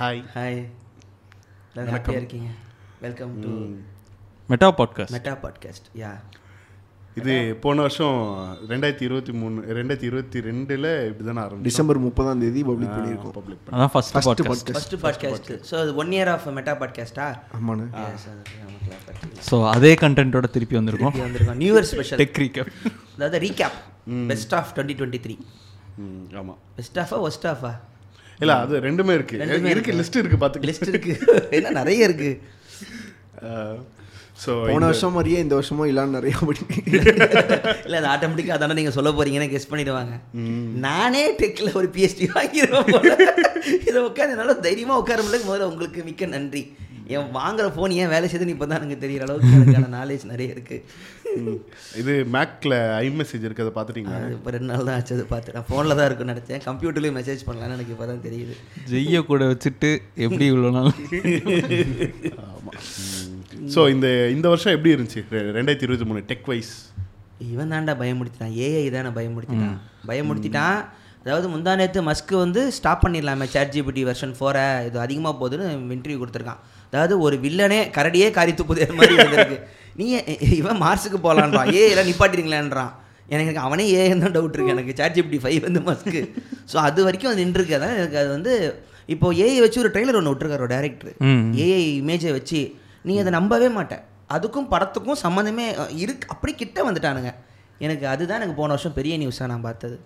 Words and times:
Hi 0.00 0.20
hi 0.34 0.58
ஹாப்பியாக 1.88 2.18
இருக்கீங்க 2.20 2.50
welcome 3.02 3.32
to 3.42 3.50
Meta 4.48 4.68
podcast 4.78 5.14
Meta 5.16 5.32
podcast 5.42 5.88
yeah 6.02 6.12
இது 7.16 7.32
போன 7.64 7.76
வருஷம் 7.84 8.16
ரெண்டாயிரத்தி 8.70 9.04
இருபத்தி 9.08 9.32
மூணு 9.32 9.56
ரெண்டாயிரத்தி 9.78 10.08
இருபத்தி 10.10 10.38
ரெண்டுல 10.48 10.86
இப்படிதானே 11.08 11.40
ஆரம்பிச்சோம். 11.44 11.66
டிசம்பர் 11.68 12.00
முப்பதாம் 12.06 12.42
தேதி 12.44 12.60
பப்ளிக் 12.68 12.94
பண்ணியிருக்கோம். 12.96 13.34
பப்ளிக் 13.38 13.70
அதான் 13.74 13.92
first 13.94 14.14
podcast 14.16 14.42
podcast 14.42 14.72
first 14.74 14.96
podcast 15.04 15.50
so 15.70 15.76
அது 15.82 15.92
ஒன் 16.02 16.12
இயர் 16.16 16.30
ஆஃப் 16.34 16.46
மெட்டா 16.58 16.74
பாட்காஸ்டா 16.82 17.26
ஆமாண்ணே. 17.58 17.86
ஸோ 19.48 19.58
அதே 19.74 19.92
கண்டென்ட்டோட 20.04 20.48
திருப்பி 20.56 20.78
வந்திருக்கோம். 20.80 21.14
வந்திருக்கோம். 21.26 21.60
New 21.64 21.72
year 21.76 21.90
special 21.92 22.20
tech 22.22 22.40
recap 22.44 22.72
அதாவது 23.14 23.40
recap 23.46 23.78
best 24.32 24.54
of 24.60 24.72
twenty 24.76 24.96
twenty 25.00 25.22
three 25.26 25.36
hmm 26.02 26.24
ஆமா. 26.42 26.56
பெஸ்ட் 26.78 27.00
ஆஃபா 27.04 27.18
ஒஸ்ட் 27.28 27.48
ஆஃபா 27.54 27.72
இல்ல 28.40 28.52
அது 28.64 28.74
ரெண்டுமே 28.88 29.14
இருக்கு. 29.18 29.38
ரெண்டுமே 29.42 29.72
இருக்கு 29.74 29.96
லிஸ்ட் 30.00 30.20
இருக்கு 30.22 30.42
பாத்துக்க. 30.42 30.68
லிஸ்ட் 30.70 30.90
இருக்கு. 30.92 31.14
என்ன 31.58 31.72
நிறைய 31.80 32.08
இருக்கு. 32.10 32.30
ஸோ 34.42 34.52
போன 34.68 34.86
வருஷம் 34.88 35.14
மாதிரியே 35.14 35.38
இந்த 35.44 35.54
வருஷமும் 35.56 35.88
இல்லான்னு 35.90 36.16
நிறைய 36.18 36.34
படி 36.48 36.60
இல்லை 37.86 37.96
அது 38.00 38.08
ஆட்டோமேட்டிக்காக 38.12 38.56
அதானே 38.56 38.76
நீங்கள் 38.78 38.94
சொல்ல 38.96 39.10
போறீங்கன்னு 39.16 39.48
கெஸ் 39.54 39.70
பண்ணிடுவாங்க. 39.72 40.14
நானே 40.86 41.24
டெக்கில் 41.40 41.76
ஒரு 41.80 41.88
பிஎஸ்டி 41.96 42.26
வாங்கிடுவேன் 42.36 42.88
இதை 43.88 43.98
உட்காந்து 44.08 44.34
என்னால் 44.36 44.64
தைரியமாக 44.68 45.00
உட்கார 45.02 45.18
முடியல 45.24 45.48
முதல்ல 45.48 45.68
உங்களுக்கு 45.72 46.02
மிக்க 46.08 46.26
நன்றி. 46.36 46.62
என் 47.14 47.30
வாங்குற 47.38 47.66
ஃபோன் 47.74 47.92
ஏன் 48.00 48.10
வேலை 48.14 48.26
செய்யுதுன்னு 48.30 48.54
இப்போ 48.56 48.66
தான் 48.70 48.80
எனக்கு 48.80 49.02
தெரியிற 49.04 49.24
அளவுக்கு 49.26 49.54
எனக்கான 49.58 49.90
நாலேஜ் 49.98 50.24
நிறைய 50.32 50.54
இருக்குது 50.54 50.82
இது 52.00 52.12
மேக்ல 52.34 52.74
ஐ 53.02 53.06
மெசேஜ் 53.20 53.46
இருக்கு 53.46 53.64
அதை 53.64 53.72
பாத்துட்டீங்களா 53.78 54.18
அது 54.20 54.36
இப்போ 54.38 54.52
ரெண்டு 54.56 54.68
நாள் 54.70 54.86
தான் 54.88 54.96
ஆச்சு 54.98 55.14
அது 55.16 55.24
பார்த்து. 55.32 55.54
நான் 55.56 55.66
ஃபோனில் 55.70 55.96
தான் 55.98 56.08
இருக்குன்னு 56.08 56.34
நினச்சேன். 56.34 56.62
கம்ப்யூட்டர்லேயும் 56.68 57.18
மெசேஜ் 57.20 57.42
பண்ணலான்னு 57.48 57.76
எனக்கு 57.78 57.94
இப்போ 57.96 58.06
தான் 58.10 58.22
தெரியுது. 58.26 58.54
ஜெய்ய 58.92 59.20
கூட 59.30 59.44
வச்சுட்டு 59.52 59.90
எப்படி 60.26 60.46
இவ்வளோ 60.52 60.70
நாள்? 60.78 60.90
ஆமா. 62.54 62.72
ஸோ 63.74 63.82
இந்த 63.94 64.06
இந்த 64.36 64.46
வருஷம் 64.54 64.74
எப்படி 64.76 64.94
இருந்துச்சு? 64.96 65.22
ரெண்டாயிரத்தி 65.58 65.86
இருபத்தி 65.88 66.08
மூணு 66.10 66.22
டெக் 66.32 66.48
வைஸ் 66.52 66.72
இவன் 67.52 67.72
தான்டா 67.74 67.92
பயமுடுத்திட்டான் 68.00 68.56
ஏஐ 68.66 68.86
தானே 68.96 69.12
பயமுடுத்திட்டான் 69.18 69.78
பயமுடுத்திட்டான் 70.10 70.80
அதாவது 71.22 71.46
முந்தா 71.52 71.72
நேற்று 71.78 72.00
மஸ்க்கு 72.08 72.34
வந்து 72.42 72.60
ஸ்டாப் 72.76 73.02
பண்ணிடலாமே 73.04 73.46
சேட் 73.54 73.72
ஜிபிடி 73.74 74.02
வெர்ஷன் 74.08 74.36
ஃபோரை 74.36 74.66
இது 74.88 74.98
அதிகமாக 75.06 75.34
போகுதுன்னு 75.40 75.66
இன்டர்வியூ 75.96 76.20
கொடுத்துருக்கான். 76.20 76.60
அதாவது 76.92 77.20
ஒரு 77.20 77.36
வில்லனே 77.36 77.90
கரடியே 77.96 78.30
காரி 78.30 78.52
துப்புது 78.52 78.94
மாதிரி 78.94 79.14
இருந்திருக்கு. 79.16 79.58
நீ 79.96 80.12
ஏ- 80.12 80.38
இவன் 80.56 80.80
மார்ஸுக்கு 80.82 81.18
போகலான்றான் 81.22 81.74
ஏ 81.74 81.90
எல்லாம் 81.90 82.06
நிப்பாட்டிருங்களேன்றான் 82.06 82.92
எனக்கு 83.28 83.58
அவனே 83.58 83.84
ஏன்னு 83.94 84.18
தான் 84.18 84.32
டவுட் 84.32 84.54
இருக்கு. 84.54 84.74
எனக்கு 84.76 84.96
சேட் 84.96 85.16
ஜிபிடி 85.16 85.38
ஃபைவ் 85.42 85.60
வந்து 85.60 85.80
மஸ்க்கு 85.80 86.20
ஸோ 86.72 86.76
அது 86.76 87.04
வரைக்கும் 87.04 87.32
அது 87.32 87.44
நின்றுருக்கு. 87.44 87.76
அதான் 87.78 87.96
எனக்கு 87.96 88.18
அது 88.18 88.28
வந்து 88.28 88.52
இப்போ 89.06 89.32
ஏஐ 89.32 89.58
வச்சு 89.60 89.80
ஒரு 89.80 89.90
ட்ரெய்லர் 89.90 90.16
ஒன்று 90.16 90.32
விட்டுருக்காரு 90.32 90.66
டேரக்டர். 90.66 91.12
ஏஐ 91.64 91.82
இமேஜை 92.02 92.32
வச்சு. 92.32 92.60
நீ 93.02 93.18
அதை 93.18 93.32
நம்பவே 93.32 93.68
மாட்ட 93.68 93.94
அதுக்கும் 94.30 94.68
படத்துக்கும் 94.70 95.22
சம்மந்தமே 95.22 95.66
இருக்கு. 95.94 96.26
அப்படி 96.28 96.54
கிட்ட 96.54 96.90
வந்துட்டானுங்க. 96.90 97.30
எனக்கு 97.78 98.06
அதுதான் 98.06 98.36
எனக்கு 98.36 98.54
போன 98.54 98.68
வருஷம் 98.68 98.92
பெரிய 98.92 99.18
நியூஸாக 99.18 99.46
நான் 99.46 99.60
பார்த்தது. 99.60 99.96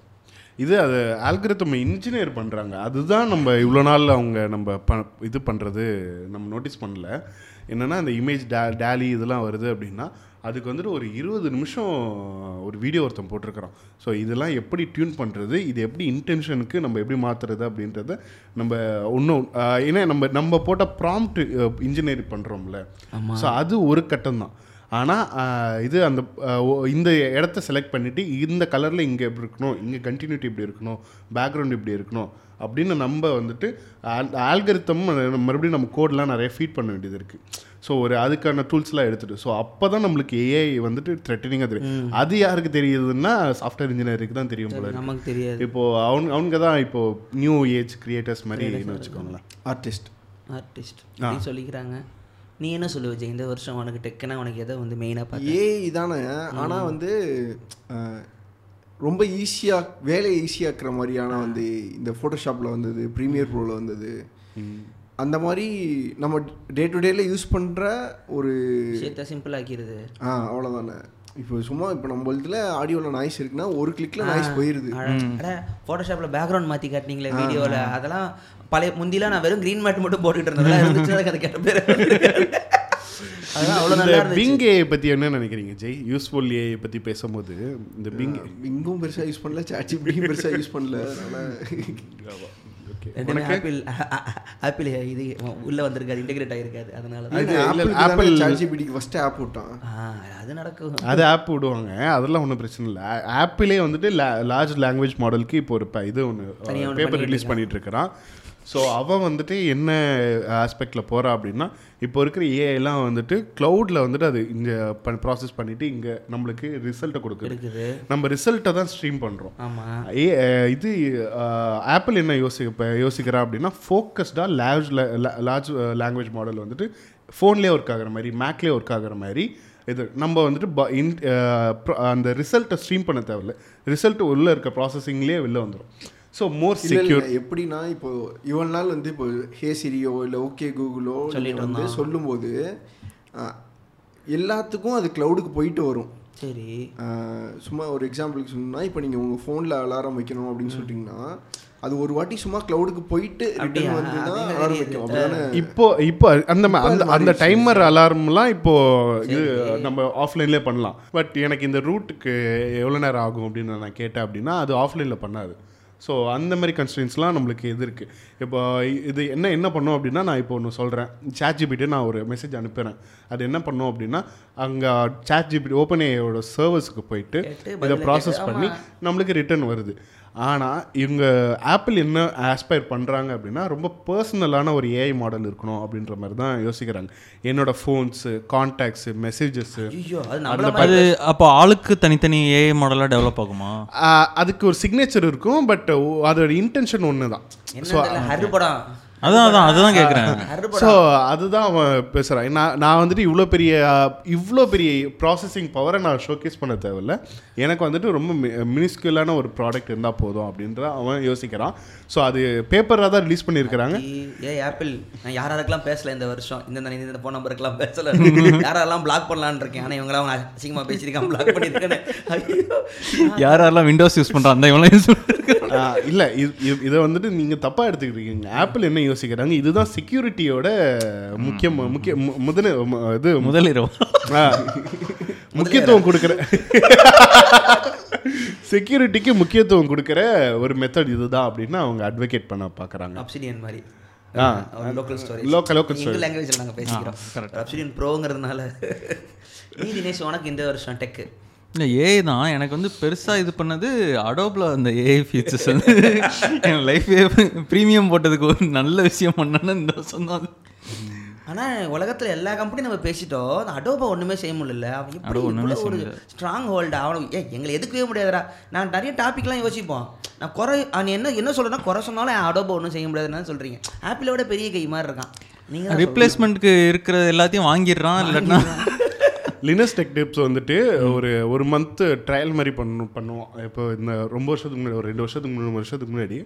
இது 0.58 0.74
அது 0.80 0.98
ஆல்கரித்தம் 1.28 1.74
இன்ஜினியர் 1.84 2.36
பண்றாங்க. 2.36 2.74
அதுதான் 2.86 3.32
நம்ம 3.32 3.54
இவ்வளோ 3.62 3.82
நாள் 3.88 4.14
அவங்க 4.14 4.38
நம்ம 4.48 4.76
ப 4.88 4.98
இது 5.28 5.38
பண்றது 5.48 5.84
நம்ம 6.30 6.44
நோட்டீஸ் 6.52 6.82
பண்ணல. 6.82 7.08
என்னன்னா 7.68 7.96
இந்த 8.02 8.12
இமேஜ் 8.18 8.44
டே 8.48 8.62
டேலி 8.82 9.08
இதெல்லாம் 9.14 9.44
வருது 9.46 9.66
அப்படின்னா 9.72 10.06
அதுக்கு 10.44 10.70
வந்துட்டு 10.70 10.92
ஒரு 10.94 11.06
இருபது 11.14 11.48
நிமிஷம் 11.50 11.92
ஒரு 12.66 12.76
வீடியோ 12.82 13.02
ஒருத்தன் 13.04 13.30
போட்டிருக்கிறான். 13.30 13.74
ஸோ 14.02 14.12
இதெல்லாம் 14.22 14.52
எப்படி 14.60 14.82
டியூன் 14.94 15.14
பண்ணுறது 15.20 15.56
இது 15.70 15.80
எப்படி 15.80 16.04
இன்டென்ஷனுக்கு 16.12 16.82
நம்ம 16.84 17.00
எப்படி 17.02 17.18
மாற்றுறது 17.22 17.64
அப்படின்றத 17.68 18.12
நம்ம 18.56 18.72
ஆஹ், 19.62 19.80
ஏன்னா 19.88 20.02
நம்ம 20.06 20.28
நம்ம 20.32 20.60
போட்ட 20.66 20.86
ப்ராம்ப்ட் 21.00 21.40
இன்ஜினியர் 21.88 22.22
பண்ணுறோம்ல 22.32 22.80
ஸோ 23.40 23.48
அது 23.60 23.74
ஒரு 23.90 24.02
கட்டம் 24.06 24.42
தான். 24.44 24.54
ஆனால் 24.98 25.82
இது 25.86 25.98
அந்த 26.08 26.20
இந்த 26.94 27.10
இடத்த 27.38 27.62
செலக்ட் 27.68 27.92
பண்ணிவிட்டு 27.94 28.22
இந்த 28.46 28.64
கலரில் 28.72 29.06
இங்கே 29.08 29.28
இப்படி 29.30 29.44
இருக்கணும் 29.46 29.76
இங்கே 29.84 30.00
கண்டினியூட்டி 30.08 30.48
இப்படி 30.50 30.66
இருக்கணும் 30.68 30.98
பேக்ரவுண்ட் 31.38 31.76
இப்படி 31.78 31.96
இருக்கணும் 31.98 32.30
அப்படின்னு 32.64 32.94
நம்ம 33.04 33.30
வந்துட்டு 33.38 33.68
ஆல்கரித்தம் 34.50 35.04
மறுபடியும் 35.46 35.76
நம்ம 35.76 35.88
கோட்லாம் 35.96 36.32
நிறைய 36.34 36.50
ஃபீட் 36.56 36.76
பண்ண 36.76 36.88
வேண்டியது 36.94 37.18
இருக்குது 37.20 37.62
ஸோ 37.86 37.92
ஒரு 38.02 38.14
அதுக்கான 38.24 38.64
டூல்ஸ்லாம் 38.70 39.08
எடுத்துட்டு 39.08 39.36
ஸோ 39.44 39.48
அப்போ 39.62 39.86
தான் 39.94 40.04
நம்மளுக்கு 40.06 40.36
ஏஐ 40.58 40.68
வந்துட்டு 40.86 41.12
த்ரெட்டனிங்காக 41.26 41.68
தெரியும். 41.72 42.06
அது 42.20 42.34
யாருக்கு 42.44 42.70
தெரியுதுன்னா 42.76 43.32
சாஃப்ட்வேர் 43.60 43.92
இன்ஜினியருக்கு 43.94 44.38
தான் 44.38 44.52
தெரியும் 44.52 44.74
போல 44.74 44.84
இருக்கு. 44.86 45.00
நமக்கு 45.02 45.24
தெரியாது. 45.30 45.60
இப்போ 45.66 45.82
அவங்க 46.08 46.32
அவங்க 46.36 46.58
தான் 46.66 46.78
இப்போ 46.86 47.02
நியூ 47.42 47.56
ஏஜ் 47.78 47.94
கிரியேட்டர்ஸ் 48.04 48.44
மாதிரி 48.52 48.84
வச்சுக்கோங்களேன். 48.94 49.44
ஆர்டிஸ்ட் 49.72 50.08
ஆர்டிஸ்ட் 50.58 51.02
சொல்லிக்கிறாங்க. 51.48 51.96
நீ 52.60 52.68
என்ன 52.76 52.86
சொல்லுவ 52.92 53.12
விஜய்? 53.12 53.32
இந்த 53.32 53.44
வருஷம் 53.48 53.78
உனக்கு 53.80 54.00
டெக்குனா 54.04 54.34
உனக்கு 54.42 54.62
எதை 54.64 54.74
வந்து 54.80 54.96
மெயினாக 55.00 55.26
பார்த்து 55.30 55.54
ஏஐ 55.60 55.88
தானே 55.96 56.18
ஆனால் 56.62 56.86
வந்து 56.90 57.10
ரொம்ப 59.00 59.22
ஈஸியாக 59.38 59.88
வேலையை 60.02 60.36
ஈஸியாக்குற 60.44 60.90
மாதிரியான 60.98 61.38
வந்து 61.40 61.64
இந்த 61.98 62.10
ஃபோட்டோஷாப்பில் 62.18 62.74
வந்தது 62.74 63.02
ப்ரீமியர் 63.16 63.50
ப்ரோவில் 63.52 63.78
வந்தது. 63.78 64.12
அந்த 65.22 65.36
மாதிரி 65.38 65.66
நம்ம 66.18 66.36
டே 66.76 66.84
டு 66.86 67.00
டேல 67.04 67.24
யூஸ் 67.28 67.52
பண்ணுற 67.52 67.82
ஒரு 68.36 68.52
விஷயத்த 68.94 69.26
சிம்பிள் 69.30 69.56
ஆக்கிடுது. 69.58 69.98
ஆ 70.22 70.30
அவ்வளோதானே 70.48 70.96
இப்போ 71.42 71.54
சும்மா 71.68 71.86
இப்போ 71.94 72.08
நம்ம 72.10 72.32
இதில் 72.34 72.58
ஆடியோவில் 72.80 73.16
நாய்ஸ் 73.16 73.38
இருக்குன்னா 73.40 73.66
ஒரு 73.78 73.90
கிளிக்கில் 73.96 74.28
நாய்ஸ் 74.28 74.50
போயிடுது 74.58 74.90
ஃபோட்டோஷாப்பில் 75.86 76.34
பேக்ரவுண்ட் 76.34 76.70
மாற்றி 76.72 76.88
காட்டினீங்களே 76.90 77.32
வீடியோவில் 77.38 77.78
அதெல்லாம் 77.94 78.28
பழைய 78.72 78.92
முந்திலாம் 79.00 79.32
நான் 79.34 79.40
வெறும் 79.40 79.62
க்ரீன் 79.62 79.84
மேட் 79.84 80.02
மட்டும் 80.04 80.24
போட்டுக்கிட்டு 80.24 80.52
இருந்தேன் 80.52 80.82
இருந்துச்சு 80.82 81.14
எனக்கு 81.16 81.32
அது 81.32 81.40
கெட்ட 81.40 81.58
பேர் 81.66 81.80
பிங் 84.38 84.56
பற்றி 84.92 85.08
என்ன 85.14 85.30
நினைக்கிறீங்க 85.30 85.72
ஜெய்? 85.82 85.98
யூஸ்ஃபுல் 86.12 86.50
ஏ 86.54 86.64
பற்றி 86.84 86.98
பேசும்போது 87.08 87.54
இந்த 87.98 88.08
பிங் 88.18 88.34
பெருசாக 89.02 89.26
யூஸ் 89.30 89.42
பண்ணல 89.44 89.62
சாட்சி 89.70 89.96
பெருசாக 90.22 90.52
யூஸ் 90.58 90.74
பண்ணல 90.74 91.02
ரெண்டுமே 93.16 93.42
ஆப்பிள் 93.54 93.76
ஆப்பிள் 94.66 94.86
இது 95.12 95.24
உள்ள 95.68 95.80
வந்திருக்காது 95.86 96.22
இன்டெகிரேட் 96.22 96.54
ஆகிருக்காது 96.56 96.90
அதனால 96.98 97.24
ஆப்பிள் 98.04 98.28
Apple- 98.28 98.38
சாட் 98.40 98.58
ஜிபிடிக்கு 98.60 98.94
ஃபஸ்ட்டு 98.94 99.20
ஆப் 99.24 99.40
விட்டான். 99.40 99.72
அது 100.40 100.54
நடக்கும். 100.60 100.94
அது 101.12 101.22
ஆப் 101.24 101.50
விடுவாங்க 101.50 101.90
அதெல்லாம் 102.16 102.44
ஒன்றும் 102.44 102.60
பிரச்சனை 102.62 102.86
இல்லை. 102.90 103.02
ஆப்பிளே 103.40 103.76
வந்துட்டு 103.86 104.10
லார்ஜ் 104.52 104.74
லாங்குவேஜ் 104.84 105.20
மாடலுக்கு 105.22 105.60
இப்போ 105.62 105.74
ஒரு 105.78 105.88
இது 106.12 106.22
ஒன்று 106.28 106.94
பேப்பர் 107.00 107.24
ரிலீஸ் 107.26 107.48
பண்ணிட்டு 107.50 107.76
இருக்கிறான். 107.76 108.10
ஸோ 108.66 108.78
அவன் 108.92 109.22
வந்துட்டு 109.22 109.66
என்ன 109.66 109.90
ஆஸ்பெக்டில் 110.58 111.08
போகிறா 111.08 111.30
அப்படின்னா 111.34 111.66
இப்போ 112.00 112.20
இருக்கிற 112.20 112.44
ஏஐலாம் 112.58 113.00
வந்துட்டு 113.02 113.36
க்ளவுடில் 113.58 114.00
வந்துட்டு 114.00 114.26
அது 114.26 114.50
இங்கே 114.50 114.76
ப்ராசஸ் 115.24 115.56
பண்ணிவிட்டு 115.56 115.82
இங்கே 115.88 116.14
நம்மளுக்கு 116.30 116.68
ரிசல்ட்டை 116.86 117.20
கொடுக்குது. 117.20 117.50
நம்ம 118.08 118.28
ரிசல்ட்டை 118.28 118.72
தான் 118.72 118.90
ஸ்ட்ரீம் 118.92 119.18
பண்ணுறோம் 119.20 119.54
ஏ 120.18 120.24
இது 120.70 120.92
ஆப்பிள் 121.94 122.14
என்ன 122.14 122.36
யோசி 122.36 122.64
யோசிக்கிறா 123.02 123.42
அப்படின்னா 123.44 123.72
ஃபோக்கஸ்டாக 123.82 124.48
லார்ஜ் 124.56 124.90
லார்ஜ் 125.42 125.70
லாங்குவேஜ் 126.02 126.32
மாடல் 126.32 126.64
வந்துட்டு 126.64 126.88
ஃபோன்லேயே 127.32 127.72
ஒர்க் 127.72 127.94
ஆகுற 127.94 128.10
மாதிரி 128.10 128.30
மேக்லேயே 128.38 128.74
ஒர்க் 128.74 128.94
ஆகுற 128.94 129.14
மாதிரி 129.18 129.44
இது 129.88 130.10
நம்ம 130.14 130.42
வந்துட்டு 130.44 130.68
ப- 130.74 131.96
அந்த 132.06 132.28
ரிசல்ட்டை 132.34 132.76
ஸ்ட்ரீம் 132.82 133.04
பண்ண 133.04 133.20
தேவையில்ல. 133.20 133.54
ரிசல்ட் 133.86 134.22
உள்ளே 134.28 134.50
இருக்க 134.50 134.70
ப்ராசஸிங்லேயே 134.70 135.38
வெளில 135.42 135.64
வந்துடும் 135.64 135.90
ஸோ 136.38 136.44
மோர் 136.60 136.78
செக்யூர் 136.82 137.26
எப்படின்னா 137.40 137.80
இப்போ 137.94 138.10
இவ்வளவு 138.50 138.74
நாள் 138.76 138.92
வந்து 138.94 139.10
இப்போ 139.14 139.26
ஹே 139.58 139.70
சிரியோ 139.82 140.12
இல்லை 140.26 140.38
ஓகே 140.46 140.68
கூகுளோ 140.78 141.18
சொல்லிட்டு 141.34 141.66
வந்து 141.66 141.84
சொல்லும்போது 141.98 142.50
எல்லாத்துக்கும் 144.36 144.98
அது 144.98 145.08
க்ளவுடுக்கு 145.16 145.50
போயிட்டு 145.56 145.82
வரும். 145.88 146.10
சரி. 146.40 146.68
சும்மா 147.66 147.84
ஒரு 147.94 148.04
எக்ஸாம்பிளுக்கு 148.08 148.54
சொன்னா 148.54 148.80
இப்போ 148.86 149.00
நீங்கள் 149.04 149.22
உங்கள் 149.24 149.42
ஃபோனில் 149.42 149.74
அலாரம் 149.82 150.16
வைக்கணும் 150.18 150.48
அப்படின்னு 150.50 150.74
சொல்லிட்டீங்கன்னா 150.74 151.18
அது 151.86 151.94
ஒரு 152.04 152.12
வாட்டி 152.16 152.36
சும்மா 152.42 152.58
க்ளவுடுக்கு 152.68 153.02
போயிட்டு? 153.10 153.46
ரிட்டர்ன் 153.64 153.96
வந்து 153.98 154.16
தான் 154.28 154.38
அது 154.44 154.54
அலாரம். 154.54 154.80
வைக்கும். 154.82 155.02
அப்படிதானே? 155.04 155.40
இப்போ 155.60 155.86
இப்போ 156.10 156.28
அந்த 156.54 156.66
அந்த 156.90 157.04
அந்த. 157.16 157.34
டைமர் 157.42 157.80
அலாரம்லாம் 157.88 158.50
இப்போ 158.56 158.74
இது 159.32 159.42
நம்ம 159.86 160.06
ஆஃப்லைன்லேயே 160.24 160.62
பண்ணலாம். 160.68 160.96
பட் 161.16 161.34
எனக்கு 161.46 161.68
இந்த 161.70 161.82
ரூட்டுக்கு 161.88 162.34
எவ்வளோ 162.82 163.00
நேரம் 163.06 163.24
ஆகும் 163.26 163.46
அப்படின்னு 163.48 163.78
நான் 163.84 163.98
கேட்டேன் 164.00 164.26
அப்படின்னா 164.26 164.54
அது 164.64 164.74
ஆஃப்லைனில் 164.84 165.22
பண்ணாது. 165.26 165.54
ஸோ 166.06 166.12
அந்த 166.32 166.54
மாதிரி 166.56 166.72
கன்ஸ்டன்ஸ்லாம் 166.78 167.34
நம்மளுக்கு 167.36 167.66
இது 167.74 167.84
இருக்குது 167.86 168.10
இப்போ 168.40 168.60
இது 168.84 169.22
என்ன 169.28 169.50
என்ன 169.50 169.70
பண்ணும் 169.70 169.96
அப்படின்னா 169.96 170.22
நான் 170.22 170.36
இப்போ 170.36 170.54
ஒன்று 170.54 170.78
சொல்கிறேன் 170.78 171.08
சேட் 171.32 171.58
ஜிபிட்டு 171.60 171.86
நான் 171.86 172.06
ஒரு 172.06 172.20
மெசேஜ் 172.32 172.56
அனுப்புகிறேன் 172.60 172.98
அது 173.28 173.44
என்ன 173.44 173.60
பண்ணும் 173.60 173.90
அப்படின்னா 173.90 174.20
அங்கே 174.54 174.92
சேட் 175.24 175.50
ஜிபிடி 175.52 175.76
ஓப்பன் 175.82 176.04
ஏயோட 176.08 176.42
சர்வர்ஸுக்கு 176.56 177.04
போயிட்டு 177.08 177.40
இதை 177.86 177.96
ப்ராசஸ் 178.06 178.44
பண்ணி 178.46 178.68
நம்மளுக்கு 179.02 179.38
ரிட்டர்ன் 179.40 179.66
வருது. 179.70 179.94
ஆனால் 180.34 180.78
இவங்க 181.02 181.24
ஆப்பிள் 181.74 181.96
என்ன 181.96 182.22
ஆஸ்பயர் 182.50 182.88
பண்ணுறாங்க 182.90 183.30
அப்படின்னா 183.36 183.64
ரொம்ப 183.72 183.88
பர்சனலான 184.08 184.72
ஒரு 184.78 184.86
ஏஐ 185.02 185.12
மாடல் 185.20 185.46
இருக்கணும் 185.50 185.82
அப்படின்ற 185.82 186.14
மாதிரி 186.20 186.36
தான் 186.40 186.56
யோசிக்கிறாங்க. 186.66 187.10
என்னோட 187.50 187.72
ஃபோன்ஸு 187.80 188.32
கான்டாக்ட்ஸு 188.54 189.12
மெசேஜஸ்ஸு 189.26 189.84
ஐயோ 190.00 190.22
அது 190.84 190.98
அப்போ 191.32 191.46
ஆளுக்கு 191.60 191.96
தனித்தனி 191.98 192.40
ஏஐ 192.58 192.74
மாடலாக 192.82 193.08
டெவலப் 193.14 193.40
ஆகுமா? 193.44 193.70
அதுக்கு 194.42 194.66
ஒரு 194.72 194.78
சிக்னேச்சர் 194.82 195.28
இருக்கும் 195.30 195.70
பட் 195.72 195.90
அதோட 196.32 196.50
இன்டென்ஷன் 196.62 197.08
ஒன்று 197.12 197.32
தான் 197.36 197.46
படம். 198.56 198.78
அதான் 199.26 199.46
அதான் 199.48 199.66
அதுதான் 199.68 199.96
கேட்குறேன் 199.98 200.28
ஸோ 200.80 200.90
அதுதான் 201.32 201.66
அவன் 201.68 201.92
பேசுகிறான் 202.14 202.56
நான் 202.58 202.78
நான் 202.82 203.00
வந்துட்டு 203.02 203.26
இவ்வளோ 203.28 203.44
பெரிய 203.54 203.72
இவ்வளோ 204.36 204.64
பெரிய 204.74 204.90
ப்ராசஸிங் 205.22 205.70
பவரை 205.76 206.00
நான் 206.06 206.22
ஷோகேஸ் 206.26 206.60
பண்ண 206.62 206.74
தேவையில்ல. 206.86 207.14
எனக்கு 207.56 207.86
வந்துட்டு 207.86 208.10
ரொம்ப 208.10 208.48
மினிஸ்குலான 208.48 209.34
ஒரு 209.34 209.50
ப்ராடக்ட் 209.56 209.84
இருந்தால் 209.84 210.14
போதும் 210.14 210.42
அப்படின்ற 210.42 210.92
அவன் 210.92 211.28
யோசிக்கிறான். 211.28 211.72
ஸோ 212.14 212.22
அது 212.22 212.66
பேப்பராக 212.70 212.86
தான் 212.86 213.10
ரிலீஸ் 213.10 213.50
பண்ணியிருக்கிறாங்க. 213.50 214.24
ஏ 214.44 214.60
ஆப்பிள் 214.60 214.98
நான் 215.22 215.32
யார் 215.32 215.50
யாருக்கெல்லாம் 215.50 215.72
பேசல 215.72 216.12
இந்த 216.12 216.26
வருஷம்? 216.26 216.62
இந்த 216.68 216.80
இந்த- 216.80 216.94
இந்த 216.94 217.18
ஃபோன் 217.24 217.34
நம்பருக்கெல்லாம் 217.34 217.82
பேசல. 217.82 218.12
யாரெல்லாம் 218.68 219.02
பிளாக் 219.02 219.30
பண்ணலான்னு 219.30 219.56
இருக்கேன்? 219.56 219.84
ஆனால் 219.84 219.98
இவங்களாம் 219.98 220.06
அவங்க 220.06 220.48
அசிங்கமாக 220.58 220.66
பேசியிருக்கான் 220.66 221.28
பிளாக் 221.28 221.66
யார் 223.36 223.60
யாரெல்லாம் 223.60 223.84
விண்டோஸ் 223.84 224.20
யூஸ் 224.20 224.36
பண்ணுறோம் 224.36 224.46
அந்த 224.46 224.68
இவங்களாம் 224.68 224.72
யூஸ் 224.72 225.16
இல்ல 226.06 226.26
இது- 226.26 226.38
இது- 226.38 226.62
இதை 226.62 226.98
வந்துட்டு 226.98 227.30
நீங்க 227.30 227.54
தப்பா 227.54 227.88
எடுத்துக்கிட்டீங்க. 227.88 228.50
ஆப்பிள் 228.50 228.82
என்ன 228.82 229.00
யோசிக்கிறாங்க? 229.00 229.50
இதுதான் 229.50 229.86
செக்யூரிட்டியோட 230.00 230.96
முக்கிய 231.36 231.70
முக்கிய 231.70 232.14
மு- 232.14 232.36
முதல 232.36 232.68
இது 233.14 233.40
முதலிரவு. 233.40 233.88
முக்கியத்துவம் 235.52 236.12
கொடுக்குற 236.12 236.36
செக்யூரிட்டிக்கு 238.70 239.32
முக்கியத்துவம் 239.34 239.90
கொடுக்குற 239.90 240.20
ஒரு 240.58 240.74
மெத்தட் 240.74 241.12
இதுதான் 241.16 241.52
அப்படின்னு 241.52 241.76
அவங்க 241.76 242.02
அட்வொகேட் 242.10 242.48
பண்ண 242.48 242.70
பார்க்கறாங்க. 242.80 243.16
அப்சிடியன் 243.22 243.60
மாதிரி. 243.60 243.82
Local 244.34 245.18
story 245.22 245.42
Local- 245.54 245.76
local 245.78 245.96
English 245.96 246.22
லாங்குவேஜில் 246.24 246.60
நாங்கள் 246.60 246.78
பேசிக்கிறோம். 246.78 247.16
அப்சிடியன் 247.60 247.92
ப்ரோங்கிறதுனால 247.98 248.60
நீ 249.76 249.90
தினேஷ் 249.90 250.22
உனக்கு 250.22 250.48
இந்த 250.50 250.64
வருஷம் 250.64 250.94
டெக்கு 250.94 251.24
இல்லை 251.74 251.88
ஏஐ 251.98 252.22
தான். 252.22 252.46
எனக்கு 252.46 252.74
வந்து 252.76 252.90
பெருசாக 253.00 253.38
இது 253.38 253.52
பண்ணது 253.58 253.88
அடோப்பில் 254.24 254.72
அந்த 254.72 254.90
ஏஐ 254.90 255.20
ஃபீச்சர்ஸ் 255.30 255.66
வந்து 255.66 255.86
என் 256.62 256.82
லைஃபே 256.88 257.18
ப்ரீமியம் 257.70 258.10
போட்டதுக்கு 258.12 258.48
ஒரு 258.52 258.66
நல்ல 258.78 259.02
விஷயம் 259.02 259.32
பண்ணேன்னு 259.36 259.74
இந்த 259.74 259.92
வருஷம் 259.96 260.26
தான். 260.26 260.38
அது. 260.40 260.48
ஆனால் 261.50 261.88
உலகத்தில் 261.94 262.34
எல்லா 262.34 262.52
கம்பெனியும் 262.58 262.86
நம்ம 262.88 263.00
பேசிட்டோம். 263.06 263.54
அந்த 263.60 263.72
அடோபா 263.78 264.06
ஒன்றுமே 264.12 264.36
செய்ய 264.42 264.54
முடியல. 264.60 264.90
அவன் 264.98 265.16
எப்படி 265.18 265.40
ஒரு 265.88 265.98
ஸ்ட்ராங் 266.32 266.68
ஹோல்டு 266.72 266.96
அவனை 267.04 267.20
ஏ 267.36 267.40
எங்களை 267.56 267.72
எதுக்கவே 267.78 268.04
முடியாதுடா. 268.10 268.42
நான் 268.74 268.94
நிறைய 268.96 269.12
டாபிக்லாம் 269.22 269.62
யோசிப்போம். 269.64 270.06
நான் 270.40 270.54
குறை 270.58 270.78
அவன் 270.96 271.14
என்ன 271.16 271.34
என்ன 271.40 271.52
சொல்கிறேன்னா 271.58 271.82
குறை 271.88 272.02
சொன்னாலும் 272.08 272.46
அடோபா 272.48 272.76
ஒன்றும் 272.78 272.94
செய்ய 272.96 273.08
முடியாதுன்னு 273.10 273.50
சொல்கிறீங்க 273.52 273.78
ஆப்பிளோட 274.10 274.44
பெரிய 274.52 274.68
கை 274.76 274.84
மாதிரி 274.94 275.10
இருக்கான். 275.10 275.32
நீங்கள் 275.74 276.00
ரிப்ளேஸ்மெண்ட்டுக்கு 276.04 276.72
இருக்கிற 276.92 277.18
எல்லாத்தையும் 277.34 277.68
வாங்கிடுறான் 277.70 278.22
இல்லாட்டினா 278.24 278.60
லினஸ் 279.68 279.94
டெக் 279.98 280.16
டிப்ஸ் 280.16 280.40
வந்துட்டு 280.46 280.76
ஒரு 281.16 281.28
ஒரு 281.52 281.64
மந்த் 281.72 282.00
ட்ரையல் 282.26 282.56
மாதிரி 282.56 282.72
பண்ணு 282.80 283.04
பண்ணுவோம். 283.14 283.50
இப்போ 283.66 283.82
இந்த 283.98 284.12
ரொம்ப 284.34 284.48
வருஷத்துக்கு 284.52 284.80
முன்னாடி 284.80 284.98
ஒரு 285.00 285.08
ரெண்டு 285.10 285.24
வருஷத்துக்கு 285.24 285.56
மூணு 285.58 285.78
வருஷத்துக்கு 285.78 286.14
முன்னாடி 286.14 286.38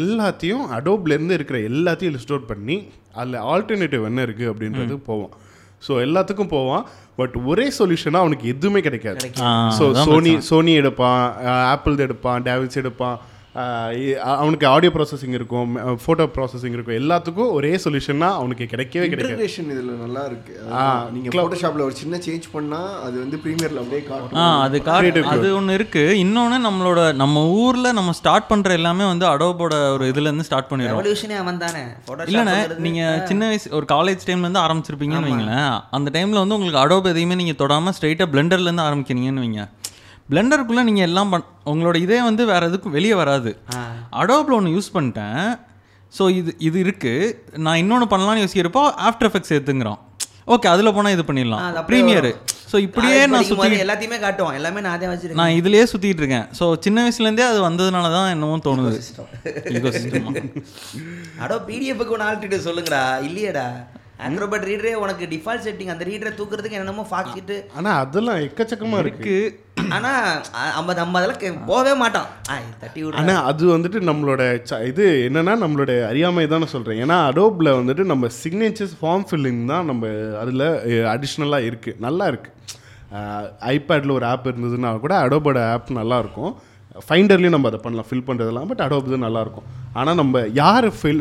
எல்லாத்தையும் 0.00 0.64
அடோப்லேருந்து 0.76 1.36
இருக்கிற 1.38 1.58
எல்லாத்தையும் 1.70 2.14
லிஸ்ட் 2.16 2.32
அவுட் 2.34 2.50
பண்ணி 2.52 2.76
அதில் 3.20 3.38
ஆல்டர்னேட்டிவ் 3.52 4.08
என்ன 4.10 4.20
இருக்குது 4.26 4.50
அப்படின்றது 4.52 4.94
போவோம். 5.10 5.32
ஸோ 5.86 5.92
எல்லாத்துக்கும் 6.06 6.52
போவான் 6.56 6.84
பட் 7.18 7.34
ஒரே 7.50 7.66
சொல்யூஷனாக 7.78 8.24
அவனுக்கு 8.24 8.46
எதுவுமே 8.54 8.80
கிடைக்காது. 8.86 9.20
ஸோ 9.78 9.84
சோனி 10.06 10.32
சோனி 10.48 10.72
எடுப்பான் 10.80 11.22
ஆப்பிள் 11.74 12.02
எடுப்பான் 12.06 12.42
டேவில்ஸ் 12.48 12.80
எடுப்பான். 12.82 13.18
அவனுக்கு 14.22 14.66
ஆடியோ 14.66 14.92
ப்ராசஸிங் 14.94 15.28
இருக்கும் 15.28 15.76
ஃபோட்டோ 15.76 16.28
ப்ராசஸிங் 16.34 16.72
இருக்கும். 16.72 16.94
எல்லாத்துக்கும் 16.94 17.52
ஒரே 17.52 17.74
சொல்யூஷன்னா 17.84 18.32
அவனுக்கு 18.32 18.64
கிடைக்கவே 18.64 19.08
கிடைக்காது. 19.08 19.46
இன்டகிரேஷன் 19.46 19.70
இதுல 19.70 19.82
நல்லா 19.82 20.24
இருக்கு. 20.24 20.60
ஆ, 20.72 21.08
நீங்க 21.12 21.28
போட்டோஷாப்ல 21.28 21.80
ஒரு 21.80 21.94
சின்ன 21.94 22.16
சேஞ்ச் 22.16 22.42
பண்ணா 22.52 23.00
அது 23.00 23.18
வந்து 23.18 23.36
ப்ரீமியர்ல 23.36 23.76
அப்படியே 23.76 24.06
ஆ 24.06 24.08
காட்டும் 24.08 24.60
அது 24.60 24.82
காட்டு 24.82 25.24
அது 25.24 25.54
ஒன்று 25.54 25.74
இருக்கு. 25.74 26.18
இன்னொன்று 26.18 26.70
நம்மளோட 26.70 27.14
நம்ம 27.14 27.46
ஊர்ல 27.46 27.92
நம்ம 27.92 28.12
ஸ்டார்ட் 28.12 28.46
பண்ற 28.46 28.72
எல்லாமே 28.72 29.06
வந்து 29.06 29.26
அடோபோட 29.26 29.92
ஒரு 29.92 30.06
இதுல 30.08 30.20
இருந்து 30.20 30.44
ஸ்டார்ட் 30.44 30.70
பண்ணிடுறோம். 30.70 31.00
ரெவல்யூஷனே 31.00 31.36
அவன் 31.36 31.58
தானே. 31.58 31.82
இல்லைண்ணே 32.10 32.78
நீங்க 32.78 33.22
சின்ன 33.28 33.46
வயசு 33.46 33.70
ஒரு 33.70 33.86
காலேஜ் 33.92 34.26
டைம்ல 34.26 34.38
இருந்து 34.38 34.60
ஆரம்பிச்சிருப்பீங்கன்னு 34.60 35.30
வைங்களேன். 35.30 35.82
அந்த 35.90 36.20
டைம்ல 36.20 36.30
வந்து 36.30 36.54
உங்களுக்கு 36.54 36.78
அடோப் 36.78 37.06
எதையுமே 37.06 37.34
நீங்க 37.34 37.66
தொடாம 37.66 37.88
ஸ்ட்ரைட்டா 38.00 38.26
பிளெண்டர்ல 38.32 38.60
இருந்து 38.60 38.82
ஆரம்பிக்கிறீங்கன்னு 38.82 39.44
வைங்க. 39.46 39.68
பிளெண்டருக்குள்ள 40.30 40.82
நீங்க 40.88 41.02
எல்லாம் 41.08 41.30
பண் 41.32 41.48
உங்களோட 41.70 41.96
இதே 42.04 42.18
வந்து 42.28 42.42
வேற 42.52 42.68
எதுக்கும் 42.70 42.96
வெளியே 42.98 43.14
வராது. 43.22 43.50
அடோப்ல 44.20 44.56
ஒன்று 44.58 44.74
யூஸ் 44.76 44.94
பண்ணிட்டேன். 44.96 45.42
ஸோ 46.16 46.22
இது 46.40 46.50
இது 46.68 46.78
இருக்கு. 46.84 47.12
நான் 47.66 47.80
இன்னொன்று 47.82 48.06
பண்ணலாம்னு 48.12 48.44
யோசிக்கிறப்போ 48.44 48.84
ஆஃப்டர் 49.08 49.28
எஃபெக்ட்ஸ் 49.30 49.54
எடுத்துங்கிறோம். 49.56 50.00
ஓகே 50.54 50.68
அதில் 50.74 50.94
போனால் 50.96 51.14
இது 51.16 51.24
பண்ணிடலாம். 51.28 51.82
ப்ரீமியர் 51.90 52.30
ஸோ 52.70 52.78
இப்படியே 52.86 53.20
நான் 53.30 53.46
சுற்றி 53.50 53.78
எல்லாத்தையுமே 53.84 54.18
காட்டுவான் 54.24 54.56
எல்லாமே 54.58 54.80
நான் 54.86 54.98
தான் 55.02 55.12
வச்சிருக்கேன். 55.12 55.40
நான் 55.40 55.56
இதுலயே 55.60 55.84
சுத்திட்டு 55.92 56.22
இருக்கேன். 56.22 56.46
ஸோ 56.58 56.64
சின்ன 56.84 57.04
வயசுலேருந்தே 57.04 57.46
அது 57.52 57.60
வந்ததுனால 57.68 58.10
தான் 58.16 58.32
என்னவோ 58.34 58.58
தோணுது. 58.66 58.92
அடோ 61.44 61.56
பிடிஎஃப்க்கு 61.70 62.14
ஒன்று 62.16 62.28
ஆல்ரெடி 62.28 62.60
சொல்லுங்கடா. 62.68 63.02
இல்லையேடா. 63.28 63.66
ஆக்ரோபேட் 64.20 64.68
ரீடரே 64.68 64.92
உனக்கு 64.98 65.24
டிஃபால்ட் 65.26 65.64
செட்டிங் 65.64 65.92
அந்த 65.92 66.04
ரீடரை 66.04 66.32
தூக்குறதுக்கு 66.34 66.76
என்னென்னமோ 66.76 67.04
ஃபாக்கிட்டு 67.10 67.56
ஆனால் 67.74 67.98
அதெல்லாம் 68.00 68.40
எக்கச்சக்கமாக 68.42 69.02
இருக்கு. 69.02 69.34
இருக்கு. 69.36 69.66
ஆனா 69.92 70.10
அ- 70.56 70.72
நம்ம 70.72 70.94
நம்ம 70.94 71.18
அதெல்லாம் 71.18 71.40
கே- 71.40 71.52
போகவே 71.66 71.92
மாட்டோம் 71.94 72.28
தட்டி 72.80 73.00
விடுறா 73.02 73.20
ஆனால் 73.22 73.42
அது 73.44 73.64
வந்துட்டு 73.72 74.00
நம்மளோட 74.08 74.42
ச- 74.68 74.82
இது 74.86 75.06
என்னன்னா 75.28 75.54
நம்மளோட 75.62 75.92
அறியாமை 76.06 76.44
தான் 76.46 76.62
நான் 76.64 76.74
சொல்கிறேன் 76.74 77.00
ஏன்னா 77.02 77.18
அடோப்பில் 77.28 77.76
வந்துட்டு 77.78 78.04
நம்ம 78.06 78.30
சிக்னேச்சர்ஸ் 78.38 78.96
ஃபார்ம் 79.00 79.26
ஃபில்லிங் 79.28 79.62
தான் 79.66 79.86
நம்ம 79.86 80.10
அதில் 80.40 80.66
அடிஷ்னலாக 81.10 81.68
இருக்குது 81.68 82.00
நல்லா 82.00 82.26
இருக்குது 82.30 82.58
ஐபேடில் 83.70 84.12
ஒரு 84.12 84.26
ஆப் 84.26 84.48
இருந்ததுன்னா 84.48 84.90
கூட 84.98 85.14
அடோபோட 85.22 85.60
ஆப் 85.70 85.88
நல்லா 85.96 86.18
இருக்கும். 86.18 86.52
ஃபைண்டர்லேயும் 87.02 87.48
நம்ம 87.48 87.68
அதை 87.68 87.78
பண்ணலாம் 87.78 88.08
ஃபில் 88.08 88.24
பண்ணுறதெல்லாம் 88.24 88.68
பட் 88.68 88.80
அடோப் 88.80 89.10
தான் 89.10 89.24
நல்லாயிருக்கும் 89.24 89.66
ஆனால் 89.92 90.14
நம்ம 90.14 90.40
யார் 90.54 90.86
ஃபில் 90.96 91.20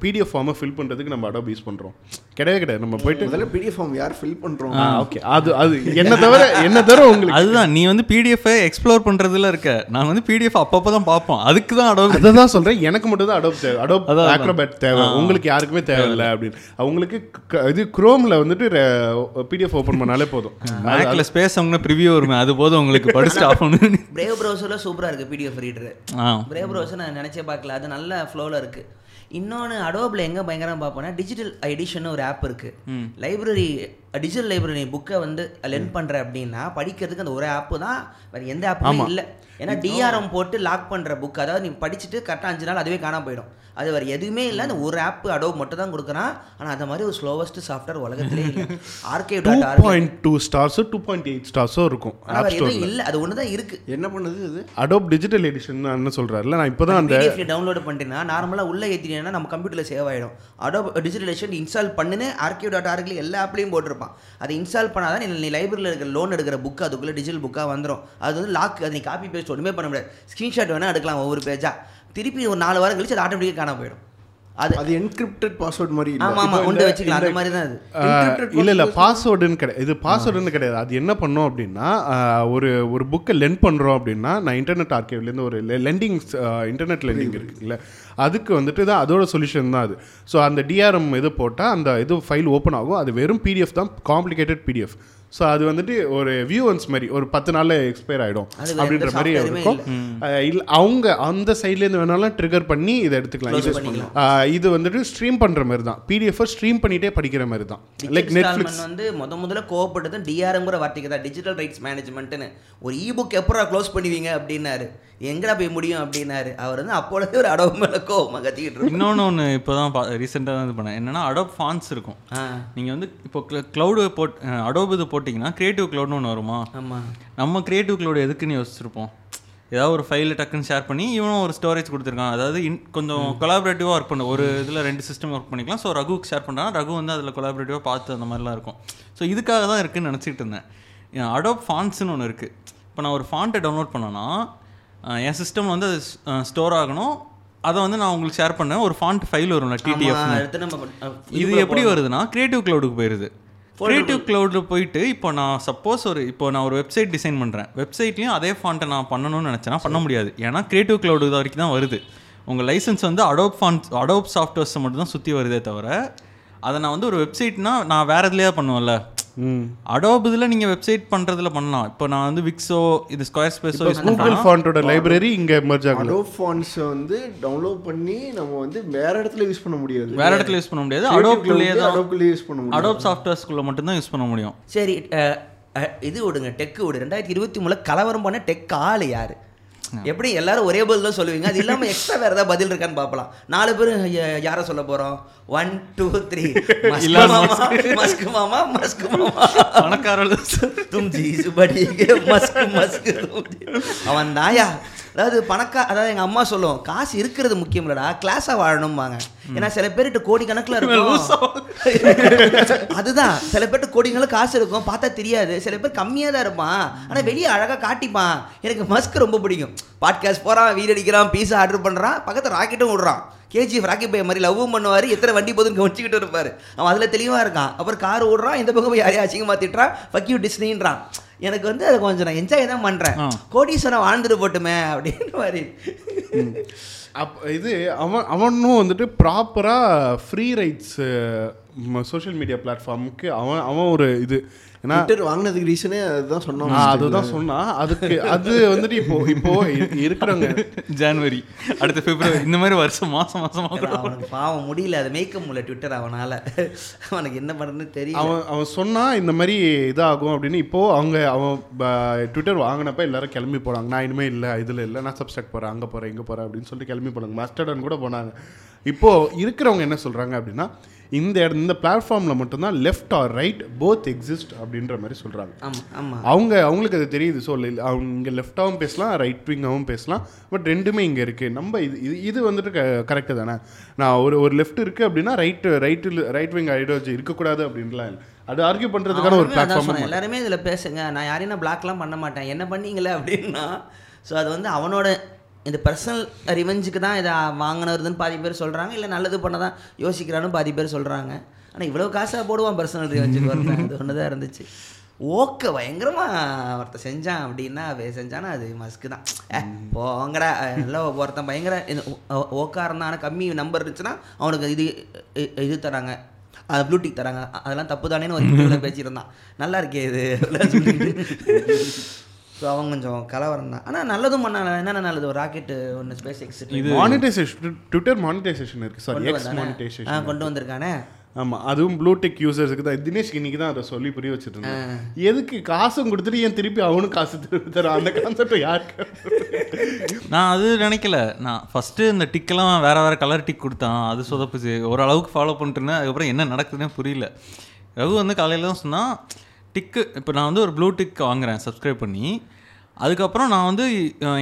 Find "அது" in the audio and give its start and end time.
5.36-5.48, 5.62-5.74, 22.44-22.54, 27.80-27.94, 43.80-43.88, 53.10-53.20, 54.50-54.62, 68.18-68.34, 68.76-68.90, 73.14-73.36, 74.62-74.74, 74.80-74.90, 77.66-77.76, 80.82-80.98, 89.88-89.96, 93.02-93.12, 95.52-95.62, 145.90-146.00, 191.50-191.60, 248.30-248.52, 276.98-277.08, 288.52-288.62, 294.40-294.48, 303.84-303.98, 308.56-308.66, 316.72-316.82, 340.54-340.66, 344.12-344.24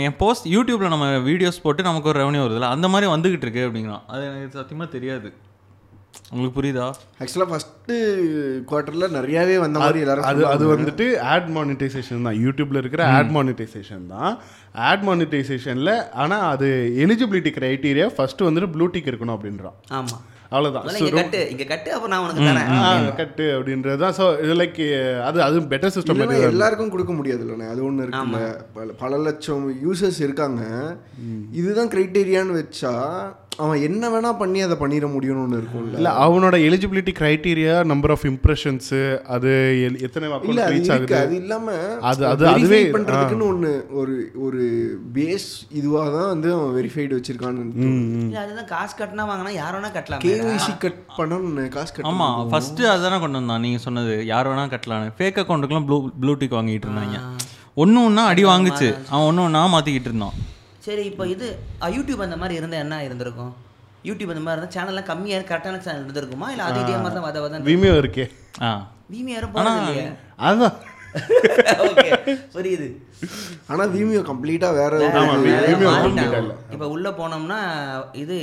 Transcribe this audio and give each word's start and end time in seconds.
என் 0.06 0.16
போஸ்ட் 0.22 0.46
யூடியூப்பில் 0.54 0.94
நம்ம 0.94 1.08
வீடியோஸ் 1.26 1.64
போட்டு 1.64 1.82
நமக்கு 1.88 2.10
ஒரு 2.12 2.20
ரெவன்யூ 2.22 2.44
வருதுல்ல 2.44 2.70
அந்த 2.76 2.86
மாதிரி 2.92 3.08
வந்துகிட்டு 3.12 3.46
இருக்கு 3.46 3.66
அப்படிங்கிறான். 3.66 4.06
அது 4.12 4.22
எனக்கு 4.30 4.58
சத்தியமாக 4.60 4.90
தெரியாது. 4.96 5.28
உங்களுக்கு 6.30 6.56
புரியுதா? 6.58 6.86
ஆக்சுவலாக 7.22 7.50
ஃபஸ்ட்டு 7.50 7.94
குவார்ட்டரில் 8.70 9.14
நிறையாவே 9.16 9.56
வந்த 9.64 9.78
மாதிரி 9.82 10.02
எல்லாரும் 10.04 10.26
அது 10.30 10.42
அது. 10.52 10.64
வந்துட்டு 10.72 11.06
ஆட் 11.34 11.50
மானிட்டைசேஷன் 11.56 12.26
தான். 12.28 12.38
யூடியூப்ல 12.44 12.80
இருக்கிற 12.82 13.04
ஆட் 13.18 13.32
மானிட்டைசேஷன் 13.36 14.06
தான். 14.14 14.32
ஆட் 14.88 15.04
மானிட்டைசேஷன்ல 15.08 15.92
ஆனா 16.24 16.38
அது 16.54 16.68
எலிஜிபிலிட்டி 17.04 17.52
கிரைட்டீரியா 17.58 18.08
ஃபர்ஸ்ட் 18.16 18.44
வந்துட்டு 18.48 18.70
ப்ளூ 18.74 18.88
டிக் 18.96 19.10
இருக்கணும் 19.12 19.36
அப்படின்றான். 19.36 19.78
ஆமாம் 19.98 20.22
அவ்வளவுதான். 20.52 20.86
இங்கே 20.98 21.10
கட்டு 21.18 21.40
இங்கே 21.52 21.64
கட்டு 21.72 21.90
அப்போ 21.94 22.08
நான் 22.12 22.22
உனக்கு 22.26 22.44
தரேன். 22.48 23.08
கட்டு 23.20 23.46
அப்படின்றது 23.56 23.98
தான். 24.02 24.14
ஸோ 24.18 24.26
இது 24.44 24.54
லைக் 24.60 24.80
அது 25.28 25.38
அது 25.46 25.64
பெட்டர் 25.72 25.94
சிஸ்டம் 25.96 26.22
எல்லாருக்கும் 26.52 26.92
கொடுக்க 26.94 27.14
முடியாது 27.18 27.44
இல்லைண்ணே. 27.46 27.68
அது 27.74 27.80
ஒன்று 27.88 28.04
இருக்குல்ல. 28.06 28.40
பல 28.78 28.96
பல 29.02 29.18
லட்சம் 29.26 29.66
யூசர்ஸ் 29.84 30.20
இருக்காங்க. 30.26 30.62
இதுதான் 31.60 31.92
கிரைட்டீரியான்னு 31.94 32.58
வச்சா 32.60 32.94
அவன் 33.58 33.82
என்ன 33.82 34.08
வேணா 34.08 34.30
பண்ணி 34.38 34.60
அதை 34.60 34.76
பண்ணிட 34.76 35.06
முடியும்னு 35.12 35.42
ஒன்று 35.42 35.58
இருக்கும்ல. 35.58 35.94
இல்ல 35.94 36.10
அவனோட 36.24 36.56
eligibility 36.66 37.12
criteria 37.14 37.74
number 37.84 38.10
of 38.10 38.24
impressions 38.26 38.90
அது 39.28 39.50
எத்தனை 40.02 40.26
இல்ல 40.44 40.60
அது 40.62 40.74
ரீச் 40.74 40.90
ஆகுது? 40.90 41.16
அது 41.18 41.34
இல்லாம 41.36 41.66
அது- 42.10 42.26
அது 42.26 42.44
அதுவே, 42.50 42.80
பண்றதுக்குன்னு 42.92 43.48
ஒண்ணு 43.48 43.70
ஒரு 43.94 44.14
ஒரு 44.40 44.62
பேஸ் 45.14 45.48
இதுவா 45.72 46.02
தான் 46.08 46.28
வந்து 46.28 46.50
அவன் 46.52 46.74
வெரிஃபைடு 46.78 47.16
வச்சிருக்கான்னு 47.16 47.64
இல்ல 48.22 48.38
அதுதான் 48.40 48.68
காசு 48.68 48.94
கட்டினா 48.98 49.26
வாங்கினா 49.28 49.54
யார் 49.56 49.76
வேணா 49.76 49.90
கட்டலாம் 49.92 50.24
கேஒய்சி 50.24 50.74
கட் 50.78 51.00
பண்ணணும்னு 51.16 51.66
காசு 51.70 51.92
கட்ட 51.92 52.10
ஆமா 52.10 52.28
ஃபர்ஸ்ட் 52.50 52.82
அதுதானே 52.88 53.18
கொண்டு 53.18 53.38
வந்தான். 53.38 53.60
நீங்க 53.60 53.78
சொன்னது 53.78 54.14
யார் 54.26 54.48
வேணா 54.48 54.66
கட்டலான்னு 54.70 55.16
ஃபேக் 55.18 55.40
அக்கௌண்ட்டுக்குலாம் 55.42 55.88
ப்ளூ 55.88 55.98
ப்ளூடிக் 56.20 56.56
வாங்கிட்டு 56.56 56.88
இருந்தாங்க. 56.88 57.18
ஒன்று 57.76 58.04
ஒன்றா 58.04 58.22
அடி 58.26 58.44
வாங்குச்சு. 58.44 58.90
அவன் 59.08 59.26
ஒன்று 59.26 59.42
ஒன்றா 59.42 59.66
மாற்றிக்கிட்டு 59.68 60.10
இருந்தான். 60.10 60.36
சரி 60.88 61.02
இப்போ 61.10 61.24
இது 61.28 61.46
யூடியூப் 61.96 62.26
அந்த 62.26 62.36
மாதிரி 62.36 62.54
இருந்தால் 62.54 62.84
என்ன 62.84 63.00
இருந்திருக்கும்? 63.04 63.50
யூடியூப் 64.04 64.30
அந்த 64.32 64.42
மாதிரி 64.42 64.56
இருந்தால் 64.56 64.76
சேனல்லாம் 64.76 65.08
கம்மியாக 65.10 65.48
கரெக்டான 65.48 65.80
சேனல் 65.80 66.04
இருந்திருக்குமா? 66.04 66.46
இல்லை 66.50 66.66
அது 66.68 66.78
இதே 66.84 66.94
மாதிரி 66.96 67.16
தான் 67.16 67.26
வத 67.26 67.40
வதன் 67.40 67.66
விமியோ 67.70 67.94
இருக்கே. 68.02 68.26
ஆ. 68.62 68.70
வீமி 69.10 69.32
யாரும் 69.34 69.52
போகிறது 69.54 69.82
இல்லையா. 69.82 70.12
அதுதான் 70.40 70.76
ஓகே 71.84 72.08
புரியுது. 72.54 72.86
ஆனா 73.68 73.84
வீமியோ 73.94 74.20
கம்ப்ளீட்டா 74.28 74.68
வேற. 74.74 74.92
இப்ப 76.74 76.88
உள்ள 76.88 77.08
போனோம்னா 77.20 77.60
இது 78.14 78.36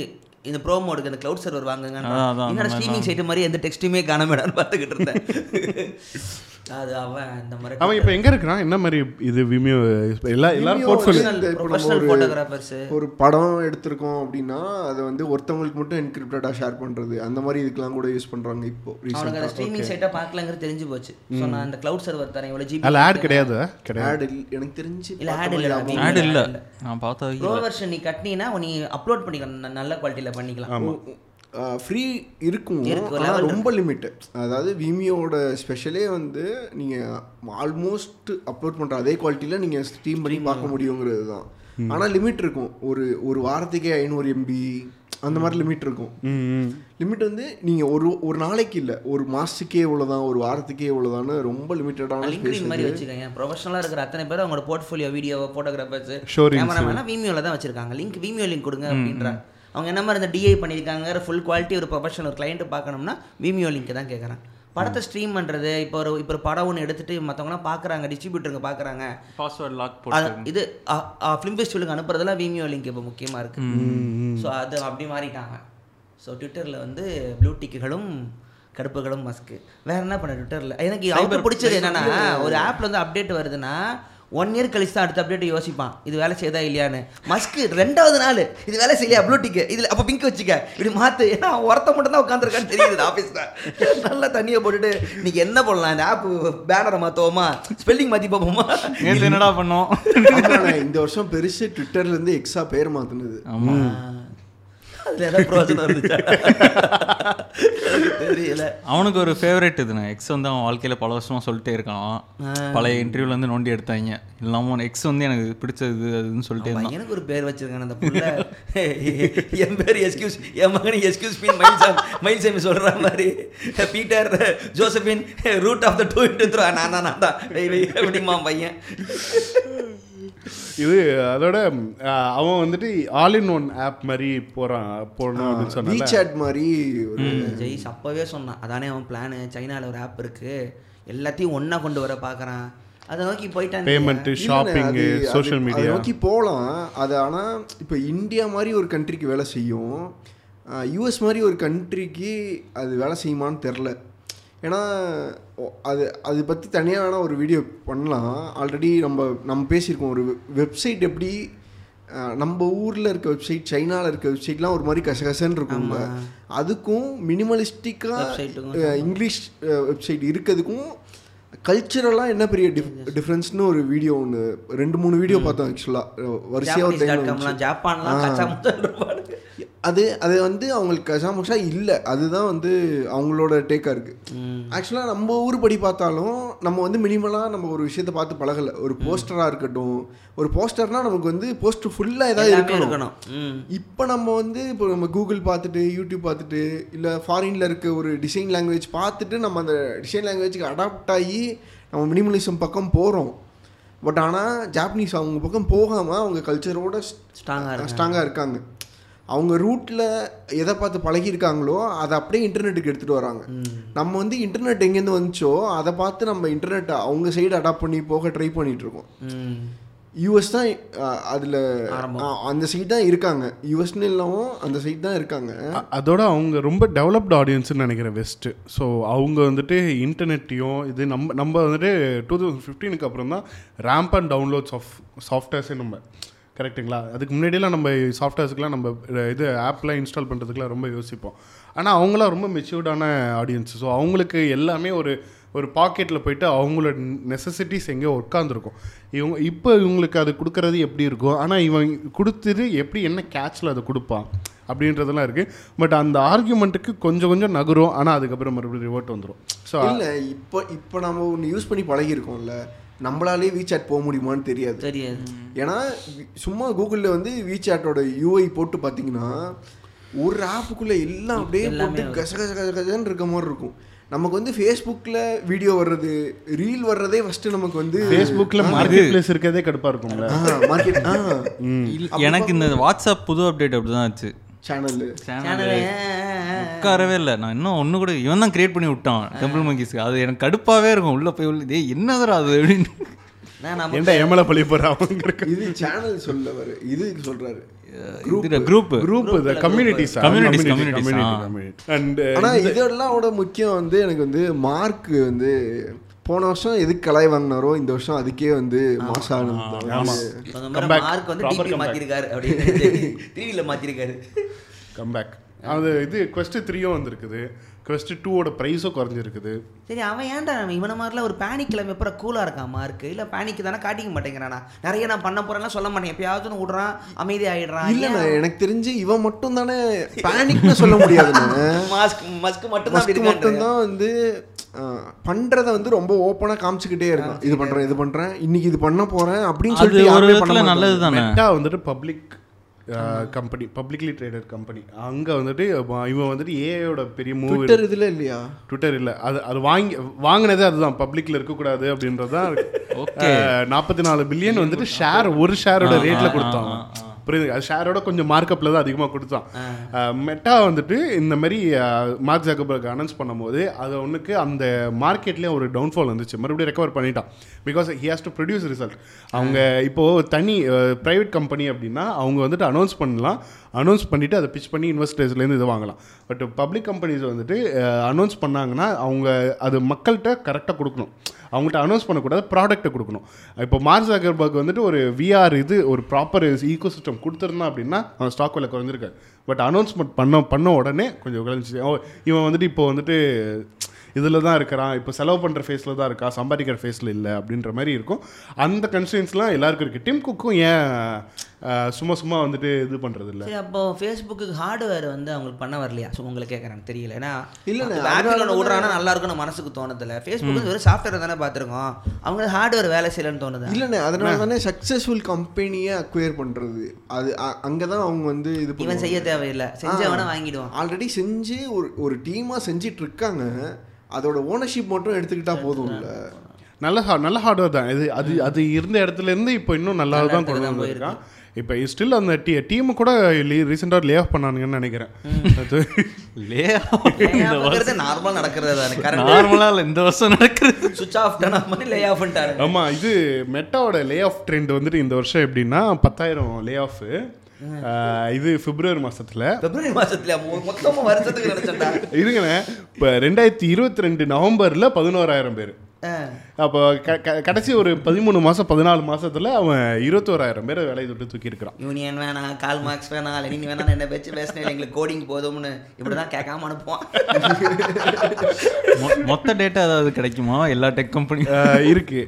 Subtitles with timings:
[0.46, 4.56] இந்த ப்ரோ மோடுக்கு அந்த கிளவுட் சர்வர் வாங்குங்க என்னோட அந்த ஸ்ட்ரீமிங் சைட் மாதிரி எந்த டெக்ஸ்ட்டுமே காணாமடான்னு
[4.56, 5.22] பார்த்துக்கிட்டு இருந்தேன்.
[6.76, 8.58] அது அவன் இந்த மாதிரி அவன் இப்போ எங்க இருக்கிறான்?
[8.58, 9.76] என்ன மாதிரி இது விமியோ
[10.28, 10.88] எல்லா எல்லாரும்
[12.96, 17.14] ஒரு படம் எடுத்திருக்கோம் அப்படின்னா அதை வந்து ஒருத்தவங்களுக்கு மட்டும் என்கிரிப்டடா ஷேர் பண்றது.
[17.20, 21.12] அந்த மாதிரி இதுக்கெல்லாம் கூட யூஸ் பண்றாங்க இப்போ அவனுக்கு அந்த ஸ்ட்ரீமிங் சைட்டை பார்க்கலங்கிறது தெரிஞ்சு போச்சு.
[21.32, 22.50] ஸோ நான் அந்த கிளவுட் சர்வர் தரேன்.
[22.50, 24.08] இவ்வளோ ஜிபி அதில் ஆட் கிடையாது கிடையாது.
[24.10, 24.24] ஆட்
[24.56, 25.72] எனக்கு தெரிஞ்சு இல்ல ஆட் இல்ல
[26.04, 26.44] ஆட் இல்லை.
[26.82, 30.98] நான் பார்த்த ப்ரோ வெர்ஷன் நீ கட்டினீங்கன்னா நீ அப்லோட் பண்ணிக்கலாம் ந- நல்ல குவாலிட்டியில் பண்ணிக்கலாம்.
[31.84, 32.02] ஃப்ரீ
[32.48, 32.80] இருக்கும்.
[33.52, 34.06] ரொம்ப லிமிட்
[34.44, 36.44] அதாவது விமியோட ஸ்பெஷலே வந்து
[36.80, 36.96] நீங்க
[37.62, 41.46] ஆல்மோஸ்ட் அப்லோட் பண்ற அதே குவாலிட்டியில நீங்க ஸ்ட்ரீம் பண்ணி பார்க்க முடியுங்கிறது தான்
[41.94, 42.70] ஆனா லிமிட் இருக்கும்.
[42.90, 44.60] ஒரு ஒரு வாரத்துக்கே ஐநூறு எம்பி
[45.26, 46.12] அந்த மாதிரி லிமிட் இருக்கும்.
[47.00, 52.30] லிமிட் வந்து நீங்க ஒரு ஒரு நாளைக்கு இல்ல ஒரு மாசத்துக்கே இவ்வளவுதான் ஒரு வாரத்துக்கே இவ்வளவுதான்னு ரொம்ப லிமிட்டடான
[52.34, 53.28] லிங்க்டின் மாதிரி வச்சுக்கோங்க.
[53.36, 56.14] ப்ரொஃபஷனலாக இருக்கிற அத்தனை பேர் அவங்களோட போர்ட்ஃபோலியோ வீடியோ ஃபோட்டோகிராஃபர்ஸ்.
[56.60, 57.94] கேமராமேனா விமியோல தான் வச்சிருக்காங்க.
[58.02, 59.42] லிங்க் விமியோ லிங்க் கொடுங்க அப்படின்றாங்க
[59.76, 63.14] அவங்க என்ன மாதிரி இந்த டிஐ பண்ணியிருக்காங்க ஃபுல் குவாலிட்டி ஒரு ப்ரொஃபஷனல் ஒரு கிளைண்ட் பார்க்கணும்னா
[63.44, 64.42] விமியோ லிங்க் தான் கேட்குறேன்
[64.76, 69.04] படத்தை ஸ்ட்ரீம் பண்ணுறது இப்போ ஒரு இப்போ ஒரு படம் ஒன்று எடுத்துட்டு மற்றவங்களாம் பார்க்குறாங்க டிஸ்ட்ரிபியூட்டருங்க பார்க்குறாங்க.
[69.38, 70.48] பாஸ்வேர்ட் லாக் போட்டு.
[70.50, 70.62] இது
[71.42, 73.86] ஃபிலிம் ஃபெஸ்டிவலுக்கு அனுப்புறதெல்லாம் விமியோ லிங்க் இப்போ முக்கியமாக இருக்குது
[74.42, 75.56] ஸோ அது அப்படி மாறிட்டாங்க.
[76.24, 77.04] ஸோ ட்விட்டரில் வந்து
[77.40, 78.08] ப்ளூ டிக்குகளும்
[78.78, 79.56] கருப்புகளும் மஸ்க்கு
[79.88, 82.04] வேற என்ன பண்ண ட்விட்டரில் எனக்கு அவங்க பிடிச்சது என்னன்னா
[82.46, 83.74] ஒரு ஆப்பில் வந்து அப்டேட் வருதுன்னா
[84.40, 85.92] ஒன் இயர் கழிச்சு தான் அடுத்த அப்டேட் யோசிப்பான்.
[86.08, 87.00] இது வேலை செய்தா இல்லையான்னு.
[87.30, 88.40] மஸ்க்கு ரெண்டாவது நாள்.
[88.68, 90.54] இது வேலை செய்யலையா ப்ளூ டிக்கு இதில் அப்போ பிங்க் வச்சுக்க.
[90.74, 95.94] இப்படி மாற்று ஏன்னா ஒருத்த மட்டும் தான் உட்காந்துருக்கான்னு தெரியுது ஆஃபீஸில் நல்லா தண்ணியை போட்டுட்டு இன்னைக்கு என்ன பண்ணலாம்?
[95.96, 96.26] இந்த ஆப்
[96.70, 97.46] பேனரை மாற்றுவோமா
[97.82, 98.66] ஸ்பெல்லிங் மாற்றி பார்ப்போமா?
[99.26, 99.88] என்னடா பண்ணோம்?
[100.84, 103.38] இந்த வருஷம் பெருசு ட்விட்டர்ல இருந்து எக்ஸா பேர் மாத்துனது.
[103.56, 103.76] ஆமா.
[105.08, 105.38] அதுல
[105.86, 106.18] இருந்துச்சா?
[107.94, 108.64] எனக்கு தெரியல.
[108.94, 110.04] அவனுக்கு ஒரு ஃபேவரட் இதுண்ணே.
[110.08, 112.72] எக்ஸ் வந்து அவன் வாழ்க்கையில பல வருஷமா சொல்லிட்டே இருக்கான்.
[112.72, 114.18] பழைய இன்டர்வியூல இருந்து நோண்டி எடுத்தாங்க.
[114.42, 116.92] இல்லாம எக்ஸ் வந்து எனக்கு பிடிச்சது அதுன்னு சொல்லிட்டே இருந்தான்.
[116.92, 118.22] பையனுக்கு ஒரு பேர் வச்சிருக்கான அந்த புள்ள.
[119.64, 123.28] என் பேர் எஸ்கியூஸ் என் மகனை எஸ்கியூஸ் மீன் மயில்சாமி மயில்சாமி சொல்ற மாதிரி.
[123.92, 124.30] Peter
[124.80, 125.24] Josephine
[125.60, 127.36] root of the two into நான் தான் நான் தான்.
[127.50, 128.76] அப்படிமா பையன்?
[130.84, 130.96] இது
[131.34, 131.56] அதோட
[132.38, 132.90] அவன் வந்துட்டு
[133.22, 135.94] ஆல் இன் ஒன் ஆப் மாதிரி போறான் போடணும் அப்படின்னு சொன்னால.
[135.94, 136.66] வீசாட் மாதிரி
[137.12, 137.28] ஒரு
[137.60, 138.60] ஜெய்ஸ் அப்பவே சொன்னான்.
[138.66, 140.56] அதானே அவன் பிளானு சைனால ஒரு ஆப் இருக்கு.
[141.14, 142.66] எல்லாத்தையும் ஒண்ணா கொண்டு வர பார்க்கறான்
[143.12, 144.96] அதை நோக்கி போயிட்டான் பேமெண்ட் இல்லைண்ணே, ஷாப்பிங்
[145.32, 146.70] சோஷியல் மீடியா நோக்கி போகலாம்
[147.02, 150.00] அது ஆனால் இப்போ இந்தியா மாதிரி ஒரு கண்ட்ரிக்கு வேலை செய்யும்.
[150.94, 152.32] யூஎஸ் மாதிரி ஒரு கண்ட்ரிக்கு
[152.80, 153.90] அது வேலை செய்யுமான்னு தெரில.
[154.66, 154.80] ஏன்னா
[155.82, 158.34] அது அது பற்றி தனியாக வேணால் ஒரு வீடியோ பண்ணலாம்.
[158.60, 160.14] ஆல்ரெடி நம்ம நம்ம பேசியிருக்கோம்.
[160.16, 160.24] ஒரு
[160.56, 161.30] வெப்சைட் எப்படி
[162.36, 165.98] நம்ம ஊரில் இருக்க வெப்சைட் சைனாவில் இருக்க வெப்சைட்லாம் ஒரு மாதிரி கசகசன்னு இருக்கும்ல
[166.58, 169.40] அதுக்கும் மினிமலிஸ்டிக்காக இங்கிலீஷ்
[169.90, 170.86] வெப்சைட் இருக்கிறதுக்கும்
[171.68, 176.98] கல்ச்சரலாக என்ன பெரிய டிஃப் டிஃப்ரென்ஸ்னு ஒரு வீடியோ ஒன்று ரெண்டு மூணு வீடியோ பார்த்தோம் ஆக்சுவலாக வரிசையாக ஒரு
[176.98, 178.22] டைம் ஜப்பான்லாம்
[179.88, 181.96] அது அது வந்து அவங்களுக்கு கசாமுஷா இல்லை.
[182.12, 182.70] அதுதான் வந்து
[183.16, 184.18] அவங்களோட டேக்காக இருக்குது
[184.76, 188.72] ஆக்சுவலாக நம்ம ஊர் படி பார்த்தாலும் நம்ம வந்து மினிமலாக நம்ம ஒரு விஷயத்தை பார்த்து பழகலை.
[188.84, 189.98] ஒரு போஸ்டராக இருக்கட்டும்.
[190.40, 193.14] ஒரு போஸ்டர்னா நமக்கு வந்து போஸ்டர் ஃபுல்லாக ஏதாவது இருக்கணும்.
[193.78, 196.62] இப்போ நம்ம வந்து இப்போ நம்ம கூகுள் பார்த்துட்டு யூடியூப் பார்த்துட்டு
[196.98, 201.42] இல்லை ஃபாரினில் இருக்க ஒரு டிசைன் லாங்குவேஜ் பார்த்துட்டு நம்ம அந்த டிசைன் லாங்குவேஜ்க்கு அடாப்ட் ஆகி
[201.90, 203.32] நம்ம மினிமலிசம் பக்கம் போகிறோம்
[204.06, 206.96] பட் ஆனால் ஜாப்பனீஸ் அவங்க பக்கம் போகாமல் அவங்க கல்ச்சரோட
[207.40, 208.58] ஸ்ட்ராங்காக ஸ்ட்ராங்காக இருக்காங்க.
[209.34, 210.04] அவங்க ரூட்டில்
[210.62, 213.42] எதை பார்த்து பழகியிருக்காங்களோ அதை அப்படியே இன்டர்நெட்டுக்கு எடுத்துகிட்டு வராங்க.
[213.98, 218.48] நம்ம வந்து இன்டர்நெட் எங்கேருந்து வந்துச்சோ அதை பார்த்து நம்ம இன்டர்நெட்டை அவங்க சைடு அடாப்ட் பண்ணி போக ட்ரை
[218.58, 219.08] பண்ணிட்டு இருக்கோம்.
[219.32, 219.58] ம்
[220.14, 220.68] யூஎஸ் தான்
[221.32, 221.56] அதில்.
[222.50, 223.44] அந்த சைட் தான் இருக்காங்க.
[223.70, 225.50] யூஎஸ்னு இல்லாமல் அந்த சைட் தான் இருக்காங்க.
[225.98, 231.90] அதோட அவங்க ரொம்ப டெவலப்டு ஆடியன்ஸ்னு நினைக்கிறேன் வெஸ்ட்டு ஸோ அவங்க வந்துட்டு இன்டர்நெட்டையும் இது நம்ம நம்ம வந்துட்டு
[232.30, 233.44] டூ தௌசண்ட் ஃபிஃப்டீனுக்கு அப்புறம் தான்
[233.88, 234.90] ரேம்ப் அண்ட் டவுன்லோட்ஸ் ஆஃப்
[235.30, 236.00] சாஃப்ட்வேர்ஸே நம்ம
[236.56, 237.00] கரெக்ட்டுங்களா?
[237.14, 237.88] அதுக்கு முன்னாடியெல்லாம் நம்ம
[238.18, 238.92] சாஃப்ட்வேர்ஸ்க்குலாம் நம்ம
[239.30, 241.34] இது ஆப்லாம் இன்ஸ்டால் பண்ணுறதுக்குலாம் ரொம்ப யோசிப்போம்.
[241.76, 243.04] ஆனால் அவங்களாம் ரொம்ப மெச்சூர்டான
[243.40, 245.12] ஆடியன்ஸ் ஸோ அவங்களுக்கு எல்லாமே ஒரு
[245.54, 246.94] ஒரு பாக்கெட்டில் போயிட்டு அவங்களோட
[247.32, 248.76] நெசசிட்டிஸ் எங்கேயோ உட்காந்துருக்கும்
[249.10, 251.86] இவங்க இப்போ இவங்களுக்கு அது கொடுக்கறது எப்படி இருக்கும் ஆனால் இவன்
[252.18, 254.26] கொடுத்துட்டு எப்படி என்ன கேட்சில் அதை கொடுப்பான்
[254.68, 259.40] அப்படின்றதெல்லாம் இருக்குது பட் அந்த ஆர்கியூமெண்ட்டுக்கு கொஞ்சம் கொஞ்சம் நகரும் ஆனால் அதுக்கப்புறம் மறுபடியும் ரிவர்ட் வந்துடும்
[259.72, 262.56] ஸோ இல்லை இப்போ இப்போ நம்ம ஒன்று யூஸ் பண்ணி பழகிருக்கோம்ல
[263.04, 264.78] நம்மளாலே வீசாட் போக முடியுமான்னு தெரியாது.
[264.84, 265.18] தெரியாது.
[265.62, 265.76] ஏன்னா
[266.44, 269.28] சும்மா கூகுளில் வந்து வீசாட்டோட யூஐ போட்டு பார்த்தீங்கன்னா
[270.24, 273.74] ஒரு ஆப்புக்குள்ள எல்லாம் அப்படியே போட்டு கச கச கச கசன்னு இருக்க மாதிரி இருக்கும்.
[274.14, 276.12] நமக்கு வந்து ஃபேஸ்புக்கில் வீடியோ வர்றது
[276.60, 280.26] ரீல் வர்றதே ஃபர்ஸ்ட் நமக்கு வந்து ஃபேஸ்புக்கில் மார்க்கெட் பிளேஸ் இருக்கிறதே கடுப்பாக இருக்கும்ல.
[280.72, 280.98] மார்க்கெட்
[282.28, 284.30] எனக்கு இந்த வாட்ஸ்அப் புது அப்டேட் அப்படிதான் ஆச்சு.
[284.68, 285.60] சேனல் சேனல்
[286.76, 287.36] உட்காரவே இல்லை.
[287.36, 291.12] நான் இன்னும் ஒன்று கூட இவன் தான் கிரியேட் பண்ணி விட்டான் டெம்பிள் மங்கிஸ்க்கு அது எனக்கு கடுப்பாவே இருக்கும்.
[291.12, 292.62] உள்ள போய் உள்ள டேய் என்னதுடா அது?
[292.62, 292.84] அப்படின்னு.
[293.62, 294.64] எமல பழி
[295.46, 297.60] இது சேனல் சொல்ல வர இது சொல்றாரு.
[298.42, 299.30] இது குரூப் குரூப்
[299.64, 300.14] கம்யூனிட்டிஸ்.
[301.86, 305.52] அண்ட் ஆனா முக்கியம் வந்து எனக்கு வந்து மார்க் வந்து
[306.22, 309.54] போன வருஷம் எதுக்கு கலாய் வாங்கினாரோ இந்த வருஷம் அதுக்கே வந்து மாசம்
[310.88, 313.16] மார்க் வந்து டிபி மாத்திருக்காரு அப்படின்னு.
[313.34, 314.14] டிவியில மாத்திருக்காரு.
[314.96, 315.32] கம்பேக்
[315.74, 317.40] அது இது quest த்ரீயும் வந்திருக்குது.
[317.86, 319.52] quest டூவோட ப்ரைஸும் குறைஞ்சிருக்குது.
[319.88, 323.04] சரி அவன் ஏன்டா நம்ம இவனை மாதிரிலாம் ஒரு பேனிக் கிளம்பி அப்புறம் கூலாக இருக்கான் மார்க்?
[323.12, 324.58] இல்லை பேனிக் தானே காட்டிக்க மாட்டேங்கிறானா?
[324.86, 326.14] நிறைய நான் பண்ண போறேன்னா சொல்ல மாட்டேன்.
[326.14, 329.78] எப்பயாவது விடுறான் அமைதி ஆயிடுறான் இல்லண்ணா எனக்கு தெரிஞ்சு இவன் மட்டும் தானே
[330.28, 331.68] பேனிக்னு சொல்ல முடியாதுண்ணே.
[331.94, 334.10] மாஸ்க் மஸ்க் மட்டும் தான் மட்டும்தான் வந்து
[335.28, 339.78] பண்றத வந்து ரொம்ப ஓப்பனா காமிச்சுக்கிட்டே இருக்கும் இது பண்றேன் இது பண்றேன் இன்னைக்கு இது பண்ண போறேன் அப்படின்னு
[340.42, 340.72] மாட்டாங்க.
[340.72, 342.34] நல்லது தானே மெட்டா வந்துட்டு public
[343.32, 345.64] company publicly traded company அங்கே வந்துட்டு
[346.10, 348.38] இவன் வந்துட்டு ஏஐயோட பெரிய மூவ் ட்விட்டர் இதுல இல்லையா?
[348.68, 349.14] ட்விட்டர் இல்லை.
[349.20, 350.98] அது அது வாங்கி வாங்கினதே அதுதான்.
[351.00, 352.54] பப்ளிக்ல இருக்கக்கூடாது அப்படின்றது தான்
[353.72, 356.70] நாற்பத்தி நாலு பில்லியன் வந்துட்டு ஷேர் ஒரு ஷேரோட ரேட்ல கொடுத்தான்
[357.26, 359.44] புரியுது அது ஷேரோட கொஞ்சம் மார்க்கப்பில் தான் அதிகமாக கொடுத்தான்
[360.28, 361.58] மெட்டா வந்துட்டு இந்த மாதிரி
[362.28, 364.64] மார்க் ஜாக்கபர்க் அனௌன்ஸ் பண்ணும்போது அது ஒன்றுக்கு அந்த
[365.04, 366.36] மார்க்கெட்லேயே ஒரு டவுன்ஃபால் வந்துச்சு.
[366.42, 367.28] மறுபடியும் ரெக்கவர் பண்ணிட்டான்.
[367.68, 368.96] Because he has to produce result
[369.36, 369.58] அவங்க
[369.88, 370.56] இப்போது தனி
[371.06, 373.38] ப்ரைவேட் கம்பெனி அப்படின்னா அவங்க வந்துட்டு அனௌன்ஸ் பண்ணலாம்.
[373.82, 375.98] அனௌன்ஸ் பண்ணிவிட்டு அதை பிச் பண்ணி இன்வெஸ்டர்ஸ்லேருந்து இது வாங்கலாம்.
[376.28, 377.56] பட் பப்ளிக் கம்பெனிஸ் வந்துட்டு
[378.10, 379.28] அனௌன்ஸ் பண்ணாங்கன்னா அவங்க
[379.68, 381.10] அது மக்கள்கிட்ட கரெக்டாக கொடுக்கணும்.
[381.52, 383.24] அவங்கள்ட்ட அனௌன்ஸ் பண்ணக்கூடாது ப்ராடக்ட்டை கொடுக்கணும்.
[383.66, 388.56] இப்போ மார்க் ஜாக்கர்பர்க் வந்துட்டு ஒரு விஆர் இது ஒரு ப்ராப்பர் ஈகோ சிஸ்டம் கொடுத்துருந்தான் அப்படின்னா அவன் ஸ்டாக்
[388.58, 389.14] விலை குறைஞ்சிருக்காரு.
[389.48, 391.78] பட் அனௌன்ஸ்மெண்ட் பண்ண பண்ண உடனே கொஞ்சம் குறைஞ்சிச்சு
[392.30, 393.18] இவன் வந்துட்டு இப்போ வந்துட்டு
[394.18, 398.20] இதில் தான் இருக்கிறான் இப்போ செலவு பண்ணுற ஃபேஸில் தான் இருக்கா சம்பாதிக்கிற ஃபேஸில் இல்லை அப்படின்ற மாதிரி இருக்கும்.
[398.64, 400.86] அந்த கன்ஸ்டன்ஸ்லாம் எல்லாருக்கும் இருக்குது டிம் குக்கும் ஏன்
[401.90, 406.10] சும்மா சும்மா வந்துட்டு இது பண்ணுறது இல்லை அப்போ ஃபேஸ்புக்கு ஹார்ட்வேர் வந்து அவங்களுக்கு பண்ண வரலையா?
[406.18, 407.12] ஸோ உங்களுக்கு கேட்குறேன் தெரியல.
[407.12, 410.20] ஏன்னா இல்லண்ணே, ஆப்பிள் ஒன்று விடுறாங்கன்னா நல்லா இருக்கும்னு மனசுக்கு தோணுதில்ல.
[410.24, 411.94] ஃபேஸ்புக் வெறும் சாஃப்ட்வேர் தானே பார்த்துருக்கோம்.
[412.20, 413.66] அவங்க ஹார்ட்வேர் வேலை செய்யலன்னு தோணுது?
[413.72, 416.90] இல்லண்ணே அதனால தானே சக்ஸஸ்ஃபுல் கம்பெனியை அக்வயர் பண்றது.
[417.06, 418.98] அது அ- அங்கதான் அவங்க வந்து இது இவன்.
[418.98, 419.66] செய்ய தேவையில்லை.
[419.66, 420.68] செஞ்சவன வாங்கிடுவான்.
[420.82, 423.42] ஆல்ரெடி செஞ்சு ஒரு ஒரு டீமாக செஞ்சிட்டு இருக்காங்க
[424.10, 426.32] அதோட ஓனர்ஷிப் மட்டும் எடுத்துக்கிட்டா போதும்ல.
[426.78, 427.88] நல்ல ஹா- நல்ல ஹார்ட்வேர் தான்.
[427.88, 431.16] இது அது அது இருந்த இடத்துல இருந்து இப்போ இன்னும் நல்லா நல்ல தான் கொண்டு தான் வந்திருக்கான்
[431.60, 433.10] இப்போ ஸ்டில் அந்த டீ டீம் கூட
[433.70, 435.10] ரீசெண்டாக லே ஆஃப் பண்ணானுங்கன்னு நினைக்கிறேன்.
[436.50, 436.64] லே
[438.02, 440.90] நார்மலாக நடக்கிறது தானே கரண்ட் நார்மலா இல்ல இந்த வருஷம் நடக்கிறது.
[440.98, 441.38] சுவிச் ஆஃப்
[441.72, 443.12] மாதிரி லே ஆஃப் பண்ணிட்டாரு ஆமா இது
[443.56, 447.02] மெட்டாவோட லே ஆஃப் ட்ரெண்ட் வந்துட்டு இந்த வருஷம் எப்படின்னா பத்தாயிரம் லே ஆஃப்
[448.38, 449.44] இது பிப்ரவரி மாசத்துல.
[449.62, 450.34] பிப்ரவரி மாசத்துல
[450.68, 451.88] மொத்தமா வருஷத்துக்கு நினைச்சேன்டா
[452.22, 452.56] இருங்கண்ணே
[452.94, 455.72] இப்போ ரெண்டாயிரத்தி இருபத்தி ரெண்டு நவம்பர்ல பதினோராயிரம் பேர்.
[456.56, 461.46] அப்போ க- க- கடைசி ஒரு பதிமூணு மாசம் பதினாலு மாசத்துல அவன் இருபத்தோராயிரம் பேரை வேலையை விட்டு தூக்கி
[461.46, 465.72] இருக்கிறான் யூனியன் வேணாம் கால் மார்க்ஸ் வேணாம் லெனின் வேணாம் என்ன பேச்சு பேசினேன் எங்களுக்கு கோடிங் போதும்னு.
[465.98, 467.04] இப்படிதான் கேட்காம அனுப்புவான்.
[469.24, 470.66] மொத்த டேட்டா ஏதாவது கிடைக்குமா?
[470.66, 471.44] எல்லா டெக் கம்பெனி
[471.88, 472.20] இருக்கு.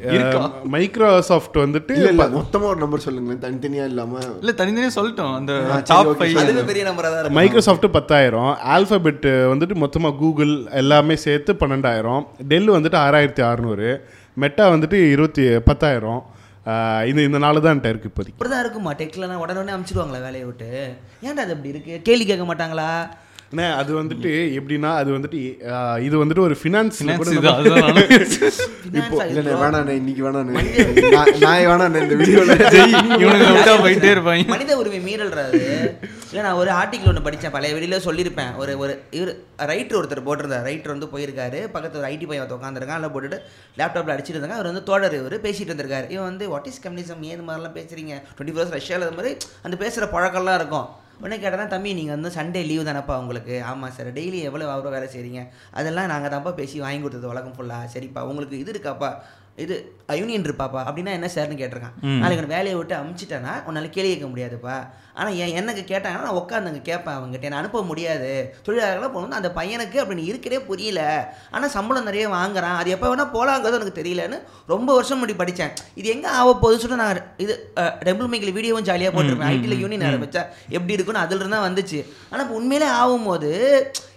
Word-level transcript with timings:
மைக்ரோசாஃப்ட் 0.64 1.56
வந்துட்டு 1.56 1.90
இல்ல 1.90 2.08
இல்ல 2.08 2.28
மொத்தமா 2.28 2.62
ஒரு 2.62 2.78
நம்பர் 2.78 3.00
சொல்லுங்களேன் 3.00 3.42
தனித்தனியா 3.46 3.84
இல்லாம. 3.84 4.18
இல்ல 4.38 4.52
தனித்தனியா 4.56 4.90
சொல்லிட்டோம். 4.94 5.34
அந்த 5.36 5.52
டாப் 5.84 6.18
பெரிய 6.18 6.44
நம்பரா 6.84 7.08
தான் 7.08 7.12
இருக்கும். 7.12 7.32
மைக்ரோசாஃப்ட் 7.32 7.90
பத்தாயிரம் 7.92 8.52
ஆல்ஃபபெட் 8.68 9.26
வந்துட்டு 9.52 9.74
மொத்தமாக 9.74 10.16
கூகுள் 10.16 10.54
எல்லாமே 10.72 11.16
சேர்த்து 11.16 11.54
பன்னெண்டாயிரம் 11.54 12.22
டெல் 12.48 12.70
வந்துட்டு 12.70 13.00
ஆறாயிரத்தி 13.06 13.42
அறநூறு 13.50 13.90
மெட்டா 14.38 14.64
வந்துட்டு 14.70 14.98
இருபத்தி 15.12 15.44
பத்தாயிரம். 15.68 16.20
ஆஹ் 16.66 17.04
இந்த 17.10 17.20
இந்த 17.26 17.38
நாலு 17.38 17.58
தான் 17.60 17.72
என்கிட்ட 17.72 17.92
இருக்கு 17.92 18.10
இப்போதைக்கு. 18.10 18.36
இப்படிதான் 18.36 18.62
இருக்குமா? 18.64 18.90
டெக்லனா 18.98 19.38
உடனே 19.42 19.60
உடனே 19.60 19.74
அமுச்சிடுவாங்களா 19.76 20.20
வேலையை 20.24 20.44
விட்டு? 20.48 20.68
ஏன்டா 21.22 21.42
அது 21.44 21.54
அப்படி 21.54 21.72
இருக்கு? 21.74 21.94
கேள்வி 22.08 22.26
கேட்க 22.26 22.46
மாட்டாங்களா? 22.50 22.90
அண்ணே 23.52 23.66
அது 23.76 23.90
வந்துட்டு 23.98 24.30
எப்படின்னா 24.56 24.90
அது 24.96 25.10
வந்துட்டு 25.14 25.38
இது 26.06 26.16
வந்துட்டு 26.18 26.42
ஒரு 26.46 26.56
ஃபினான்ஸ் 26.60 26.98
இது 27.00 27.12
ஆ 27.52 27.54
இல்லண்ணே. 29.28 29.54
வேணாண்ணே 29.62 29.94
இன்னைக்கு 30.00 30.22
வேணாண்ணே. 30.26 30.64
நான் 31.44 31.62
வேணாண்ணே 31.70 32.02
இந்த 32.04 32.16
விட்டா 33.52 33.74
போயிட்டே 33.84 34.10
இருப்பாங்க. 34.14 34.44
மனித 34.48 34.76
உரிமை 34.80 35.00
மீறல்றாரு 35.06 35.62
இல்லை 36.30 36.42
நான் 36.46 36.58
ஒரு 36.62 36.70
ஆர்டிக்கல் 36.78 37.10
ஒன்று 37.10 37.24
படித்தேன் 37.26 37.52
பழைய 37.54 37.74
வெளியில் 37.76 38.04
சொல்லியிருப்பேன். 38.06 38.50
ஒரு 38.62 38.72
ஒரு 38.82 38.92
இவர் 39.18 39.30
ரைட்டர் 39.70 39.98
ஒருத்தர் 39.98 40.26
போட்டிருந்தார். 40.26 40.66
ரைட்டர் 40.68 40.92
வந்து 40.94 41.08
போயிருக்காரு. 41.12 41.60
பக்கத்தில் 41.74 42.00
ஒரு 42.00 42.08
ஐடி 42.14 42.26
பையன் 42.30 42.54
உட்காந்துருக்கான் 42.56 42.98
அதில் 42.98 43.12
போட்டுட்டு 43.14 43.38
லேப்டாப்பில் 43.78 44.14
அடிச்சுட்டு 44.14 44.36
இருந்தாங்க. 44.36 44.58
அவர் 44.58 44.70
வந்து 44.70 44.82
தோழர் 44.90 45.16
இவர் 45.20 45.36
பேசிட்டு 45.46 45.70
இருந்திருக்காரு 45.70 46.08
இவன் 46.14 46.28
வந்து 46.30 46.46
வாட் 46.52 46.68
இஸ் 46.70 46.82
கம்யூனிசம் 46.86 47.22
ஏது 47.32 47.44
மாதிரிலாம் 47.48 47.76
பேசுறீங்க? 47.78 48.14
டுவெண்ட்டி 48.34 48.56
ஃபோர்ஸ் 48.56 48.74
ரஷ்யாவில் 48.78 49.16
மாதிரி 49.20 49.32
அந்த 49.68 49.78
பேசுகிற 49.84 50.08
பழக்கம்லாம் 50.16 50.58
இருக்கும். 50.60 50.88
உடனே 51.22 51.38
கேட்டால் 51.42 51.72
தம்பி 51.74 51.92
நீங்கள் 51.98 52.16
வந்து 52.16 52.30
சண்டே 52.38 52.60
லீவ் 52.70 52.88
தானப்பா 52.88 53.14
உங்களுக்கு? 53.22 53.54
ஆமாம் 53.70 53.94
சார் 53.96 54.10
டெய்லி 54.18 54.40
எவ்வளோ 54.48 54.66
அவ்வளோ 54.74 54.92
வேலை 54.96 55.08
செய்கிறீங்க 55.14 55.40
அதெல்லாம் 55.78 56.10
நாங்கள் 56.12 56.32
தான்ப்பா 56.34 56.52
பேசி 56.60 56.76
வாங்கி 56.84 57.02
கொடுத்தது 57.04 57.32
வழக்கம் 57.32 57.56
ஃபுல்லாக 57.56 57.88
சரிப்பா. 57.94 58.22
உங்களுக்கு 58.32 58.60
இது 58.64 58.72
இருக்காப்பா? 58.74 59.10
இது 59.64 59.76
யூனியன் 60.20 60.46
இருப்பாப்பா. 60.48 60.80
அப்படின்னா 60.88 61.12
என்ன 61.18 61.28
சார்னு 61.34 61.58
கேட்டிருக்கான். 61.60 61.96
நாளைக்கு 62.22 62.42
உன்னை 62.42 62.54
வேலையை 62.56 62.76
விட்டு 62.78 62.94
அமுச்சிட்டேன்னா 63.00 63.54
உன்னால 63.68 63.90
கேள்வி 63.96 64.10
கேட்க 64.12 64.28
முடியாதுப்பா. 64.32 64.76
ஆனால் 65.18 65.36
என் 65.42 65.56
எனக்கு 65.60 65.82
கேட்டாங்கன்னா 65.90 66.26
நான் 66.26 66.38
உட்காந்து 66.40 66.70
அங்கே 66.70 66.82
கேட்பேன் 66.88 67.16
அவங்ககிட்ட 67.18 67.48
என்ன 67.48 67.58
அனுப்ப 67.60 67.82
முடியாது. 67.90 68.30
தொழிலாளர்களாக 68.66 69.10
போகணும் 69.14 69.38
அந்த 69.40 69.50
பையனுக்கு 69.58 69.98
அப்படின்னு 70.02 70.28
இருக்கவே 70.30 70.58
புரியல. 70.70 71.00
ஆனால் 71.54 71.72
சம்பளம் 71.76 72.08
நிறைய 72.10 72.24
வாங்குறான். 72.36 72.76
அது 72.80 72.94
எப்போ 72.96 73.06
வேணால் 73.12 73.32
போலாங்கிறது 73.36 73.78
எனக்கு 73.80 73.98
தெரியலன்னு 74.00 74.38
ரொம்ப 74.74 74.88
வருஷம் 74.98 75.20
முன்னாடி 75.20 75.36
படித்தேன் 75.42 75.72
இது 76.00 76.08
எங்கே 76.16 76.30
ஆக 76.40 76.50
போகுது 76.64 76.80
சொல்லிட்டு 76.82 77.02
நான் 77.04 77.24
இது 77.44 77.54
டெம்பிள் 78.08 78.30
மைக்கில் 78.32 78.56
வீடியோவும் 78.58 78.88
ஜாலியாக 78.90 79.12
போட்டிருப்பேன். 79.16 79.52
ஐடியில் 79.54 79.80
யூனியன் 79.84 80.08
ஆரம்பிச்சா 80.10 80.44
எப்படி 80.76 80.96
இருக்குன்னு 80.98 81.24
அதில் 81.24 81.42
இருந்தால் 81.42 81.66
வந்துச்சு. 81.68 82.00
ஆனால் 82.30 82.44
இப்போ 82.46 82.58
உண்மையிலே 82.60 82.90
ஆகும்போது 83.00 83.50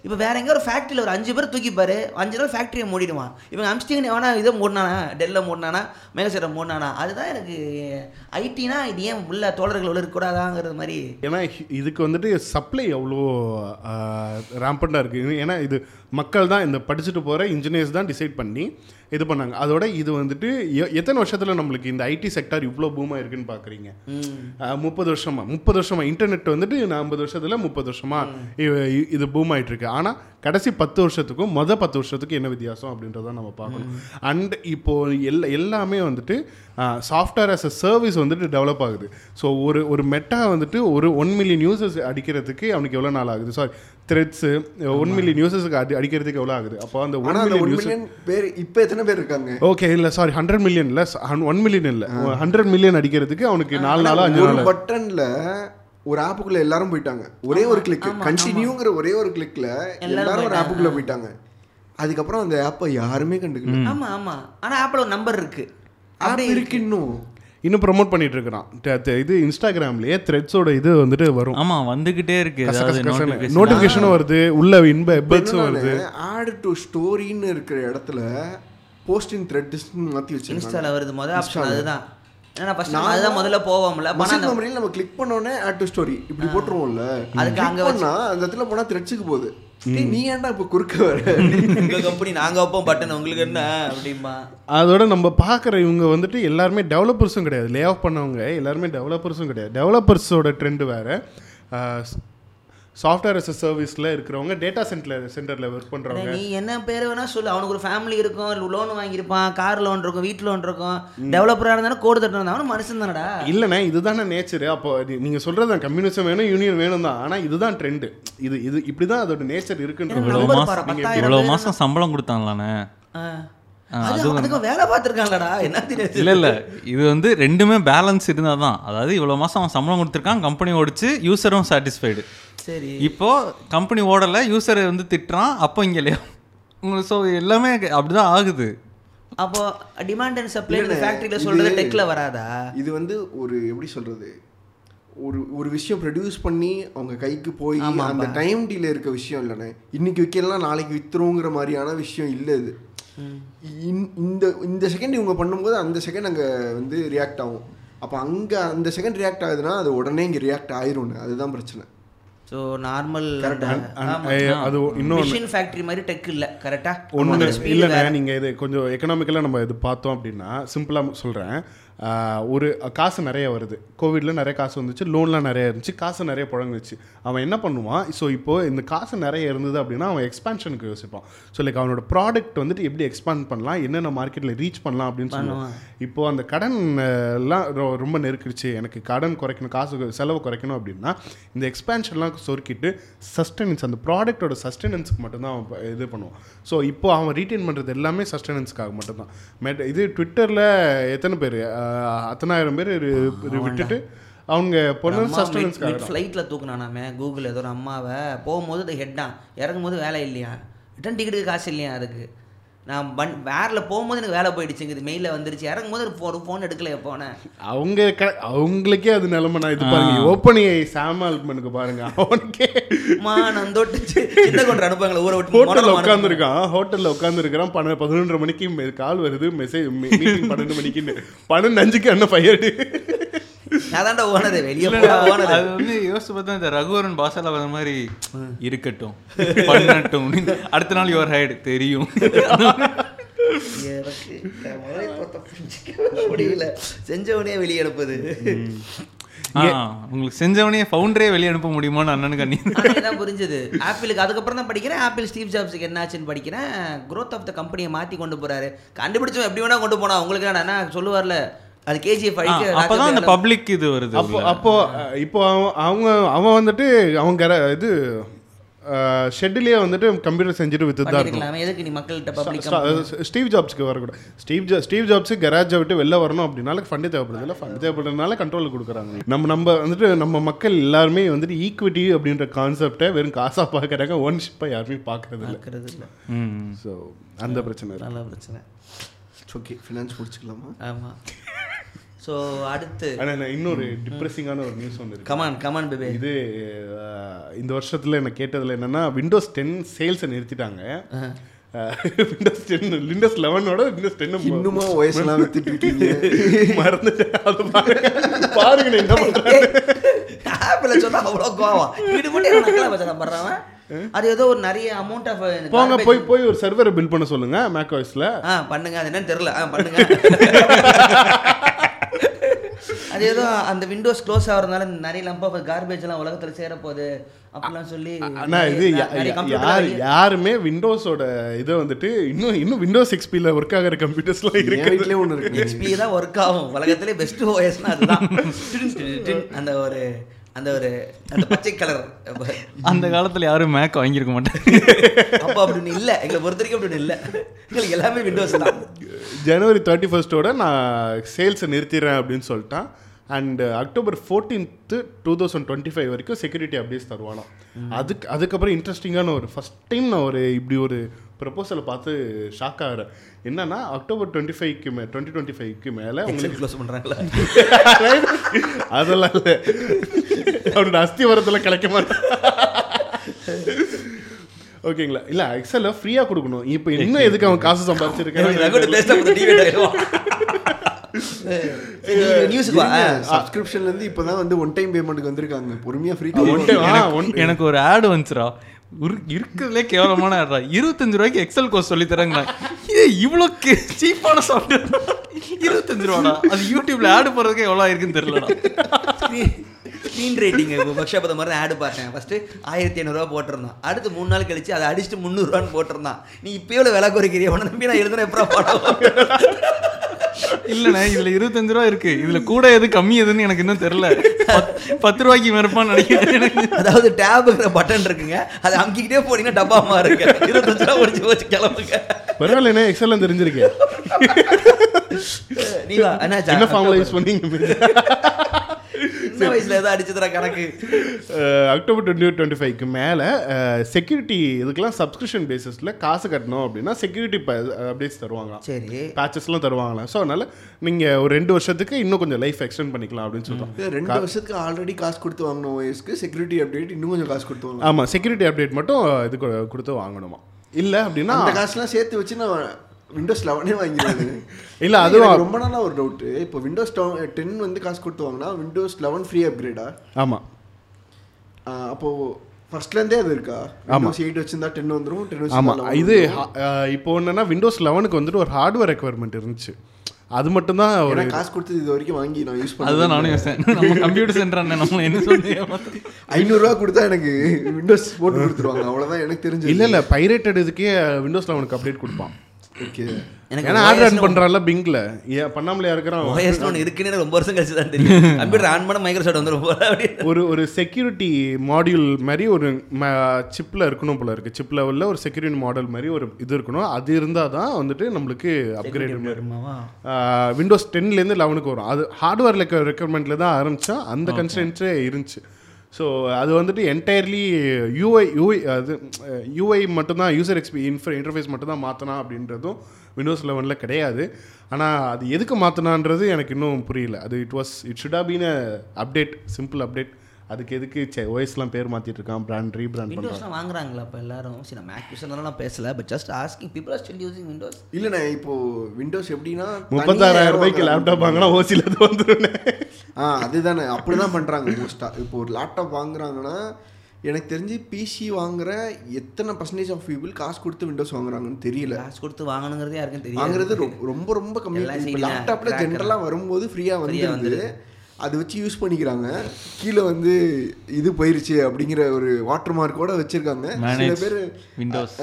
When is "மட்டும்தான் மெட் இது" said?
199.00-200.02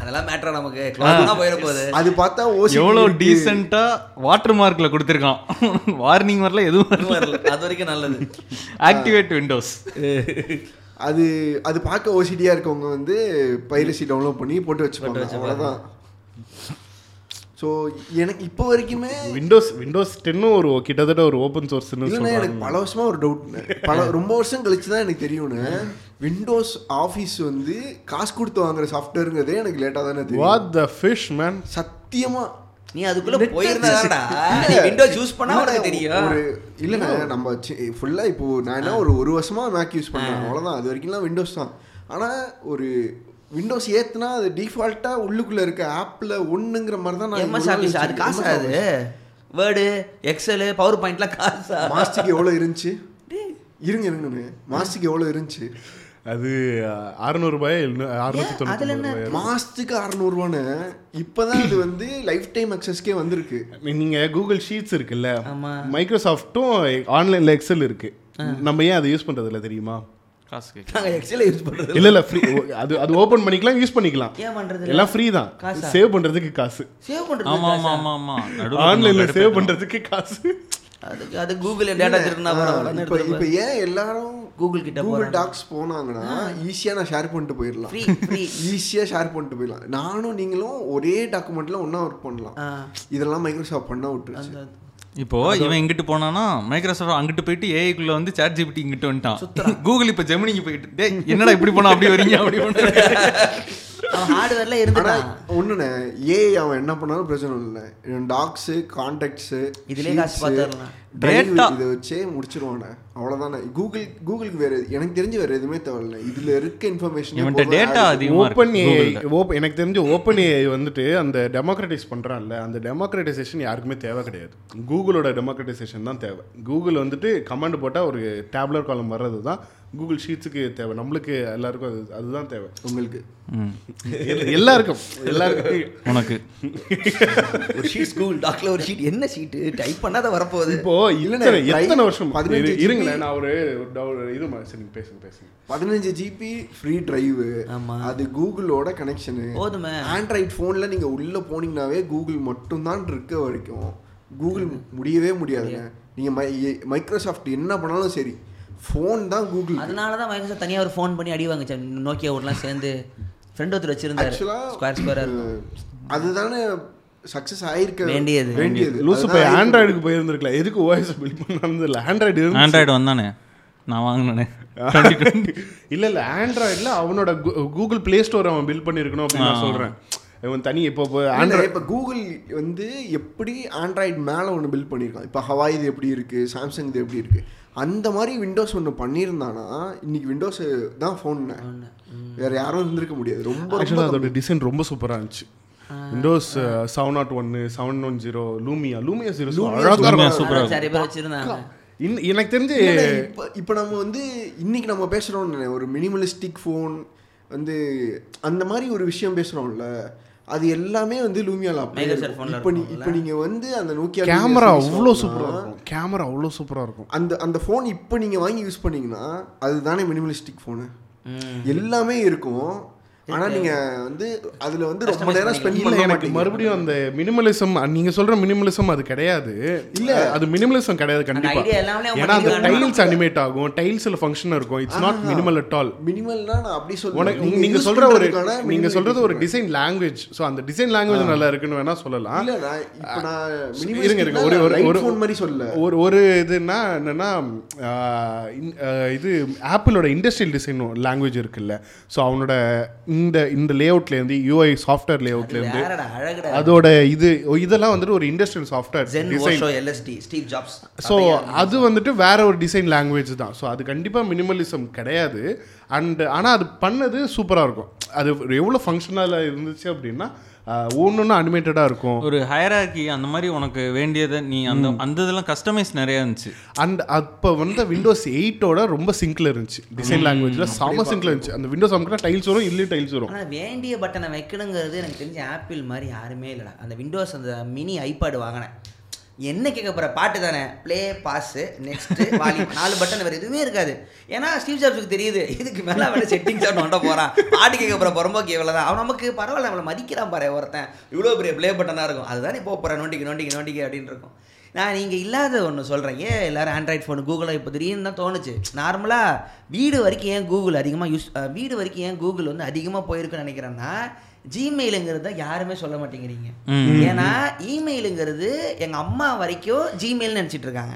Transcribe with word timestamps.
அதெல்லாம் 0.00 0.26
மேட்டரா 0.28 0.52
நமக்கு. 0.58 0.84
கிளாஸ் 0.96 1.38
போயிட 1.40 1.56
போகுது. 1.64 1.84
அது 2.00 2.10
பார்த்தா 2.20 2.44
ஓசி 2.60 2.78
எவ்வளோ 2.82 3.04
டீசெண்டா 3.22 3.82
வாட்டர் 4.26 4.56
மார்க்ல 4.60 4.90
கொடுத்துருக்கான். 4.94 5.40
வார்னிங் 6.04 6.44
வரல 6.46 6.66
எதுவும் 6.70 6.92
வரல. 6.94 7.10
வரல. 7.16 7.40
அது 7.54 7.62
வரைக்கும் 7.66 7.92
நல்லது. 7.92 8.18
ஆக்டிவேட் 8.90 9.34
விண்டோஸ் 9.38 9.72
அது 11.08 11.24
அது 11.68 11.78
பார்க்க 11.88 12.16
ஓசிடியாக 12.18 12.56
இருக்கவங்க 12.56 12.88
வந்து 12.96 13.16
பைரசி 13.72 14.04
டவுன்லோட் 14.10 14.40
பண்ணி 14.42 14.58
போட்டு 14.68 14.86
வச்சுப்பாங்க. 14.86 15.26
அவ்வளோதான் 15.38 15.78
ஸோ 17.64 17.70
எனக்கு 18.22 18.42
இப்போ 18.48 18.64
வரைக்குமே 18.70 19.12
விண்டோஸ் 19.36 19.68
விண்டோஸ் 19.82 20.14
டென்னும் 20.24 20.56
ஒரு 20.56 20.70
கிட்டத்தட்ட 20.88 21.22
ஒரு 21.30 21.36
ஓப்பன் 21.44 21.68
சோர்ஸ்னு 21.70 22.08
எனக்கு 22.38 22.64
பல 22.64 22.74
வருஷமா 22.80 23.04
ஒரு 23.12 23.18
டவுட் 23.22 23.44
பல 23.90 24.04
ரொம்ப 24.16 24.32
வருஷம் 24.38 24.64
கழிச்சு 24.66 24.90
தான் 24.92 25.04
எனக்கு 25.04 25.24
தெரியும்னு 25.26 25.62
விண்டோஸ் 26.24 26.72
ஆஃபீஸ் 27.02 27.36
வந்து 27.46 27.76
காசு 28.12 28.32
கொடுத்து 28.38 28.60
வாங்குற 28.64 28.86
சாஃப்ட்வேருங்கிறதே 28.92 29.56
எனக்கு 29.62 29.80
லேட்டாக 29.84 30.04
தானே 30.08 30.22
தெரியும். 30.26 30.44
வாட் 30.46 30.68
த 30.76 30.84
ஃபிஷ் 30.96 31.26
மேன் 31.38 31.56
சத்தியமா. 31.76 32.44
நீ 32.96 33.02
அதுக்குள்ள 33.10 33.38
போயிருந்தாடா 33.56 34.20
விண்டோஸ் 34.88 35.16
யூஸ் 35.18 35.36
பண்ணா 35.38 35.56
உனக்கு 35.62 35.86
தெரியும். 35.88 36.28
ஒரு 36.30 36.42
இல்லைண்ணே 36.84 37.08
நம்ம 37.34 37.54
ஃபுல்லாக 37.98 38.32
இப்போ 38.32 38.46
நான் 38.66 38.80
என்ன 38.82 38.96
ஒரு 39.02 39.12
ஒரு 39.22 39.32
வருஷமா 39.38 39.64
மேக் 39.78 39.96
யூஸ் 39.98 40.12
பண்ணுறேன் 40.14 40.40
அவ்வளோதான் 40.44 40.78
அது 40.78 40.88
வரைக்கும்லாம் 40.90 41.26
விண்டோஸ் 41.28 41.58
தான். 41.60 41.72
ஆனால் 42.14 42.40
ஒரு 42.72 42.88
விண்டோஸ் 43.50 43.88
ஏத்துனா 43.90 44.28
அது 44.38 44.48
டிஃபால்ட்டாக 44.50 45.24
உள்ளுக்குள்ள 45.26 45.60
இருக்க 45.60 45.84
ஆப்பில் 46.00 46.34
ஒன்றுங்கிற 46.54 46.98
மாதிரி 46.98 47.20
தான் 47.20 47.32
நான் 47.32 47.44
எம்எஸ் 47.46 47.70
ஆஃபீஸ் 47.74 47.96
அது 47.96 48.14
காசா 48.14 48.44
அது? 48.54 48.72
வேர்டு 49.50 49.84
எக்ஸல் 50.22 50.64
பவர் 50.74 51.02
பாயிண்ட்லாம் 51.02 51.34
காசா? 51.36 51.80
மாஸ்டிக் 51.94 52.32
எவ்வளோ 52.34 52.50
இருந்துச்சு? 52.50 52.92
இருங்க 53.80 54.06
இருங்கண்ணே 54.08 54.46
மாஸ்டிக் 54.68 55.02
எவ்வளோ 55.02 55.26
இருந்துச்சு? 55.32 55.66
அது 56.32 56.50
அறுநூறுபாய் 57.18 57.78
அறுநூத்தி 58.26 58.66
அதுல 58.74 58.92
என்ன 58.92 59.08
தொண்ணூத்தி 59.08 59.34
மாசத்துக்கு 59.36 59.94
அறநூறுவான்னு 60.02 60.62
இப்பதான் 61.18 61.62
அது 61.62 61.76
வந்து 61.76 62.06
லைஃப் 62.24 62.48
டைம் 62.52 62.70
அக்சஸ்க்கே 62.70 63.14
வந்திருக்கு 63.14 63.58
நீங்க 64.00 64.28
கூகுள் 64.28 64.62
ஷீட்ஸ் 64.68 64.94
இருக்குல்ல? 64.98 65.30
ஆமா. 65.52 65.72
மைக்ரோசாஃப்ட்டும் 65.96 66.72
ஆன்லைன்ல 67.18 67.56
எக்ஸல் 67.56 67.82
இருக்கு. 67.82 68.10
நம்ம 68.60 68.84
ஏன் 68.84 68.98
அதை 68.98 69.14
யூஸ் 69.14 69.26
பண்றது 69.26 69.46
இல்ல 69.46 69.58
தெரியுமா? 69.58 69.96
காசு 70.54 70.70
கேட்க 70.76 70.94
நாங்க 70.96 71.10
எக்ஸல் 71.18 71.46
யூஸ் 71.48 71.64
பண்றது 71.68 71.90
இல்ல. 71.98 72.08
இல்ல 72.10 72.22
ஃப்ரீ 72.28 72.40
அது 72.82 73.00
அது 73.04 73.12
ஓபன் 73.22 73.44
பண்ணிக்கலாம் 73.46 73.80
யூஸ் 73.82 73.96
பண்ணிக்கலாம். 73.96 74.34
ஏன் 74.46 74.56
பண்றது 74.60 74.92
எல்லாம் 74.94 75.10
ஃப்ரீ 75.14 75.26
தான்? 75.38 75.50
சேவ் 75.94 76.12
பண்றதுக்கு 76.14 76.52
காசு. 76.60 76.84
சேவ் 77.08 77.26
பண்றது 77.30 77.50
ஆமா 77.54 77.70
ஆமா 77.76 77.90
ஆமா 77.98 78.12
ஆமா. 78.20 78.36
நடுவுல 78.60 78.86
ஆன்லைன்ல 78.90 79.26
சேவ் 79.38 79.56
பண்றதுக்கு 79.58 80.00
காசு. 80.10 80.50
அதுக்கு 81.08 81.36
அது 81.42 81.52
கூகுள் 81.64 81.88
டேட்டா 82.00 82.18
திருடினா 82.26 82.52
பரவாயில்ல. 82.58 83.02
இப்போ 83.02 83.16
இப்போ 83.32 83.46
ஏன் 83.64 83.74
எல்லாரும் 83.86 84.36
கூகுள் 84.60 84.84
கிட்ட 84.86 85.00
கூகுள். 85.06 85.24
டாக்ஸ் 85.36 85.64
போனாங்கன்னா 85.72 86.22
ஈஸியா 86.70 86.92
நான் 86.98 87.10
ஷேர் 87.10 87.28
பண்ணிட்டு 87.32 87.56
போயிடலாம். 87.58 87.92
ஃப்ரீ 87.92 88.02
ஃப்ரீ 88.28 88.42
ஈஸியா 88.70 89.04
ஷேர் 89.12 89.32
பண்ணிட்டு 89.34 89.58
போயிடலாம். 89.58 89.82
நானும் 89.98 90.38
நீங்களும் 90.40 90.78
ஒரே 90.94 91.16
டாக்குமெண்ட்ல 91.34 91.82
ஒண்ணா 91.86 92.00
ஒர்க் 92.06 92.24
பண்ணலாம். 92.28 92.56
இதெல்லாம் 93.16 93.44
மைக்ரோசாஃப்ட் 93.48 93.90
பண்ண 93.92 94.14
விட்டுருச்சு. 94.14 94.64
இப்போ 95.14 95.38
இவன் 95.58 95.78
இங்கிட்டு 95.80 96.04
போனானா 96.06 96.42
மைக்ரோசாஃப்ட் 96.70 97.16
அங்கிட்டு 97.16 97.42
போயிட்டு 97.42 97.66
ஏஐக்குள்ள 97.74 98.12
வந்து 98.12 98.30
சாட் 98.34 98.56
ஜிபிடி 98.56 98.80
இங்கிட்டு 98.84 99.10
வந்துட்டான். 99.10 99.38
கூகுள் 99.82 100.10
இப்போ 100.12 100.24
ஜெமினிக்கு 100.30 100.64
போயிட்டு 100.64 100.88
டேய் 100.92 101.14
என்னடா 101.32 101.54
இப்படி 101.56 101.72
போனா 101.72 101.92
அப்படி 101.92 102.10
வரீங்க? 102.14 102.36
அப்படி 102.40 102.58
பண்ணு 102.60 102.82
அவன் 104.16 104.34
ஹார்ட்வேர்ல 104.34 104.80
இருந்துட்டான். 104.82 105.30
ஒண்ணுண்ணே 105.58 105.88
ஏ 106.30 106.40
அவன் 106.64 106.80
என்ன 106.82 106.92
பண்ணாலும் 107.00 107.30
பிரச்சனை 107.30 107.56
இல்லை 107.68 107.84
டாக்ஸு 108.34 108.76
கான்டாக்ட்ஸு 108.98 109.62
இதுலயே 109.92 110.14
காசு 110.20 110.38
பார்த்துடலாம். 110.44 110.92
Data. 111.24 111.64
இதை 111.74 111.84
வச்சே 111.90 112.16
முடிச்சிருவானே 112.34 112.88
அவ்வளவுதானே 113.18 113.58
கூகுள் 113.76 114.06
கூகுளுக்கு 114.28 114.58
வேற 114.62 114.74
எனக்கு 114.96 115.16
தெரிஞ்சு 115.18 115.38
வேற 115.42 115.50
எதுவுமே 115.58 115.78
தேவையில்ல 115.86 116.16
இதுல 116.30 116.50
இருக்க 116.60 116.82
இன்ஃபர்மேஷன் 116.92 117.58
டேட்டா 117.74 118.02
அதிகமா 118.14 118.40
ஓப்பன் 118.44 118.74
ஏஐ 118.80 118.96
Googleல. 118.96 119.22
ஓப் 119.38 119.54
எனக்கு 119.58 119.78
தெரிஞ்சு 119.82 120.02
ஓப்பன் 120.14 120.40
ஏஐ 120.46 120.64
வந்துட்டு 120.74 121.04
அந்த 121.22 121.38
டெமோக்ரட்டைஸ் 121.56 122.08
பண்ணுறான்ல 122.12 122.58
அந்த 122.64 122.80
டெமோக்ரட்டைசேஷன் 122.88 123.64
யாருக்குமே 123.66 123.98
தேவை 124.06 124.22
கிடையாது. 124.28 124.52
கூகுளோட 124.90 125.30
டெமோக்ரட்டைசேஷன் 125.38 126.08
தான் 126.10 126.22
தேவை. 126.26 126.42
கூகுள் 126.70 127.02
வந்துட்டு 127.04 127.30
கமாண்ட் 127.52 127.82
போட்டால் 127.84 128.08
ஒரு 128.10 128.22
டேப்லர் 128.56 128.88
காலம் 128.90 129.14
வர்றது 129.14 129.40
தான் 129.48 129.62
கூகுள் 129.96 130.18
ஷீட்ஸுக்கு 130.26 130.72
தேவை. 130.72 130.96
நம்மளுக்கு 130.98 131.52
எல்லாருக்கும் 131.52 131.90
அது 131.90 132.14
அதுதான் 132.14 132.48
தேவை. 132.48 132.68
உங்களுக்கு. 132.82 133.24
எல்லாருக்கும். 134.52 134.96
எல்லாருக்கும். 135.24 135.90
உனக்கு. 136.04 136.40
ஒரு 137.76 137.88
ஷீட் 137.88 138.14
கூகுள் 138.14 138.38
டாக்ல 138.38 138.68
ஒரு 138.68 138.84
ஷீட் 138.84 138.98
என்ன 138.98 139.28
ஷீட் 139.36 139.72
டைப் 139.76 139.96
பண்ணாத 140.02 140.30
வரப்போகுது. 140.30 140.78
இப்போ 140.78 141.12
இல்லண்ணே, 141.12 141.66
எத்தனை 141.66 141.96
வருஷம்? 141.96 142.32
இருங்களேன் 142.78 143.16
நான் 143.16 143.32
ஒரு 143.32 144.34
இது 144.34 144.48
சரி 144.62 144.82
பேசுங்க 144.94 145.26
பேசுங்க. 145.26 145.72
பதினஞ்சு 145.72 146.14
ஜிபி 146.20 146.66
ஃப்ரீ 146.80 146.98
டிரைவு 146.98 147.66
ஆமா. 147.68 148.00
அது 148.00 148.24
கூகுளோட 148.24 148.86
கனெக்ஷனு 148.86 149.54
போதுமே. 149.54 149.88
ஆண்ட்ராய்ட் 149.88 150.50
ஃபோனில் 150.58 150.88
நீங்கள் 150.88 151.08
உள்ளே 151.08 151.38
போனீங்கன்னாவே 151.38 152.06
கூகுள் 152.06 152.34
மட்டும்தான் 152.34 153.06
இருக்க 153.06 153.38
வரைக்கும். 153.38 153.92
கூகுள் 154.38 154.66
முடியவே 154.92 155.30
முடியாதுங்க. 155.30 155.90
நீங்கள் 156.16 156.34
மை 156.34 156.78
மைக்ரோசாஃப்ட் 156.84 157.48
என்ன 157.48 157.78
பண்ணாலும் 157.78 158.08
சரி. 158.08 158.36
ஃபோன் 158.86 159.22
தான் 159.32 159.46
கூகுள் 159.52 159.78
அதனால 159.84 160.16
தான் 160.20 160.30
மைக்ரோசாஃப்ட் 160.30 160.64
தனியா 160.64 160.80
ஒரு 160.84 160.92
ஃபோன் 160.96 161.16
பண்ணி 161.18 161.34
அடி 161.36 161.46
வாங்குச்சு. 161.50 161.76
நோக்கியா 162.08 162.32
ஓடலாம் 162.36 162.62
சேர்ந்து 162.64 162.90
ஃப்ரெண்ட் 163.54 163.74
ஒருத்தர் 163.76 163.94
வச்சிருந்தாரு. 163.94 164.32
ஆக்சுவலாக 164.32 164.72
ஸ்கொயர் 164.74 164.98
ஸ்கொயர் 165.00 165.22
அதுதானே 166.16 166.60
சக்ஸஸ் 167.24 167.62
ஆயிருக்க 167.70 168.02
வேண்டியது. 168.12 168.52
வேண்டியது. 168.62 168.98
லூசு 169.08 169.26
போய். 169.32 169.46
ஆண்ட்ராய்டுக்கு 169.60 170.02
போயிருந்துருக்கலாம் 170.06 170.58
எதுக்கு 170.60 170.80
ஓஎஸ் 170.86 171.12
பில் 171.22 171.38
பண்ணான்னு 171.42 171.86
இல்லை 171.88 172.02
ஆண்ட்ராய்டு 172.10 172.42
ஆண்ட்ராய்டு 172.64 172.92
வந்தானே. 172.98 173.26
நான் 173.86 174.04
வாங்கினேனே. 174.06 174.44
இல்ல 175.94 176.04
இல்ல. 176.10 176.20
ஆண்ட்ராய்டுல 176.38 176.90
அவனோட 177.00 177.30
கூகுள் 177.76 178.04
பிளே 178.06 178.18
ஸ்டோர் 178.28 178.52
அவன் 178.52 178.68
பில் 178.70 178.86
பண்ணிருக்கணும் 178.86 179.26
அப்படின்னு 179.26 179.50
நான் 179.50 179.64
சொல்றேன். 179.66 179.92
இவன் 180.46 180.64
தனி 180.66 180.80
இப்போ 180.88 181.02
இப்போ 181.06 181.20
ஆண்ட்ராய்டு 181.20 181.42
ஆண்ட்ராய்டு 181.42 181.68
இப்போ 181.70 181.82
கூகுள் 181.90 182.22
வந்து 182.58 182.86
எப்படி 183.18 183.52
ஆண்ட்ராய்டு 183.82 184.18
மேலே 184.30 184.48
ஒன்று 184.56 184.72
பில்ட் 184.72 184.90
பண்ணியிருக்கான் 184.90 185.26
இப்போ 185.28 185.42
ஹவாய் 185.48 185.76
இது 185.76 185.86
எப்படி 185.92 186.08
இருக்குது 186.16 186.50
சாம்சங் 186.54 186.90
இது 186.92 187.02
எப்படி 187.04 187.22
இருக்குது 187.22 187.44
அந்த 187.74 188.10
மாதிரி 188.10 188.38
விண்டோஸ் 188.38 188.74
ஒன்று 188.74 188.90
பண்ணியிருந்தானா 188.90 189.94
இன்னைக்கு 190.02 190.28
விண்டோஸ் 190.28 190.62
தான் 190.98 191.18
ஃபோன் 191.24 191.54
வேற 192.36 192.54
யாரும் 192.54 192.80
இருந்திருக்க 192.80 193.14
முடியாது. 193.14 193.42
ரொம்ப 193.42 193.82
ஆக்சுவலாக 193.82 194.10
அதோட 194.10 194.40
டிசைன் 194.40 194.58
ரொம்ப 194.58 194.82
சூப்பரா 194.90 195.12
இருந்துச்சு. 195.12 195.46
விண்டோஸ் 196.10 196.58
செவன் 196.58 197.12
நாட் 197.12 197.28
ஒன்னு 197.28 197.68
seven 197.76 198.04
one 198.04 198.20
zero 198.22 198.54
Lumia 198.68 198.98
Lumia 198.98 199.32
zero 199.32 199.74
அழகா 199.74 200.10
Lumia 200.10 200.24
இருக்கும். 200.24 200.46
super. 200.46 200.68
நிறைய 200.68 200.90
பேர் 200.90 201.00
வச்சிருந்தாங்க. 201.00 201.58
இன்ன- 201.98 202.20
எனக்கு 202.20 202.58
தெரிஞ்சு 202.58 203.28
இப்ப 203.28 203.50
இப்ப 203.54 203.74
நம்ம 203.74 203.96
வந்து 203.96 204.52
இன்னைக்கு 204.58 204.88
நம்ம 204.88 205.04
பேசுறோம்னு 205.04 205.70
ஒரு 205.70 205.88
மினிமலிஸ்டிக் 205.88 206.54
ஃபோன் 206.64 207.06
வந்து 207.48 207.76
அந்த 208.40 208.64
மாதிரி 208.64 208.90
ஒரு 208.90 209.04
விஷயம் 209.04 209.36
பேசுறோம்ல. 209.36 210.02
அது 210.46 210.68
எல்லாமே 210.68 211.22
வந்து 211.22 211.42
லூமியால 211.42 211.82
இப்ப 212.56 212.70
நீ. 212.70 212.80
இப்ப 212.90 213.10
நீங்க 213.10 213.34
வந்து 213.34 213.76
அந்த 213.76 213.92
நோக்கியா 213.94 214.24
கேமரா 214.24 214.70
அவ்வளோ 214.78 215.12
வாங்கினா, 215.12 215.20
சூப்பரா 215.22 215.48
இருக்கும். 215.48 215.76
கேமரா 215.90 216.24
அவ்வளோ 216.28 216.50
சூப்பரா 216.58 216.82
இருக்கும். 216.82 217.08
அந்த 217.08 217.36
அந்த 217.36 217.60
ஃபோன் 217.66 217.84
இப்போ 217.84 218.18
நீங்க 218.18 218.38
வாங்கி 218.38 218.64
யூஸ் 218.64 218.82
பண்ணீங்கன்னா 218.82 219.44
அதுதானே 219.58 220.02
மினிமலிஸ்டிக் 220.02 220.62
ஃபோனு 220.66 220.86
எல்லாமே 221.64 222.18
இருக்கும். 222.18 222.93
ஆனா 223.28 223.48
நீங்க 223.48 224.00
வந்து 224.02 224.52
அதுல 224.58 224.86
வந்து 224.86 225.06
ரொம்ப 225.06 225.32
நேரம் 225.32 225.54
ஸ்பெண்ட் 225.54 225.82
பண்ண 225.82 226.00
எனக்கு 226.00 226.26
மாட்டீங்க. 226.26 226.30
மறுபடியும் 226.30 226.72
அந்த 226.72 227.10
மினிமலிசம் 227.16 227.88
நீங்க 227.88 228.10
சொல்ற 228.10 228.36
மினிமலிசம் 228.36 228.86
அது 228.86 229.02
கிடையாது. 229.02 229.84
இல்ல. 229.92 230.30
அது 230.30 230.46
மினிமலிசம் 230.46 230.94
கிடையாது 230.94 231.24
கண்டிப்பா. 231.24 231.60
ஏன்னா 231.60 232.26
அந்த. 232.26 232.58
டைல்ஸ் 232.58 233.08
அனிமேட் 233.08 233.38
ஆகும். 233.38 233.70
டைல்ஸ்ல 233.70 234.16
ஃபங்க்ஷன் 234.20 234.56
இருக்கும். 234.56 234.78
It's 234.78 234.98
not 234.98 235.14
minimal 235.26 235.56
at 235.56 235.72
all 235.72 235.92
மினிமல்னா 236.06 236.44
நான் 236.44 236.64
அப்படி 236.64 236.98
உனக்கு 237.12 237.40
சொல்றேன் 237.40 237.58
நீங்க 237.58 237.78
சொல்ற 237.78 238.12
ஒரு 238.12 238.62
நீங்க 238.64 238.86
minimal 238.86 238.90
சொல்றது 238.90 239.20
ஒரு. 239.20 239.34
டிசைன் 239.34 239.70
லாங்குவேஜ் 239.70 240.16
சோ 240.38 240.42
அந்த 240.42 240.62
டிசைன் 240.62 240.90
லாங்குவேஜ் 240.90 241.24
நல்லா 241.24 241.48
இருக்குன்னு 241.48 241.76
வேணா 241.76 241.94
சொல்லலாம். 241.94 242.46
இல்ல 242.46 242.58
நான் 242.58 242.80
இப்ப 242.94 243.20
நான் 243.20 243.72
இருங்க, 243.72 244.22
இருங்க, 244.22 244.40
ஒரு- 244.40 244.52
ஒரு- 244.52 244.98
ஃபோன் 244.98 245.14
மாதிரி 245.14 245.34
சொல்ல 245.34 245.64
ஒரு 245.64 245.98
ஒரு 245.98 246.44
இதுன்னா 246.48 246.78
என்னன்னா 247.00 247.62
இது 249.12 249.46
ஆப்பிளோட 249.62 250.06
இண்டஸ்ட்ரியல் 250.14 250.58
டிசைன் 250.58 250.80
லாங்குவேஜ் 250.94 251.44
இருக்குல்ல. 251.44 251.80
ஸோ 252.16 252.18
அவனோட 252.18 252.84
இந்த 253.14 253.38
இந்த 253.56 253.72
லேஅவுட்லேருந்து 253.80 254.36
யூஐ 254.50 254.68
சாஃப்ட்வேர் 254.86 255.24
லேஅவுட்லேருந்து 255.26 255.80
வேறடா 255.82 256.06
அழகுடா. 256.18 256.52
அதோட 256.60 256.86
இது 257.14 257.28
இதெல்லாம் 257.66 257.94
வந்துட்டு 257.94 258.16
ஒரு 258.18 258.26
இண்டஸ்ட்ரியல் 258.32 258.68
சாஃப்ட்வேர் 258.72 259.08
ஸோ 261.08 261.16
அது 261.62 261.76
வந்துட்டு 261.86 262.12
வேற 262.24 262.38
ஒரு 262.50 262.56
டிசைன் 262.64 262.90
லாங்குவேஜ் 262.94 263.32
தான். 263.42 263.54
ஸோ 263.60 263.66
அது 263.72 263.82
கண்டிப்பாக 263.92 264.28
மினிமலிசம் 264.32 264.86
கிடையாது. 264.98 265.42
அண்ட் 265.98 266.22
ஆனால் 266.36 266.54
அது 266.58 266.66
பண்ணது 266.84 267.18
சூப்பராக 267.36 267.66
இருக்கும். 267.68 267.90
அது 268.20 268.28
எவ்வளோ 268.62 268.80
ஃபங்க்ஷனலாக 268.86 269.48
இருந்துச்சு 269.50 269.86
அப்படின்னா 269.94 270.28
ஒன்று 270.96 271.24
அனிமேட்டடாக 271.36 271.84
இருக்கும். 271.84 272.20
ஒரு 272.20 272.38
ஹயராக்கி 272.50 273.02
அந்த 273.14 273.26
மாதிரி 273.26 273.48
உனக்கு 273.48 273.82
வேண்டியதை 273.90 274.40
நீ 274.40 274.64
அந்த 274.64 274.92
அந்த 275.04 275.18
இதெல்லாம் 275.22 275.48
கஸ்டமைஸ் 275.50 275.92
நிறைய 275.92 276.22
இருந்துச்சு. 276.24 276.50
அண்ட் 276.84 277.00
அப்போ 277.00 277.52
வந்து 277.54 277.86
விண்டோஸ் 277.86 278.24
எயிட்டோட 278.28 278.86
ரொம்ப 278.94 279.12
சிங்கில் 279.20 279.50
இருந்துச்சு 279.52 279.82
டிசைன் 279.98 280.24
லாங்குவேஜில் 280.28 280.72
செம 280.78 281.04
சிங்கில் 281.10 281.32
இருந்துச்சு. 281.32 281.54
அந்த 281.58 281.68
விண்டோஸ் 281.68 281.94
அமுக்கினா 281.94 282.20
டைல்ஸ் 282.26 282.50
வரும் 282.52 282.68
இல்லையும் 282.70 282.92
டைல்ஸ் 282.94 283.14
வரும். 283.18 283.28
ஆனால் 283.28 283.48
வேண்டிய 283.48 283.96
பட்டனை 283.96 284.30
வைக்கணுங்கிறது 284.36 285.00
எனக்கு 285.02 285.20
தெரிஞ்ச 285.24 285.40
ஆப்பிள் 285.56 285.82
மாதிரி 285.82 286.08
யாருமே 286.16 286.54
இல்லைடா. 286.54 286.74
அந்த 286.82 286.94
விண்டோஸ் 286.94 287.34
அந்த 287.34 287.64
மினி 287.64 287.96
ஐபாடு 287.98 288.38
வாங்கினேன். 288.46 288.74
என்ன 289.50 289.64
கேட்க 289.76 289.90
போகிற 289.90 290.08
பாட்டு 290.16 290.38
தானே. 290.44 290.60
ப்ளே 290.84 290.98
பாஸு 291.24 291.62
நெக்ஸ்ட்டு 291.86 292.24
வால்யூம் 292.40 292.74
நாலு 292.78 292.94
பட்டன் 293.00 293.24
வேறு 293.26 293.38
எதுவுமே 293.40 293.60
இருக்காது. 293.64 293.92
ஏன்னா 294.34 294.48
ஸ்டீவ் 294.62 294.80
ஜாப்ஸுக்கு 294.82 295.14
தெரியுது. 295.14 295.42
இதுக்கு 295.60 295.82
மேலே 295.88 296.04
அவனை 296.08 296.26
செட்டிங்ஸ் 296.32 296.66
அவன் 296.66 296.80
நோண்ட 296.80 296.98
போகிறான் 297.06 297.32
பாட்டு 297.54 297.74
கேட்க 297.76 297.94
போகிற 297.94 298.12
புறம்போக்கு 298.18 298.54
இவ்வளோ 298.56 298.74
தான் 298.76 298.88
அவன் 298.88 299.02
நமக்கு 299.04 299.28
பரவாயில்ல 299.40 299.68
நம்மளை 299.68 299.86
மதிக்கிறான் 299.90 300.32
பாரு 300.34 300.48
ஒருத்தன். 300.58 300.88
இவ்வளோ 301.14 301.36
பெரிய 301.40 301.54
ப்ளே 301.60 301.70
பட்டனாக 301.78 302.08
இருக்கும். 302.08 302.30
அதுதான் 302.32 302.58
இப்போ 302.60 302.74
போகிறேன் 302.74 303.00
நோண்டிக்கு 303.02 303.28
நோண்டிக்கு 303.30 303.56
நோண்டிக்கு 303.58 303.84
அப்படின்னு 303.86 304.12
இருக்கும். 304.12 304.34
நான் 304.76 304.96
நீங்கள் 304.98 305.22
இல்லாத 305.24 305.56
ஒன்று 305.66 305.82
சொல்கிறேன் 305.90 306.16
ஏன் 306.28 306.44
எல்லோரும் 306.46 306.76
ஆண்ட்ராய்ட் 306.76 307.04
ஃபோன் 307.06 307.20
கூகுளாக 307.28 307.58
இப்போ 307.58 307.70
திடீர்னு 307.74 308.06
தான் 308.08 308.20
தோணுச்சு? 308.22 308.54
நார்மலாக 308.78 309.40
வீடு 309.74 309.98
வரைக்கும் 310.04 310.32
ஏன் 310.36 310.48
கூகுள் 310.52 310.80
அதிகமாக 310.80 311.12
யூஸ் 311.12 311.26
வீடு 311.58 311.74
வரைக்கும் 311.80 312.06
ஏன் 312.08 312.18
கூகுள் 312.22 312.50
வந்து 312.52 312.68
அதிகமாக 312.70 313.08
போயிருக்குன்னு 313.10 313.46
நினைக்கிறேன்னா 313.46 313.92
ஜிமெயிலுங்கிறத 314.54 315.28
யாருமே 315.44 315.74
சொல்ல 315.82 315.96
மாட்டேங்கிறீங்க. 316.00 316.48
ஏன்னா 317.10 317.28
இமெயிலுங்கிறது 317.74 318.48
எங்கள் 318.84 319.02
அம்மா 319.04 319.28
வரைக்கும் 319.42 319.86
ஜிமெயில்னு 320.00 320.40
நினச்சிட்டு 320.40 320.68
இருக்காங்க. 320.68 320.94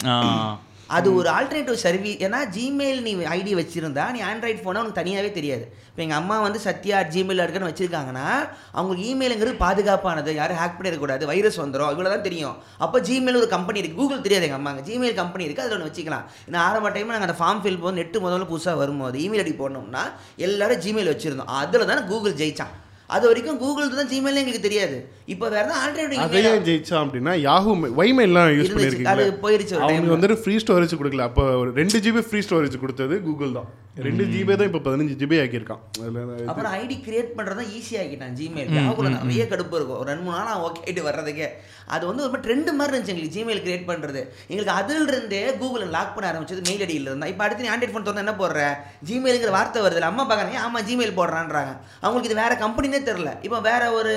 அது 0.96 1.08
ஒரு 1.18 1.28
ஆல்டர்னேட்டிவ் 1.36 1.78
சர்வீஸ் 1.82 2.22
ஏன்னா 2.26 2.38
ஜிமெயில் 2.54 3.00
நீ 3.06 3.10
ஐடி 3.34 3.52
வச்சிருந்தா 3.58 4.04
நீ 4.14 4.20
ஆண்ட்ராய்ட் 4.28 4.62
ஃபோனை 4.62 4.80
உனக்கு 4.82 4.98
தனியாகவே 5.00 5.30
தெரியாது. 5.38 5.64
இப்போ 5.88 6.02
எங்கள் 6.04 6.18
அம்மா 6.20 6.36
வந்து 6.44 6.60
சத்யா 6.66 6.98
ஜிமெயில் 7.14 7.42
இருக்குன்னு 7.44 7.70
வச்சிருக்காங்கன்னா 7.70 8.26
அவங்களுக்கு 8.78 9.10
இமெயிலுங்கிறது 9.10 9.60
பாதுகாப்பானது. 9.64 10.32
யாரும் 10.40 10.60
ஹேக் 10.60 10.78
பண்ணிடக்கூடாது. 10.78 11.28
வைரஸ் 11.32 11.60
வந்துடும் 11.62 11.92
இவ்வளோ 11.94 12.10
தான் 12.14 12.26
தெரியும். 12.28 12.56
அப்போ 12.86 13.00
ஜிமெயில் 13.08 13.40
ஒரு 13.42 13.50
கம்பெனி 13.54 13.80
இருக்குது 13.82 14.00
கூகுள் 14.00 14.24
தெரியாது 14.26 14.48
எங்கள் 14.48 14.60
அம்மாங்க 14.60 14.84
ஜிமெயில் 14.88 15.20
கம்பெனி 15.22 15.46
இருக்குது 15.46 15.66
அதில் 15.66 15.78
ஒன்று 15.78 15.90
வச்சுக்கலாம். 15.90 16.26
நான் 16.54 16.64
ஆரம்ப 16.68 16.92
டைம் 16.96 17.14
நாங்கள் 17.14 17.30
அந்த 17.30 17.38
ஃபார்ம் 17.42 17.62
ஃபில் 17.64 17.80
போது 17.84 17.98
நெட்டு 18.00 18.24
முதல்ல 18.26 18.50
புதுசாக 18.52 18.82
வரும்போது 18.82 19.18
இமெயில் 19.26 19.44
ஐடி 19.44 19.56
போடணும்னா 19.62 20.04
எல்லாரும் 20.48 20.82
ஜிமெயில் 20.86 21.12
வச்சுருந்தோம். 21.14 21.54
அதில் 21.62 21.90
தான் 21.92 22.06
கூகுள் 22.12 22.40
ஜெயிச்சான். 22.42 22.74
அது 23.16 23.24
வரைக்கும் 23.28 23.58
கூகுள் 23.62 23.92
தான் 23.98 24.08
ஜிமெயில் 24.12 24.40
எங்களுக்கு 24.40 24.66
தெரியாது. 24.66 24.96
இப்போ 25.32 25.46
வேறு 25.54 25.68
தான் 25.70 25.80
ஆல்டர்னேட்டிவ் 25.84 26.24
அதையே 26.24 26.50
ஜெயிச்சான் 26.66 27.02
அப்படின்னா 27.04 27.32
யாஹூ 27.48 27.70
வைமெயிலாம் 28.00 28.50
யூஸ் 28.56 28.70
இருந்துச்சு. 28.72 29.06
அது 29.12 29.24
போயிருச்சு 29.44 29.74
அவங்க. 29.84 30.10
வந்துட்டு 30.14 30.36
ஃப்ரீ 30.42 30.54
ஸ்டோரேஜ் 30.64 30.94
கொடுக்கல. 31.00 31.26
அப்போ 31.30 31.44
ஒரு 31.62 31.70
ரெண்டு 31.80 32.00
ஜிபி 32.06 32.22
ஃப்ரீ 32.28 32.40
ஸ்டோரேஜ் 32.48 32.76
கொடுத்தது 32.84 33.16
கூகுள் 33.28 33.56
தான். 33.58 33.68
ரெண்டு 34.06 34.24
ஜிபி 34.32 34.54
தான் 34.58 34.68
இப்போ 34.70 34.80
பதினஞ்சு 34.86 35.14
ஜிபி 35.20 35.36
ஆக்கியிருக்கான். 35.42 35.80
அப்புறம் 36.50 36.72
ஐடி 36.80 36.96
கிரியேட் 37.06 37.30
பண்ணுறது 37.38 37.58
தான் 37.60 37.70
ஈஸி 37.78 37.94
ஆக்கிட்டான் 38.00 38.34
ஜிமெயில் 38.38 38.70
யாகுல 38.78 39.10
நிறைய 39.14 39.44
கடுப்பு 39.52 39.76
இருக்கும். 39.78 39.98
ஒரு 40.00 40.08
ரெண்டு 40.12 40.24
மூணு 40.26 40.44
நாள் 40.48 40.62
ஓகே 40.66 40.80
ஆகிட்டு 40.84 41.04
வர்றதுக்கே. 41.08 41.48
அது 41.94 42.04
வந்து 42.10 42.22
ஒரு 42.26 42.40
ட்ரெண்டு 42.46 42.72
மாதிரி 42.78 42.92
இருந்துச்சு 42.92 43.14
எங்களுக்கு 43.14 43.36
ஜிமெயில் 43.36 43.62
கிரியேட் 43.66 43.88
பண்ணுறது 43.90 44.20
எங்களுக்கு 44.50 44.74
அதில் 44.78 45.10
இருந்தே 45.12 45.42
கூகுளில் 45.60 45.94
லாக் 45.96 46.14
பண்ண 46.16 46.30
ஆரம்பிச்சது 46.32 46.62
மெயில் 46.68 46.84
ஐடியில் 46.86 47.10
இருந்தால் 47.10 47.32
இப்போ 47.32 47.44
அடுத்து 47.46 47.66
நீ 47.66 47.70
ஆண்ட்ராய்ட் 47.74 47.94
ஃபோன் 47.94 48.06
திறந்தா 48.08 48.24
என்ன 48.26 48.36
போடுற? 48.42 48.62
ஜிமெயிலுங்கிற 49.10 49.52
வார்த்தை 49.58 49.82
வருது 49.86 50.08
அம்மா 50.10 50.24
பார்க்குறாங்க 50.30 50.60
ஆமாம் 50.66 50.86
ஜிமெயில் 50.90 51.18
போடுறான்றாங்க. 51.20 51.74
அவங்களுக்கு 52.04 52.30
இது 52.30 52.42
வேற 52.44 52.54
கம்பெனினே 52.64 53.00
தெரில 53.10 53.32
இப்போ 53.48 53.60
வேற 53.70 53.82
ஒரு 53.98 54.14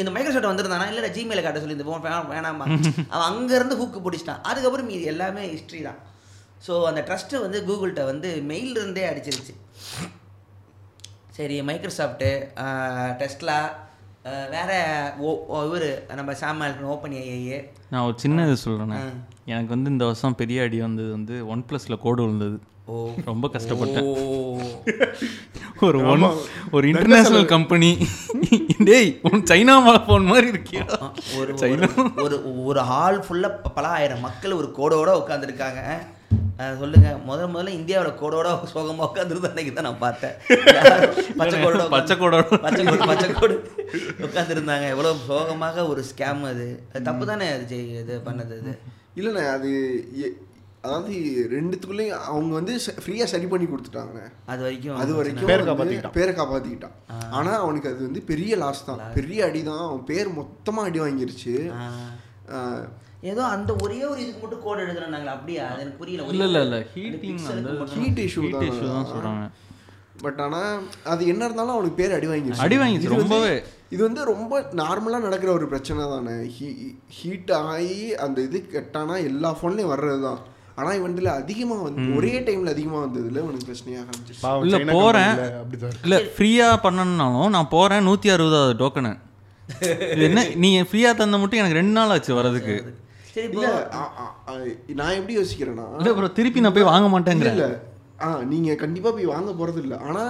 இந்த 0.00 0.10
மைக்ரோசாஃப்ட் 0.14 0.50
வந்திருந்தானா? 0.50 0.88
இல்லை 0.92 1.10
ஜிமெயில் 1.16 1.44
காட்ட 1.44 1.60
சொல்லி 1.62 1.76
இந்த 1.78 1.86
ஃபோன் 1.88 2.04
வேணாமா 2.34 2.66
அவன் 3.14 3.28
அங்கேருந்து 3.30 3.80
ஹூக்கு 3.80 4.04
பிடிச்சிட்டான். 4.06 4.44
அதுக்கப்புறம் 4.50 4.88
மீதி 4.90 5.12
எல்லாமே 5.14 5.44
ஹிஸ்ட்ரி 5.54 5.80
தான். 5.88 5.98
ஸோ 6.68 6.84
அந்த 6.84 7.00
ட்ரஸ்ட்டு 7.00 7.40
வந்து 7.40 7.58
கூகுள்கிட்ட 7.60 8.04
வந்து 8.04 8.42
மெயில் 8.42 8.70
இருந்தே 8.70 9.08
அடிச்சிருச்சு. 9.08 9.54
சரி 11.30 11.62
மைக்ரோசாஃப்ட்டு 11.62 12.30
டெஸ்லா 13.18 13.58
வேற 14.50 14.70
ஓ 15.18 15.28
இவர் 15.64 15.86
நம்ம 16.14 16.34
சாமான் 16.34 16.82
ஓப்பன் 16.84 17.12
ஏஐ 17.20 17.60
நான் 17.90 18.02
ஒரு 18.02 18.18
சின்ன 18.18 18.46
இது 18.46 18.56
சொல்கிறேன் 18.56 19.06
எனக்கு 19.44 19.68
வந்து 19.68 19.90
இந்த 19.90 20.04
வருஷம் 20.04 20.34
பெரிய 20.34 20.62
அடி 20.62 20.80
வந்தது 20.80 21.10
வந்து 21.10 21.46
ஒன் 21.46 21.64
ப்ளஸில் 21.68 21.98
கோடு 21.98 22.22
விழுந்தது. 22.22 22.58
ஓ. 22.86 22.94
ரொம்ப 23.24 23.48
கஷ்டப்பட்டேன். 23.48 24.06
ஓ. 24.06 24.60
ஒரு 25.86 26.04
ஒன் 26.04 26.24
ஒரு 26.70 26.88
இன்டர்நேஷனல் 26.88 27.46
கம்பெனி 27.46 27.90
டேய் 28.88 29.10
உன் 29.22 29.42
சைனா 29.42 29.74
ஃபோன் 30.00 30.24
மாதிரி 30.24 30.50
இருக்கியா? 30.50 30.84
ஒரு 31.38 31.52
ஒரு- 31.54 32.22
ஒரு 32.22 32.36
ஒரு 32.64 32.80
ஹால் 32.82 33.24
ஃபுல்லாக 33.28 33.72
பல 33.74 33.86
ஆயிரம் 33.88 34.20
மக்கள் 34.20 34.52
ஒரு 34.52 34.74
கோடோட 34.78 35.10
உட்காந்துருக்காங்க 35.16 35.82
சொல்லுங்க. 36.80 37.10
முதல் 37.28 37.50
முதல்ல 37.52 37.72
இந்தியாவில் 37.78 38.18
கோடோட 38.20 38.48
சோகமாக 38.72 39.06
உட்காந்துருந்தா 39.08 39.50
அன்னைக்கு 39.52 39.72
தான் 39.76 39.88
நான் 39.88 40.04
பார்த்தேன். 40.04 40.36
பச்சை 41.40 41.56
கோடோட 41.64 41.86
பச்சை 41.96 42.14
கோடோட. 42.22 42.44
பச்சை 42.66 42.82
கோடு 42.90 43.08
பச்சை 43.12 43.28
கோடு 43.38 43.56
உட்காந்துருந்தாங்க 44.26 44.86
எவ்வளோ 44.94 45.12
சோகமாக 45.30 45.86
ஒரு 45.92 46.04
ஸ்கேம் 46.10 46.44
அது. 46.52 46.68
அது 46.92 47.06
தப்பு 47.08 47.26
தானே 47.32 47.48
அது 47.56 47.80
இது 48.02 48.16
பண்ணது 48.28 48.54
அது? 48.60 48.74
இல்லைண்ணே 49.18 49.44
அது 49.56 49.70
அதாவது 50.84 51.14
ரெண்டுத்துக்குள்ளேயும் 51.54 52.22
அவங்க 52.30 52.52
வந்து 52.58 52.74
ஃப்ரீயாக 53.04 53.30
சரி 53.32 53.46
பண்ணி 53.52 53.66
கொடுத்துட்டாங்கண்ணே. 53.72 54.28
அது 54.52 54.60
வரைக்கும் 54.66 55.00
அது 55.02 55.12
வரைக்கும் 55.18 55.50
பேரை 55.50 55.58
வந்து 55.58 55.70
காப்பாத்திக்கிட்டான். 55.70 56.16
பேரை 56.18 56.32
காப்பாற்றிக்கிட்டான் 56.38 56.96
ஆனால் 57.38 57.60
அவனுக்கு 57.64 57.90
அது 57.92 58.00
வந்து 58.08 58.22
பெரிய 58.30 58.56
லாஸ் 58.62 58.86
தான். 58.88 59.02
பெரிய 59.18 59.48
அடி 59.48 59.60
தான் 59.68 59.84
அவன் 59.88 60.08
பேர் 60.10 60.30
மொத்தமாக 60.40 60.88
அடி 60.90 61.00
வாங்கிருச்சு. 61.04 61.54
ஏதோ 63.22 63.42
அந்த 63.50 63.70
ஒரே 63.82 63.98
ஒரு 64.04 64.20
இதுக்கு 64.20 64.40
மட்டும் 64.42 64.62
கோட் 64.62 64.82
எழுதுனாங்களா 64.82 65.32
அப்படியா? 65.34 65.64
அது 65.70 65.82
எனக்கு 65.82 65.98
புரியல. 65.98 66.26
இல்லை 66.28 66.46
இல்லை 66.48 66.62
இல்லை. 66.66 66.78
Heating. 66.94 67.40
Heat 67.96 68.20
issue 68.22 68.42
heat 68.46 68.64
issue 68.68 68.86
தான். 68.90 69.10
சொல்கிறாங்க 69.10 69.42
பட் 70.22 70.40
ஆனால் 70.44 70.72
அது 71.06 71.22
என்ன 71.28 71.42
இருந்தாலும் 71.44 71.74
அவனுக்கு 71.74 71.98
பேர் 71.98 72.14
அடி 72.14 72.26
வாங்கிருச்சு 72.28 72.64
அடி 72.64 72.76
வந்து- 72.78 73.12
ரொம்பவே. 73.16 73.52
இது 73.94 74.00
வந்து 74.06 74.22
ரொம்ப 74.30 74.52
நார்மலாக 74.80 75.24
நடக்கிற 75.26 75.50
ஒரு 75.54 75.66
பிரச்சனை 75.70 76.02
தானே. 76.10 76.34
ஹீட் 77.18 77.52
ஆகி 77.60 77.94
அந்த 78.24 78.38
இது 78.48 78.58
கெட்டானா 78.68 79.16
எல்லா 79.28 79.50
ஃபோன்லேயும் 79.56 79.92
வர்றது 79.92 80.20
தான் 80.26 80.40
ஆனால் 80.76 80.96
இவன்ல 80.98 81.30
அதிகமாக 81.40 81.82
வந்து 81.86 82.02
ஒரே 82.18 82.32
டைமில் 82.44 82.72
அதிகமாக 82.72 83.02
வந்ததுல 83.04 83.40
இவனுக்கு 83.42 83.66
பிரச்சனையாக 83.66 84.04
ஆரம்பிச்சிச்சு 84.04 84.44
இல்ல, 84.60 84.76
இருக்கு. 84.76 84.92
இல்லை 86.04 86.18
ஃப்ரீயாக 86.34 86.76
பண்ணணும்னாலும் 86.84 87.54
நான் 87.54 87.72
போகிறேன் 87.72 88.06
நூற்றி 88.06 88.30
அறுபதாவது 88.34 88.74
டோக்கனு 88.80 89.12
இது 90.12 90.22
என்ன 90.28 90.44
நீங்கள் 90.62 90.86
ஃப்ரீயாக 90.88 91.18
தந்த 91.18 91.38
மட்டும் 91.38 91.60
எனக்கு 91.60 91.78
ரெண்டு 91.78 91.94
நாள் 91.98 92.12
ஆச்சு 92.14 92.32
இப்போ 92.32 92.76
இல்லை 93.46 93.70
நான் 94.96 95.16
எப்படி 95.16 95.36
யோசிக்கிறேன்னா 95.36 95.86
இல்லை 95.94 96.10
அப்புறம் 96.10 96.32
திருப்பி 96.32 96.60
நான் 96.60 96.72
போய் 96.72 96.90
வாங்க 96.90 97.08
மாட்டேங்கிறேன். 97.10 97.56
இல்ல 97.56 97.68
ஆ 98.20 98.30
நீங்க 98.48 98.70
கண்டிப்பா 98.76 99.10
போய் 99.10 99.32
வாங்க 99.32 99.50
போறது 99.52 99.80
இல்ல 99.82 99.94
ஆனா 100.06 100.24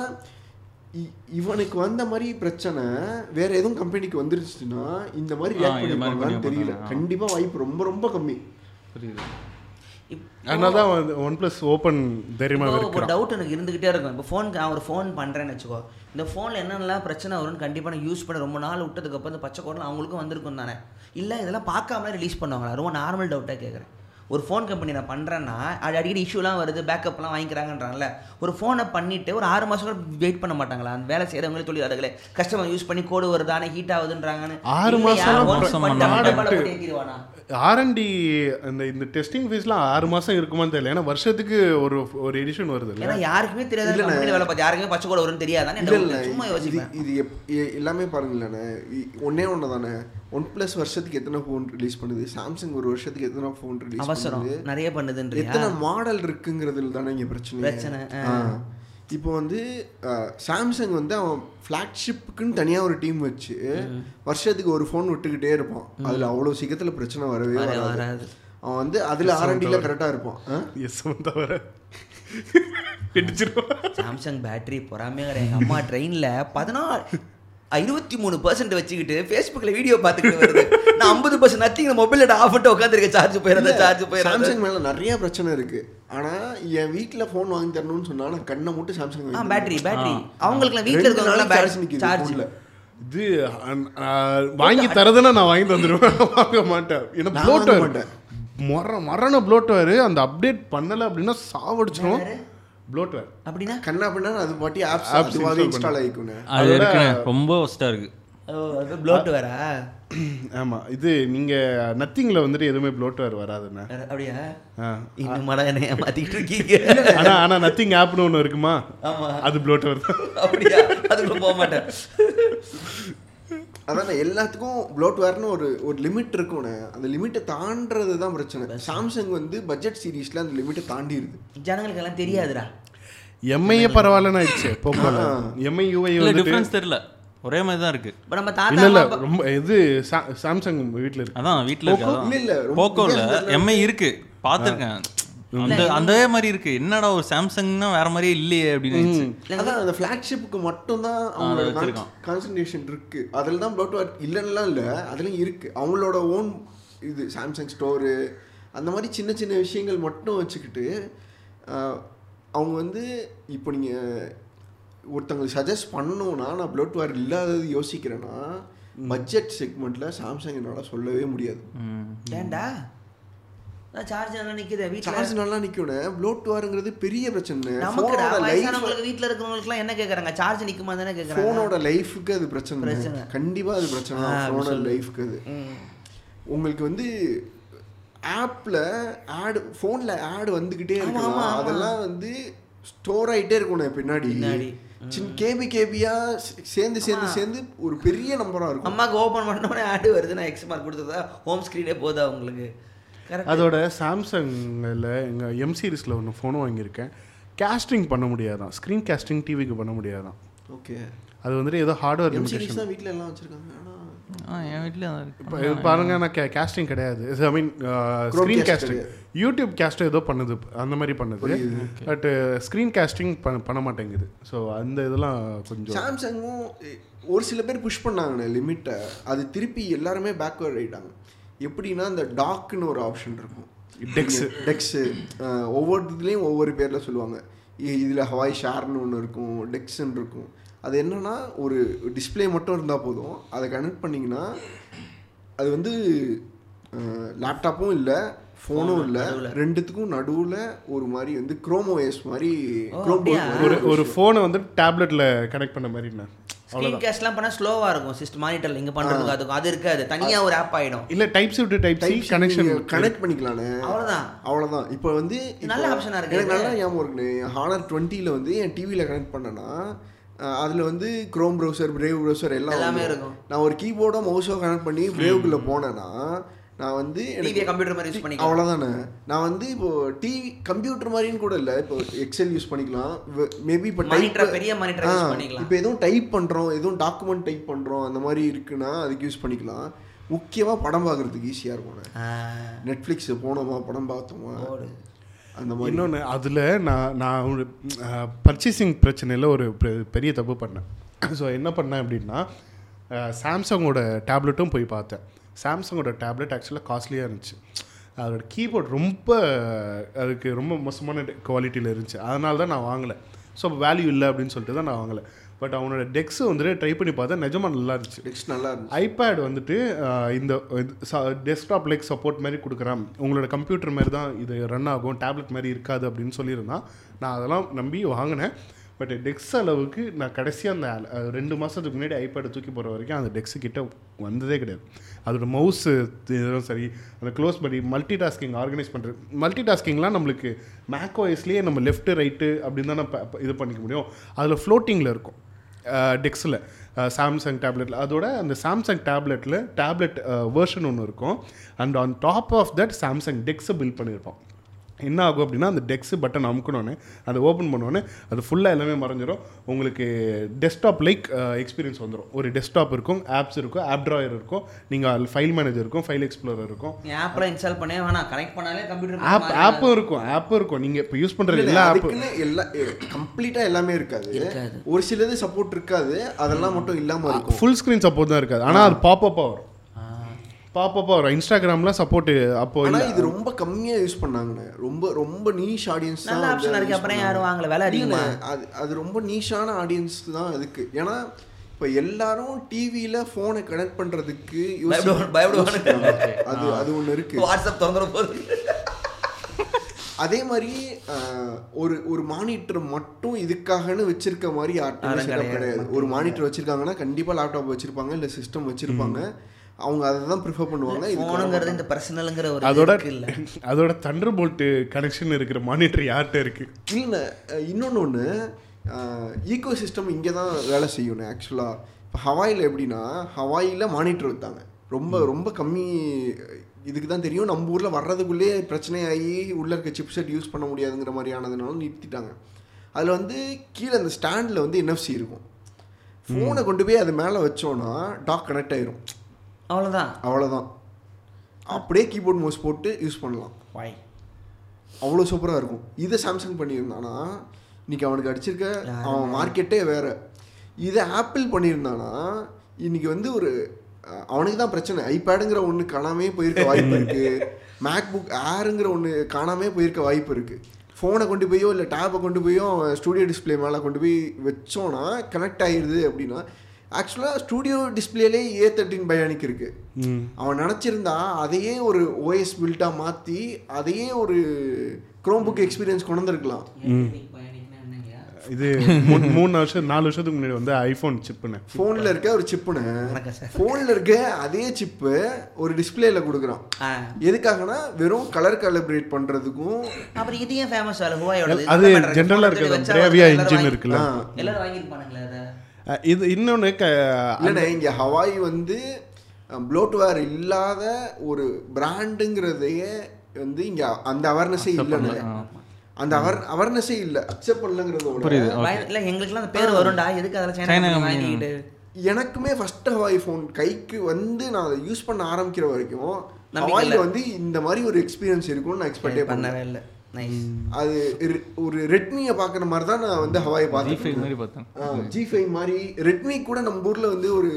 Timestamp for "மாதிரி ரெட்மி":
525.56-526.36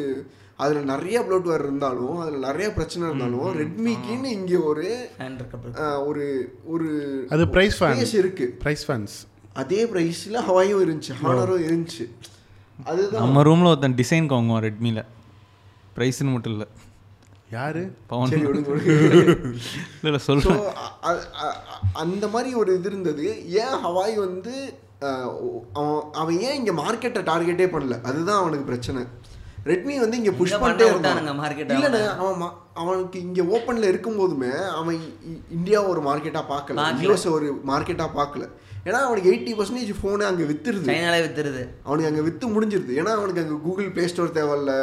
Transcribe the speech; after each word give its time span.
அதில் 0.63 0.89
நிறைய 0.91 1.17
ப்ளோட்வேர் 1.27 1.63
இருந்தாலும் 1.67 2.17
அதில் 2.23 2.45
நிறைய 2.47 2.67
பிரச்சனை 2.73 3.03
இருந்தாலும் 3.07 3.47
ரெட்மிக்குன்னு 3.61 4.29
இங்கே 4.39 4.59
ஒரு 4.69 4.85
ஒரு 6.09 6.25
ஒரு 6.73 6.87
அது 7.29 7.45
ப்ரைஸ் 7.55 7.77
ஃபேன் 7.79 7.97
space 7.97 8.15
இருக்கு. 8.21 8.47
ப்ரைஸ் 8.63 8.85
ஃபேன்ஸ் 8.87 9.15
அதே 9.61 9.81
ப்ரைஸில் 9.93 10.39
ஹவாயும் 10.49 10.83
இருந்துச்சு 10.85 11.15
ஹானரும் 11.23 11.65
இருந்துச்சு. 11.67 12.05
அதுதான். 12.91 13.23
நம்ம 13.25 13.43
ரூமில் 13.49 13.71
ஒருத்தன் 13.71 13.97
டிசைன் 13.99 14.29
வாங்குவான் 14.33 14.63
ரெட்மியில். 14.67 15.03
ப்ரைஸ்னு 15.97 16.33
மட்டும் 16.35 16.53
இல்லை. 16.55 16.67
யாரு? 17.53 17.81
பவன். 18.07 18.29
சரி 18.29 18.41
இல்லை 20.01 20.19
சொல்கிறேன் 20.19 20.61
அந்த 21.93 22.27
மாதிரி 22.27 22.53
ஒரு 22.55 22.71
இது 22.77 22.89
இருந்தது. 22.89 23.25
ஏன் 23.49 23.75
ஹவாய் 23.85 24.15
வந்து 24.15 24.53
அவன் 25.73 26.01
அவன் 26.11 26.39
ஏன் 26.39 26.55
இங்கே 26.55 26.71
மார்க்கெட்டை 26.71 27.21
டார்கெட்டே 27.23 27.65
பண்ணல? 27.67 28.01
அதுதான் 28.01 28.39
அவனுக்கு 28.39 28.65
பிரச்சனை. 28.65 29.03
ரெட்மி 29.65 29.99
வந்து 29.99 30.17
இங்கே 30.17 30.31
புஷ் 30.31 30.51
பண்ணிட்டே 30.53 30.57
market 30.59 31.05
அ. 31.05 31.13
இல்லைண்ணே 31.73 32.07
அவன் 32.17 32.41
மா- 32.41 32.53
அவனுக்கு 32.73 33.19
இங்கே 33.21 33.41
ஓப்பனில் 33.41 33.91
இருக்கும்போதுமே 33.93 34.51
அவன் 34.69 34.95
இ- 34.95 35.39
இந்தியா 35.51 35.81
ஒரு 35.81 36.01
மார்க்கெட்டாக 36.01 36.43
பார்க்கல. 36.49 36.73
யூஎஸ் 37.07 37.31
ஒரு 37.31 37.61
மார்க்கெட்டாக 37.67 38.09
பார்க்கல. 38.17 38.49
ஏன்னா 38.85 38.99
அவனுக்கு 39.01 39.31
எயிட்டி 39.31 39.59
பர்சன்டேஜ் 39.59 39.93
ஃபோனு 40.01 40.23
அங்கே 40.23 40.43
வித்துருது. 40.43 40.87
சைனாலே 40.89 41.21
வித்துருது. 41.23 41.63
அவனுக்கு 41.83 42.09
அங்கே 42.09 42.21
வித்து 42.21 42.47
முடிஞ்சிருது. 42.47 42.91
ஏன்னா 42.99 43.09
அவனுக்கு 43.09 43.41
அங்கே 43.41 43.61
கூகுள் 43.63 43.91
ப்ளே 43.91 44.07
ஸ்டோர் 44.07 44.31
தேவையில்ல. 44.31 44.73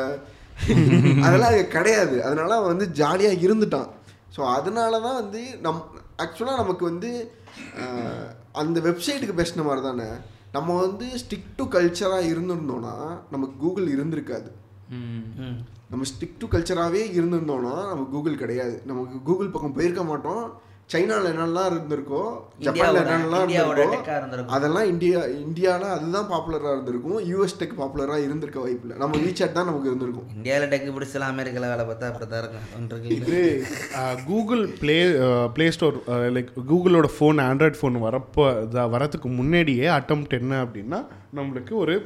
அதெல்லாம் 1.25 1.51
அங்கே 1.53 1.67
கிடையாது. 1.77 2.17
அதனால 2.27 2.51
அவன் 2.59 2.73
வந்து 2.75 2.87
ஜாலியாக 3.01 3.43
இருந்துட்டான். 3.47 3.91
ஸோ 4.35 4.41
அதனால 4.57 5.01
தான் 5.07 5.19
வந்து 5.23 5.41
நம் 5.67 5.81
ஆக்சுவலாக 6.25 6.63
நமக்கு 6.63 6.85
வந்து 6.91 7.11
அந்த 8.61 8.79
வெப்சைட்டுக்கு 8.87 9.39
பேசின 9.41 9.65
மாதிரி 9.69 9.83
தானே 9.87 10.09
நம்ம 10.57 10.77
வந்து 10.85 11.07
ஸ்டிக் 11.23 11.51
டு 11.59 11.65
கல்ச்சராக 11.75 12.31
இருந்திருந்தோம்னா 12.33 12.95
நமக்கு 13.35 13.57
கூகுள் 13.65 13.87
இருந்திருக்காது. 13.97 14.49
நம்ம 15.91 16.07
ஸ்டிக் 16.11 16.41
டு 16.41 16.47
கல்ச்சராகவே 16.55 17.03
இருந்திருந்தோம்னா 17.19 17.75
நமக்கு 17.91 18.13
கூகுள் 18.17 18.41
கிடையாது. 18.43 18.77
நமக்கு 18.91 19.17
கூகுள் 19.29 19.53
பக்கம் 19.55 19.77
போயிருக்க 19.79 20.05
மாட்டோம். 20.11 20.45
சைனாவில் 20.91 21.29
என்னெல்லாம் 21.31 21.69
இருந்திருக்கோ 21.71 22.21
ஜப்பானில் 22.61 22.99
என்னெல்லாம் 23.03 23.43
இருந்திருக்கோ. 24.17 24.47
அதெல்லாம் 24.49 24.89
இந்தியா 24.89 25.21
இந்தியாவில் 25.41 25.87
அதுதான் 25.91 26.29
பாப்புலராக 26.31 26.73
இருந்திருக்கும். 26.73 27.19
யூஎஸ் 27.29 27.57
டெக் 27.59 27.77
பாப்புலராக 27.79 28.25
இருந்திருக்க 28.25 28.59
வாய்ப்பு 28.61 28.87
இல்லை 28.87 28.97
நம்ம 28.99 29.21
வீசாட் 29.21 29.53
தான் 29.53 29.69
நமக்கு 29.69 29.91
இருந்திருக்கும். 29.91 30.27
இந்தியாவில் 30.37 30.73
டெக்கு 30.73 30.95
பிடிச்சலாம் 30.97 31.33
அமெரிக்காவில் 31.33 31.73
வேலை 31.73 31.85
பார்த்தா 31.85 32.11
அப்படி 32.11 32.27
தான் 32.27 32.43
இருக்கும் 32.43 33.15
இது 33.19 33.39
Google 34.27 34.65
play 34.79 34.99
play 35.55 35.69
store 35.71 35.99
like 36.33 36.51
கூகுளோட 36.69 37.11
phone 37.15 37.41
Android 37.47 37.81
phone 37.81 37.99
வரப்போ 38.03 38.47
இத- 38.63 38.89
வரதுக்கு 38.93 39.31
முன்னாடியே 39.35 39.89
அட்டம்ப்ட் 39.93 40.39
என்ன 40.39 40.65
அப்படின்னா 40.65 41.01
நம்மளுக்கு 41.35 41.75
ஒரு 41.77 41.97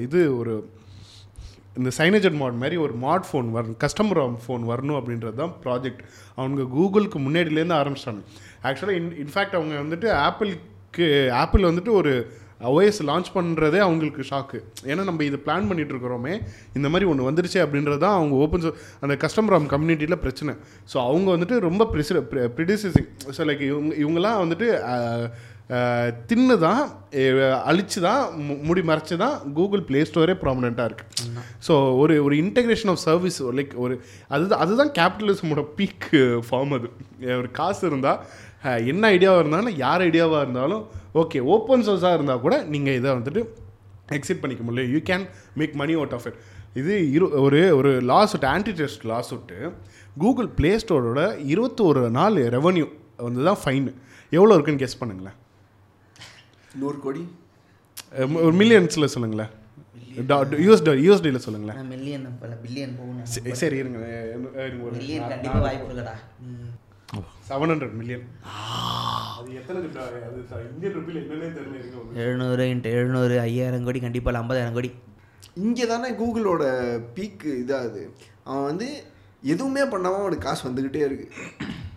இது 0.00 0.20
ஒரு 0.38 0.54
இந்த 1.76 1.90
சைனஜட் 1.98 2.38
மாட் 2.40 2.60
மாதிரி 2.62 2.76
ஒரு 2.84 2.94
மாட் 3.04 3.26
ஃபோன் 3.28 3.48
வரணும் 3.56 3.78
கஸ்டமர் 3.84 4.20
ஃபோன் 4.44 4.64
வரணும் 4.70 4.98
அப்படின்றது 5.00 5.36
தான் 5.42 5.54
ப்ராஜெக்ட் 5.64 6.02
அவங்க 6.40 6.62
கூகுளுக்கு 6.76 7.18
முன்னாடியிலேருந்து 7.26 7.80
ஆரம்பிச்சிட்டாங்க. 7.80 8.22
ஆக்சுவலாக 8.68 8.98
இன் 9.00 9.10
இன்ஃபேக்ட் 9.24 9.58
அவங்க 9.58 9.74
வந்துட்டு 9.84 10.08
ஆப்பிளுக்கு 10.26 11.08
ஆப்பிள் 11.42 11.68
வந்துட்டு 11.70 11.92
ஒரு 12.00 12.12
ஓஎஸ் 12.70 12.98
லான்ச் 13.08 13.28
பண்ணுறதே 13.36 13.78
அவங்களுக்கு 13.84 14.22
ஷாக்கு 14.30 14.58
ஏன்னா 14.90 15.02
நம்ம 15.08 15.24
இது 15.28 15.36
பிளான் 15.44 15.68
பண்ணிகிட்ருக்குறோமே 15.68 16.32
இருக்கிறோமே 16.32 16.74
இந்த 16.78 16.88
மாதிரி 16.92 17.06
ஒன்று 17.10 17.28
வந்துருச்சு 17.28 17.58
அப்படின்றது 17.64 18.00
தான் 18.04 18.16
அவங்க 18.18 18.34
ஓப்பன் 18.44 18.66
அந்த 19.04 19.14
கஸ்டமர் 19.24 19.56
ஆம் 19.58 19.68
கம்யூனிட்டியில் 19.74 20.20
பிரச்சனை. 20.24 20.52
ஸோ 20.92 20.96
அவங்க 21.06 21.28
வந்துட்டு 21.36 21.58
ரொம்ப 21.68 21.84
ப்ரிசி 21.92 22.20
ப்ரிடிசிசிங் 22.58 23.08
ஸோ 23.36 23.46
லைக் 23.50 23.62
இவங்க 23.70 23.94
இவங்கெல்லாம் 24.02 24.40
வந்துட்டு 24.42 24.68
தின்னு 26.28 26.54
தான் 26.58 26.82
அழிச்சு 27.64 27.98
தான் 28.00 28.22
மு- 28.40 28.58
முடி 28.62 28.82
மறைச்சு 28.82 29.16
தான் 29.16 29.36
கூகுள் 29.54 29.82
ப்ளே 29.84 30.00
ஸ்டோரே 30.04 30.34
ப்ராமினெண்ட்டாக 30.40 30.88
இருக்குது 30.88 31.28
ஸோ 31.66 31.72
ஒரு 31.98 32.14
ஒரு 32.24 32.34
இன்டெகிரேஷன் 32.42 32.92
ஆஃப் 32.92 33.02
சர்வீஸ் 33.04 33.38
லைக் 33.58 33.74
ஒரு 33.78 33.94
அதுதான் 34.30 34.62
அதுதான் 34.64 34.92
கேபிட்டலிசமோட 34.96 35.64
பீக் 35.76 36.06
ஃபார்ம் 36.46 36.72
அது. 36.76 36.88
ஒரு 37.36 37.50
காசு 37.58 37.82
இருந்தால் 37.86 38.20
என்ன 38.86 39.10
ஐடியாவாக 39.12 39.42
இருந்தாலும் 39.42 39.76
யார் 39.78 40.04
ஐடியாவாக 40.06 40.42
இருந்தாலும் 40.42 40.82
ஓகே 41.14 41.40
ஓப்பன் 41.50 41.84
சோர்ஸாக 41.86 42.14
இருந்தால் 42.14 42.40
கூட 42.40 42.56
நீங்கள் 42.68 42.94
இதை 42.94 43.10
வந்துட்டு 43.12 43.42
எக்ஸிட் 44.12 44.42
பண்ணிக்க 44.42 44.62
முடியல. 44.64 44.86
You 44.90 45.00
can 45.06 45.24
make 45.56 45.74
money 45.76 45.94
out 45.94 46.14
of 46.14 46.26
it 46.26 46.38
இது 46.76 46.94
இரு 47.12 47.26
ஒரு 47.40 47.60
ஒரு 47.74 47.92
லாஸ் 48.08 48.32
விட்டு 48.32 48.48
ஆன்டி 48.48 48.72
டெஸ்ட் 48.76 49.04
லாஸ் 49.06 49.30
விட்டு 49.30 49.58
கூகுள் 50.18 50.48
ப்ளே 50.56 50.72
ஸ்டோரோட 50.78 51.22
இருபத்தோரு 51.50 52.02
நாள் 52.12 52.38
ரெவன்யூ 52.54 52.86
வந்து 53.20 53.44
தான் 53.44 53.60
ஃபைன் 53.62 53.88
எவ்வளோ 54.32 54.52
இருக்குன்னு 54.54 54.82
கெஸ் 54.82 55.00
பண்ணுங்களேன். 55.00 55.36
நூறு 56.74 56.98
கோடி? 56.98 57.28
ஒரு 58.18 58.52
மில்லியன்ஸில் 58.52 59.04
சொல்லுங்களேன். 59.04 59.50
யூஎஸ்டி 60.16 60.90
யூஎஸ்டியில் 61.06 61.36
சொல்லுங்களேன். 61.36 61.74
நான் 61.74 61.86
மில்லியன் 61.86 62.38
பல 62.40 62.58
பில்லியன் 62.62 62.98
போகணும் 62.98 63.52
சரி, 63.52 63.76
இருங்க. 63.76 63.98
மில்லியன் 64.92 65.28
கண்டிப்பாக 65.28 65.60
வாய்ப்பு 65.60 65.94
இல்லைடா. 65.94 66.12
ம். 66.40 66.68
செவன் 67.48 67.70
ஹண்ட்ரட் 67.70 67.92
மில்லியன் 67.92 68.24
எழுநூறு 72.14 72.64
இன்ட்டு 72.64 72.82
எழுநூறு 72.82 73.40
ஐயாயிரம் 73.40 73.84
கோடி 73.84 74.00
கண்டிப்பாக 74.00 74.38
இல்லை 74.38 74.62
ஐம்பதாயிரம் 74.68 74.72
கோடி. 74.72 74.90
இங்கே 75.54 75.86
தானே 75.86 76.10
கூகுளோட 76.10 76.64
பீக் 77.14 77.40
இதாகுது. 77.44 78.08
அவன் 78.44 78.64
வந்து 78.64 79.02
எதுவுமே 79.42 79.84
பண்ணாமல் 79.84 80.18
அவனுக்கு 80.18 80.46
காசு 80.46 80.68
வந்துக்கிட்டே 80.68 80.96
இருக்கு. 80.96 81.28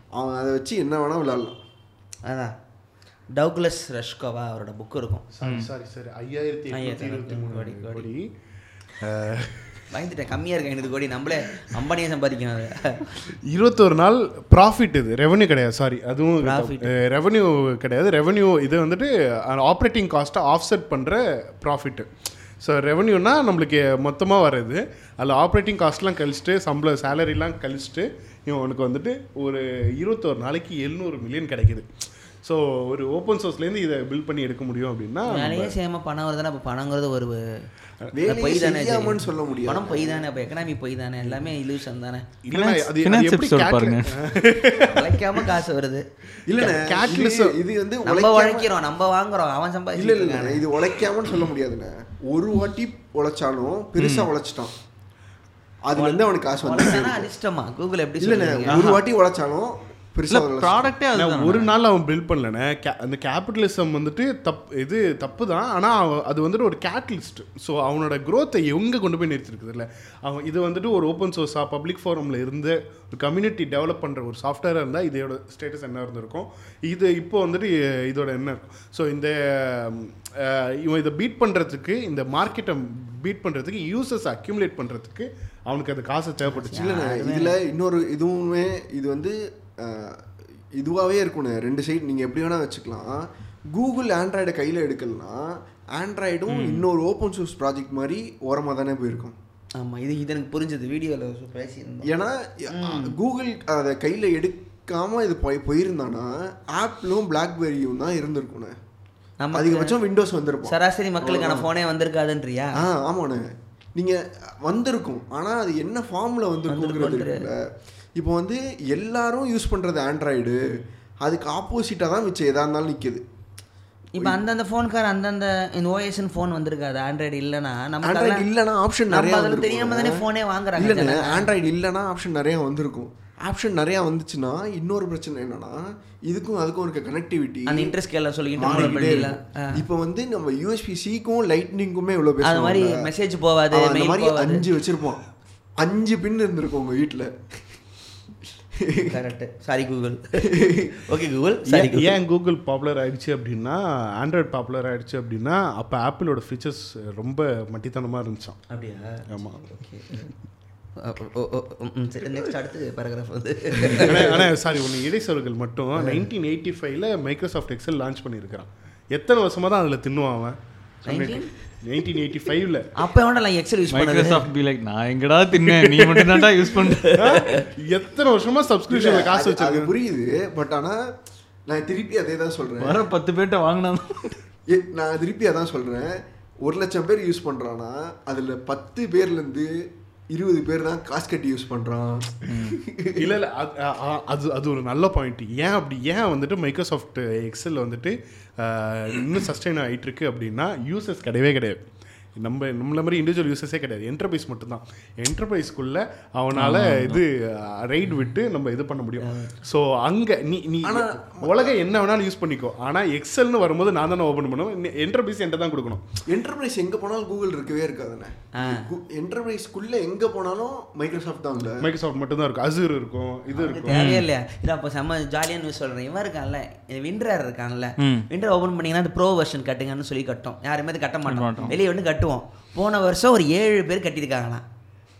அவன் 0.09 0.35
அதை 0.35 0.51
வச்சு 0.51 0.77
என்ன 0.77 1.05
வேணால் 1.05 1.21
விளாட்லாம். 1.21 1.59
அதான். 2.23 2.55
டவுக்லஸ் 3.37 3.83
ரஷ்கோவா 3.97 4.45
அவரோட 4.51 4.71
புக் 4.79 4.97
இருக்கும். 5.01 5.25
சாரி 5.39 5.59
சாரி 5.67 6.09
ஐயாயிரத்தி 6.21 6.71
ஐயாயிரத்தி 6.79 7.37
கோடி, 7.57 7.73
கோடி. 7.85 8.15
பயந்துட்டேன். 9.93 10.29
கம்மியாக 10.31 10.55
இருக்கு 10.55 10.71
ஐநூறு 10.73 10.89
கோடி. 10.93 11.07
நம்மளே 11.13 11.37
அம்பானியை 11.79 12.07
சம்பாதிக்கணும் 12.13 12.55
அதை. 12.57 12.91
இருபத்தொரு 13.55 13.95
நாள் 14.01 14.17
ப்ராஃபிட் 14.53 14.95
இது. 15.01 15.11
ரெவன்யூ 15.23 15.47
கிடையாது. 15.51 15.75
சாரி 15.79 15.97
அதுவும் 16.11 16.39
Profit. 16.49 16.85
ரெவன்யூ 17.15 17.45
கிடையாது. 17.83 18.07
ரெவன்யூ 18.17 18.47
இது 18.67 18.75
வந்துட்டு 18.85 19.09
ஆப்ரேட்டிங் 19.71 20.09
காஸ்ட்டை 20.15 20.43
ஆஃப்செட் 20.53 20.85
பண்ணுற 20.93 21.19
ப்ராஃபிட்டு 21.65 22.05
ஸோ 22.65 22.73
ரெவன்யூனா 22.89 23.33
நம்மளுக்கு 23.47 23.79
மொத்தமாக 24.07 24.43
வர்றது. 24.47 24.79
அதில் 25.19 25.35
ஆப்ரேட்டிங் 25.43 25.79
காஸ்ட்லாம் 25.83 26.19
கழிச்சிட்டு 26.21 26.55
சம்பளம் 26.67 27.01
சேலரிலாம் 27.03 27.55
கழிச்சிட்டு 27.63 28.03
இவனுக்கு 28.49 28.87
வந்துட்டு 28.87 29.13
ஒரு 29.45 29.61
இருபத்தோரு 30.01 30.39
நாளைக்கு 30.45 30.73
எழுநூறு 30.85 31.17
மில்லியன் 31.25 31.51
கிடைக்குது. 31.53 31.83
ஸோ 32.47 32.55
ஒரு 32.87 33.09
ஓப்பன் 33.09 33.37
சோர்ஸ்லேருந்து 33.37 33.75
இதை 33.77 33.97
பில்ட் 34.01 34.25
பண்ணி 34.25 34.41
எடுக்க 34.41 34.63
முடியும் 34.63 34.91
அப்படின்னா 34.91 35.33
வேலையே 35.33 35.65
செய்யாம 35.67 36.03
பணம் 36.03 36.25
வருதுன்னா 36.25 36.43
அப்போ 36.43 36.73
பணங்கிறது 36.73 37.09
ஒரு 37.09 37.27
பொய் 38.41 38.59
தானே. 38.59 38.79
சொல்ல 39.17 39.41
முடியாது. 39.41 39.65
பணம் 39.65 39.87
பொய் 39.87 40.07
தானே? 40.07 40.27
அப்போ 40.27 40.41
எக்கனாமி 40.41 40.79
பொய் 40.79 40.95
தானே? 40.95 41.17
எல்லாமே 41.17 41.61
இலூஷன் 41.61 41.99
தானே? 41.99 42.19
இல்லைன்னா 42.43 42.71
அது 42.83 42.83
அது 43.11 43.25
எப்படி 43.25 43.47
பாருங்க. 43.71 43.99
உழைக்காம 44.95 45.45
காசு 45.45 45.79
வருது. 45.79 46.01
இல்லண்ணே 46.47 46.75
Catalyst- 46.91 47.55
இது- 47.61 47.77
வந்து 47.77 47.99
நம்ம 48.03 48.33
உழைக்கிறோம் 48.39 48.79
நம்ம 48.79 49.07
வாங்குறோம் 49.13 49.51
அவன் 49.51 49.69
இல்ல 49.69 49.79
சம்பாதிச்சு 49.79 49.97
இல்ல 49.97 50.13
இல்ல, 50.15 50.51
இது 50.51 50.79
உழைக்காமன்னு 50.79 51.29
சொல்ல 51.29 51.45
முடியாதுண்ணே. 51.45 51.91
ஒரு 52.25 52.49
வாட்டி 52.51 52.85
உழைச்சாலும் 53.13 53.79
பெருசா 53.93 54.25
உழைச்சிட்டான். 54.29 54.73
அதுல 55.81 56.05
இருந்து 56.05 56.23
அவனுக்கு 56.23 56.49
காசு 56.49 56.69
வந்து 56.69 57.01
அதிர்ஷ்டமா? 57.17 57.63
கூகுள் 57.73 57.99
எப்படி 57.99 58.19
சொல்லுங்க 58.19 58.75
ஒரு 58.77 58.87
வாட்டி 58.89 59.13
உழைச்சாலும் 59.13 59.69
இல்ல 60.15 60.39
ஆனா, 61.11 61.19
அதுதான். 61.27 61.45
ஒரு 61.47 61.59
நாள் 61.61 61.83
அவன் 61.83 62.03
பில்ட் 62.03 62.27
பண்ணலண்ணே. 62.29 62.65
கே- 62.83 62.97
அந்த 62.97 63.15
கேபிட்டலிசம் 63.21 63.93
வந்துட்டு 63.97 64.25
தப் 64.47 64.73
இது 64.77 65.17
தப்பு 65.17 65.47
தான் 65.47 65.69
ஆனால் 65.69 66.23
அது 66.23 66.49
வந்துட்டு 66.49 66.63
ஒரு 66.63 66.77
கேட்டலிஸ்ட் 66.81 67.41
ஸோ 67.65 67.71
அவனோட 67.85 68.15
growth-ஐ 68.27 68.65
எங்கே 68.73 68.99
கொண்டு 68.99 69.17
போய் 69.17 69.27
நிறுத்திருக்குது 69.27 69.73
இல்லை? 69.75 69.87
அவன் 70.21 70.45
இது 70.45 70.69
வந்துட்டு 70.69 70.91
ஒரு 70.91 71.07
ஓப்பன் 71.07 71.35
சோர்ஸாக 71.37 71.65
பப்ளிக் 71.69 72.01
ஃபோரமில் 72.03 72.39
இருந்து 72.41 72.73
ஒரு 73.07 73.17
கம்யூனிட்டி 73.17 73.65
டெவலப் 73.65 74.03
பண்ணுற 74.03 74.25
ஒரு 74.25 74.37
சாஃப்ட்வேராக 74.43 74.83
இருந்தால் 74.83 75.09
இதோட 75.09 75.39
ஸ்டேட்டஸ் 75.55 75.81
என்ன 75.81 76.01
இருந்திருக்கும்? 76.01 76.47
இது 76.81 77.15
இப்போ 77.15 77.45
வந்துட்டு 77.45 77.71
இதோட 78.11 78.29
என்ன 78.33 78.55
இருக்கும்? 78.55 78.75
ஸோ 78.97 79.09
இந்த 79.09 79.27
இவன் 80.83 80.99
இதை 80.99 81.11
பீட் 81.11 81.39
பண்ணுறதுக்கு 81.39 81.95
இந்த 82.01 82.23
மார்க்கெட்டை 82.35 82.75
பீட் 83.21 83.43
பண்ணுறதுக்கு 83.43 83.81
யூசர்ஸ் 83.89 84.29
அக்யூமுலேட் 84.33 84.77
பண்ணுறதுக்கு 84.77 85.25
அவனுக்கு 85.63 85.93
அந்த 85.93 86.03
காசு 86.03 86.31
தேவைப்பட்டுச்சு. 86.37 86.81
இல்லண்ணே 86.81 87.09
இதுல 87.31 87.51
இன்னொரு 87.67 87.99
இதுவுமே 88.15 88.65
இது 88.91 89.07
வந்து 89.07 89.33
அஹ், 89.77 90.15
இதுவாவே 90.73 91.17
இருக்கும்ண்ணே 91.19 91.53
ரெண்டு 91.59 91.81
சைடு 91.83 92.03
நீங்க 92.03 92.23
எப்படி 92.23 92.43
வேணா 92.43 92.59
வச்சுக்கலாம். 92.61 93.15
கூகுள் 93.73 94.09
ஆண்ட்ராய்டை 94.15 94.53
கையில 94.55 94.83
எடுக்கலனா 94.85 95.33
ஆண்ட்ராய்டும் 95.97 96.59
இன்னொரு 96.65 97.01
ஓப்பன் 97.03 97.33
சோர்ஸ் 97.33 97.57
ப்ராஜெக்ட் 97.59 97.91
மாதிரி 97.91 98.17
ஓரமா 98.47 98.73
தானே 98.75 98.93
போயிருக்கும். 98.95 99.35
ஆமா 99.75 99.95
இது 99.99 100.13
இது 100.19 100.33
எனக்கு 100.33 100.53
புரிஞ்சது. 100.53 100.85
வீடியோவில் 100.87 101.25
பேசியிருந்தோம். 101.55 102.07
ஏன்னா 102.09 102.29
கூகுள் 103.15 103.49
அதை 103.75 103.93
கையில 104.03 104.25
எடுக்காம 104.37 105.21
இது 105.23 105.35
போய் 105.39 105.65
போயிருந்தானா 105.67 106.25
ஆப்பிளும் 106.79 107.29
பிளாக்பெரியும் 107.31 108.01
தான் 108.01 108.17
இருந்திருக்கும்ண்ணே 108.19 108.71
நமக்கு 109.39 109.59
அதிகபட்சம் 109.61 110.03
விண்டோஸ் 110.03 110.37
வந்திருக்கும். 110.37 110.71
சராசரி 110.71 111.09
மக்களுக்கான 111.09 111.55
ஃபோனே 111.61 111.83
வந்திருக்காதுன்றியா? 111.87 112.67
ஆ 112.77 112.85
ஆமாண்ணே. 113.07 113.39
நீங்க 113.95 114.13
வந்திருக்கும். 114.61 115.21
ஆனா 115.29 115.51
அது 115.59 115.71
என்ன 115.77 115.97
ஃபார்ம்ல 116.07 116.45
வந்திருக்குங்கிறது 116.51 117.57
இப்போ 118.15 118.31
வந்து 118.39 118.57
எல்லாரும் 118.95 119.47
யூஸ் 119.51 119.71
பண்றது 119.71 119.99
ஆண்ட்ராய்டு 120.07 120.55
அதுக்கு 121.25 121.47
ஆப்போசிட்டா 121.57 122.07
தான் 122.11 122.25
மிச்சம் 122.25 122.49
எதா 122.51 122.63
இருந்தாலும் 122.63 122.91
நிக்குது. 122.91 123.19
இப்போ 124.17 124.29
அந்தந்த 124.37 124.63
ஃபோனுக்கார 124.69 125.05
அந்தந்த 125.13 125.45
இந்த 125.77 125.87
ஓஎஸ்என் 125.93 126.31
ஃபோன் 126.33 126.51
வந்திருக்காது. 126.57 126.97
ஆண்ட்ராய்டு 127.07 127.37
இல்லைன்னா 127.43 127.73
நம்ம 127.91 128.07
ஆண்ட்ராய்டு 128.09 128.45
இல்லைன்னா 128.47 128.73
ஆப்ஷன் 128.85 129.13
நிறைய 129.15 129.39
தெரியாம 129.65 129.95
தானே 129.99 130.11
ஃபோனே 130.19 130.43
வாங்குறாங்க 130.51 130.87
இல்லைண்ணே 130.87 131.17
ஆண்ட்ராய்டு 131.35 131.69
இல்லைன்னா 131.73 132.03
ஆப்ஷன் 132.11 132.37
நிறைய 132.39 132.57
வந்திருக்கும். 132.67 133.09
ஆப்ஷன் 133.49 133.77
நிறைய 133.79 133.97
வந்துச்சுன்னா 134.07 134.51
இன்னொரு 134.77 135.05
பிரச்சனை 135.11 135.37
என்னன்னா 135.45 135.71
இதுக்கும் 136.29 136.59
அதுக்கும் 136.63 136.85
இருக்க 136.85 136.99
கனெக்டிவிட்டி 137.07 137.63
அந்த 137.69 137.81
இன்ட்ரெஸ்ட் 137.85 138.13
கேல 138.13 138.31
சொல்லிக்கிட்டு 138.37 139.31
இப்போ 139.81 139.95
வந்து 140.03 140.21
நம்ம 140.33 140.51
யூஎஸ்பி 140.61 140.95
சிக்கும் 141.03 141.43
லைட்னிங்குமே 141.51 142.15
இவ்வளோ 142.17 142.33
அது 142.51 142.63
மாதிரி 142.67 142.83
பேசுவோம் 142.83 143.05
மெசேஜ் 143.09 143.35
போவாது 143.45 143.81
அந்த 143.89 144.05
மாதிரி 144.11 144.29
அஞ்சு 144.45 144.71
வச்சிருப்பான் 144.77 145.19
அஞ்சு 145.77 146.15
பின் 146.23 146.41
இருந்திருக்கும் 146.45 146.83
உங்க 146.83 146.95
வீட்டில் 147.01 147.25
correct 149.13 149.43
sorry 149.59 149.83
Google 149.85 150.15
okay 151.09 151.27
Google 151.33 151.55
sorry 151.63 151.87
ஏன் 152.03 152.25
கூகுள் 152.25 152.57
பாப்புலர் 152.59 152.97
ஆயிடுச்சு 152.97 153.29
அப்படின்னா 153.35 153.75
ஆண்ட்ராய்டு 154.21 154.49
பாப்புலர் 154.49 154.87
ஆயிடுச்சு 154.91 155.15
அப்படின்னா 155.21 155.57
அப்போ 155.73 155.97
ஆப்பிளோட 156.07 156.41
ஃபீச்சர்ஸ் 156.47 156.83
ரொம்ப 157.15 157.39
மட்டித்தனமாக 157.73 158.23
இருந்துச்சான் 158.25 158.59
அப்படியா? 158.69 158.95
ஆமாம் 159.31 159.59
ஓகே 159.75 159.99
சாரி. 164.55 164.79
ஒன்று 164.79 165.03
இடைச்சொல்கள் 165.07 165.55
மட்டும் 165.55 165.93
நைன்டீன் 166.09 166.47
எயிட்டி 166.51 166.73
ஃபைவ்ல 166.79 167.21
மைக்ரோசாஃப்ட் 167.21 167.73
எக்ஸல் 167.73 167.99
லான்ச் 168.01 168.23
பண்ணியிருக்கிறான். 168.25 168.69
எத்தனை 169.09 169.39
வருஷமா 169.43 169.69
தான் 169.69 169.81
அதில் 169.83 170.03
தின்னுவான் 170.05 170.37
அவன்? 170.39 170.57
நைன்டீன் 171.83 172.19
எயிட்டி 172.21 172.39
ஃபைவ்ல. 172.43 172.79
அப்போ 173.03 173.19
வேண்டாம் 173.25 173.57
எக்ஸல் 173.59 173.81
யூஸ் 173.81 173.93
பண்ணது? 173.93 174.09
மைக்ரோசாஃப்ட் 174.09 174.53
பி 174.53 174.61
லைக் 174.61 174.81
நான் 174.81 175.09
எங்கடா 175.09 175.37
தின்னேன்? 175.53 175.87
நீ 175.89 175.97
மட்டும் 176.05 176.31
தான்டா 176.31 176.51
யூஸ் 176.57 176.75
பண்ற 176.75 176.93
எத்தனை 177.97 178.27
வருஷமா 178.31 178.61
சப்ஸ்கிரிப்ஷன்ல 178.69 179.23
காசு 179.23 179.47
வச்சிருக்கேன்? 179.49 179.87
புரியுது 179.89 180.27
பட் 180.55 180.73
ஆனா 180.73 180.93
நான் 181.67 181.85
திருப்பி 181.85 182.15
அதே 182.17 182.35
தான் 182.35 182.55
சொல்றேன். 182.57 182.85
வர 182.85 183.03
பத்து 183.07 183.31
பேர்ட்ட 183.31 183.59
வாங்கினா 183.65 183.91
நான் 184.93 185.19
திருப்பி 185.19 185.47
அதான் 185.47 185.71
சொல்றேன். 185.71 186.13
ஒரு 186.59 186.77
லட்சம் 186.77 187.05
பேர் 187.05 187.27
யூஸ் 187.27 187.45
பண்றானா 187.45 187.91
அதுல 188.25 188.55
பத்து 188.65 189.01
பேர்ல 189.07 189.37
இருந்து 189.37 189.65
இருபது 190.29 190.59
பேர் 190.63 190.81
தான் 190.81 191.01
காசு 191.01 191.27
கட்டி 191.29 191.49
யூஸ் 191.53 191.69
பண்றான். 191.69 192.13
இல்ல 193.15 193.33
இல்ல 193.33 193.47
அது- 193.53 193.75
அது 194.25 194.53
அது 194.53 194.67
ஒரு 194.69 194.81
நல்ல 194.81 195.07
பாயிண்ட் 195.09 195.41
ஏன் 195.57 195.75
அப்படி 195.79 195.97
ஏன் 196.13 196.29
வந்துட்டு 196.33 196.57
மைக்ரோசாஃப்ட் 196.57 197.19
எக்ஸல் 197.43 197.81
வந்துட்டு 197.83 198.11
இன்னும் 199.13 199.41
சஸ்டைன் 199.41 199.81
ஆகிட்டு 199.83 200.01
இருக்கு 200.01 200.31
அப்படின்னா 200.31 200.65
யூசஸ் 200.89 201.23
கிடையவே 201.23 201.51
கிடையாது. 201.51 201.79
நம்ம 202.45 202.69
நம்மள 202.79 202.99
மாதிரி 203.05 203.17
இண்டிவிஜுவல் 203.21 203.49
யூசர்ஸே 203.51 203.79
கிடையாது. 203.83 204.03
என்டர்பிரைஸ் 204.11 204.47
மட்டும்தான். 204.51 204.83
என்டர்பிரைஸ்க்குள்ள 205.25 205.97
அவனால 206.39 206.75
இது 207.07 207.23
ரைட் 207.91 208.13
விட்டு 208.19 208.43
நம்ம 208.55 208.71
இது 208.75 208.85
பண்ண 208.91 209.01
முடியும். 209.07 209.27
ஸோ 209.71 209.79
அங்க 210.07 210.39
நீ 210.51 210.59
நீ 210.75 210.81
உலகம் 211.51 211.81
என்ன 211.83 211.95
வேணாலும் 212.01 212.27
யூஸ் 212.27 212.41
பண்ணிக்கோ. 212.43 212.71
ஆனா 212.87 213.01
எக்ஸல்னு 213.17 213.63
வரும்போது 213.65 213.93
நான் 213.97 214.13
தானே 214.13 214.27
ஓப்பன் 214.29 214.49
பண்ணுவேன் 214.53 214.99
என்டர்பிரைஸ் 215.05 215.41
என்கிட்ட 215.43 215.61
தான் 215.63 215.73
கொடுக்கணும். 215.75 216.01
என்டர்பிரைஸ் 216.35 216.77
எங்க 216.85 216.95
போனாலும் 217.03 217.27
கூகுள் 217.31 217.55
இருக்கவே 217.57 217.83
இருக்காதுண்ணே 217.87 218.31
என்டர்பிரைஸ்க்குள்ள 219.21 219.95
எங்க 220.07 220.25
போனாலும் 220.35 220.75
மைக்ரோசாஃப்ட் 221.01 221.45
தான் 221.47 221.59
இல்ல 221.61 221.75
மைக்ரோசாஃப்ட் 221.85 222.21
மட்டும்தான் 222.23 222.47
இருக்கும். 222.47 222.67
அசூர் 222.67 222.95
இருக்கும். 222.99 223.33
இது 223.51 223.61
இருக்கும். 223.67 223.91
தேவையே 223.93 224.19
இல்லையா 224.23 224.41
இது 224.63 224.73
அப்போ 224.77 224.89
செம்ம 224.97 225.19
ஜாலியாக 225.35 225.61
நியூஸ் 225.63 225.81
சொல்கிறேன் 225.83 226.07
இவன் 226.09 226.23
இருக்கான்ல. 226.23 226.59
விண்டர் 227.07 227.45
இருக்கான்ல. 227.45 227.87
விண்டர் 228.33 228.53
ஓப்பன் 228.55 228.75
பண்ணீங்கன்னா 228.77 229.03
அந்த 229.05 229.13
ப்ரோ 229.17 229.29
வெர்ஷன் 229.39 229.67
கட்டுங்கன்னு 229.69 230.09
சொல்லி 230.09 230.25
கட்டும். 230.31 230.57
யாருமே 230.69 230.91
அது 230.93 231.05
கட்ட 231.05 231.19
மாட்டோம். 231.25 231.69
வெளியே 231.73 231.89
வந்து 231.93 232.05
கட்டுவோம். 232.23 232.45
போன 232.77 232.99
வருஷம் 233.07 233.35
ஒரு 233.37 233.43
ஏழு 233.63 233.81
பேர் 233.89 234.05
கட்டியிருக்காங்களாம். 234.05 234.67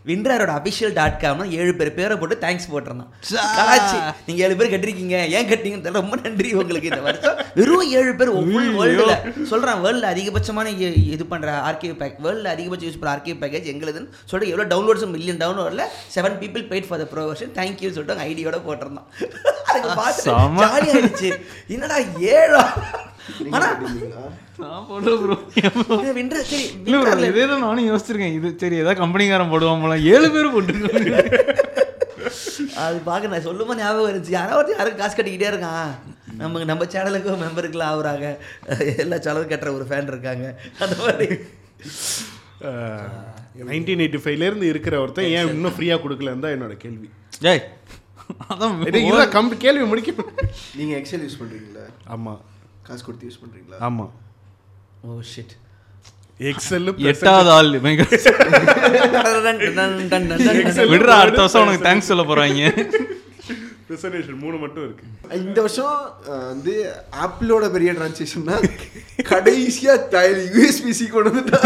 விண்டரோட 0.10 0.52
அபிஷியல் 0.60 0.94
டாட் 0.96 1.20
காம்ல 1.20 1.44
ஏழு 1.58 1.74
பேர் 1.80 1.90
பேரை 1.98 2.16
போட்டு 2.22 2.36
தேங்க்ஸ் 2.42 2.66
போட்டிருந்தான். 2.72 3.12
கலாச்சி 3.58 3.98
நீங்க 4.26 4.40
ஏழு 4.46 4.56
பேர் 4.60 4.72
கட்டிருக்கீங்க 4.74 5.18
ஏன் 5.38 5.48
கட்டிங்கன்னு 5.52 5.94
ரொம்ப 6.00 6.18
நன்றி 6.26 6.50
உங்களுக்கு 6.62 6.90
இந்த 6.92 7.00
வருஷம். 7.06 7.38
வெறும் 7.60 7.92
ஏழு 8.00 8.12
பேர் 8.20 8.32
ஃபுல் 8.36 8.74
வேர்ல்டுல 8.80 9.16
சொல்றேன் 9.52 9.80
வேர்ல்டு 9.86 10.10
அதிகபட்சமான 10.12 10.74
இது 11.14 11.26
பண்ற 11.34 11.54
ஆர்கிவ் 11.70 11.96
பேக் 12.02 12.20
வேர்ல்டு 12.28 12.52
அதிகபட்சம் 12.56 12.90
யூஸ் 12.90 13.00
பண்ற 13.00 13.14
ஆர்கிவ் 13.16 13.40
பேக்கேஜ் 13.44 13.72
எங்களுதுன்னு 13.76 14.12
சொல்லிட்டு 14.32 14.54
எவ்வளோ 14.54 14.68
downloads 14.76 15.08
million 15.16 15.42
டவுன்லோட்ல 15.44 15.86
seven 16.18 16.38
people 16.44 16.66
paid 16.74 16.90
for 16.90 17.02
the 17.04 17.08
pro 17.14 17.26
version 17.32 17.56
thank you 17.60 17.92
சொல்லிட்டு 17.98 18.26
ஐடியோட 18.30 18.60
போட்டிருந்தான். 18.70 19.10
அதுக்கு 19.70 19.90
பார்த்து. 20.04 20.30
ஜாலியாயிடுச்சு 20.64 21.32
என்னடா 21.76 22.00
ஏழா? 22.38 22.66
நீங்க 23.44 23.56
ஆனா 23.58 23.68
கட்டிருந்தீங்களா? 23.72 24.26
நான் 24.62 24.88
போடுற 24.90 25.12
ப்ரோ 25.22 25.36
விண்டர் 26.18 26.48
சரி 26.50 26.66
இல்ல 26.88 27.30
இதே 27.32 27.46
தான் 27.52 27.64
நானும் 27.68 27.88
யோசிச்சிருக்கேன். 27.92 28.36
இது 28.40 28.48
சரி 28.64 28.76
ஏதாவது 28.82 29.02
கம்பெனிக்காரன் 29.04 29.52
போடுவான் 29.54 29.84
போல. 29.84 29.96
ஏழு 30.14 30.28
பேர் 30.36 30.54
போட்டுருக்காங்க 30.56 31.14
அது 32.84 32.98
பார்க்க 33.08 33.32
நான் 33.34 33.48
சொல்லும்போது 33.48 33.82
ஞாபகம் 33.82 34.10
இருந்துச்சு. 34.12 34.36
யாரோ 34.40 34.58
ஒருத்தர் 34.60 34.80
யாரும் 34.80 35.00
காசு 35.02 35.16
கட்டிக்கிட்டே 35.18 35.50
இருக்கான். 35.52 35.90
நமக்கு 36.42 36.70
நம்ம 36.70 36.86
சேனலுக்கு 36.94 37.34
மெம்பருக்குலாம் 37.44 37.92
ஆகுறாங்க 37.94 38.28
எல்லா 39.04 39.18
சேனலும் 39.26 39.52
கட்டுற 39.52 39.72
ஒரு 39.80 39.86
ஃபேன் 39.90 40.12
இருக்காங்க. 40.14 40.46
அந்த 40.84 40.96
மாதிரி. 41.04 41.28
நைன்டீன் 43.70 44.04
எயிட்டி 44.04 44.22
ஃபைவ்லேருந்து 44.24 44.72
இருக்கிற 44.74 44.96
ஒருத்தன் 45.04 45.32
ஏன் 45.38 45.52
இன்னும் 45.56 45.76
ஃப்ரீயாக 45.78 46.02
கொடுக்கலன்னு 46.06 46.46
தான் 46.46 46.56
என்னோட 46.58 46.76
கேள்வி. 46.84 47.10
ஏய் 47.54 47.64
அதான் 48.52 49.56
கேள்வி 49.66 49.86
முடிக்க 49.92 50.12
நீங்க 50.80 50.94
எக்ஸல் 51.00 51.26
யூஸ் 51.28 51.40
பண்றீங்களா? 51.42 51.86
ஆமா. 52.16 52.34
காசு 52.88 53.04
கொடுத்து 53.08 53.28
யூஸ் 53.30 53.42
பண்றீங்களா? 53.44 53.80
ஆமா. 53.90 54.06
ஓ 55.08 55.14
ஷிட் 55.30 55.54
எக்ஸல் 56.50 56.86
எட்டாவது 57.12 57.50
ஆள் 57.56 57.70
விடுறா 60.94 61.16
அடுத்த 61.24 61.42
வருஷம் 61.42 61.64
உனக்கு 61.66 61.86
தேங்க்ஸ் 61.88 62.10
சொல்ல 62.10 62.24
போறாங்க. 62.30 62.62
ப்ரெசன்டேஷன் 63.88 64.40
மூணு 64.44 64.58
மட்டும் 64.64 64.84
இருக்கு. 64.86 65.06
இந்த 65.40 65.58
வருஷம் 65.66 65.98
வந்து 66.52 66.74
ஆப்பிளோட 67.24 67.64
பெரிய 67.76 67.90
டிரான்சாக்ஷன்னா 67.98 68.56
கடைசியா 69.32 69.94
யூஎஸ்பிசி 70.56 71.06
கொண்டு 71.16 71.32
வந்துட்டா. 71.32 71.60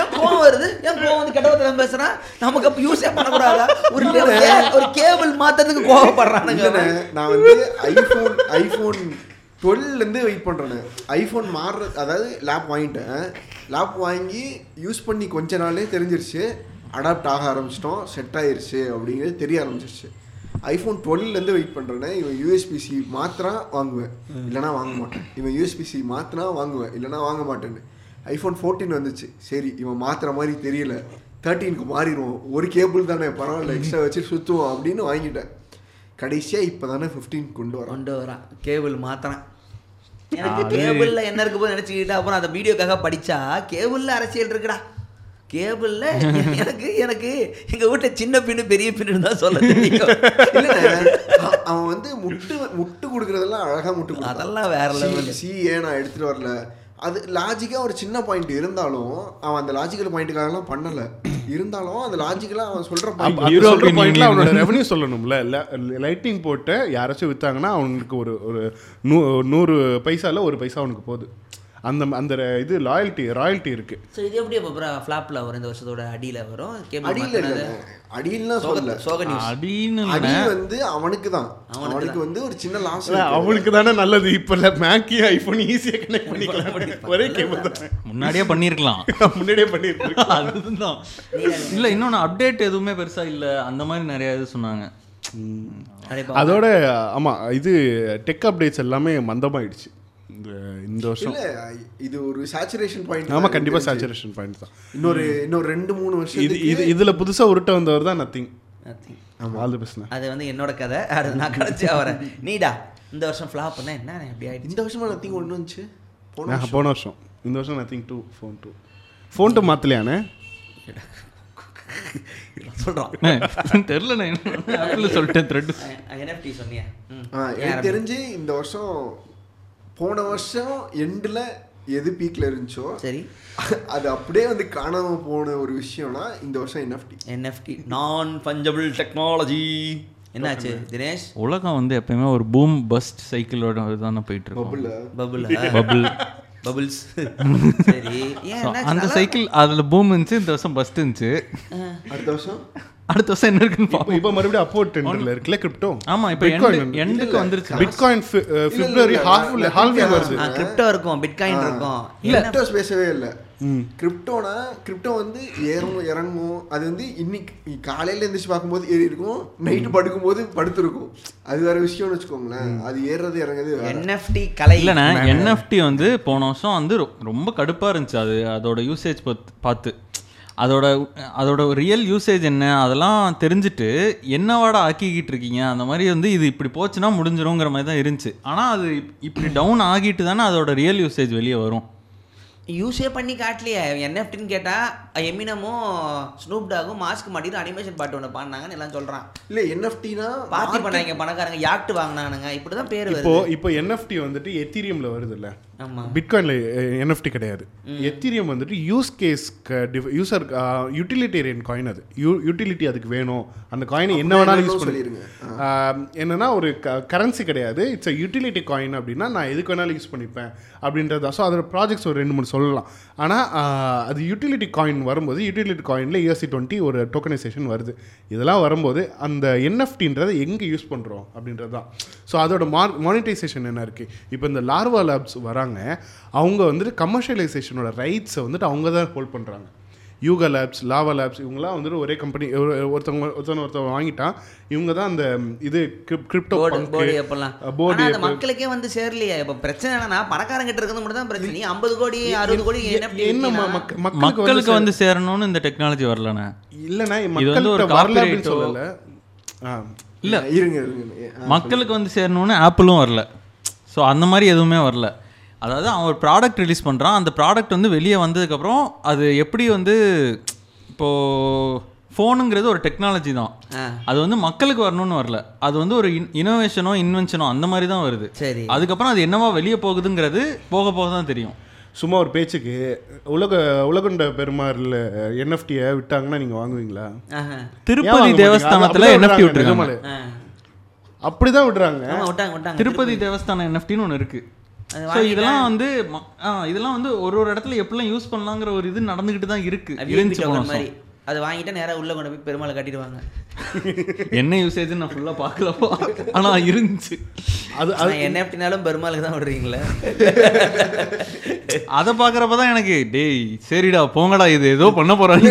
ஏன் 0.00 0.12
கோவம் 0.16 0.42
வருது? 0.46 0.68
ஏன் 0.86 0.98
கோவம் 1.00 1.20
வந்து 1.20 1.34
கெட்டவத்துல 1.36 1.72
பேசுறான் 1.82 2.14
நமக்கு 2.44 2.68
அப்ப 2.70 2.82
யூஸே 2.88 3.10
பண்ணக்கூடாதா? 3.18 3.66
ஒரு 3.94 4.04
ஒரு 4.76 4.88
கேபிள் 4.98 5.32
மாத்தறதுக்கு 5.44 5.84
கோவப்படுறானுங்க 5.92 6.68
நான் 7.18 7.32
வந்து 7.34 7.54
ஐஃபோன் 7.92 8.36
ஐஃபோன் 8.60 9.00
டுவெல்லேருந்து 9.62 10.22
வெயிட் 10.22 10.46
பண்ணுறேன் 10.46 10.82
ஐஃபோன் 11.08 11.46
மாறுற 11.58 11.94
அதாவது 12.02 12.38
லேப் 12.48 12.66
வாங்கிட்டேன். 12.68 13.32
லேப் 13.70 13.96
வாங்கி 13.96 14.44
யூஸ் 14.84 15.00
பண்ணி 15.06 15.26
கொஞ்ச 15.26 15.56
நாளே 15.56 15.84
தெரிஞ்சிருச்சு. 15.84 16.42
அடாப்ட் 16.92 17.28
ஆக 17.34 17.42
ஆரம்பிச்சிட்டோம். 17.52 18.04
செட் 18.04 18.36
ஆயிருச்சு 18.40 18.80
அப்படிங்கிறது 18.96 19.36
தெரிய 19.36 19.64
ஆரம்பிச்சிருச்சு. 19.64 20.08
ஐஃபோன் 20.62 20.98
டுவெல்லேருந்து 21.06 21.56
வெயிட் 21.58 21.74
பண்ணுறேனே 21.76 22.10
இவன் 22.20 22.36
யூஎஸ்பிசி 22.42 22.94
மாத்திரா 23.16 23.54
வாங்குவேன். 23.70 24.12
இல்லைனா 24.48 24.72
வாங்க 24.78 24.94
மாட்டேன். 25.00 25.24
இவன் 25.36 25.56
யூஎஸ்பிசி 25.58 25.98
மாத்திரா 26.12 26.52
வாங்குவேன். 26.54 26.92
இல்லைனா 26.98 27.20
வாங்க 27.28 27.42
மாட்டேன்னு. 27.50 27.82
ஐஃபோன் 28.24 28.56
ஃபோர்டீன் 28.62 28.96
வந்துச்சு. 28.98 29.28
சரி 29.36 29.74
இவன் 29.78 30.00
மாத்திர 30.02 30.34
மாதிரி 30.34 30.54
தெரியல. 30.68 31.02
தேர்ட்டீனுக்கு 31.42 31.84
மாறிடுவோம். 31.94 32.40
ஒரு 32.50 32.68
கேபிள் 32.68 33.04
தானே 33.04 33.26
பரவாயில்ல 33.26 33.76
எக்ஸ்ட்ரா 33.76 34.00
வச்சு 34.00 34.20
சுற்றுவோம் 34.30 34.72
அப்படின்னு 34.72 35.02
வாங்கிட்டேன். 35.10 35.50
கடைசியாக 36.20 36.68
இப்போ 36.70 36.86
தானே 36.86 37.06
ஃபிஃப்டீன் 37.12 37.46
கொண்டு 37.52 37.76
வரோம் 37.78 37.94
கொண்டு 37.94 38.12
வரான். 38.20 38.42
கேபிள் 38.66 38.94
மாத்துறான். 39.06 39.42
எனக்கு 40.40 40.62
கேபிள்ல 40.76 41.22
என்ன 41.30 41.40
இருக்கு 41.42 41.60
போது 41.60 41.74
நினைச்சுக்கிட்டு 41.74 42.14
அப்புறம் 42.18 42.38
அந்த 42.40 42.50
வீடியோக்காக 42.56 42.94
படிச்சா 43.06 43.38
கேபிள்ல 43.72 44.14
அரசியல் 44.18 44.52
இருக்குடா. 44.52 44.78
கேபிள்ல 45.52 46.04
எனக்கு 46.60 46.88
எனக்கு 47.04 47.28
எங்க 47.72 47.84
வீட்டுல 47.90 48.08
சின்ன 48.20 48.38
பின்னு 48.46 48.62
பெரிய 48.72 48.88
பின்னு 48.92 49.26
தான் 49.26 49.42
சொல்ல 49.42 49.58
தெரியும். 49.58 50.10
அவன் 51.70 51.86
வந்து 51.92 52.08
முட்டு 52.24 52.54
முட்டு 52.78 53.06
கொடுக்கறதெல்லாம் 53.12 53.66
அழகா 53.66 53.92
முட்டு. 53.98 54.18
அதெல்லாம் 54.32 54.68
வேற 54.76 54.90
level. 55.02 55.28
சி 55.40 55.48
ஏன் 55.72 55.84
நான் 55.86 55.98
எடுத்துட்டு 56.00 56.30
வரல. 56.32 56.50
அது 56.96 57.18
லாஜிக்கா 57.34 57.78
ஒரு 57.78 57.96
சின்ன 57.96 58.22
பாயிண்ட் 58.22 58.50
இருந்தாலும் 58.50 59.16
அவன் 59.40 59.60
அந்த 59.60 59.72
லாஜிக்கல் 59.72 60.12
பாயிண்ட்டுக்காகலாம் 60.14 60.68
பண்ணல. 60.70 61.02
இருந்தாலும் 61.48 62.00
அந்த 62.00 62.16
லாஜிக்கலா 62.16 62.64
அவன் 62.70 62.86
சொல்ற 62.90 63.10
European 63.56 63.96
பாயிண்ட்ல. 63.98 64.28
அவனோட 64.28 64.52
ரெவன்யூ 64.60 64.84
சொல்லணும்ல. 64.90 65.36
லைட்டிங் 66.04 66.42
போட்டு 66.42 66.88
யாராச்சும் 66.92 67.30
வித்தாங்கன்னா 67.32 67.70
அவனுக்கு 67.78 68.16
ஒரு 68.16 68.38
ஒரு 68.44 68.76
நூ 69.02 69.42
நூறு 69.42 70.00
பைசால 70.04 70.42
ஒரு 70.42 70.56
பைசா 70.56 70.80
அவனுக்கு 70.80 71.02
போகுது. 71.02 71.28
அந்த 71.88 72.04
அந்த 72.18 72.34
இது 72.62 72.74
லாயல்ட்டி 72.86 73.24
ராயல்ட்டி 73.38 73.70
இருக்கு. 73.76 73.96
ஸோ 74.16 74.20
இது 74.28 74.36
எப்படி 74.40 74.56
அப்போ 74.60 74.70
ஃப்ளாப்ல 75.06 75.38
வரும்? 75.46 75.58
இந்த 75.60 75.68
வருஷத்தோட 75.70 76.04
அடியில 76.14 76.38
வரும்? 76.52 76.74
அடியில் 77.10 77.36
இல்லை 77.40 77.64
அடியில்லாம் 78.18 78.62
சொல்லல. 78.64 78.94
சோக 79.04 79.24
அப்படின்னு 79.48 80.02
அடி. 80.16 80.32
வந்து 80.52 80.76
அவனுக்கு 80.96 81.30
தான். 81.36 81.48
அவனுக்கு 81.76 82.18
வந்து 82.24 82.40
ஒரு 82.48 82.56
சின்ன 82.64 82.80
லாஸ் 82.86 83.10
அவனுக்கு 83.38 83.72
தானே 83.76 83.92
நல்லது. 84.00 84.28
இப்ப 84.38 84.72
மேக்கி 84.84 85.18
ஐபோன் 85.32 85.62
ஈஸியா 85.74 85.98
கனெக்ட் 86.04 86.30
பண்ணிக்கலாம். 86.32 87.10
ஒரே 87.14 87.26
கேபிள் 87.38 87.64
தானே. 87.68 87.88
முன்னாடியே 88.10 88.44
பண்ணியிருக்கலாம் 88.52 89.02
முன்னாடியே 89.40 89.68
பண்ணிருக்கேன் 89.74 90.32
அதுதான். 90.38 90.98
இல்ல 91.76 91.86
இன்னொன்னு 91.96 92.22
அப்டேட் 92.26 92.66
எதுவுமே 92.68 92.94
பெருசா 93.00 93.24
இல்ல. 93.34 93.44
அந்த 93.70 93.84
மாதிரி 93.90 94.06
நிறைய 94.14 94.38
இது 94.38 94.48
சொன்னாங்க. 94.54 94.86
அதோட 96.40 96.66
ஆமா 97.18 97.30
இது 97.58 97.72
டெக் 98.26 98.46
அப்டேட்ஸ் 98.50 98.82
எல்லாமே 98.84 99.12
மந்தமாயிடுச்சு. 99.30 99.88
இந்த 100.88 101.04
வருஷம். 101.06 101.34
இது 101.98 102.16
ஒரு 102.28 102.40
சேச்சுரேஷன் 102.52 103.06
பாயிண்ட் 103.08 103.32
ஆமா 103.36 103.48
கண்டிப்பா 103.56 103.80
சேச்சுரேஷன் 103.86 104.34
பாயிண்ட் 104.36 104.58
தான். 104.62 104.72
இன்னொரு 104.94 105.42
இன்னொரு 105.44 105.66
ரெண்டு 105.74 105.94
மூணு 105.94 106.14
இது 106.14 106.20
வருஷத்துக்கு 106.22 106.68
இது 106.72 106.82
இதுல 106.94 107.12
புதுசா 107.20 107.44
உருட்ட 107.52 107.72
வந்தவர் 107.78 108.08
தான் 108.10 108.20
nothing 108.22 108.48
Nothing. 108.86 109.16
All 109.62 109.70
the 109.70 109.76
best 109.76 110.02
அது 110.16 110.26
வந்து 110.32 110.44
என்னோட 110.52 110.72
கதை. 110.76 110.98
அது 111.16 111.34
நான் 111.42 111.56
கடைசியா 111.58 111.94
வரேன். 112.00 112.20
நீடா 112.48 112.70
இந்த 113.12 113.24
வருஷம் 113.30 113.50
ஃப்ளாப் 113.52 113.76
பண்ண 113.76 113.90
என்ன 114.00 114.12
இப்படி 114.30 114.48
ஆயிடுச்சு? 114.50 114.70
இந்த 114.72 114.82
வருஷமா 114.84 115.08
நத்திங் 115.12 115.36
ஒன்று 115.40 115.56
வந்துச்சு? 115.56 115.82
போன 116.34 116.58
போன 116.74 116.86
வருஷம். 116.92 117.16
இந்த 117.44 117.56
வருஷம் 117.60 117.78
Nothing 117.80 118.06
two 118.06 118.16
phone 118.36 118.56
two 118.64 118.70
phone 119.32 119.54
two 119.56 119.62
மாத்தலையானே? 119.70 120.16
சொல்றான். 122.84 123.12
தெரியல 123.90 124.14
சொல்லிட்டேன் 125.16 125.50
தெரிஞ்சு 127.86 128.18
இந்த 128.38 128.50
வருஷம் 128.52 128.92
போன 129.98 130.22
வருஷம் 130.22 130.74
எண்டில் 131.04 131.40
எது 131.96 132.10
பீக்ல 132.18 132.44
இருந்துச்சோ 132.48 132.86
சரி. 132.96 133.20
அது 133.86 134.06
அப்படியே 134.10 134.46
வந்து 134.46 134.64
காணாம 134.74 135.10
போன 135.26 135.54
ஒரு 135.62 135.72
விஷயம்னா 135.82 136.24
இந்த 136.42 136.56
வருஷம் 136.58 136.84
NFT 136.86 137.16
NFT 137.34 137.74
non 137.94 138.30
fungible 138.44 138.88
technology 139.00 139.62
என்னாச்சு 140.36 140.72
தினேஷ்? 140.90 141.26
உலகம் 141.44 141.74
வந்து 141.74 141.94
எப்பயுமே 142.00 142.26
ஒரு 142.30 142.46
பூம் 142.54 142.74
பஸ்ட் 142.90 143.22
சைக்கிளோட 143.30 143.98
தானே 144.00 144.22
போயிட்டு 144.30 144.50
இருக்கும். 144.50 144.72
பபுள் 144.72 144.88
பபுள் 145.20 145.46
பபிள் 145.76 146.02
பபுள்ஸ் 146.66 147.00
சரி? 147.90 148.20
அந்த 148.92 149.06
சைக்கிள் 149.16 149.46
அதுல 149.62 149.84
பூம் 149.94 150.12
இருந்துச்சு 150.12 150.40
இந்த 150.42 150.52
வருஷம் 150.54 150.76
பஸ்ட் 150.76 151.00
இருந்துச்சு. 151.00 151.30
அடுத்த 152.12 152.28
வருஷம்? 152.34 152.60
அடுத்த 153.06 153.34
வருஷம் 153.34 153.50
என்ன 153.50 153.64
இருக்குன்னு 153.64 153.90
இப்போ 153.90 153.96
பார்ப்போம். 153.96 154.16
இப்போ 154.16 154.32
மறுபடியும் 154.32 154.66
அப்போர்ட் 154.66 154.96
டெண்டர்ல 154.96 155.32
இருக்குல்ல 155.32 155.56
கிரிப்டோ 155.64 155.90
ஆமா 156.06 156.30
இப்போ 156.30 156.46
Bitcoin 156.46 156.78
எண்டுக்கு 157.02 157.36
வந்துருச்சு. 157.42 157.74
பிட்காயின் 157.82 158.24
பிப்ரவரி 158.68 159.16
ஹாஃப் 159.16 159.50
ஹால்வே 159.76 160.06
வருது. 160.14 160.36
கிரிப்டோ 160.56 160.88
இருக்கும் 160.88 161.22
பிட்காயின் 161.22 161.60
இருக்கும். 161.62 162.00
கிரிப்டோ 162.22 162.72
பேசவே 162.72 163.08
இல்லை. 163.08 163.28
கிரிப்டோனா 164.00 164.54
கிரிப்டோ 164.86 165.14
வந்து 165.14 165.40
ஏறும் 165.64 166.04
இறங்கும். 166.04 166.70
அது 166.70 166.84
வந்து 166.84 167.16
இன்னைக்கு 167.16 167.54
காலையில 167.80 168.26
எந்திரிச்சு 168.26 168.48
பார்க்கும்போது 168.48 168.88
ஏறி 168.90 169.04
இருக்கும் 169.04 169.50
நைட்டு 169.64 169.94
படுக்கும்போது 169.96 170.48
படுத்திருக்கும். 170.54 171.08
அது 171.42 171.60
வேற 171.62 171.80
விஷயம்னு 171.80 172.14
வச்சுக்கோங்களேன். 172.16 172.82
அது 172.82 173.00
ஏறுறது 173.00 173.38
இறங்குறது 173.38 173.80
வேற. 173.80 173.92
என்எஃப்டி 173.92 174.54
கலை 174.54 174.86
இல்லைண்ணே 174.86 175.08
என்எஃப்டி 175.32 175.82
வந்து 175.82 176.20
போன 176.20 176.44
வருஷம் 176.44 176.72
வந்து 176.72 177.00
ரொ- 177.00 177.08
ரொம்ப 177.22 177.52
கடுப்பாக 177.56 177.92
இருந்துச்சு. 177.92 178.16
அது 178.16 178.34
அதோட 178.56 178.78
யூசேஜ் 178.78 179.36
பார்த்து. 179.60 179.94
அதோட 180.58 181.08
அதோட 181.38 181.72
ரியல் 181.72 182.04
யூசேஜ் 182.04 182.42
என்ன 182.42 182.82
அதெல்லாம் 182.82 183.36
தெரிஞ்சுட்டு 183.40 184.16
என்னவாடா 184.22 184.90
ஆக்கிக்கிட்டு 184.90 185.28
இருக்கீங்க? 185.28 185.66
அந்த 185.66 185.84
மாதிரி 185.84 186.08
வந்து 186.08 186.30
இது 186.30 186.46
இப்படி 186.46 186.70
போச்சுன்னா 186.70 187.04
முடிஞ்சிருங்கிற 187.04 187.70
மாதிரி 187.70 187.82
தான் 187.82 187.96
இருந்துச்சு. 187.96 188.34
ஆனால் 188.42 188.78
அது 188.78 188.88
இப்- 188.88 189.10
இப்படி 189.20 189.48
டவுன் 189.48 189.80
ஆகிட்டு 189.80 190.24
தானே 190.24 190.42
அதோட 190.42 190.72
ரியல் 190.74 190.98
யூசேஜ் 190.98 191.34
வெளியே 191.34 191.54
வரும். 191.54 191.82
யூஸே 192.66 193.08
பண்ணி 193.08 193.34
காட்டலையே. 193.34 193.82
என்எஃப்டின்னு 194.08 194.46
கேட்டா 194.46 195.08
எமினமும் 195.14 195.82
ஸ்னூப் 196.36 196.66
டாகும் 196.66 197.00
மாஸ்க் 197.00 197.34
மாட்டிட்டு 197.34 197.56
அனிமேஷன் 197.56 197.96
பாட்டு 197.96 198.16
ஒன்று 198.16 198.40
பாடினாங்கன்னு 198.40 198.70
எல்லாம் 198.70 198.90
சொல்றான். 198.90 199.22
இல்ல 199.48 199.74
என்எஃப்டினா 199.74 200.48
பார்ட்டி 200.48 200.78
பண்ணாங்க 200.78 201.16
பணக்காரங்க 201.16 201.58
யாக்ட் 201.58 201.92
வாங்கினானுங்க. 201.92 202.48
இப்படிதான் 202.50 202.86
பேர் 202.86 203.18
இப்போ 203.18 203.46
வருது. 203.46 203.48
இப்போ 203.48 203.70
என்எஃப்டி 203.70 204.20
வந்துட்டு 204.20 204.50
எத்தீரியம்ல 204.64 205.10
வருது 205.10 205.32
இல்ல 205.32 205.52
பிட்காயின்ல 206.14 206.52
என்எஃப்டி 207.02 207.28
கிடையாது. 207.28 207.66
எத்தீரியம் 207.86 208.50
வந்துட்டு 208.52 208.74
use 208.92 209.08
case 209.16 209.62
user 209.68 210.44
utilitarian 210.98 211.60
coin 211.68 211.88
அது. 211.88 212.04
யூட்டிலிட்டி 212.16 212.88
அதுக்கு 212.88 213.08
வேணும். 213.08 213.46
அந்த 213.70 213.86
காயினை 213.88 214.16
என்ன 214.16 214.44
வேணாலும் 214.44 214.48
யூஸ் 214.48 214.78
பண்ணி 214.78 215.00
சொல்லிருங்க. 215.00 215.20
ஆஹ் 215.58 216.08
என்னன்னா 216.12 216.54
ஒரு 216.54 216.78
கரன்சி 216.82 217.44
கிடையாது. 217.44 217.90
இட்ஸ் 217.90 218.06
அ 218.06 218.10
யூட்டிலிட்டி 218.10 218.62
காயின் 218.66 218.96
அப்படின்னா 219.00 219.30
நான் 219.30 219.48
எதுக்கு 219.48 219.74
வேணாலும் 219.74 219.98
யூஸ் 219.98 220.12
பண்ணிப்பேன் 220.16 220.52
அப்படின்றதா. 220.82 221.30
ஸோ 221.36 221.38
அதோட 221.38 221.64
ப்ராஜெக்ட்ஸ் 221.72 222.06
ஒரு 222.06 222.18
ரெண்டு 222.18 222.32
மூணு 222.32 222.46
சொல்லலாம். 222.46 222.88
ஆனால் 223.24 223.44
அது 224.08 224.20
யூட்டிலிட்டி 224.30 224.66
காயின் 224.78 225.02
வரும்போது 225.08 225.40
யூட்டிலிட்டி 225.46 225.84
காயினில் 225.90 226.22
யூஎஸ்சி 226.24 226.48
டுவெண்ட்டி 226.52 226.78
ஒரு 226.88 226.98
டோக்கனைசேஷன் 227.14 227.70
வருது. 227.72 227.92
இதெல்லாம் 228.34 228.62
வரும்போது 228.64 229.02
அந்த 229.26 229.46
என்எஃப்டின்றதை 229.68 230.34
எங்கே 230.46 230.66
யூஸ் 230.72 230.90
பண்ணுறோம் 230.92 231.24
அப்படின்றது 231.36 231.72
தான். 231.76 231.86
ஸோ 232.32 232.36
அதோட 232.44 232.66
மார் 232.74 232.98
மானிட்டைசேஷன் 233.06 233.70
என்ன 233.72 233.86
இருக்குது 233.88 234.12
இப்போ 234.36 234.46
இந்த 234.52 234.62
லார்வா 234.72 235.02
லேப்ஸ் 235.10 235.38
வராங்க 235.48 235.80
அவங்க 236.40 236.60
வந்துட்டு 236.70 236.94
கமர்ஷியலைசேஷனோட 237.04 237.90
ரைட்ஸை 238.02 238.42
வந்துட்டு 238.46 238.70
அவங்க 238.70 238.90
தான் 238.98 239.12
ஹோல்ட் 239.16 239.34
பண்ணுறாங்க 239.36 239.66
யூகா 240.22 240.46
லேப்ஸ் 240.54 240.80
லாவா 240.90 241.12
லேப்ஸ் 241.18 241.40
இவங்கலாம் 241.42 241.74
வந்துட்டு 241.76 241.98
ஒரே 242.04 242.14
கம்பெனி 242.20 242.46
ஒருத்தவங்க 242.94 243.26
ஒருத்தவங்க 243.36 243.64
ஒருத்தவங்க 243.64 243.92
வாங்கிட்டான். 243.96 244.34
இவங்க 244.74 244.90
தான் 244.98 245.10
அந்த 245.10 245.24
இது 245.68 245.80
கிரிப்டோ 246.30 246.56
போர்டு 246.60 246.78
போர்டு 247.80 248.04
அது 248.06 248.20
மக்களுக்கே 248.26 248.68
வந்து 248.74 248.88
சேரலையே. 248.96 249.36
இப்ப 249.44 249.56
பிரச்சனை 249.64 249.90
என்னன்னா 249.96 250.20
பணக்காரங்கிட்ட 250.32 250.80
இருக்கிறது 250.80 251.02
மட்டும் 251.04 251.20
தான் 251.20 251.30
பிரச்சனை. 251.32 251.62
ஐம்பது 251.74 251.96
கோடி 252.02 252.20
அறுபது 252.42 252.64
கோடி 252.68 252.80
என்ன 253.32 253.50
மக்களுக்கு 253.76 254.22
மக்களுக்கு 254.26 254.72
வந்து 254.78 254.94
சேரணும்னு 255.02 255.50
இந்த 255.50 255.62
டெக்னாலஜி 255.66 256.06
வரலண்ணே. 256.12 256.46
இல்லைண்ணா 256.88 257.18
மக்கள்கிட்ட 257.36 257.88
வரல 258.00 258.22
அப்படின்னு 258.24 258.50
சொல்லல. 258.52 258.82
இல்ல. 260.26 260.36
இருங்க 260.58 260.78
மக்களுக்கு 261.54 261.92
வந்து 261.98 262.10
சேரணும்னு 262.18 262.56
ஆப்பிளும் 262.66 263.02
வரல. 263.02 263.20
ஸோ 263.94 264.00
அந்த 264.12 264.24
மாதிரி 264.30 264.46
எதுவுமே 264.54 264.78
வரல. 264.88 265.06
அதாவது 265.64 265.88
அவன் 265.92 266.08
ஒரு 266.10 266.18
ப்ராடக்ட் 266.22 266.62
ரிலீஸ் 266.62 266.86
பண்ணுறான் 266.86 267.18
அந்த 267.18 267.30
ப்ராடக்ட் 267.36 267.76
வந்து 267.76 267.90
வெளியே 267.96 268.16
வந்ததுக்கப்புறம் 268.24 268.82
அது 269.10 269.26
எப்படி 269.44 269.64
வந்து 269.76 269.94
இப்போது 270.90 271.94
ஃபோனுங்கிறது 272.16 272.66
ஒரு 272.72 272.80
டெக்னாலஜி 272.84 273.32
தான். 273.38 273.52
அது 274.10 274.18
வந்து 274.22 274.36
மக்களுக்கு 274.44 274.82
வரணும்னு 274.84 275.18
வரல. 275.20 275.38
அது 275.66 275.76
வந்து 275.82 275.94
ஒரு 276.00 276.08
இனோவேஷனோ 276.42 276.92
இன்வென்ஷனோ 277.02 277.46
அந்த 277.54 277.66
மாதிரி 277.72 277.86
தான் 277.92 278.04
வருது. 278.06 278.26
சரி. 278.42 278.64
அதுக்கப்புறம் 278.74 279.12
அது 279.14 279.24
என்னவா 279.26 279.48
வெளியே 279.58 279.78
போகுதுங்கிறது 279.84 280.42
போக 280.74 280.92
போக 280.98 281.08
தான் 281.14 281.30
தெரியும். 281.30 281.54
சும்மா 282.00 282.16
ஒரு 282.22 282.30
பேச்சுக்கு 282.36 282.74
உலக 283.36 283.60
உலகண்ட 283.90 284.24
பெருமாள் 284.38 284.80
என்எஃப்டியை 285.44 285.86
விட்டாங்கன்னா 285.98 286.40
நீங்க 286.42 286.56
வாங்குவீங்களா? 286.60 287.06
திருப்பதி? 287.90 288.30
தேவஸ்தானத்தில் 288.42 289.12
என்எஃப்டி 289.16 289.44
அப்படிதான் 289.46 289.80
விட்டுருக்காங்க. 289.80 290.18
அப்படிதான் 291.22 291.68
விடுறாங்க. 291.68 292.02
ஆமா 292.14 292.26
விட்டாங்க 292.30 292.54
விட்டாங்க. 292.56 292.78
திருப்பதி 292.82 293.14
தேவஸ்தானம் 293.26 293.68
என்எஃப்டின்னு 293.70 294.06
ஒன்று 294.06 294.20
இருக்கு. 294.20 294.40
இதெல்லாம் 295.26 295.62
வந்து 295.62 295.86
ம- 296.12 296.26
ஆ, 296.44 296.66
இதெல்லாம் 296.66 296.92
வந்து 296.92 297.20
ஒரு 297.20 297.38
ஒரு 297.38 297.52
இடத்துல 297.52 297.80
எப்படிலாம் 297.82 298.12
யூஸ் 298.12 298.30
பண்ணலாங்கிற 298.30 298.70
ஒரு 298.72 298.88
இது 298.88 299.00
நடந்துகிட்டு 299.06 299.46
தான் 299.46 299.62
இருக்கு. 299.62 299.94
மாதிரி. 300.70 300.88
அதை 301.26 301.38
வாங்கிட்டு 301.42 301.72
நேராக 301.72 301.98
உள்ளே 301.98 302.14
கொண்டு 302.14 302.30
போய் 302.30 302.46
பெருமாளை 302.46 302.74
கட்டிடுவாங்க. 302.74 303.18
என்ன 304.40 304.56
யூசேஜ் 304.56 304.92
நான் 304.94 305.08
ஃபுல்லாக 305.08 305.36
பார்க்கலப்போ. 305.38 305.88
ஆனா 306.32 306.50
இருந்துச்சு. 306.66 307.16
அது 307.76 307.90
அது 307.94 308.12
என்எஃப்டினாலும் 308.26 308.82
பெருமாளுக்கு 308.82 309.26
தான் 309.26 309.36
விடுறீங்களே. 309.36 309.80
அதை 311.98 312.12
பார்க்குறப்ப 312.14 312.56
தான் 312.56 312.70
எனக்கு 312.70 312.96
டேய் 313.10 313.40
சரிடா 313.68 314.02
போங்கடா 314.14 314.48
இது 314.48 314.68
ஏதோ 314.68 314.90
பண்ண 314.90 315.14
போறாங்க. 315.14 315.50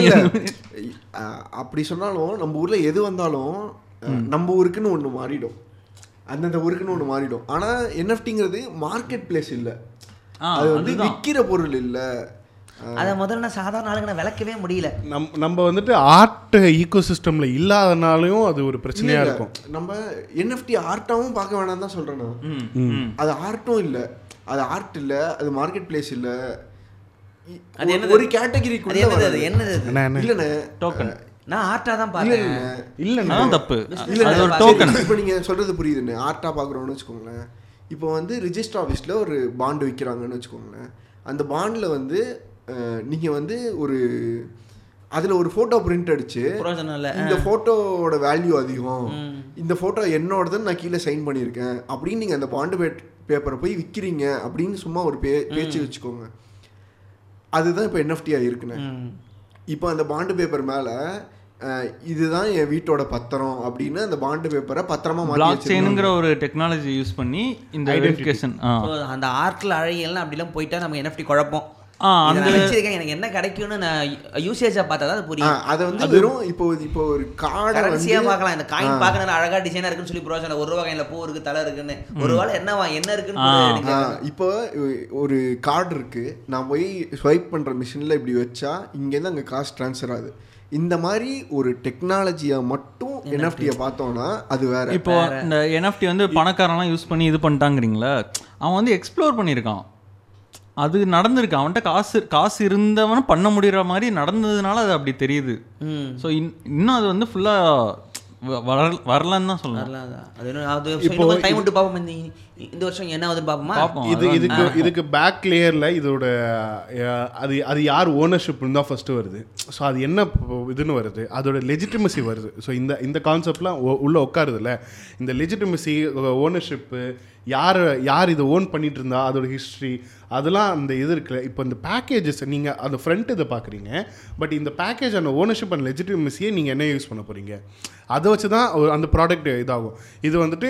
அஹ் 1.13 1.43
அப்படி 1.55 1.83
சொன்னாலும் 1.83 2.37
நம்ம 2.37 2.57
ஊர்ல 2.57 2.77
எது 2.83 3.01
வந்தாலும் 3.01 3.55
நம்ம 4.27 4.55
ஊருக்குன்னு 4.55 4.93
ஒண்ணு 4.93 5.11
மாறிடும். 5.15 5.55
அந்தந்த 6.27 6.57
ஊருக்குன்னு 6.57 6.93
ஒண்ணு 6.95 7.11
மாறிடும். 7.11 7.41
ஆனா 7.47 7.79
என்எஃப்டிங்கிறது 7.81 8.69
மார்க்கெட் 8.81 9.25
பிளேஸ் 9.29 9.51
இல்ல. 9.51 9.77
அது 10.39 10.73
வந்து 10.73 10.95
விக்கிற 10.95 11.43
பொருள் 11.43 11.73
இல்ல. 11.73 12.27
அதை 12.95 13.13
முதல்ல 13.13 13.37
நான் 13.37 13.49
சாதாரண 13.49 13.93
ஆளுங்க 13.93 14.13
நான் 14.13 14.17
விளக்கவே 14.17 14.53
முடியல. 14.67 15.03
நம் 15.03 15.29
நம்ம 15.37 15.71
வந்துட்டு 15.71 15.93
ஆர்ட் 15.93 16.55
ஈகோ 16.55 16.99
சிஸ்டம்ல 16.99 17.47
இல்லாதனாலையும் 17.57 18.45
அது 18.45 18.65
ஒரு 18.65 18.79
பிரச்சனையா 18.83 18.99
இல்ல, 18.99 19.21
இருக்கும். 19.21 19.51
நம்ம 19.67 19.93
என்எஃப்டி 20.35 20.77
ஆர்ட்டாவும் 20.91 21.33
பார்க்க 21.33 21.61
வேணாம் 21.61 21.77
தான் 21.77 21.87
சொல்றேன் 21.87 22.17
நான். 22.17 23.13
அது 23.15 23.31
ஆர்ட்டும் 23.31 23.77
இல்ல. 23.77 24.09
அது 24.43 24.61
ஆர்ட் 24.61 24.95
இல்ல. 24.95 25.35
அது 25.35 25.65
மார்க்கெட் 25.65 25.89
பிளேஸ் 25.89 26.11
இல்ல. 26.11 26.59
அது 27.77 27.93
ஒரு- 27.93 27.97
என்னது? 27.97 28.09
ஒரு 28.09 28.23
கேட்டகரிக்குள்ள 28.23 28.97
என்னது 28.97 29.23
அது? 29.23 29.39
என்னது 29.39 29.61
அது? 29.61 29.81
என்ன 29.85 30.03
என்ன? 30.03 30.19
இல்லண்ணே. 30.19 30.69
டோக்கன் 30.81 31.17
நான் 31.47 31.65
ஆர்ட்டாக 31.69 31.95
தான் 31.99 32.13
இல்ல. 32.27 32.37
இல்லைண்ணா 33.03 33.35
அதான் 33.35 33.55
தப்பு. 33.55 33.75
இல்ல 34.07 34.23
அது 34.23 34.37
ஒரு 34.37 34.47
இல்ல, 34.47 34.59
டோக்கன் 34.61 34.93
இப்போ 35.01 35.15
நீங்க 35.19 35.33
சொல்றது 35.43 35.73
புரியுதுண்ணே. 35.79 36.15
ஆர்ட்டா 36.25 36.49
பாக்குறோம்னு 36.55 36.93
வச்சுக்கோங்களேன். 36.93 37.43
இப்போ 37.91 38.07
வந்து 38.13 38.33
ரிஜிஸ்டர் 38.45 38.81
ஆஃபீஸ்ல 38.81 39.15
ஒரு 39.23 39.35
பாண்டு 39.59 39.87
விற்கிறாங்கன்னு 39.87 40.37
வச்சுக்கோங்களேன். 40.37 40.89
அந்த 41.25 41.43
பாண்டில் 41.51 41.93
வந்து 41.93 42.19
அஹ், 42.73 43.01
நீங்க 43.09 43.27
வந்து 43.31 43.55
ஒரு 43.79 43.97
அதுல 45.11 45.33
ஒரு 45.35 45.49
போட்டோ 45.49 45.77
பிரிண்ட் 45.83 46.09
அடிச்சு 46.13 46.41
இல்லை. 46.93 47.11
இந்த 47.21 47.35
போட்டோவோட 47.45 48.15
வேல்யூ 48.23 48.53
அதிகம். 48.59 49.05
இந்த 49.61 49.73
போட்டோ 49.81 50.03
என்னோடதுன்னு 50.17 50.67
நான் 50.69 50.81
கீழே 50.81 50.99
சைன் 51.05 51.25
பண்ணியிருக்கேன். 51.27 51.77
அப்படின்னு 51.91 52.21
நீங்க 52.23 52.37
அந்த 52.39 52.49
பாண்டு 52.53 52.77
பேப்பரை 53.29 53.57
போய் 53.61 53.77
விற்கிறீங்க 53.77 54.25
அப்படின்னு 54.45 54.77
சும்மா 54.81 55.03
ஒரு 55.09 55.19
பே 55.19 55.33
பேச்சு 55.53 55.77
வச்சுக்கோங்க. 55.83 56.25
அதுதான் 57.53 57.87
இப்போ 57.87 57.99
என்எஃப்டியா 58.03 58.39
இருக்குண்ணே. 58.45 58.79
இப்போ 59.67 59.85
அந்த 59.89 60.03
பாண்டு 60.05 60.33
பேப்பர் 60.35 60.65
மேல 60.65 60.89
இதுதான் 62.13 62.49
என் 62.59 62.71
வீட்டோட 62.73 63.03
பத்திரம் 63.13 63.59
அப்படின்னு 63.67 64.01
அந்த 64.07 64.17
பாண்டு 64.23 64.53
பேப்பரை 64.55 64.83
பத்திரமா 64.91 65.23
மாத்தி 65.29 65.41
பிளாக். 65.41 65.69
செயினுங்கிற 65.69 66.09
ஒரு 66.17 66.31
டெக்னாலஜி 66.43 66.91
யூஸ் 66.99 67.15
பண்ணி 67.21 67.45
இந்த 67.77 67.87
ஐடென்டிஃபிகேஷன் 67.97 68.57
அந்த 69.13 69.27
ஆர்ட்டில் 69.45 69.79
அழகியெல்லாம் 69.79 70.25
அப்படிலாம் 70.25 70.53
போயிட்டா 70.57 70.83
நமக்கு 70.83 71.01
என்எஃப்டி 71.03 71.25
குழப்பம். 71.31 71.65
எனக்கு 72.39 73.13
என்ன 73.15 73.27
கிடைக்கும்னு 73.35 73.75
நான் 73.83 74.01
யூசேஜாக 74.45 74.83
பார்த்தா 74.87 75.05
தான் 75.09 75.27
புரியும். 75.29 75.61
அதை 75.71 75.81
வந்து 75.89 76.07
வெறும் 76.13 76.41
இப்போ 76.51 76.65
இப்போ 76.87 77.01
ஒரு 77.13 77.23
கார்டை 77.43 77.75
கரன்சியா 77.77 78.19
பார்க்கலாம். 78.29 78.55
இந்த 78.57 78.65
காயின் 78.73 79.01
பார்க்க 79.03 79.21
நல்லா 79.21 79.37
அழகா 79.39 79.59
டிசைனா 79.67 79.87
இருக்குன்னு 79.89 80.11
சொல்லி 80.11 80.25
புரோஜனம் 80.25 80.61
ஒரு 80.63 80.69
ரூபா 80.71 80.83
காயின்ல 80.87 81.05
பூ 81.11 81.21
இருக்கு 81.25 81.47
தலை 81.47 81.61
இருக்குன்னு. 81.65 81.95
ஒரு 82.23 82.33
வேளை 82.39 82.51
என்னவா 82.59 82.87
என்ன 82.99 83.09
இருக்குன்னு 83.17 84.25
இப்போ 84.31 84.49
ஒரு 85.21 85.37
கார்டு 85.69 85.95
இருக்கு. 85.99 86.25
நான் 86.53 86.69
போய் 86.73 86.85
ஸ்வைப் 87.21 87.47
பண்ற 87.53 87.73
மிஷின்ல 87.83 88.17
இப்படி 88.19 88.35
வச்சா 88.43 88.73
இங்கேருந்து 89.01 89.33
அங்கே 89.33 89.45
காசு 89.53 89.73
ட்ரான்ஸ்ஃபர் 89.79 90.13
ஆகுது. 90.17 90.33
இந்த 90.79 90.97
மாதிரி 90.97 91.31
ஒரு 91.57 91.69
டெக்னாலஜியை 91.85 92.57
மட்டும் 92.71 93.15
என்எஃப்டியை 93.35 93.73
பார்த்தோம்னா 93.81 94.27
அது 94.53 94.65
வேற. 94.67 94.93
இப்போ 94.99 95.15
இந்த 95.43 95.57
என்எஃப்டி 95.79 96.05
வந்து 96.11 96.27
பணக்காரன்லாம் 96.37 96.91
யூஸ் 96.93 97.09
பண்ணி 97.09 97.25
இது 97.31 97.39
பண்ணிட்டாங்கிறீங்களா? 97.43 98.13
அவன் 98.59 98.77
வந்து 98.79 98.95
எக்ஸ்ப்ளோர் 98.97 99.37
பண்ணியிருக்கான். 99.39 99.83
அது 100.83 100.97
நடந்திருக்கு. 101.05 101.59
அவன்கிட்ட 101.59 101.81
காசு 101.81 102.27
காசு 102.27 102.59
இருந்தவன 102.69 103.19
பண்ண 103.31 103.49
முடியற 103.49 103.85
மாதிரி 103.91 104.07
நடந்ததுனால 104.15 104.81
அது 104.85 104.91
அப்படி 104.97 105.13
தெரியுது. 105.23 105.55
ஸோ 106.23 106.29
இன்னும் 106.71 106.97
அது 106.97 107.07
வந்து 107.13 107.27
ஃபுல்லாக 107.31 108.04
வரலன்னு 109.09 109.53
தான். 109.53 110.25
அது 110.39 110.49
அது 110.73 110.89
இன்னும் 111.07 111.43
டைம் 111.43 111.57
விட்டு 111.57 111.73
பார்ப்போம் 111.77 112.09
இந்த 112.65 112.83
வருஷம் 112.87 113.09
என்ன 113.15 113.27
ஆகுதுன்னு 113.27 113.49
பார்ப்போமா 113.51 114.03
இது 114.13 114.25
இதுக்கு 114.37 114.79
இதுக்கு 114.81 115.03
பேக் 115.15 115.45
லேயர்ல 115.51 115.87
இதோட 115.99 116.25
அது 117.43 117.55
அது 117.71 117.79
யார் 117.83 118.09
ஓனர்ஷிப் 118.23 118.65
தான் 118.77 118.87
ஃபர்ஸ்ட் 118.89 119.11
வருது. 119.19 119.39
ஸோ 119.75 119.81
அது 119.89 119.97
என்ன 120.07 120.25
இதுன்னு 120.73 120.97
வருது. 120.99 121.23
அதோட 121.37 121.59
லெஜிட்டிமசி 121.71 122.23
வருது. 122.31 122.51
ஸோ 122.65 122.71
இந்த 122.81 122.99
இந்த 123.07 123.21
கான்செப்ட்லாம் 123.29 123.79
உள்ள 124.07 124.17
உட்காருதுல்ல. 124.27 124.73
இந்த 125.21 125.33
லெஜிட்டிமசி 125.41 125.95
ஓனர்ஷிப்பு 126.45 127.01
யார் 127.45 128.01
யார் 128.01 128.29
இதை 128.29 128.45
ஓன் 128.45 128.69
பண்ணிட்டு 128.69 128.99
இருந்தா 128.99 129.31
அதோட 129.31 129.49
ஹிஸ்ட்ரி 129.49 129.91
அதெல்லாம் 130.29 130.71
அந்த 130.71 130.93
இது 130.93 131.15
இருக்குல்ல. 131.15 131.43
இப்போ 131.43 131.63
இந்த 131.63 131.75
பேக்கேஜஸ் 131.83 132.45
நீங்கள் 132.45 132.75
அந்த 132.75 132.99
ஃப்ரண்ட் 133.03 133.31
இதை 133.31 133.45
பார்க்குறீங்க 133.49 133.91
பட் 134.39 134.51
இந்த 134.51 134.71
பேக்கேஜ் 134.77 135.15
அந்த 135.15 135.31
ஓனர்ஷிப் 135.41 135.73
அண்ட் 135.73 135.87
லெஜிட்டிமசியை 135.87 136.51
நீங்கள் 136.51 136.73
என்ன 136.75 136.83
யூஸ் 136.83 137.09
பண்ண 137.09 137.23
போகிறீங்க 137.27 137.55
அதை 138.07 138.31
வச்சு 138.31 138.49
தான் 138.49 138.73
ஒரு- 138.75 138.89
அந்த 138.89 139.07
ப்ராடக்ட் 139.11 139.49
இதாகும். 139.63 139.95
இது 140.21 140.45
வந்துட்டு 140.45 140.69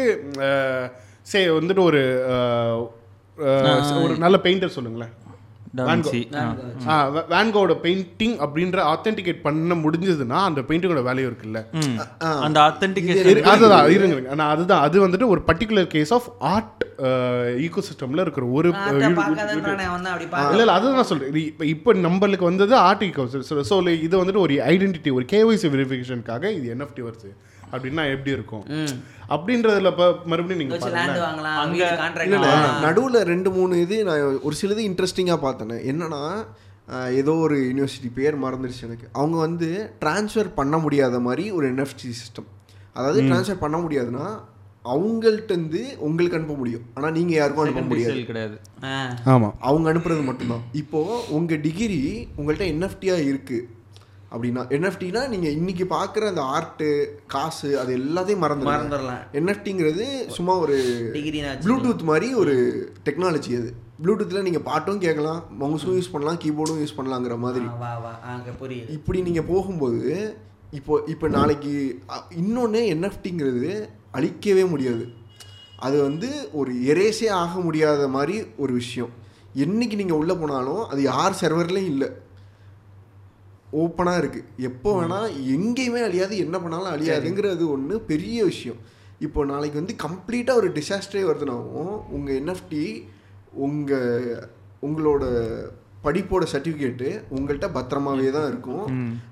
சே 1.21 1.45
வந்துட்டு 1.47 1.79
ஒரு 1.79 2.01
ஒரு 4.03 4.15
நல்ல 4.17 4.39
பெயிண்டர் 4.43 4.75
சொல்லுங்களேன். 4.77 5.13
வேன்கோட 7.31 7.73
பெயிண்டிங் 7.85 8.35
அப்படின்ற 8.45 8.79
ஆத்தென்டிகேட் 8.93 9.39
பண்ண 9.45 9.75
முடிஞ்சதுன்னா 9.83 10.39
அந்த 10.49 10.61
பெயிண்டிங்கோட 10.69 11.03
வேல்யூ 11.09 11.25
இருக்குல்ல. 11.29 11.61
அந்த 12.45 12.59
அதுதான் 13.53 13.89
இருங்க. 13.95 14.17
ஆனா 14.35 14.45
அதுதான். 14.55 14.83
அது 14.87 15.05
வந்துட்டு 15.05 15.31
ஒரு 15.33 15.43
பர்டிகுலர் 15.49 15.89
கேஸ் 15.95 16.13
ஆஃப் 16.17 16.29
ஆர்ட் 16.53 16.83
ஈகோ 17.65 17.81
சிஸ்டம்ல 17.87 18.23
இருக்கிற 18.25 18.45
ஒரு 18.57 18.69
இல்ல 20.51 20.61
இல்ல 20.65 20.75
அதுதான் 20.77 20.99
நான் 20.99 21.09
சொல்றேன். 21.11 21.33
இப்ப 21.49 21.65
இப்போ 21.73 21.93
நம்மளுக்கு 22.07 22.49
வந்தது 22.51 22.75
ஆர்ட் 22.87 23.03
ஈகோ 23.09 23.25
ஸோ 23.71 23.77
இது 24.07 24.15
வந்துட்டு 24.23 24.45
ஒரு 24.45 24.55
ஐடென்டிட்டி 24.73 25.11
ஒரு 25.17 25.27
கேஒய்சி 25.33 25.69
வெரிஃபிகேஷனுக்காக 25.75 26.51
இது 26.59 26.73
என்எஃப்டி 26.75 27.03
வருது. 27.09 27.31
அப்படின்னா 27.73 28.03
எப்படி 28.11 28.31
இருக்கும்? 28.31 28.63
அப்படின்றதுல 29.29 29.91
இப்ப 29.93 30.07
மறுபடியும் 30.25 30.61
நீங்க 30.61 30.73
வச்சு 30.73 30.87
பாருங்க 30.87 31.05
லேண்ட் 31.05 31.23
வாங்கலாம் 31.25 31.71
வீடு 31.71 31.77
இல்ல 31.77 31.95
கான்ட்ராக்ட் 32.03 32.83
நடுவுல 32.85 33.23
ரெண்டு 33.23 33.51
மூணு 33.51 33.81
இது 33.81 34.03
நான் 34.03 34.39
ஒரு 34.41 34.55
சிலது 34.61 34.83
இன்ட்ரெஸ்டிங்காக 34.89 35.37
பார்த்தேன். 35.37 35.85
என்னன்னா 35.93 36.21
ஏதோ 37.21 37.31
ஒரு 37.45 37.55
யூனிவர்சிட்டி 37.69 38.09
பேர் 38.13 38.43
மறந்துருச்சு 38.43 38.83
எனக்கு. 38.83 39.07
அவங்க 39.11 39.37
வந்து 39.37 39.69
ட்ரான்ஸ்ஃபர் 40.01 40.51
பண்ண 40.55 40.77
முடியாத 40.77 41.19
மாதிரி 41.19 41.51
ஒரு 41.51 41.73
என்எஃப்டி 41.73 42.11
சிஸ்டம் 42.21 42.49
அதாவது 42.93 43.21
ட்ரான்ஸ்ஃபர் 43.21 43.63
பண்ண 43.63 43.77
முடியாதுன்னா 43.77 44.27
அவங்கள்ட்ட 44.85 45.51
இருந்து 45.51 45.79
உங்களுக்கு 45.97 46.37
அனுப்ப 46.37 46.53
முடியும். 46.53 46.83
ஆனா 46.93 47.09
நீங்க 47.09 47.33
யாருக்கும் 47.35 47.63
அனுப்ப 47.63 47.81
முடியாது. 47.81 48.23
கிடையாது. 48.23 48.57
ஆமா. 49.25 49.49
அவங்க 49.59 49.93
அனுப்புறது 49.93 50.23
மட்டும்தான். 50.23 50.63
இப்போ 50.71 50.99
உங்க 51.29 51.55
டிகிரி 51.55 52.27
உங்கள்கிட்ட 52.37 52.67
என்எஃப்டியா 52.73 53.15
இருக்கு. 53.27 53.57
அப்படின்னா 54.35 54.61
என்எஃப்டினா 54.75 55.21
நீங்க 55.33 55.47
இன்னைக்கு 55.57 55.85
பார்க்குற 55.95 56.23
அந்த 56.31 56.43
ஆர்ட்டு 56.55 56.87
காசு 57.33 57.69
அது 57.79 57.91
எல்லாத்தையும் 57.97 58.43
மறந்துடுங்க 58.43 58.75
மறந்துடலாம். 58.75 59.23
என்எஃப்டிங்கிறது 59.39 60.05
சும்மா 60.37 60.55
ஒரு 60.65 60.77
டிகிரி 61.17 61.41
ப்ளூடூத் 61.65 62.03
மாதிரி 62.11 62.29
ஒரு 62.43 62.55
டெக்னாலஜி 63.09 63.53
அது. 63.61 63.69
ப்ளூடூத்தில் 64.03 64.45
நீங்கள் 64.47 64.65
பாட்டும் 64.69 65.03
கேட்கலாம் 65.05 65.41
மவுஸும் 65.59 65.95
யூஸ் 65.97 66.13
பண்ணலாம் 66.13 66.39
கீபோர்டும் 66.45 66.81
யூஸ் 66.83 66.97
பண்ணலாங்கிற 66.97 67.37
மாதிரி. 67.45 67.65
புரியுது. 68.61 68.89
இப்படி 68.97 69.21
நீங்கள் 69.27 69.47
போகும்போது 69.51 70.01
இப்போ 70.79 70.93
இப்போ 71.13 71.27
நாளைக்கு 71.35 71.73
இன்னொன்று 72.41 72.79
என்எஃப்டிங்கிறது 72.93 73.69
அழிக்கவே 74.17 74.63
முடியாது. 74.73 75.05
அது 75.85 75.97
வந்து 76.07 76.29
ஒரு 76.59 76.73
எரேஸே 76.91 77.29
ஆக 77.43 77.59
முடியாத 77.59 78.07
மாதிரி 78.15 78.35
ஒரு 78.63 78.73
விஷயம். 78.81 79.11
என்னைக்கு 79.63 79.95
நீங்கள் 80.01 80.19
உள்ளே 80.21 80.35
போனாலும் 80.41 80.83
அது 80.91 81.01
யார் 81.01 81.39
சர்வர்லேயும் 81.41 81.91
இல்லை. 81.93 82.09
ஓப்பனாக 83.71 84.21
இருக்குது 84.21 84.49
எப்போ 84.69 84.89
வேணால் 84.99 85.31
எங்கேயுமே 85.55 86.01
அழியாது 86.07 86.35
என்ன 86.37 86.59
பண்ணாலும் 86.59 86.93
அழியாதுங்கிறது 86.95 87.63
ஒன்று 87.75 87.95
பெரிய 88.11 88.37
விஷயம். 88.51 88.79
இப்போ 89.25 89.45
நாளைக்கு 89.45 89.79
வந்து 89.81 89.95
கம்ப்ளீட்டாக 90.05 90.59
ஒரு 90.61 90.69
டிசாஸ்டரே 90.77 91.23
வருதுனாவும் 91.29 91.93
உங்கள் 92.15 92.37
என்எஃப்டி 92.41 92.83
உங்கள் 93.65 94.47
உங்களோட 94.87 95.23
படிப்போட 96.05 96.43
சர்டிஃபிகேட்டு 96.53 97.09
உங்கள்கிட்ட 97.35 97.67
பத்திரமாவே 97.77 98.31
தான் 98.37 98.49
இருக்கும். 98.51 98.85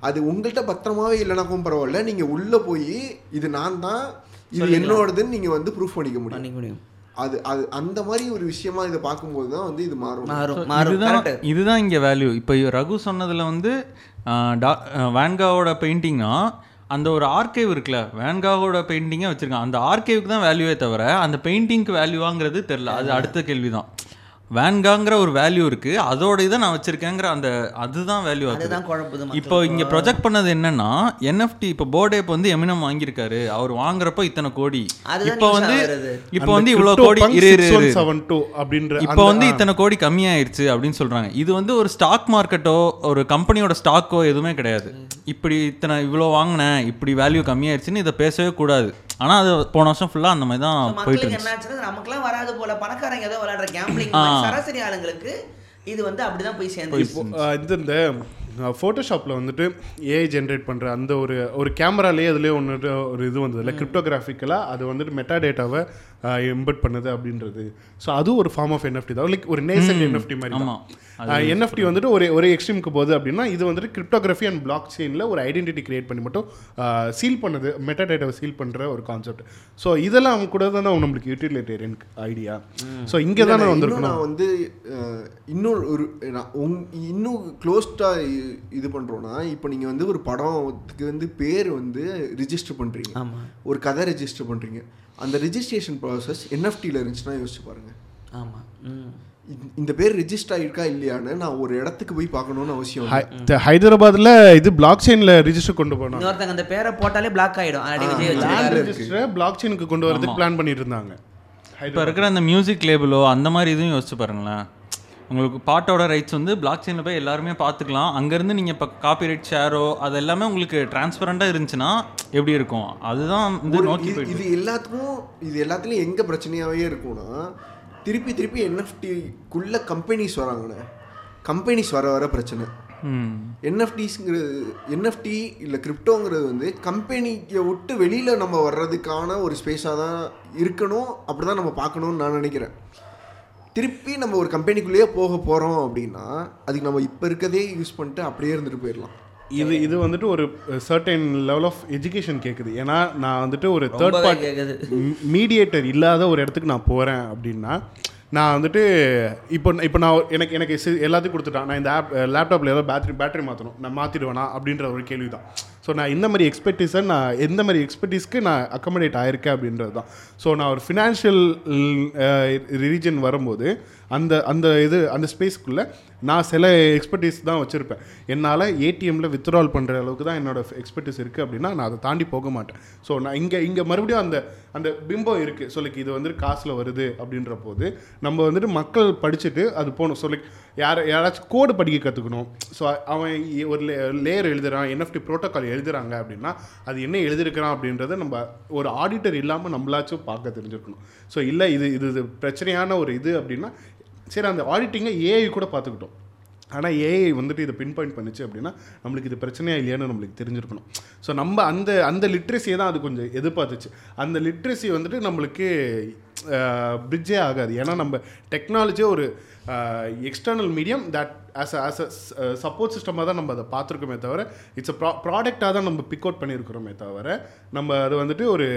அது 0.08 0.20
உங்கள்கிட்ட 0.32 0.64
பத்திரமாவே 0.72 1.18
இல்லைனாக்கும் 1.24 1.66
பரவாயில்ல. 1.68 2.02
நீங்கள் 2.10 2.32
உள்ளே 2.36 2.60
போய் 2.70 2.96
இது 3.40 3.50
நான் 3.58 3.80
தான் 3.88 4.04
இது 4.58 4.72
என்னோடதுன்னு 4.80 5.36
நீங்கள் 5.36 5.56
வந்து 5.58 5.74
ப்ரூஃப் 5.78 5.98
பண்ணிக்க 6.00 6.20
முடியும். 6.20 6.40
பண்ணிக்க 6.40 6.58
முடியும். 6.60 6.82
அது 7.16 7.38
அது 7.44 7.64
அந்த 7.72 8.00
மாதிரி 8.04 8.26
ஒரு 8.30 8.44
விஷயமா 8.46 8.84
இதை 8.86 9.00
பார்க்கும்போது 9.02 9.50
தான் 9.50 9.66
வந்து 9.66 9.82
இது 9.84 9.96
மாறும். 9.98 10.30
மாறும். 10.32 10.62
மாறும். 10.70 11.28
இதுதான் 11.50 11.82
இங்கே 11.84 12.00
வேல்யூ 12.06 12.30
இப்போ 12.40 12.54
ரகு 12.76 12.96
சொன்னதில் 13.04 13.50
வந்து 13.50 13.72
டா- 14.62 14.80
வேன்காவோட 15.18 15.72
பெயிண்டிங்னா 15.82 16.32
அந்த 16.90 17.08
ஒரு 17.12 17.26
ஆர்கைவ் 17.36 17.72
இருக்குல்ல 17.72 18.00
வேன்காவோட 18.18 18.80
பெயிண்டிங்கை 18.90 19.30
வச்சிருக்கான் 19.30 19.66
அந்த 19.68 19.78
ஆர்கைவுக்கு 19.90 20.30
தான் 20.30 20.46
வேல்யூவே 20.46 20.76
தவிர 20.78 21.04
அந்த 21.22 21.38
பெயிண்டிங்க்கு 21.46 21.94
வேல்யூவாங்கிறது 21.98 22.60
தெரில 22.68 22.96
அது 23.00 23.10
அடுத்த 23.14 23.42
கேள்வி 23.44 23.70
தான் 23.70 23.88
வேன்காங்கிற 24.58 25.14
ஒரு 25.24 25.32
வேல்யூ 25.40 25.64
இருக்கு. 25.72 25.92
அதோட 26.10 26.40
இதை 26.48 26.58
நான் 26.64 26.74
வச்சிருக்கேங்கிற 26.76 27.28
அந்த 27.36 27.50
அதுதான் 27.84 28.24
வேல்யூ 28.28 28.48
ஆகுது 28.50 28.60
அதுதான் 28.60 28.86
குழப்புது. 28.90 29.28
இப்போ 29.40 29.58
இங்க 29.70 29.84
ப்ரொஜெக்ட் 29.94 30.24
பண்ணது 30.26 30.50
என்னன்னா 30.56 30.90
என்எஃப்டி 31.32 31.68
இப்போ 31.74 31.88
போர்டே 31.96 32.20
இப்போ 32.24 32.34
வந்து 32.38 32.52
எமினம் 32.56 32.84
வாங்கியிருக்காரு. 32.88 33.42
அவர் 33.58 33.74
வாங்குறப்போ 33.82 34.24
இத்தனை 34.30 34.52
கோடி. 34.60 34.84
இப்போ 35.32 35.50
வந்து. 35.58 35.78
இப்போ 36.40 36.52
வந்து 36.58 36.74
இவ்வளவு 36.76 37.06
கோடி 37.06 37.22
அப்படின்ற 38.62 39.02
இப்போ 39.08 39.24
வந்து 39.32 39.46
இத்தனை 39.54 39.76
கோடி 39.82 39.98
கம்மியாயிருச்சு 40.06 40.66
அப்படின்னு 40.74 41.00
சொல்றாங்க. 41.02 41.30
இது 41.44 41.52
வந்து 41.60 41.74
ஒரு 41.82 41.92
ஸ்டாக் 41.96 42.28
மார்க்கெட்டோ 42.36 42.78
ஒரு 43.12 43.24
கம்பெனியோட 43.34 43.76
ஸ்டாக்கோ 43.82 44.22
எதுவுமே 44.32 44.54
கிடையாது. 44.60 44.90
இப்படி 45.34 45.58
இத்தனை 45.72 45.96
இவ்வளோ 46.08 46.28
வாங்கினேன் 46.38 46.80
இப்படி 46.92 47.12
வேல்யூ 47.22 47.42
கம்மியாயிருச்சுன்னு 47.50 48.04
இதை 48.06 48.14
பேசவே 48.24 48.52
கூடாது. 48.62 48.90
ஆனா 49.20 49.34
அது 49.42 49.52
போன 49.74 49.90
வருஷம் 49.90 50.12
ஃபுல்லா 50.12 50.30
அந்த 50.36 50.46
மாதிரி 50.48 50.64
தான் 50.64 50.78
போயிட்டு 51.00 51.26
இருந்துச்சு. 51.28 51.76
நமக்குலாம் 51.84 52.26
வராது 52.26 52.52
போல. 52.56 52.72
பணக்காரங்க 52.84 53.28
ஏதோ 53.30 53.38
விளையாடுற 53.42 53.68
கேம்பிளிங் 53.76 54.16
சராசரி 54.46 54.80
ஆளுங்களுக்கு 54.86 55.34
இது 55.86 56.02
வந்து 56.04 56.22
அப்படிதான் 56.26 56.60
போய் 56.60 56.76
சேர்ந்து 56.76 57.04
இப்போ 57.06 57.22
இது 57.58 57.76
இந்த 57.80 57.96
ஃபோட்டோஷாப்பில் 58.80 59.38
வந்துட்டு 59.40 59.66
ஏஐ 60.16 60.26
ஜென்ரேட் 60.36 60.66
பண்ணுற 60.70 60.88
அந்த 60.96 61.12
ஒரு 61.24 61.38
ஒரு 61.62 61.70
கேமராலேயே 61.80 62.32
அதுலேயே 62.34 62.56
ஒன்று 62.60 62.92
ஒரு 63.14 63.24
இது 63.30 63.40
வந்தது. 63.46 63.62
இல்லை 63.64 63.76
கிரிப்டோகிராஃபிக்கலாக 63.80 64.72
அது 64.74 64.84
வந்துட்டு 64.92 65.16
மெட்டா 65.20 65.38
டேட்டாவை 65.46 65.82
எம்பெட் 66.56 66.84
பண்ணுது 66.84 67.10
அப்படின்றது. 67.14 67.64
ஸோ 68.04 68.10
அதுவும் 68.20 68.42
ஒரு 68.44 68.52
ஃபார்ம் 68.56 68.76
ஆஃப் 68.76 68.86
என்எஃப்டி 68.90 69.16
தான். 69.18 69.32
லைக் 69.36 69.48
ஒரு 69.56 69.64
நேசன் 69.72 70.04
என்எஃப்டி 70.10 70.38
மாதிரி 70.44 70.58
ஆமா. 70.60 70.76
தான். 70.76 71.02
என்எஃப்டி 71.54 71.84
வந்துட்டு 71.88 72.10
ஒரு 72.16 72.26
ஒரு 72.38 72.48
எக்ஸ்ட்ரீமுக்கு 72.56 72.92
போகுது 72.98 73.12
அப்படின்னா 73.18 73.44
இது 73.56 73.64
வந்துட்டு 73.70 73.90
கிரிப்டோகிராஃபி 73.96 74.46
அண்ட் 74.50 74.62
பிளாக் 74.66 74.88
செயினில் 74.96 75.26
ஒரு 75.32 75.40
ஐடென்டிட்டி 75.50 75.82
கிரியேட் 75.88 76.08
பண்ணி 76.10 76.24
மட்டும் 76.28 76.46
சீல் 77.20 77.40
பண்ணுது 77.44 77.72
மெட்டா 77.88 78.06
டேட்டாவை 78.12 78.34
சீல் 78.40 78.58
பண்ணுற 78.62 78.88
ஒரு 78.94 79.04
கான்செப்ட் 79.10 79.44
ஸோ 79.84 79.90
இதெல்லாம் 80.08 80.36
அவங்க 80.36 80.50
கூட 80.56 80.70
தான் 80.78 80.90
நம்மளுக்கு 81.06 81.32
யூட்டிலிட்டேரியன் 81.34 81.98
ஐடியா 82.30 82.56
ஸோ 83.12 83.16
இங்கே 83.28 83.46
தானே 83.52 83.68
வந்திருக்கணும். 83.74 84.10
நான் 84.10 84.26
வந்து 84.28 84.48
இன்னொரு 85.56 85.84
ஒரு 85.94 86.06
நான் 86.38 86.50
இன்னும் 87.12 87.42
க்ளோஸ்டாக 87.66 88.26
இது 88.72 88.88
பண்ணுறோன்னா 88.90 89.34
இப்போ 89.50 89.68
நீங்கள் 89.70 89.90
வந்து 89.90 90.06
ஒரு 90.08 90.20
படத்துக்கு 90.24 91.06
வந்து 91.06 91.28
பேர் 91.38 91.70
வந்து 91.74 92.04
ரிஜிஸ்டர் 92.42 92.80
பண்ணுறீங்க 92.80 93.14
ஆமா. 93.22 93.42
ஒரு 93.66 93.80
கதை 93.80 94.06
ரெஜிஸ்டர் 94.10 94.50
பண்ணுறீங்க 94.50 94.82
அந்த 95.20 95.38
ரிஜிஸ்ட்ரேஷன் 95.40 96.00
ப்ராசஸ் 96.02 96.42
என்எஃப்டியில் 96.56 97.00
இருந்துச்சுன்னா 97.02 97.36
யோசிச்சு 97.38 97.64
பாருங்கள் 97.66 97.98
ஆமா. 98.36 98.60
ம். 98.90 99.12
இந்த 99.78 99.92
பேர் 99.96 100.14
ரிஜிஸ்டர் 100.20 100.56
ஆயிருக்கா 100.56 100.84
இல்லையான்னு 100.92 101.32
நான் 101.40 101.58
ஒரு 101.60 101.74
இடத்துக்கு 101.80 102.14
போய் 102.14 102.30
பார்க்கணும்னு 102.36 102.76
அவசியம் 102.76 103.10
ஹைதராபாத்ல 103.66 104.30
இது 104.60 104.70
பிளாக் 104.78 105.04
செயின்ல 105.06 105.34
ரிஜிஸ்டர் 105.48 105.80
கொண்டு 105.80 105.96
போனாங்க. 105.96 106.20
இன்னொருத்தங்க 106.20 106.56
அந்த 106.56 106.66
பேரை 106.70 106.92
போட்டாலே 107.02 107.32
பிளாக் 107.32 107.60
ஆயிடும். 107.62 107.88
பிளாக் 109.36 109.60
செயினுக்கு 109.62 109.88
கொண்டு 109.88 110.08
வரதுக்கு 110.10 110.38
பிளான் 110.40 110.58
பண்ணிட்டு 110.60 110.84
இருந்தாங்க. 110.84 111.14
இப்போ 111.88 112.02
இருக்கிற 112.04 112.26
அந்த 112.28 112.42
மியூசிக் 112.44 112.88
லேபிளோ 112.90 113.20
அந்த 113.30 113.48
மாதிரி 113.50 113.70
இதுவும் 113.72 113.94
யோசிச்சு 113.94 114.18
பாருங்களேன். 114.18 114.64
உங்களுக்கு 115.34 115.72
பாட்டோட 115.72 116.02
ரைட்ஸ் 116.02 116.32
வந்து 116.32 116.58
பிளாக் 116.58 116.84
செயினில் 116.86 117.04
போய் 117.04 117.16
எல்லாருமே 117.16 117.52
பார்த்துக்கலாம். 117.52 118.14
அங்கேருந்து 118.18 118.54
நீங்கள் 118.54 118.74
இப்போ 118.74 118.90
காப்பிரைட் 119.02 119.44
ஷேரோ 119.50 119.96
அது 119.96 120.16
எல்லாமே 120.16 120.46
உங்களுக்கு 120.46 120.88
டிரான்ஸ்பரண்ட்டாக 120.92 121.52
இருந்துச்சுன்னா 121.54 122.04
எப்படி 122.26 122.52
இருக்கும்? 122.52 123.02
அதுதான் 123.02 123.60
வந்து 123.62 123.82
நோக்கி 123.82 124.10
இது- 124.10 124.26
எல்லாத்துக்கும் 124.54 125.24
இது 125.40 125.66
எல்லாத்துலயும் 125.66 125.96
எங்க 125.96 126.24
பிரச்சனையாவே 126.24 126.78
இருக்கும்னா 126.78 127.54
திருப்பி 128.04 128.34
திருப்பி 128.34 128.68
என்எஃப்டிக்குள்ள 128.68 129.80
கம்பெனிஸ் 129.88 130.36
வராங்கண்ணே. 130.36 130.78
கம்பெனிஸ் 131.48 131.92
வர 131.92 132.12
வர 132.12 132.30
பிரச்சனை. 132.30 132.66
என்எஃப்டிஸ்ங்கிறது 133.62 134.64
என்எஃப்டி 134.90 135.62
இல்லை 135.62 135.80
கிரிப்டோங்கிறது 135.80 136.46
வந்து 136.46 136.80
கம்பெனியை 136.80 137.60
விட்டு 137.60 137.98
வெளியில் 137.98 138.38
நம்ம 138.38 138.70
வர்றதுக்கான 138.70 139.42
ஒரு 139.42 139.56
ஸ்பேஸாக 139.66 139.98
தான் 139.98 140.30
இருக்கணும். 140.58 141.06
அப்படி 141.06 141.46
தான் 141.46 141.56
நம்ம 141.56 141.72
பார்க்கணும்னு 141.72 142.24
நான் 142.24 142.32
நினைக்கிறேன். 142.32 142.83
திருப்பி 143.78 144.14
நம்ம 144.22 144.36
ஒரு 144.40 144.50
கம்பெனிக்குள்ளேயே 144.54 145.06
போக 145.18 145.38
போகிறோம் 145.48 145.80
அப்படின்னா 145.84 146.26
அதுக்கு 146.66 146.88
நம்ம 146.88 147.00
இப்போ 147.10 147.26
இருக்கதே 147.30 147.62
யூஸ் 147.78 147.96
பண்ணிட்டு 148.00 148.22
அப்படியே 148.28 148.54
இருந்துட்டு 148.56 148.82
போயிடலாம். 148.84 149.14
இது 149.62 149.74
இது 149.86 149.96
வந்துட்டு 150.04 150.28
ஒரு 150.34 150.44
சர்டைன் 150.88 151.26
லெவல் 151.50 151.68
ஆஃப் 151.70 151.82
எஜுகேஷன் 151.98 152.44
கேட்குது 152.46 152.72
ஏன்னா 152.82 152.98
நான் 153.24 153.42
வந்துட்டு 153.46 153.68
ஒரு 153.78 153.86
தேர்ட் 154.00 154.20
பார்ட்டி 154.26 154.46
கேக்குது. 154.48 154.76
மீடியேட்டர் 155.36 155.88
இல்லாத 155.94 156.28
ஒரு 156.34 156.42
இடத்துக்கு 156.44 156.72
நான் 156.74 156.90
போகிறேன் 156.92 157.24
அப்படின்னா 157.34 157.74
நான் 158.38 158.54
வந்துட்டு 158.58 158.82
இப்போ 159.58 159.72
இப்போ 159.88 160.00
நான் 160.06 160.30
எனக்கு 160.38 160.56
எனக்கு 160.58 160.78
எல்லாத்தையும் 161.08 161.36
கொடுத்துட்டான். 161.36 161.68
நான் 161.70 161.82
இந்த 161.82 161.92
ஆப் 161.98 162.14
லேப்டாப்பில் 162.36 162.74
ஏதோ 162.76 162.84
பேட்டரி 162.92 163.16
பேட்டரி 163.22 163.46
மாற்றணும் 163.50 163.78
நான் 163.86 163.98
மாற்றிடுவேனா 164.00 164.46
அப்படின்ற 164.58 164.86
ஒரு 164.96 165.04
கேள்வி 165.12 165.30
தான் 165.36 165.48
ஸோ 165.88 165.94
நான் 165.94 166.10
இந்த 166.10 166.28
மாதிரி 166.28 166.46
எக்ஸ்பெர்டிஸை 166.50 167.02
நான் 167.04 167.40
எந்த 167.40 167.62
மாதிரி 167.64 167.80
எக்ஸ்பெர்டிஸ்க்கு 167.86 168.40
நான் 168.42 168.64
அக்கமடேட் 168.70 169.18
ஆயிருக்கேன் 169.22 169.56
அப்படின்றது 169.56 169.92
தான் 169.92 170.10
ஸோ 170.44 170.56
நான் 170.56 170.70
ஒரு 170.70 170.82
ஃபினான்ஷியல் 170.88 171.42
ரீஜன் 172.86 173.20
வரும்போது 173.20 173.68
அந்த 174.18 174.34
அந்த 174.52 174.68
இது 174.88 174.98
அந்த 175.16 175.28
ஸ்பேஸ்க்குள்ளே 175.34 175.84
நான் 176.30 176.46
சில 176.50 176.66
எக்ஸ்பர்டீஸ் 176.98 177.38
தான் 177.48 177.60
வச்சுருப்பேன். 177.62 178.02
என்னால் 178.34 178.66
ஏடிஎம்மில் 178.88 179.32
வித்ட்ரால் 179.34 179.72
பண்ணுற 179.74 179.94
அளவுக்கு 180.02 180.26
தான் 180.28 180.40
என்னோட 180.42 180.60
எக்ஸ்பர்டீஸ் 180.82 181.20
இருக்குது 181.24 181.44
அப்படின்னா 181.46 181.70
நான் 181.78 181.88
அதை 181.90 181.98
தாண்டி 182.06 182.26
போக 182.34 182.50
மாட்டேன். 182.58 182.78
ஸோ 183.08 183.16
நான் 183.24 183.38
இங்கே 183.42 183.60
இங்கே 183.70 183.84
மறுபடியும் 183.92 184.24
அந்த 184.26 184.38
அந்த 184.78 184.90
பிம்பம் 185.10 185.42
இருக்குது 185.46 185.70
ஸோ 185.74 185.82
லைக் 185.86 186.00
இது 186.04 186.12
வந்துட்டு 186.16 186.42
காசில் 186.44 186.78
வருது 186.80 187.08
அப்படின்ற 187.22 187.56
போது 187.66 187.86
நம்ம 188.26 188.38
வந்துட்டு 188.50 188.70
மக்கள் 188.80 189.10
படிச்சுட்டு 189.24 189.66
அது 189.82 189.90
போகணும். 190.00 190.20
ஸோ 190.22 190.30
லைக் 190.34 190.48
யார் 190.84 191.02
யாராச்சும் 191.14 191.50
கோடு 191.56 191.74
படிக்க 191.80 191.98
கற்றுக்கணும் 192.06 192.48
ஸோ 192.78 192.84
அவன் 193.16 193.36
ஒரு 193.74 193.82
லே 193.90 193.98
லேயர் 194.28 194.50
எழுதுறான் 194.54 194.88
என்எஃப்டி 194.94 195.22
ப்ரோட்டோக்கால் 195.28 195.72
எழுதுறாங்க 195.74 196.14
அப்படின்னா 196.22 196.54
அது 196.92 196.98
என்ன 197.08 197.18
எழுதியிருக்கிறான் 197.28 197.74
அப்படின்றத 197.76 198.18
நம்ம 198.24 198.46
ஒரு 198.80 198.90
ஆடிட்டர் 199.04 199.38
இல்லாமல் 199.42 199.76
நம்மளாச்சும் 199.76 200.26
பார்க்க 200.30 200.58
தெரிஞ்சிருக்கணும். 200.60 201.02
ஸோ 201.34 201.42
இல்லை 201.52 201.68
இது 201.76 201.88
இது 201.98 202.08
இது 202.14 202.24
பிரச்சனையான 202.46 202.98
ஒரு 203.04 203.14
இது 203.20 203.34
அப்படின்னா 203.42 203.72
சரி 204.34 204.48
அந்த 204.48 204.64
ஆடிட்டிங்கை 204.74 205.14
ஏஐ 205.30 205.48
கூட 205.56 205.68
பார்த்துக்கிட்டோம். 205.74 206.14
ஆனால் 206.76 206.96
ஏஐ 207.08 207.32
வந்துட்டு 207.40 207.64
இதை 207.66 207.74
பின் 207.80 207.96
பாயிண்ட் 207.96 208.16
பண்ணுச்சு 208.18 208.44
அப்படின்னா 208.46 208.72
நம்மளுக்கு 209.04 209.30
இது 209.30 209.38
பிரச்சனையாக 209.42 209.82
இல்லையான்னு 209.82 210.10
நம்மளுக்கு 210.12 210.40
தெரிஞ்சிருக்கணும். 210.42 210.86
ஸோ 211.26 211.34
நம்ம 211.42 211.58
அந்த 211.72 211.92
அந்த 212.10 212.28
லிட்ரஸியை 212.36 212.78
தான் 212.82 212.92
அது 212.92 213.00
கொஞ்சம் 213.08 213.30
எதிர்பார்த்துச்சு. 213.40 213.90
அந்த 214.24 214.40
லிட்ரஸி 214.48 214.90
வந்துட்டு 214.96 215.20
நம்மளுக்கு 215.28 215.68
பிரிட்ஜே 217.08 217.38
ஆகாது. 217.40 217.74
ஏன்னா 217.82 217.96
நம்ம 217.96 218.20
டெக்னாலஜியே 218.52 219.08
ஒரு 219.08 219.26
external 220.30 220.72
medium 220.78 221.04
that 221.12 221.34
as 221.56 221.76
as 221.76 222.00
a 222.02 222.48
support 222.54 222.92
சிஸ்டமாக 222.92 223.26
தான் 223.26 223.36
நம்ம 223.36 223.54
அதை 223.54 223.66
பார்த்துருக்கோமே 223.72 224.18
தவிர 224.18 224.42
இட்ஸ் 224.76 224.90
அ 224.90 224.98
ப்ரா 225.02 225.12
ப்ராடக்டாக 225.26 225.72
தான் 225.74 225.84
நம்ம 225.84 226.02
பிக் 226.02 226.26
அவுட் 226.26 226.42
பண்ணியிருக்கிறோமே 226.42 226.96
தவிர 226.96 227.48
நம்ம 227.72 227.98
அது 227.98 228.16
வந்துட்டு 228.16 228.46
ஒரு 228.46 228.68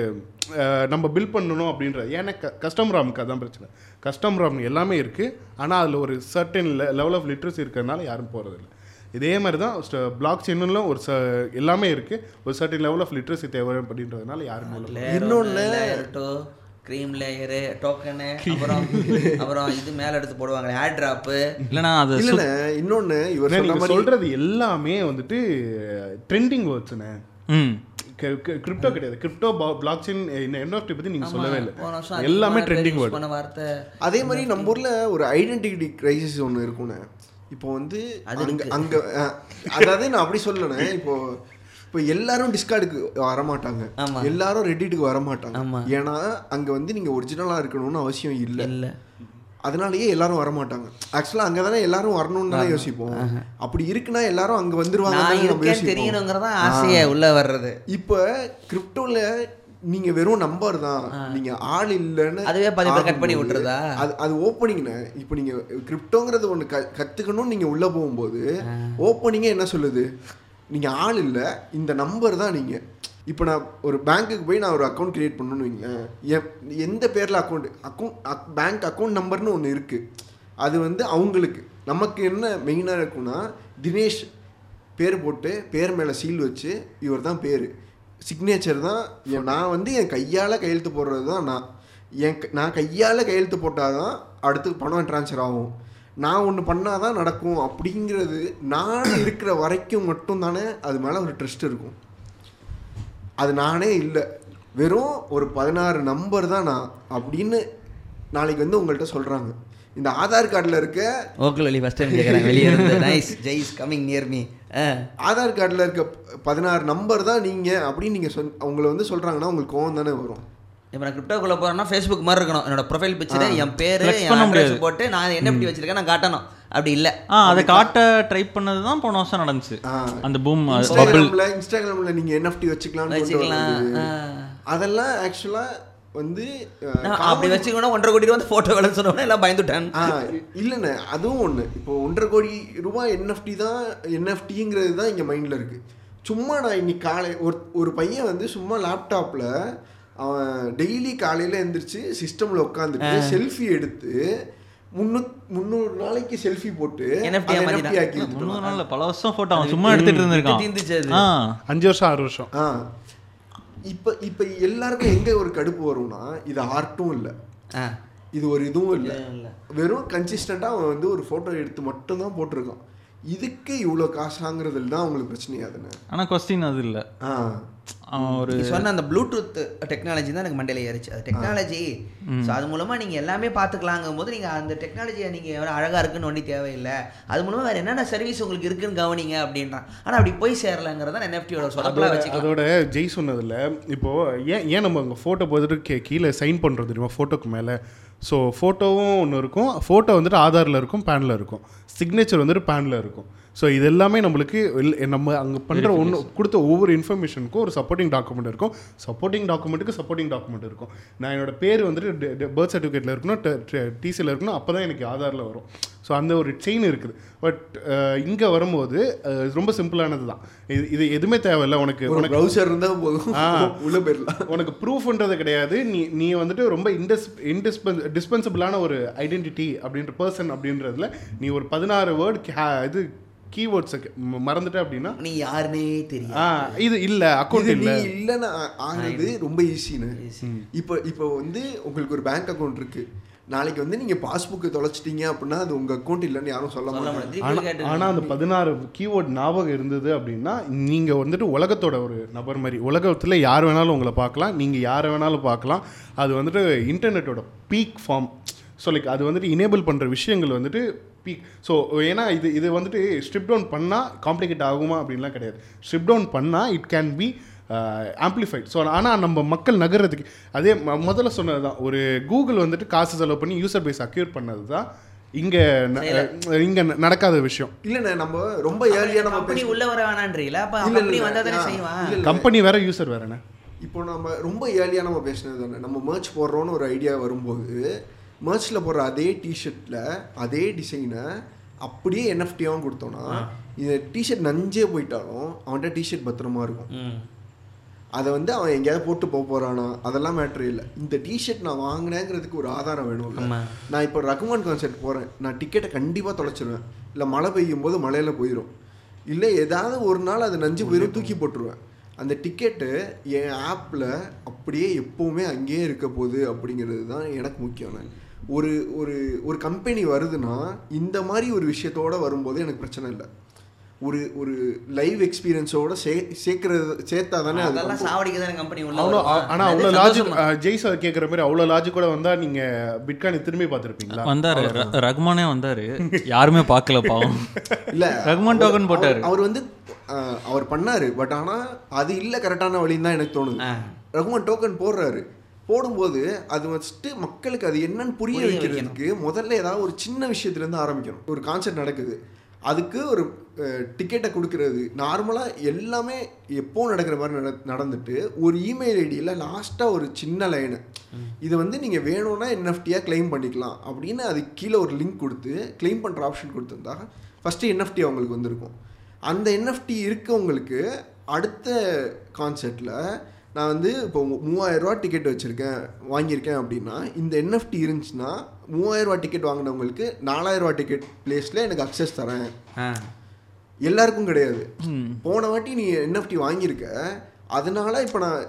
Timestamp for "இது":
19.78-19.92, 166.44-166.62, 168.32-168.48, 203.77-203.86, 220.70-220.85, 220.91-221.05, 232.87-233.03, 236.87-236.97, 262.36-262.48, 262.55-262.68, 361.47-361.55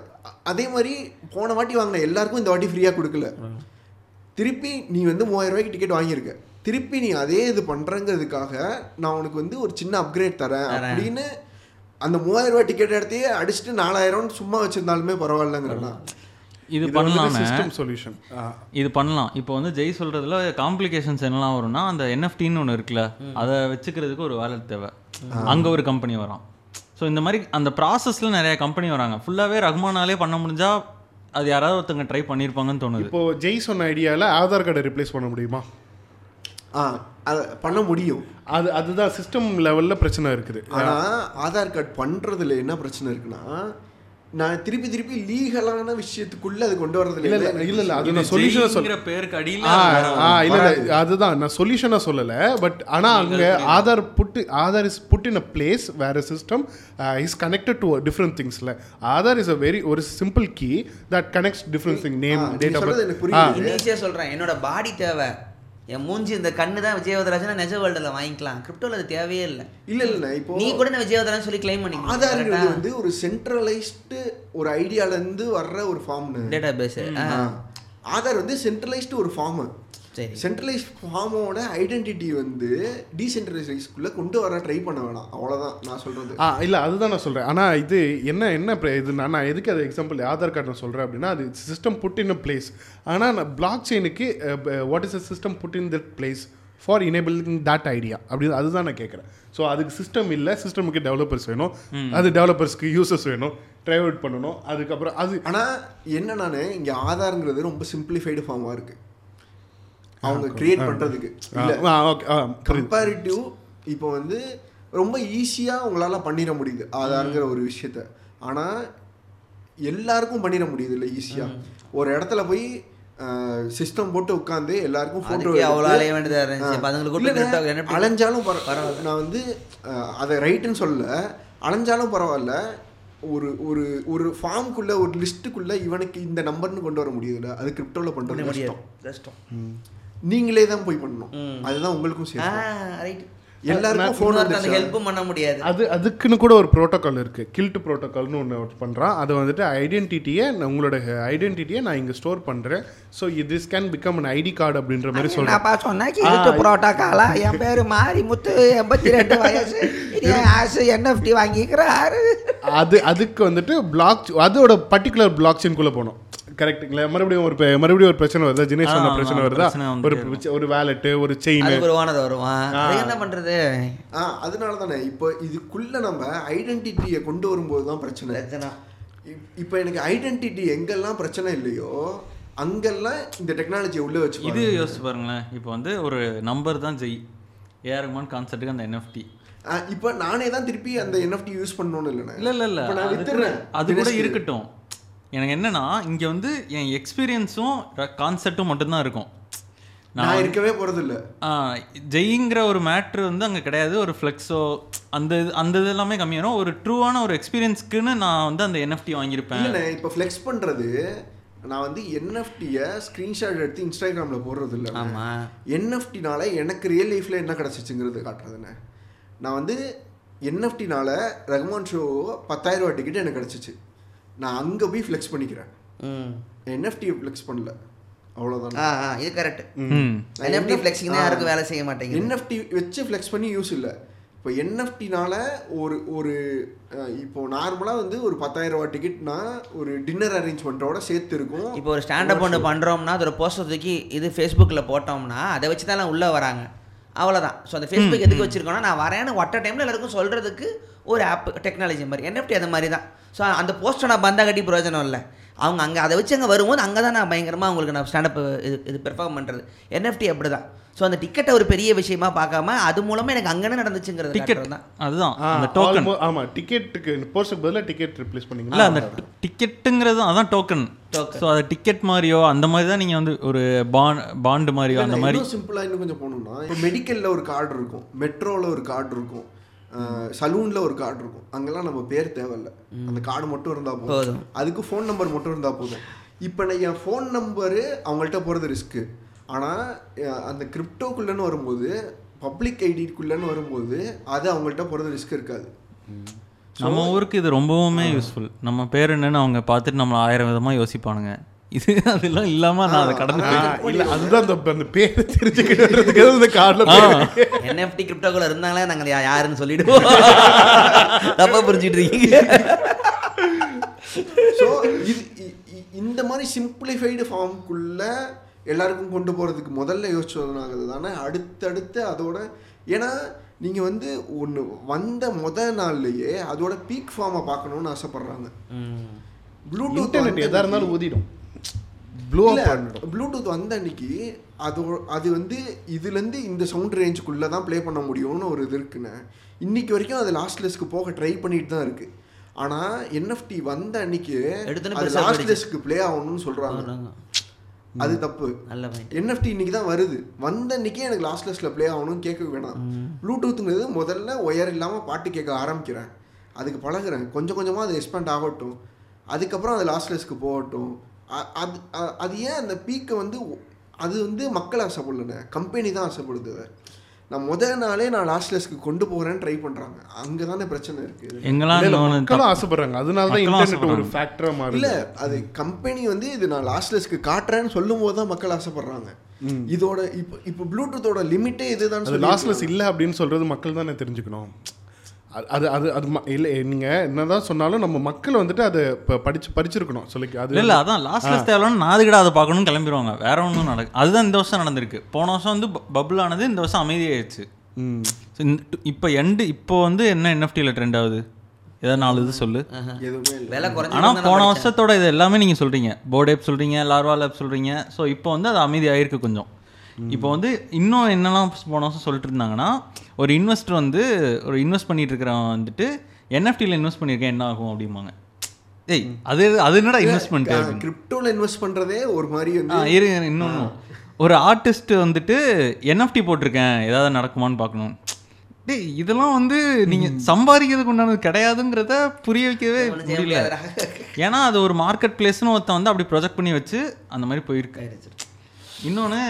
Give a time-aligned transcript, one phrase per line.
[0.51, 0.93] அதே மாதிரி
[1.35, 3.29] போன வாட்டி வாங்கின எல்லாருக்கும் இந்த வாட்டி ஃப்ரீயாக கொடுக்கல.
[4.39, 6.33] திருப்பி நீ வந்து மூவாயிரம் ரூபாய்க்கு டிக்கெட் வாங்கியிருக்க.
[6.65, 8.53] திருப்பி நீ அதே இது பண்றங்கிறதுக்காக
[9.01, 11.25] நான் உனக்கு வந்து ஒரு சின்ன அப்கிரேட் தரேன் அப்படின்னு
[12.01, 15.99] அந்த மூவாயிரம் ரூபாய் டிக்கெட் எடுத்தையே அடிச்சுட்டு நாலாயிரம் சும்மா வச்சிருந்தாலுமே பரவாயில்லங்கிறேன்
[16.75, 18.15] இது பண்ணலாமே சிஸ்டம் சொல்யூஷன்
[18.79, 19.31] இது பண்ணலாம்.
[19.39, 23.03] இப்போ வந்து ஜெய் சொல்றதுல காம்ப்ளிகேஷன்ஸ் என்னலாம் வரும்னா அந்த என்எஃப்டின்னு ஒன்று இருக்குல்ல
[23.41, 24.89] அதை வச்சுக்கிறதுக்கு ஒரு வேலட் தேவை.
[25.53, 26.43] அங்கே ஒரு கம்பெனி வரும்.
[26.99, 29.17] ஸோ இந்த மாதிரி அந்த ப்ராசஸில் நிறைய கம்பெனி வராங்க.
[29.25, 30.71] ஃபுல்லாகவே ரஹ்மானாலே பண்ண முடிஞ்சா
[31.37, 33.09] அது யாராவது ஒருத்தங்க ட்ரை பண்ணியிருப்பாங்கன்னு தோணுது.
[33.09, 35.61] இப்போ ஜெய் சொன்ன ஐடியாவில் ஆதார் கார்டை ரிப்ளேஸ் பண்ண முடியுமா?
[36.79, 36.83] ஆ
[37.29, 38.23] அதை பண்ண முடியும்.
[38.55, 40.61] அது அதுதான் சிஸ்டம் லெவலில் பிரச்சனை இருக்குது.
[40.77, 40.95] ஆனா
[41.45, 43.43] ஆதார் கார்டு பண்றதுல என்ன பிரச்சனை இருக்குன்னா
[44.33, 48.67] நான் திருப்பி திருப்பி லீகலான விஷயத்துக்குள்ள அது கொண்டு வர்றதுல இல்ல இல்ல இல்ல இல்ல அது நான் சொல்யூஷனை
[48.73, 49.75] சொல்ல பேருக்கு அடியில் ஆ
[50.47, 51.37] இல்ல இல்ல அதுதான்.
[51.41, 53.41] நான் சொல்யூஷனை சொல்லல பட் ஆனா அங்க
[53.75, 56.65] Aadhaar put Aadhaar is put in a place வேற system
[57.23, 58.73] is connected to different திங்ஸ்ல
[59.11, 60.71] Aadhaar is a very ஒரு simple key
[61.11, 63.59] that connects different thing name ah, நீ டேட் ஆஃப் சொல்றது எனக்கு புரியுது.
[63.61, 64.31] இன்னிச்சே சொல்றேன்.
[64.35, 65.29] என்னோட பாடி தேவை.
[65.87, 68.57] என் மூஞ்சி இந்த கண்ணு தான் விஜயவதராஜன் நிஜ வேர்ல்டில் வாங்கிக்கலாம்.
[68.65, 69.65] கிரிப்டோல அது தேவையே இல்லை.
[69.91, 74.19] இல்ல இல்ல இப்போ நீ கூட நான் விஜயவதராஜன் சொல்லி கிளைம் பண்ணிக்கலாம் ஆதார்ங்கிறது வந்து ஒரு சென்ட்ரலைஸ்டு
[74.59, 76.99] ஒரு ஐடியால இருந்து வர்ற ஒரு ஃபார்ம் டேட்டா பேஸ்
[78.15, 79.61] ஆதார் வந்து சென்ட்ரலைஸ்டு ஒரு ஃபார்ம்
[80.17, 80.33] சரி.
[80.43, 82.69] சென்ட்ரலைஸ்ட் ஃபார்மோட ஐடென்டிட்டி வந்து
[83.19, 85.29] டீசென்ட்ரலைஸ்க்குள்ள கொண்டு வர ட்ரை பண்ண வேணாம்.
[85.35, 86.35] அவ்வளவுதான் நான் சொல்றது.
[86.43, 87.99] ஆ இல்லை அதுதான் நான் சொல்கிறேன் ஆனால் இது
[88.33, 91.97] என்ன என்ன இது நான் நான் எதுக்கு அது எக்ஸாம்பிள் ஆதார் கார்டு நான் சொல்கிறேன் அப்படின்னா அது system
[92.03, 92.69] put in a place
[93.13, 94.27] ஆனால் நான் பிளாக் செயினுக்கு
[94.93, 96.43] what is a system put in that place
[96.85, 99.27] for enabling that idea அப்படி அதுதான் நான் கேட்குறேன்
[99.57, 101.71] ஸோ அதுக்கு சிஸ்டம் இல்லை சிஸ்டமுக்கு டெவலப்பர்ஸ் வேணும்.
[102.17, 103.53] அது டெவலப்பர்ஸ்க்கு யூசர்ஸ் வேணும்.
[103.85, 104.57] ட்ரைவ் அவுட் பண்ணணும்.
[104.71, 105.63] அதுக்கப்புறம் அது ஆனா
[106.19, 108.95] என்ன நானு இங்க ஆதார்ங்கிறது ரொம்ப சிம்பிளிஃபைடு ஃபார்மா இருக்கு.
[110.21, 111.29] அவங்க கிரியேட் பண்றதுக்கு.
[111.59, 111.73] இல்ல.
[111.89, 112.25] ஆ ஓகே.
[112.29, 112.67] ஆ புரியுது.
[112.69, 113.41] கம்பேரிட்டிவ்
[113.85, 114.37] இப்போ வந்து
[114.91, 116.85] ரொம்ப ஈஸியா உங்களால பண்ணிட முடியுது.
[117.01, 118.03] ஆதார்ங்கிற ஒரு விஷயத்த.
[118.39, 118.65] ஆனா
[119.91, 121.47] எல்லாருக்கும் பண்ணிட முடியுது இல்லை ஈஸியா
[121.91, 122.83] ஒரு இடத்துல போய்
[123.77, 126.57] சிஸ்டம் போட்டு உட்காந்து எல்லாருக்கும் போட்டோ அதுக்கே அவ்வளோ அலைய வேண்டியதாக
[127.97, 129.01] அலைஞ்சாலும் பரவாயில்ல.
[129.03, 129.39] நான் வந்து
[130.17, 131.05] அதை ரைட்டுன்னு சொல்லல.
[131.61, 132.55] அலைஞ்சாலும் பரவாயில்ல.
[133.21, 137.55] ஒரு ஒரு ஒரு ஃபார்முக்குள்ள ஒரு லிஸ்ட்டுக்குள்ள இவனுக்கு இந்த நம்பர்னு கொண்டு வர முடியுதுல்ல.
[137.55, 138.81] அது கிரிப்டோல பண்றது கஷ்டம்.
[139.03, 139.37] கஷ்டம்.
[140.33, 141.33] நீங்களே தான் போய் பண்ணணும்.
[141.69, 142.53] அதுதான் உங்களுக்கும் சேஃப்.
[143.07, 143.25] ரைட்
[143.73, 145.59] எல்லாருக்கும் ஃபோன் அந்த வந்து ஹெல்ப்பும் பண்ண முடியாது.
[145.69, 147.43] அது அதுக்குன்னு கூட ஒரு ப்ரோட்டோகால் இருக்கு.
[147.55, 150.97] கில்ட் ப்ரோட்டோகால்னு ஒன்று பண்ணுறான் அது வந்துட்டு ஐடென்டிட்டியை உங்களோட
[151.31, 152.83] ஐடென்டிட்டியை நான் இங்கே ஸ்டோர் பண்ணுறேன்
[153.19, 156.07] so this can become an ID card அப்படின்ற மாதிரி சொல்கிறேன் என்னப்பா சொன்னா?
[156.17, 158.53] கீழ்ட்டு புரோட்டாக்காலா என் பேரு மாரிமுத்து
[158.83, 159.79] எண்பத்தி ரெண்டு வயசு.
[160.19, 162.21] இது என் ஆசு என்எஃப்டி வாங்கிக்கிறாரு.
[162.81, 166.19] அது அதுக்கு வந்துட்டு பிளாக் அதோட பர்டிகுலர் பிளாக் செயின்குள்ளே போகணும்
[166.57, 168.63] கரெக்ட்டுங்களா மறுபடியும் ஒரு மறுபடியும் ஒரு பிரச்சனை வருதா.
[168.69, 169.65] ஜினேஷ் சொன்ன பிரச்சனை வருதா?
[170.05, 170.15] ஒரு
[170.51, 172.63] ஒரு வேலெட்டு ஒரு செயின் ஓனர் வருவான்
[172.97, 173.55] என்ன பண்றது?
[174.13, 178.31] ஆ அதனால தானே இப்போ இதுக்குள்ள நம்ம ஐடென்டிட்டியை கொண்டு வரும்போது தான் பிரச்சனை.
[178.35, 178.69] பிரச்சனை.
[179.25, 181.91] இப்- இப்போ எனக்கு ஐடென்டிட்டி எங்கெல்லாம் பிரச்சனை இல்லையோ
[182.55, 185.43] அங்கெல்லாம் இந்த டெக்னாலஜியை உள்ள வச்சு இது யோசிச்சு பாருங்களேன்.
[185.53, 187.17] இப்போ வந்து ஒரு நம்பர் தான் ஜெய்
[187.83, 189.23] ஏஆர் ரஹ்மான் கான்செப்ட்டுக்கு அந்த என்எஃப்டி
[189.89, 192.35] இப்போ நானே தான் திருப்பி அந்த என்எஃப்டி யூஸ் பண்ணணும்னு இல்லைண்ணே.
[192.37, 192.81] இல்ல இல்ல இல்ல.
[192.85, 193.57] அது கூட- வித்துறேன்.
[193.71, 194.21] அது கூட தினேஷ்க்கு.
[194.23, 194.65] இருக்கட்டும்.
[195.31, 197.77] எனக்கு என்னன்னா இங்க வந்து என் எக்ஸ்பீரியன்ஸும்
[198.17, 199.27] கான்செப்டும் மட்டும்தான் இருக்கும்.
[200.13, 201.49] நான் இருக்கவே போறது இல்ல ஆ,
[202.09, 203.99] ஜெய்ங்கிற ஒரு மேட்ரு வந்து அங்கே கிடையாது.
[203.99, 204.59] ஒரு ஃப்ளெக்ஸோ
[205.09, 209.61] அந்த இது- அந்த இது எல்லாமே கம்மியாகும் ஒரு ட்ரூவான ஒரு எக்ஸ்பீரியன்ஸ்க்குன்னு நான் வந்து அந்த என்எஃப்டி வாங்கியிருப்பேன்.
[209.61, 210.87] இல்லைண்ணே இப்போ ஃப்ளெக்ஸ் பண்றது
[211.63, 215.27] நான் வந்து என்எஃப்டியை ஸ்க்ரீன்ஷாட் எடுத்து இன்ஸ்டாகிராமில் போடுறது இல்லை ஆமா
[215.67, 218.73] என்எஃப்டினால எனக்கு ரியல் லைஃப்பில் என்ன கிடச்சிச்சுங்கிறது காட்டுறதுண்ணே
[219.39, 219.75] நான் வந்து
[220.41, 221.09] என்எஃப்டினால
[221.47, 222.01] ரகுமான் ஷோ
[222.47, 223.73] பத்தாயிரம் ரூபா டிக்கெட் எனக்கு கிடச்சிச்சு.
[224.43, 225.69] நான் அங்கே போய் ஃப்ளெக்ஸ் பண்ணிக்கிறேன்.
[226.09, 226.31] ம்.
[226.75, 227.71] என்எஃப்டியை ஃப்ளெக்ஸ் பண்ணல.
[228.39, 230.13] அவ்வளோதான் இது கரெக்ட் ம்.
[230.47, 232.19] என்எஃப்டி ஃப்ளெக்ஸிங் தான் யாருக்கும் வேலை செய்ய மாட்டேங்குது.
[232.21, 233.93] என்எஃப்டி வச்சு ஃப்ளெக்ஸ் பண்ணி யூஸ் இல்லை.
[234.37, 235.33] இப்போ என்எஃப்டினால
[235.83, 236.33] ஒரு ஒரு
[237.23, 239.37] இப்போ நார்மலாக வந்து ஒரு பத்தாயிரம் ரூபா டிக்கெட்னா
[239.79, 241.71] ஒரு டின்னர் அரேஞ்ச்மெண்ட்டோட சேர்த்து இருக்கும்.
[241.79, 246.29] இப்போ ஒரு ஸ்டாண்டப் ஒன்று பண்ணுறோம்னா அதோட போஸ்டர் தூக்கி இது ஃபேஸ்புக்கில் போட்டோம்னா அதை வச்சு தான் உள்ளே
[246.37, 246.63] வராங்க.
[247.21, 250.67] அவ்வளோதான் ஸோ அந்த ஃபேஸ்புக் எதுக்கு வச்சிருக்கோம்னா நான் வரேன்னு ஒட்ட டைமில் எல்லாருக்கும் சொல்கிறதுக்கு
[251.11, 252.27] ஒரு ஆப் டெக்னாலஜி மாதிரி.
[252.29, 253.05] என்எஃப்டி அந்த மாதிரி தான்.
[253.37, 255.21] ஸோ அந்த போஸ்டர் நான் பந்தா கட்டி பிரயோஜனம் இல்லை.
[255.57, 258.35] அவங்க அங்கே அதை வச்சு அங்கே வரும்போது அங்கே தான் நான் பயங்கரமாக அவங்களுக்கு நான் ஸ்டாண்டப்
[258.67, 259.61] இது இது பெர்ஃபார்ம் பண்ணுறது
[259.91, 260.65] என்எஃப்டி அப்படி தான்
[260.97, 264.83] ஸோ அந்த டிக்கெட்டை ஒரு பெரிய விஷயமா பார்க்காம அது மூலமாக எனக்கு அங்கே என்ன நடந்துச்சுங்கிறது டிக்கெட் தான்.
[264.99, 268.87] அதுதான் அந்த டோக்கன் almo- ஆமா டிக்கெட்டுக்கு போஸ்ட்டுக்கு பதிலாக டிக்கெட் ரிப்ளேஸ் இல்ல பண்ணீங்களா?
[268.89, 269.01] அந்த
[269.43, 271.37] டிக்கெட்டுங்கிறது அதான் டோக்கன் Token.
[271.39, 273.61] ஸோ அது டிக்கெட் மாதிரியோ அந்த மாதிரி தான் நீங்கள் வந்து ஒரு
[273.91, 278.05] பாண்ட் பாண்டு மாதிரியோ அந்த மாதிரி இன்னும் சிம்பிளா இன்னும் கொஞ்சம் போகணும்னா இப்போ மெடிக்கல்ல ஒரு கார்டு இருக்கும்
[278.21, 279.45] மெட்ரோல ஒரு கார்டு இருக்கும்.
[280.37, 281.45] சலூன்ல ஒரு கார்டு இருக்கும்.
[281.51, 282.69] அங்கெல்லாம் நம்ம பேர் தேவையில்ல.
[283.07, 284.15] அந்த கார்டு மட்டும் இருந்தா போதும்.
[284.53, 286.03] அதுக்கு ஃபோன் நம்பர் மட்டும் இருந்தா போதும்.
[286.39, 289.01] இப்போ நான் என் ஃபோன் நம்பரு அவங்கள்ட்ட போறது ரிஸ்க்கு
[289.47, 289.69] ஆனா
[290.23, 291.89] அஹ், அந்த கிரிப்டோக்குள்ளன்னு வரும்போது
[292.39, 295.67] பப்ளிக் ஐடிக்குள்ளன்னு வரும்போது அது அவங்கள்ட்ட போறது ரிஸ்க் இருக்காது.
[296.79, 301.31] நம்ம ஊருக்கு இது ரொம்பவுமே யூஸ்ஃபுல் நம்ம பேர் என்னன்னு அவங்க பார்த்துட்டு நம்மளை ஆயிரம் விதமாக யோசிப்பானுங்க.
[301.71, 303.47] இது அதெல்லாம் இல்லாம நான் அதை கடந்து
[303.91, 306.91] இல்ல அதுதான் அந்த அந்த பேரை தெரிஞ்சுக்கிட்டு அந்த கார்டில்
[307.71, 310.05] என்எஃப்டி கிரிப்டோக்குள்ள இருந்தாங்களே நாங்கள் யாருன்னு சொல்லிடுவோம்.
[311.41, 312.39] தப்பா புரிஞ்சுட்டு இருக்கீங்க
[314.59, 314.67] ஸோ
[315.11, 315.21] இது
[316.01, 318.01] இந்த மாதிரி சிம்பிளிஃபைடு ஃபார்முக்குள்ள
[318.73, 322.37] எல்லாருக்கும் கொண்டு போகிறதுக்கு முதல்ல யோசிச்சதுனாகிறது தானே அடுத்தடுத்து அதோட
[322.95, 323.09] ஏன்னா
[323.65, 324.09] நீங்கள் வந்து
[324.41, 324.61] ஒன்று
[324.91, 328.47] வந்த முத நாள்லயே அதோட பீக் ஃபார்மை பார்க்கணுன்னு ஆசைப்படுறாங்க.
[329.71, 331.25] ப்ளூடூத் இன்டர்நெட் எதா இருந்தாலும் ஊதிடும்.
[332.31, 332.55] ப்ளூ
[333.11, 338.65] ப்ளூடூத் வந்த அன்னைக்கு அது அது வந்து இதுலேருந்து இந்த சவுண்ட் ரேஞ்சுக்குள்ளே தான் ப்ளே பண்ண முடியும்னு ஒரு
[338.65, 339.11] இது இருக்குன்னு.
[339.59, 342.09] இன்னைக்கு வரைக்கும் அது லாஸ்ட்லெஸ்க்கு போக ட்ரை பண்ணிட்டு தான் இருக்கு.
[342.53, 344.63] ஆனால் என்எஃப்டி வந்த அன்னைக்கு
[344.93, 346.85] அது லாஸ்ட்லெஸ்க்கு ப்ளே ஆகணும்னு சொல்கிறாங்க
[347.97, 348.55] அது தப்பு.
[349.09, 350.23] என்எஃப்டி இன்னைக்கு தான் வருது.
[350.39, 352.77] வந்த அன்னைக்கே எனக்கு லாஸ்ட்லெஸ்ல ப்ளே ஆகணும்னு கேட்க வேணாம்.
[353.23, 356.07] ப்ளூடூத்துங்கிறது முதல்ல ஒயர் இல்லாமல் பாட்டு கேட்க ஆரம்பிக்கிறேன்.
[356.53, 357.31] அதுக்கு பழகுறேன்.
[357.31, 358.79] கொஞ்சம் கொஞ்சமாக அது எக்ஸ்பேண்ட் ஆகட்டும்.
[359.25, 360.91] அதுக்கப்புறம் அது லாஸ்ட்லெஸ்க்கு போகட்டும்.
[360.91, 361.16] அ-
[361.61, 361.77] அது
[362.23, 363.37] அது ஏன் அந்த பீக்கை வந்து
[364.05, 366.53] அது வந்து மக்கள் ஆசைப்படலண்ணே கம்பெனி தான் ஆசைப்படுது.
[367.31, 372.51] நான் முத நாளே நான் லாஸ்ட்லெஸ்க்கு கொண்டு போகிறேன்னு ட்ரை பண்ணுறாங்க அங்கே தானே பிரச்சனை இருக்குது இன்னொன்னு மக்களும்
[372.51, 372.95] ஆசைப்படுறாங்க.
[373.03, 374.11] அதனால தான் இன்டர்நெட் ஒரு ஆசைப்படுறாங்க.
[374.13, 374.77] ஃபேக்டரா மாறுது.
[374.79, 374.91] இல்ல
[375.23, 379.09] அது கம்பெனி வந்து இது நான் லாஸ்ட்லெஸ்க்கு காட்டுறேன்னு சொல்லும் போது தான் மக்கள் ஆசைப்படுறாங்க.
[379.75, 384.49] இதோட இப்போ இப்போ ப்ளூடூத்தோட லிமிட்டே இதுதான் லாஸ்ட்லெஸ் இல்லை அப்படின்னு சொல்றது மக்கள் தானே தெரிஞ்சுக்கணும்.
[385.37, 390.05] அது- அது அது இல்லை நீங்க என்னதான் சொன்னாலும் நம்ம மக்கள் வந்துட்டு அதை இப்போ படிச்சு படிச்சிருக்கணும்.
[390.05, 394.25] சொல்லி அது இல்ல அதான் லாஸ்ட்லெஸ் தேவையான நான் அதுக்கிட்ட அதை பார்க்கணும்னு கிளம்பிடுவாங்க வேற ஒன்றும் நடக்கு அதுதான்
[394.25, 395.01] இந்த வருஷம் நடந்திருக்கு.
[395.11, 397.43] போன வருஷம் வந்து பபுள் ஆனது இந்த வருஷம் அமைதியாயிடுச்சு.
[398.83, 401.19] இப்போ எண்டு இப்போ வந்து என்ன என்எஃப்டியில் ட்ரெண்ட் ஆகுது?
[401.81, 402.65] ஏதாவது நாலு இது சொல்லு.
[403.01, 403.47] எதுவுமே இல்லை.
[403.49, 405.89] விலை குறைஞ்சி ஆனா போன வருஷத்தோட இது எல்லாமே நீங்க சொல்றீங்க.
[406.11, 407.71] போர்டேப் சொல்றீங்க லார்வா லேப் சொல்றீங்க.
[407.97, 409.47] ஸோ இப்போ வந்து அது அமைதி ஆயிருக்கு கொஞ்சம்.
[410.15, 410.49] இப்போ வந்து
[410.79, 412.69] இன்னும் என்னெல்லாம் போன வருஷம் சொல்லிட்டு இருந்தாங்கன்னா
[413.21, 414.01] ஒரு இன்வெஸ்டர் வந்து
[414.47, 415.87] ஒரு இன்வெஸ்ட் பண்ணிட்டு இருக்கிறவன் வந்துட்டு
[416.37, 418.11] என்எஃப்டியில் இன்வெஸ்ட் பண்ணியிருக்கேன் என்ன ஆகும் அப்படிம்பாங்க.
[418.87, 420.51] ஏய் அது அது என்னடா இன்வெஸ்ட்மெண்ட்
[420.83, 422.51] கிரிப்டோல இன்வெஸ்ட் பண்றதே ஒரு மாதிரி
[422.95, 423.63] இரு இன்னொன்னு
[424.25, 425.37] ஒரு ஆர்டிஸ்ட் வந்துட்டு
[425.93, 427.95] என்எஃப்டி போட்டிருக்கேன் ஏதாவது நடக்குமான்னு பார்க்கணும்.
[428.69, 429.57] டேய் இதெல்லாம் வந்து
[429.91, 431.93] நீங்க சம்பாதிக்கிறதுக்கு உண்டானது கிடையாதுங்கிறத
[432.25, 433.37] புரிய வைக்கவே முடியல.
[434.25, 436.79] ஏன்னா அது ஒரு மார்க்கெட் பிளேஸ்னு ஒருத்தன் வந்து அப்படி ப்ரொஜெக்ட் பண்ணி வச்சு
[437.15, 437.83] அந்த மாதிரி போயிருக்கு.
[438.85, 439.21] இன்னொன்று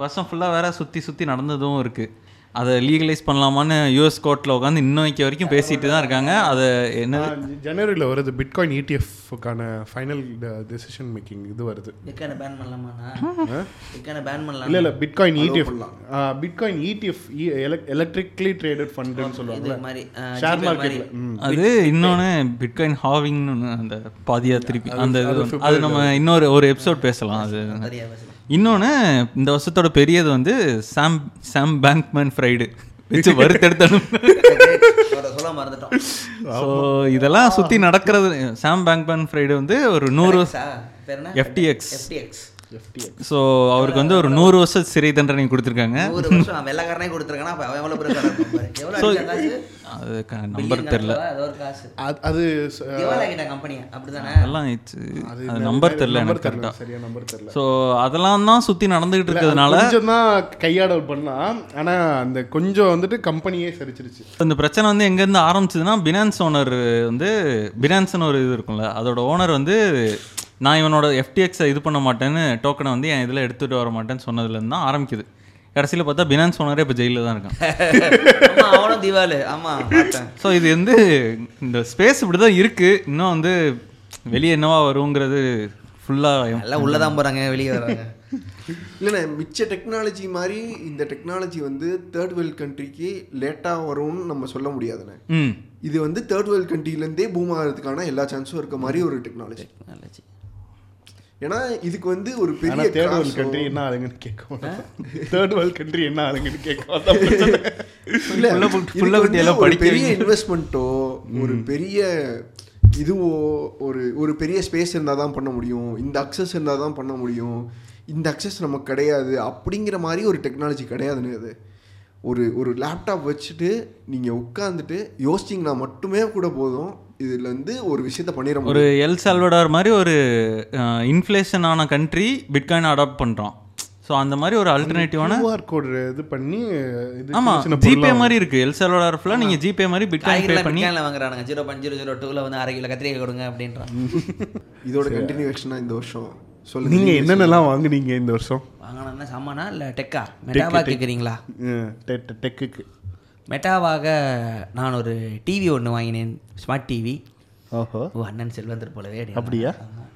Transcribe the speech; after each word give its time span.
வருஷம் 0.00 0.26
ஃபுல்லாக 0.28 0.56
வேற 0.56 0.66
சுற்றி 0.80 1.00
சுற்றி 1.06 1.24
நடந்ததும் 1.30 1.80
இருக்குது 1.84 2.12
அதை 2.60 2.72
லீகலைஸ் 2.86 3.20
பண்ணலாமான்னு 3.26 3.76
யூஎஸ் 3.96 4.16
கோர்ட்டில் 4.24 4.52
உட்காந்து 4.54 4.82
இன்னும் 4.84 5.04
வைக்க 5.06 5.20
வரைக்கும் 5.24 5.50
பேசிட்டு 5.52 5.86
தான் 5.90 6.00
இருக்காங்க. 6.02 6.32
அதை 6.52 6.64
என்ன? 7.02 7.18
ஜனவரியில் 7.66 8.04
வருது 8.12 8.30
பிட்காயின் 8.38 8.72
இடிஎஃப்க்கான 8.78 9.66
ஃபைனல் 9.90 10.22
டெசிஷன் 10.70 11.10
மேக்கிங் 11.16 11.44
இது 11.52 11.62
வருது. 11.68 11.90
பிட்காயினை 12.06 12.36
பேன் 12.40 12.56
பண்ணலாமாண்ணா? 12.60 13.10
பிட்காயினை 13.92 14.22
பேன் 14.28 14.46
பண்ணலாம் 14.46 14.66
இல்ல 14.70 14.80
இல்ல 14.82 14.92
bitcoin 15.02 15.38
ETF 15.44 15.70
bitcoin 16.42 16.80
ETF 16.90 17.22
electrically 17.96 18.50
traded 18.62 18.92
ஃபண்டுன்னு 18.96 19.38
சொல்லுவாங்கல்ல. 19.38 19.76
இது 19.76 19.84
மாதிரி 19.86 20.02
ஷேர் 20.42 20.64
மார்க்கெட்ல 20.66 21.06
அது 21.50 21.68
இன்னொன்று 21.92 22.30
பிட்காயின் 22.64 22.98
ஹாவிங்னு 23.04 23.54
ஒன்று 23.54 23.70
அந்த 23.76 23.98
பாதியா 24.32 24.58
திருப்பி 24.70 24.96
அந்த 25.06 25.22
அது 25.70 25.78
நம்ம 25.86 26.02
இன்னொரு 26.22 26.48
ஒரு 26.56 26.68
எபிசோட் 26.74 27.06
பேசலாம். 27.06 27.44
அது 27.46 27.60
சரியா 27.86 28.08
பேசலாம் 28.14 28.29
இன்னொன்று 28.50 28.92
இந்த 29.36 29.48
வருஷத்தோட 29.50 29.88
பெரியது 29.92 30.28
வந்து 30.28 30.54
சாம் 30.88 31.18
சாம் 31.50 31.74
பேங்க்மேன் 31.82 32.32
ஃப்ரைடு. 32.36 32.66
வச்சு 33.10 33.32
வறுத்தெடுத்து 33.38 33.84
அவரை 33.86 35.30
சொல்ல 35.36 35.50
மறந்துட்டோம் 35.52 35.92
ஸோ 36.56 36.66
இதெல்லாம் 37.10 37.50
சுற்றி 37.50 37.76
நடக்கிறது 37.86 38.28
சாம் 38.60 38.84
பேங்க்மேன் 38.86 39.26
ஃப்ரைடு 39.30 39.52
வந்து 39.54 39.76
ஒரு 39.90 40.08
நூறு 40.18 40.40
எஃப்டிஎக்ஸ் 41.36 41.90
FTX 41.98 42.30
ஸோ 43.28 43.38
அவருக்கு 43.74 44.00
வந்து 44.00 44.16
ஒரு 44.16 44.28
நூறு 44.36 44.56
வருஷம் 44.58 44.84
சிறை 44.90 45.10
தண்டனை 45.12 45.44
கொடுத்துருக்காங்க. 45.46 45.98
நூறு 46.10 46.28
வருஷம் 46.30 46.66
வெள்ளக்காரனே 46.68 47.08
கொடுத்துருக்கானா? 47.10 47.52
அப்ப 47.54 47.64
அது 47.66 47.80
நம்பர் 50.56 50.82
தெரில. 50.84 51.12
அது- 52.00 52.20
கம்பெனியா 53.48 53.82
அப்படிதானே? 53.90 54.32
அதெல்லாம் 54.36 54.64
ஆயிடுச்சு 54.64 54.98
அது 55.30 55.42
நம்பர் 55.64 55.98
தெரில 56.00 56.20
எனக்கு 56.20 56.44
கரெக்டாக 56.46 56.72
சரியா 56.78 56.98
நம்பர் 56.98 57.24
தெரியல 57.24 57.54
ஸோ 57.56 57.62
அதெல்லாம் 58.04 58.46
தான் 58.50 58.64
சுற்றி 58.68 58.88
நடந்துகிட்டு 58.94 59.32
இருக்கிறதுனால 59.32 59.74
கொஞ்சம் 59.80 60.10
தான் 60.12 60.28
கையாடல் 60.62 61.04
பண்ணா. 61.04 61.36
ஆனா 61.76 61.94
அந்த 62.20 62.40
கொஞ்சம் 62.48 62.92
வந்துட்டு 62.94 63.18
கம்பெனியே 63.26 63.70
சரிச்சிருச்சு. 63.78 64.22
இந்த 64.40 64.56
பிரச்சனை 64.56 64.86
வந்து 64.90 65.08
எங்கேருந்து 65.10 65.42
ஆரம்பிச்சதுன்னா 65.48 65.96
பினான்ஸ் 66.06 66.40
ஓனர் 66.42 66.74
வந்து 67.06 67.30
பினான்ஸ்னு 67.80 68.28
ஒரு 68.28 68.40
இது 68.40 68.54
இருக்கும்ல 68.56 68.86
அதோட 68.98 69.20
ஓனர் 69.30 69.56
வந்து 69.58 69.76
நான் 70.60 70.78
இவனோட 70.80 71.06
எஃப்டிஎக்ஸை 71.20 71.66
இது 71.72 71.80
பண்ண 71.84 71.98
மாட்டேன்னு 72.06 72.42
டோக்கனை 72.64 72.90
வந்து 72.94 73.10
என் 73.12 73.24
இதில் 73.26 73.44
எடுத்துகிட்டு 73.44 73.80
வர 73.80 73.90
மாட்டேன்னு 73.94 74.24
சொன்னதுலேருந்து 74.26 74.74
தான் 74.74 74.86
ஆரம்பிக்குது. 74.88 75.24
கடைசியில் 75.76 76.06
பார்த்தா 76.06 76.24
பினான்ஸ் 76.30 76.58
ஓனரே 76.62 76.84
இப்போ 76.84 76.96
ஜெயிலில் 76.98 77.26
தான் 77.26 77.36
இருக்கான். 77.36 77.58
அவனும் 78.70 79.02
திவாலு. 79.04 79.38
ஆமா 79.52 79.72
பார்த்தேன். 79.92 80.26
ஸோ 80.42 80.48
இது 80.58 80.66
வந்து 80.74 80.94
இந்த 81.66 81.78
ஸ்பேஸ் 81.90 82.22
இப்படி 82.24 82.40
தான் 82.42 82.56
இருக்குது 82.60 83.02
இன்னும் 83.10 83.32
வந்து 83.34 83.52
வெளியே 84.34 84.54
என்னவா 84.56 84.78
வருங்கிறது 84.86 85.40
ஃபுல்லாக 86.02 86.48
எல்லாம் 86.58 86.84
உள்ளதான் 86.84 87.18
போறாங்க 87.18 87.42
வெளியே 87.54 87.70
வராங்க. 87.76 88.02
இல்லைண்ணே 88.98 89.20
மிச்ச 89.38 89.66
டெக்னாலஜி 89.72 90.26
மாதிரி 90.36 90.58
இந்த 90.88 91.02
டெக்னாலஜி 91.12 91.60
வந்து 91.68 91.86
தேர்ட் 92.14 92.34
வேர்ல்ட் 92.36 92.58
கண்ட்ரிக்கு 92.60 93.08
லேட்டாக 93.42 93.86
வரும்னு 93.88 94.24
நம்ம 94.32 94.48
சொல்ல 94.54 94.68
முடியாதுண்ணே 94.76 95.16
ம். 95.38 95.52
இது 95.88 95.96
வந்து 96.06 96.22
தேர்ட் 96.30 96.50
வேர்ல்ட் 96.52 96.72
கண்ட்ரிலேருந்தே 96.72 97.28
பூம் 97.36 97.54
ஆகிறதுக்கான 97.56 98.06
எல்லா 98.12 98.26
சான்ஸும் 98.32 98.60
இருக்க 98.62 98.78
மாதிரி 98.84 99.00
ஒரு 99.08 99.18
டெக்னாலஜி 99.26 99.66
நல்லது. 99.90 100.20
ஏன்னா 101.40 101.84
இதுக்கு 101.84 102.08
வந்து 102.08 102.38
ஒரு 102.38 102.52
பெரிய 102.52 102.82
தேர்ட் 102.88 103.08
வேர்ல்ட் 103.08 103.36
கண்ட்ரி 103.36 103.64
என்ன 103.64 103.90
ஆளுங்கன்னு 103.90 104.18
கேட்க 104.18 104.44
தேர்ட் 105.30 105.54
வேர்ல்ட் 105.54 105.74
கண்ட்ரி 105.74 106.04
என்ன 106.04 106.32
ஆளுங்கன்னு 106.32 106.60
கேட்க 106.60 106.96
அதான் 106.96 107.18
பிரச்சனை. 107.18 107.60
இல்ல, 108.32 108.52
புள்ள 108.52 108.56
இதுக்கு 108.56 108.78
குட்டி- 108.78 108.96
புள்ள 108.96 109.10
வந்து 109.10 109.20
குட்டி 109.20 109.38
எல்லாம் 109.38 109.56
ஒரு 109.56 109.76
பெரிய. 109.76 110.16
இன்வெஸ்ட்மெண்ட்டோ 110.16 111.20
ஒரு 111.42 111.54
பெரிய 111.64 112.04
இதுவோ 112.96 113.68
ஒரு 113.78 114.12
ஒரு 114.16 114.36
பெரிய 114.36 114.62
ஸ்பேஸ் 114.70 114.88
இருந்தால் 114.88 115.16
தான் 115.16 115.32
பண்ண 115.32 115.50
முடியும். 115.50 115.96
இந்த 115.96 116.20
அக்சஸ் 116.20 116.48
இருந்தால் 116.48 116.78
தான் 116.78 116.94
பண்ண 116.94 117.12
முடியும். 117.12 117.70
இந்த 118.06 118.30
அக்சஸ் 118.30 118.60
நமக்கு 118.60 118.84
கிடையாது. 118.84 119.42
அப்படிங்கிற 119.42 119.98
மாதிரி 119.98 120.24
ஒரு 120.24 120.38
டெக்னாலஜி 120.38 120.86
கிடையாதுன்னு 120.88 121.36
அது. 121.36 121.56
ஒரு 122.22 122.56
ஒரு 122.56 122.74
லேப்டாப் 122.74 123.22
வச்சுட்டு 123.26 123.86
நீங்கள் 124.06 124.34
உட்காந்துட்டு 124.34 125.10
யோசிச்சிங்கன்னா 125.18 125.76
மட்டுமே 125.76 126.30
கூட 126.30 126.48
போதும். 126.48 126.94
இதுல 127.24 127.46
இருந்து 127.50 127.72
ஒரு 127.92 128.00
விஷயத்த 128.08 128.30
பண்ணிட 128.36 128.68
ஒரு 128.72 128.82
எல் 129.06 129.22
சால்வடார் 129.24 129.74
மாதிரி 129.76 129.90
ஒரு 130.02 130.14
இன்ஃப்ளேஷன் 131.14 131.66
ஆன 131.70 131.86
கண்ட்ரி 131.94 132.28
பிட்காயின் 132.54 132.92
அடாப்ட் 132.92 133.20
பண்ணுறோம் 133.22 133.54
ஸோ 134.06 134.14
அந்த 134.20 134.36
மாதிரி 134.42 134.54
ஒரு 134.60 134.70
அல்டர்னேட்டிவான 134.74 135.34
QR 135.42 135.60
code 135.72 135.88
இது 136.12 136.22
பண்ணி 136.32 136.60
இது 137.20 137.36
ஆமா 137.40 137.52
சின்ன 137.64 137.76
சின்ன 137.84 137.86
ஜிபே 137.86 138.10
மாதிரி 138.20 138.34
இருக்கு. 138.40 138.62
எல் 138.64 138.76
சால்வடார் 138.78 139.18
ஃபுல்லாக 139.20 139.40
நீங்கள் 139.42 139.60
ஜிபே 139.64 139.86
மாதிரி 139.92 140.06
பிட்காயின் 140.12 140.48
பே 140.50 140.56
பண்ணி 140.68 140.82
வாங்குறானுங்க. 141.06 141.44
ஜீரோ 141.50 141.64
பாயிண்ட் 141.68 141.84
ஜீரோ 141.86 141.96
ஜீரோ 142.00 142.14
டூவில் 142.22 142.44
வந்து 142.46 142.58
அரை 142.62 142.72
கிலோ 142.76 142.88
கத்திரிக்காய் 142.92 143.24
கொடுங்க 143.24 143.44
அப்படின்றான். 143.50 143.92
இதோட 144.90 145.06
கண்டினியூவேஷனாக 145.18 145.82
இந்த 145.84 145.94
வருஷம். 145.98 146.30
சொல்லுங்க 146.72 146.94
நீங்க 146.96 147.12
என்னென்னலாம் 147.20 147.68
வாங்குனீங்க 147.70 148.12
இந்த 148.22 148.32
வருஷம்? 148.36 148.62
வாங்கினா 148.84 149.26
சாமானா 149.34 149.66
இல்லை 149.74 149.88
டெக்கா 150.00 150.22
மெட்டாவா 150.48 150.82
கேட்குறீங்களா 150.90 151.34
டெக்குக்கு 152.44 152.82
மெட்டாவாக 153.50 154.06
நான் 154.78 154.96
ஒரு 155.00 155.12
டிவி 155.46 155.68
ஒன்று 155.76 155.90
வாங்கினேன். 155.94 156.32
ஸ்மார்ட் 156.62 156.88
டிவி 156.90 157.14
ஓஹோ. 157.78 158.00
ஓ 158.18 158.24
அண்ணன் 158.28 158.54
செல்வந்தர் 158.56 158.94
போலவே 158.96 159.20
அப்படியா? 159.40 159.70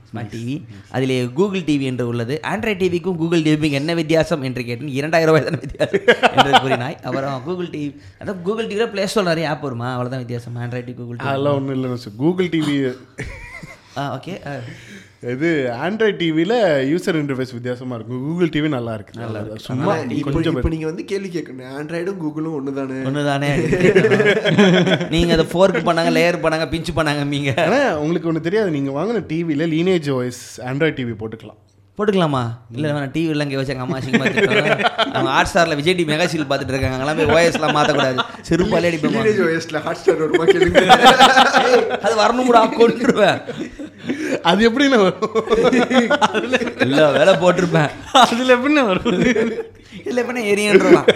ஸ்மார்ட் 0.09 0.32
டிவி 0.35 0.55
அதிலே 0.97 1.16
கூகுள் 1.39 1.65
டிவி 1.69 1.85
என்று 1.90 2.05
உள்ளது. 2.11 2.35
ஆண்ட்ராய்ட் 2.51 2.82
டிவிக்கும் 2.82 3.19
கூகுள் 3.23 3.44
டிவிக்கும் 3.47 3.78
என்ன 3.81 3.94
வித்தியாசம் 4.01 4.44
என்று 4.48 4.62
கேட்டேன். 4.69 4.93
இரண்டாயிரம் 4.98 5.32
ரூபாய் 5.32 5.47
தானே 5.48 5.61
வித்தியாசம் 5.65 6.05
என்று 6.39 6.52
கூறினாய். 6.65 6.97
அப்புறம் 7.06 7.43
கூகுள் 7.48 7.70
டிவி 7.74 7.89
அதான் 8.20 8.43
கூகுள் 8.48 8.69
டிவியில் 8.70 8.93
ப்ளே 8.94 9.06
ஸ்டோர் 9.06 9.31
நிறைய 9.31 9.51
ஆப் 9.52 9.65
வருமா? 9.69 9.89
அவ்வளோதான் 9.97 10.24
வித்தியாசம். 10.24 10.59
ஆண்ட்ராய்ட் 10.65 10.89
டிவி 10.89 10.98
கூகுள் 11.02 11.19
டிவி 11.19 11.31
அதெல்லாம் 11.32 11.59
ஒன்றும் 11.61 11.77
இல்லைன்னு 11.77 12.15
கூகுள் 12.23 12.52
டிவி 12.55 12.77
ஆ 14.01 14.05
ஓகே 14.16 14.32
இது 15.32 15.48
ஆண்ட்ராய்ட் 15.84 16.18
டிவியில் 16.22 16.55
யூசர் 16.90 17.18
இன்டர்ஃபேஸ் 17.20 17.52
வித்தியாசமா 17.56 17.94
இருக்கும். 17.98 18.20
கூகுள் 18.26 18.51
டிவி 18.55 18.68
நல்லா 18.74 18.92
இருக்கு 18.96 19.20
நல்லா 19.22 19.40
இருக்கு. 19.42 19.64
சும்மா 19.66 19.92
கொஞ்சம் 20.26 20.56
இப்போ 20.60 20.70
நீங்க 20.74 20.86
வந்து 20.90 21.05
கேள்வி 21.12 21.30
கேட்கணும். 21.36 21.70
ஆண்ட்ராய்டும் 21.78 22.18
கூகுளும் 22.24 22.56
ஒன்று 22.59 22.72
தானே 22.78 22.98
ஒன்று 23.10 23.22
தானே 23.30 23.51
நீங்கள் 25.14 25.34
அதை 25.36 25.46
ஃபோர்க் 25.52 25.78
பண்ணாங்க 25.88 26.12
லேயர் 26.18 26.42
பண்ணாங்க 26.46 26.66
பிஞ்சு 26.74 26.94
பண்ணாங்க 26.98 27.22
நீங்கள் 27.34 27.60
ஆனா 27.66 27.80
உங்களுக்கு 28.05 28.30
ஒன்று 28.32 28.46
தெரியாது. 28.48 28.70
நீங்க 28.78 28.92
வாங்கின 28.98 29.22
டிவியில் 29.32 29.70
லீனேஜ் 29.74 30.10
வாய்ஸ் 30.16 30.42
ஆண்ட்ராய்ட் 30.70 30.98
டிவி 31.01 31.14
போட்டுக்கலாம். 31.22 31.60
போட்டுக்கலாமா? 31.98 32.42
இல்லை 32.76 32.88
நான் 32.94 33.12
டிவியில் 33.16 33.44
இங்கே 33.44 33.59
வச்சாங்க 33.59 33.82
அம்மா 33.84 33.98
சிங்கமாக 34.05 34.40
அவங்க 35.14 35.30
ஹாட் 35.34 35.51
ஸ்டாரில் 35.51 35.78
விஜய் 35.80 35.96
டிவி 35.98 36.10
மெகா 36.12 36.26
சீல் 36.32 36.48
பார்த்துட்டு 36.51 36.74
இருக்காங்க. 36.74 36.96
அங்கெல்லாம் 36.96 37.18
போய் 37.20 37.30
ஓஎஸ்லாம் 37.34 37.76
மாற்றக்கூடாது 37.76 38.18
செருப்பாலே 38.48 38.88
அடிப்பாங்க 38.90 39.22
வயசுல 39.51 39.80
ஹாட் 39.86 40.01
ஸ்டார் 40.01 40.22
அது 42.06 42.14
வரணும் 42.22 42.51
கூட 42.51 42.60
கொண்டுருவேன் 42.80 43.40
அது 44.51 44.61
எப்படி 44.69 44.85
நான் 44.93 45.05
வரும்? 45.07 45.35
இல்லை 46.85 47.05
வேலை 47.19 47.33
போட்டிருப்பேன். 47.43 47.91
அதுல 48.25 48.55
எப்படி 48.57 48.75
வரும்? 48.91 49.21
இல்லை 50.09 50.19
எப்படின்னா 50.23 50.45
எரியன்றலாம் 50.53 51.09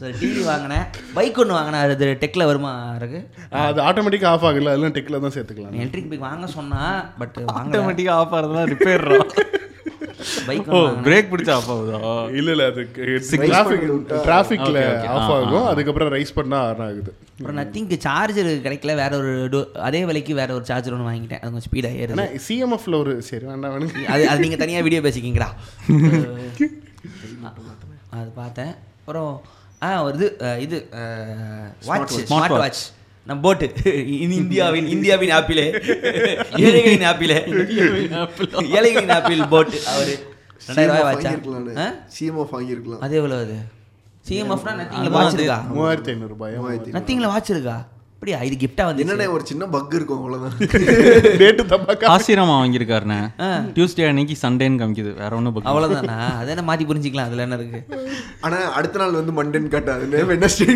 சரி 0.00 0.12
டிவி 0.20 0.42
வாங்கினேன். 0.50 0.84
பைக் 1.16 1.38
ஒன்று 1.42 1.56
வாங்கினேன். 1.56 1.82
அது 1.86 2.16
டெக்கில் 2.22 2.48
வருமா 2.50 2.72
இருக்கு 2.98 3.20
அது 3.64 3.80
ஆட்டோமேட்டிக்காக 3.88 4.32
ஆஃப் 4.34 4.46
ஆகல. 4.48 4.70
அதெல்லாம் 4.72 4.94
டெக்கில் 4.96 5.22
தான் 5.24 5.34
சேர்த்துக்கலாம். 5.36 5.74
எலக்ட்ரிக் 5.80 6.10
பைக் 6.12 6.26
வாங்க 6.28 6.46
சொன்னா 6.56 6.82
பட் 7.22 7.38
வாங்க 7.52 7.70
ஆட்டோமேட்டிக்கா 7.70 8.14
ஆஃப் 8.20 8.34
ஆகிறதுலாம் 8.36 8.70
ரிப்பேர் 8.74 9.06
பைக் 10.48 10.68
ஓ 10.76 10.78
பிரேக் 11.06 11.30
பிடிச்சா 11.32 11.54
ஆஃப் 11.58 11.70
ஆகுதா? 11.74 11.98
இல்ல 12.38 12.48
இல்ல 12.54 12.64
அது 12.72 12.82
டிராஃபிக் 13.50 13.84
டிராஃபிக்ல 14.26 14.78
ஆஃப் 15.16 15.32
ஆகும். 15.36 15.66
அதுக்கப்புறம் 15.72 16.10
ரைஸ் 16.16 16.36
பண்ணா 16.38 16.58
ஆன் 16.70 16.84
ஆகுது. 16.88 17.12
அப்புறம் 17.38 17.58
நத்திங்க்கு 17.60 17.96
சார்ஜர் 18.06 18.50
கிடைக்கல 18.66 18.94
வேற 19.02 19.12
ஒரு 19.20 19.60
அதே 19.88 20.02
விலைக்கு 20.10 20.32
வேற 20.40 20.50
ஒரு 20.58 20.64
சார்ஜர் 20.70 20.94
ஒன்று 20.96 21.08
வாங்கிட்டேன். 21.10 21.42
அது 21.42 21.52
கொஞ்சம் 21.52 21.68
ஸ்பீடாக 21.70 22.00
ஏறுது. 22.02 22.26
சிஎம்எஃப்ல 22.48 22.94
ஒரு 23.04 23.14
சரி 23.30 23.44
வேண்டாம் 23.52 23.72
வேணும் 23.76 23.94
அது 24.14 24.22
அது 24.32 24.44
நீங்கள் 24.44 24.62
தனியாக 24.64 24.86
வீடியோ 24.88 25.02
பேசிக்கிங்களா 25.08 25.50
அது 28.18 28.30
பார்த்தேன். 28.38 28.72
அப்புறம் 29.00 29.32
ஆ 29.86 29.88
ஒரு 30.06 30.14
இது 30.18 30.26
இது 30.64 30.76
வாட்ச் 31.90 32.16
ஸ்மார்ட் 32.30 32.54
வாட்ச் 32.62 32.82
நம்ம 33.30 33.42
போட்டு 33.46 33.66
இந்தியாவின் 34.38 34.86
இந்தியாவின் 34.94 35.32
ஆப்பிளே. 35.36 35.66
ஏழைகளின் 36.66 37.04
ஆப்பிளே. 37.10 37.36
ஏழைகளின் 38.76 39.12
ஆப்பிள் 39.16 39.42
போட்டு 39.52 39.78
அவரு? 39.92 40.14
சிஎம்எஃப் 42.16 42.52
வாங்கியிருக்கலாம். 42.54 43.02
அது 43.06 43.14
எவ்வளோ 43.20 43.36
அது? 43.44 43.56
சிஎம்எஃப்னா 44.28 44.72
நத்திங்கில் 44.80 45.14
வாட்ச் 45.16 45.36
இருக்கா 45.38 45.58
மூவாயிரத்தி 45.76 46.12
ஐநூறு 46.14 46.32
ரூபாய்? 46.34 46.58
நத்திங்கில் 46.96 47.30
வாட்ச் 47.34 47.50
இருக்கா 47.54 47.76
அப்படியா? 48.14 48.38
இது 48.48 48.56
கிஃப்டாக 48.62 48.88
வந்து 48.88 49.02
என்னென்ன 49.04 49.28
ஒரு 49.36 49.44
சின்ன 49.50 49.68
பக் 49.74 49.94
இருக்கும் 49.98 50.20
அவ்வளவுதான். 50.22 50.56
ரேட்டு 51.42 51.62
தப்பா 51.72 52.16
ஆசிரமா 52.16 52.56
வாங்கியிருக்காருண்ணே. 52.62 53.20
டியூஸ்டே 53.76 54.08
அன்னைக்கு 54.08 54.36
சண்டேன்னு 54.42 54.80
காமிக்குது. 54.82 55.12
வேற 55.22 55.32
ஒன்றும் 55.36 55.64
அவ்வளோதானா 55.70 56.18
அதை 56.40 56.50
என்ன 56.56 56.66
மாற்றி 56.70 56.84
புரிஞ்சிக்கலாம் 56.90 57.28
அதில் 57.30 57.46
என்ன 57.46 57.58
இருக்கு? 57.60 57.80
ஆனா 58.40 58.58
அடுத்த 58.80 58.98
நாள் 59.02 59.18
வந்து 59.20 59.34
மண்டன் 59.40 59.72
காட்டாது 59.76 60.26
வெனஸ்டே 60.34 60.68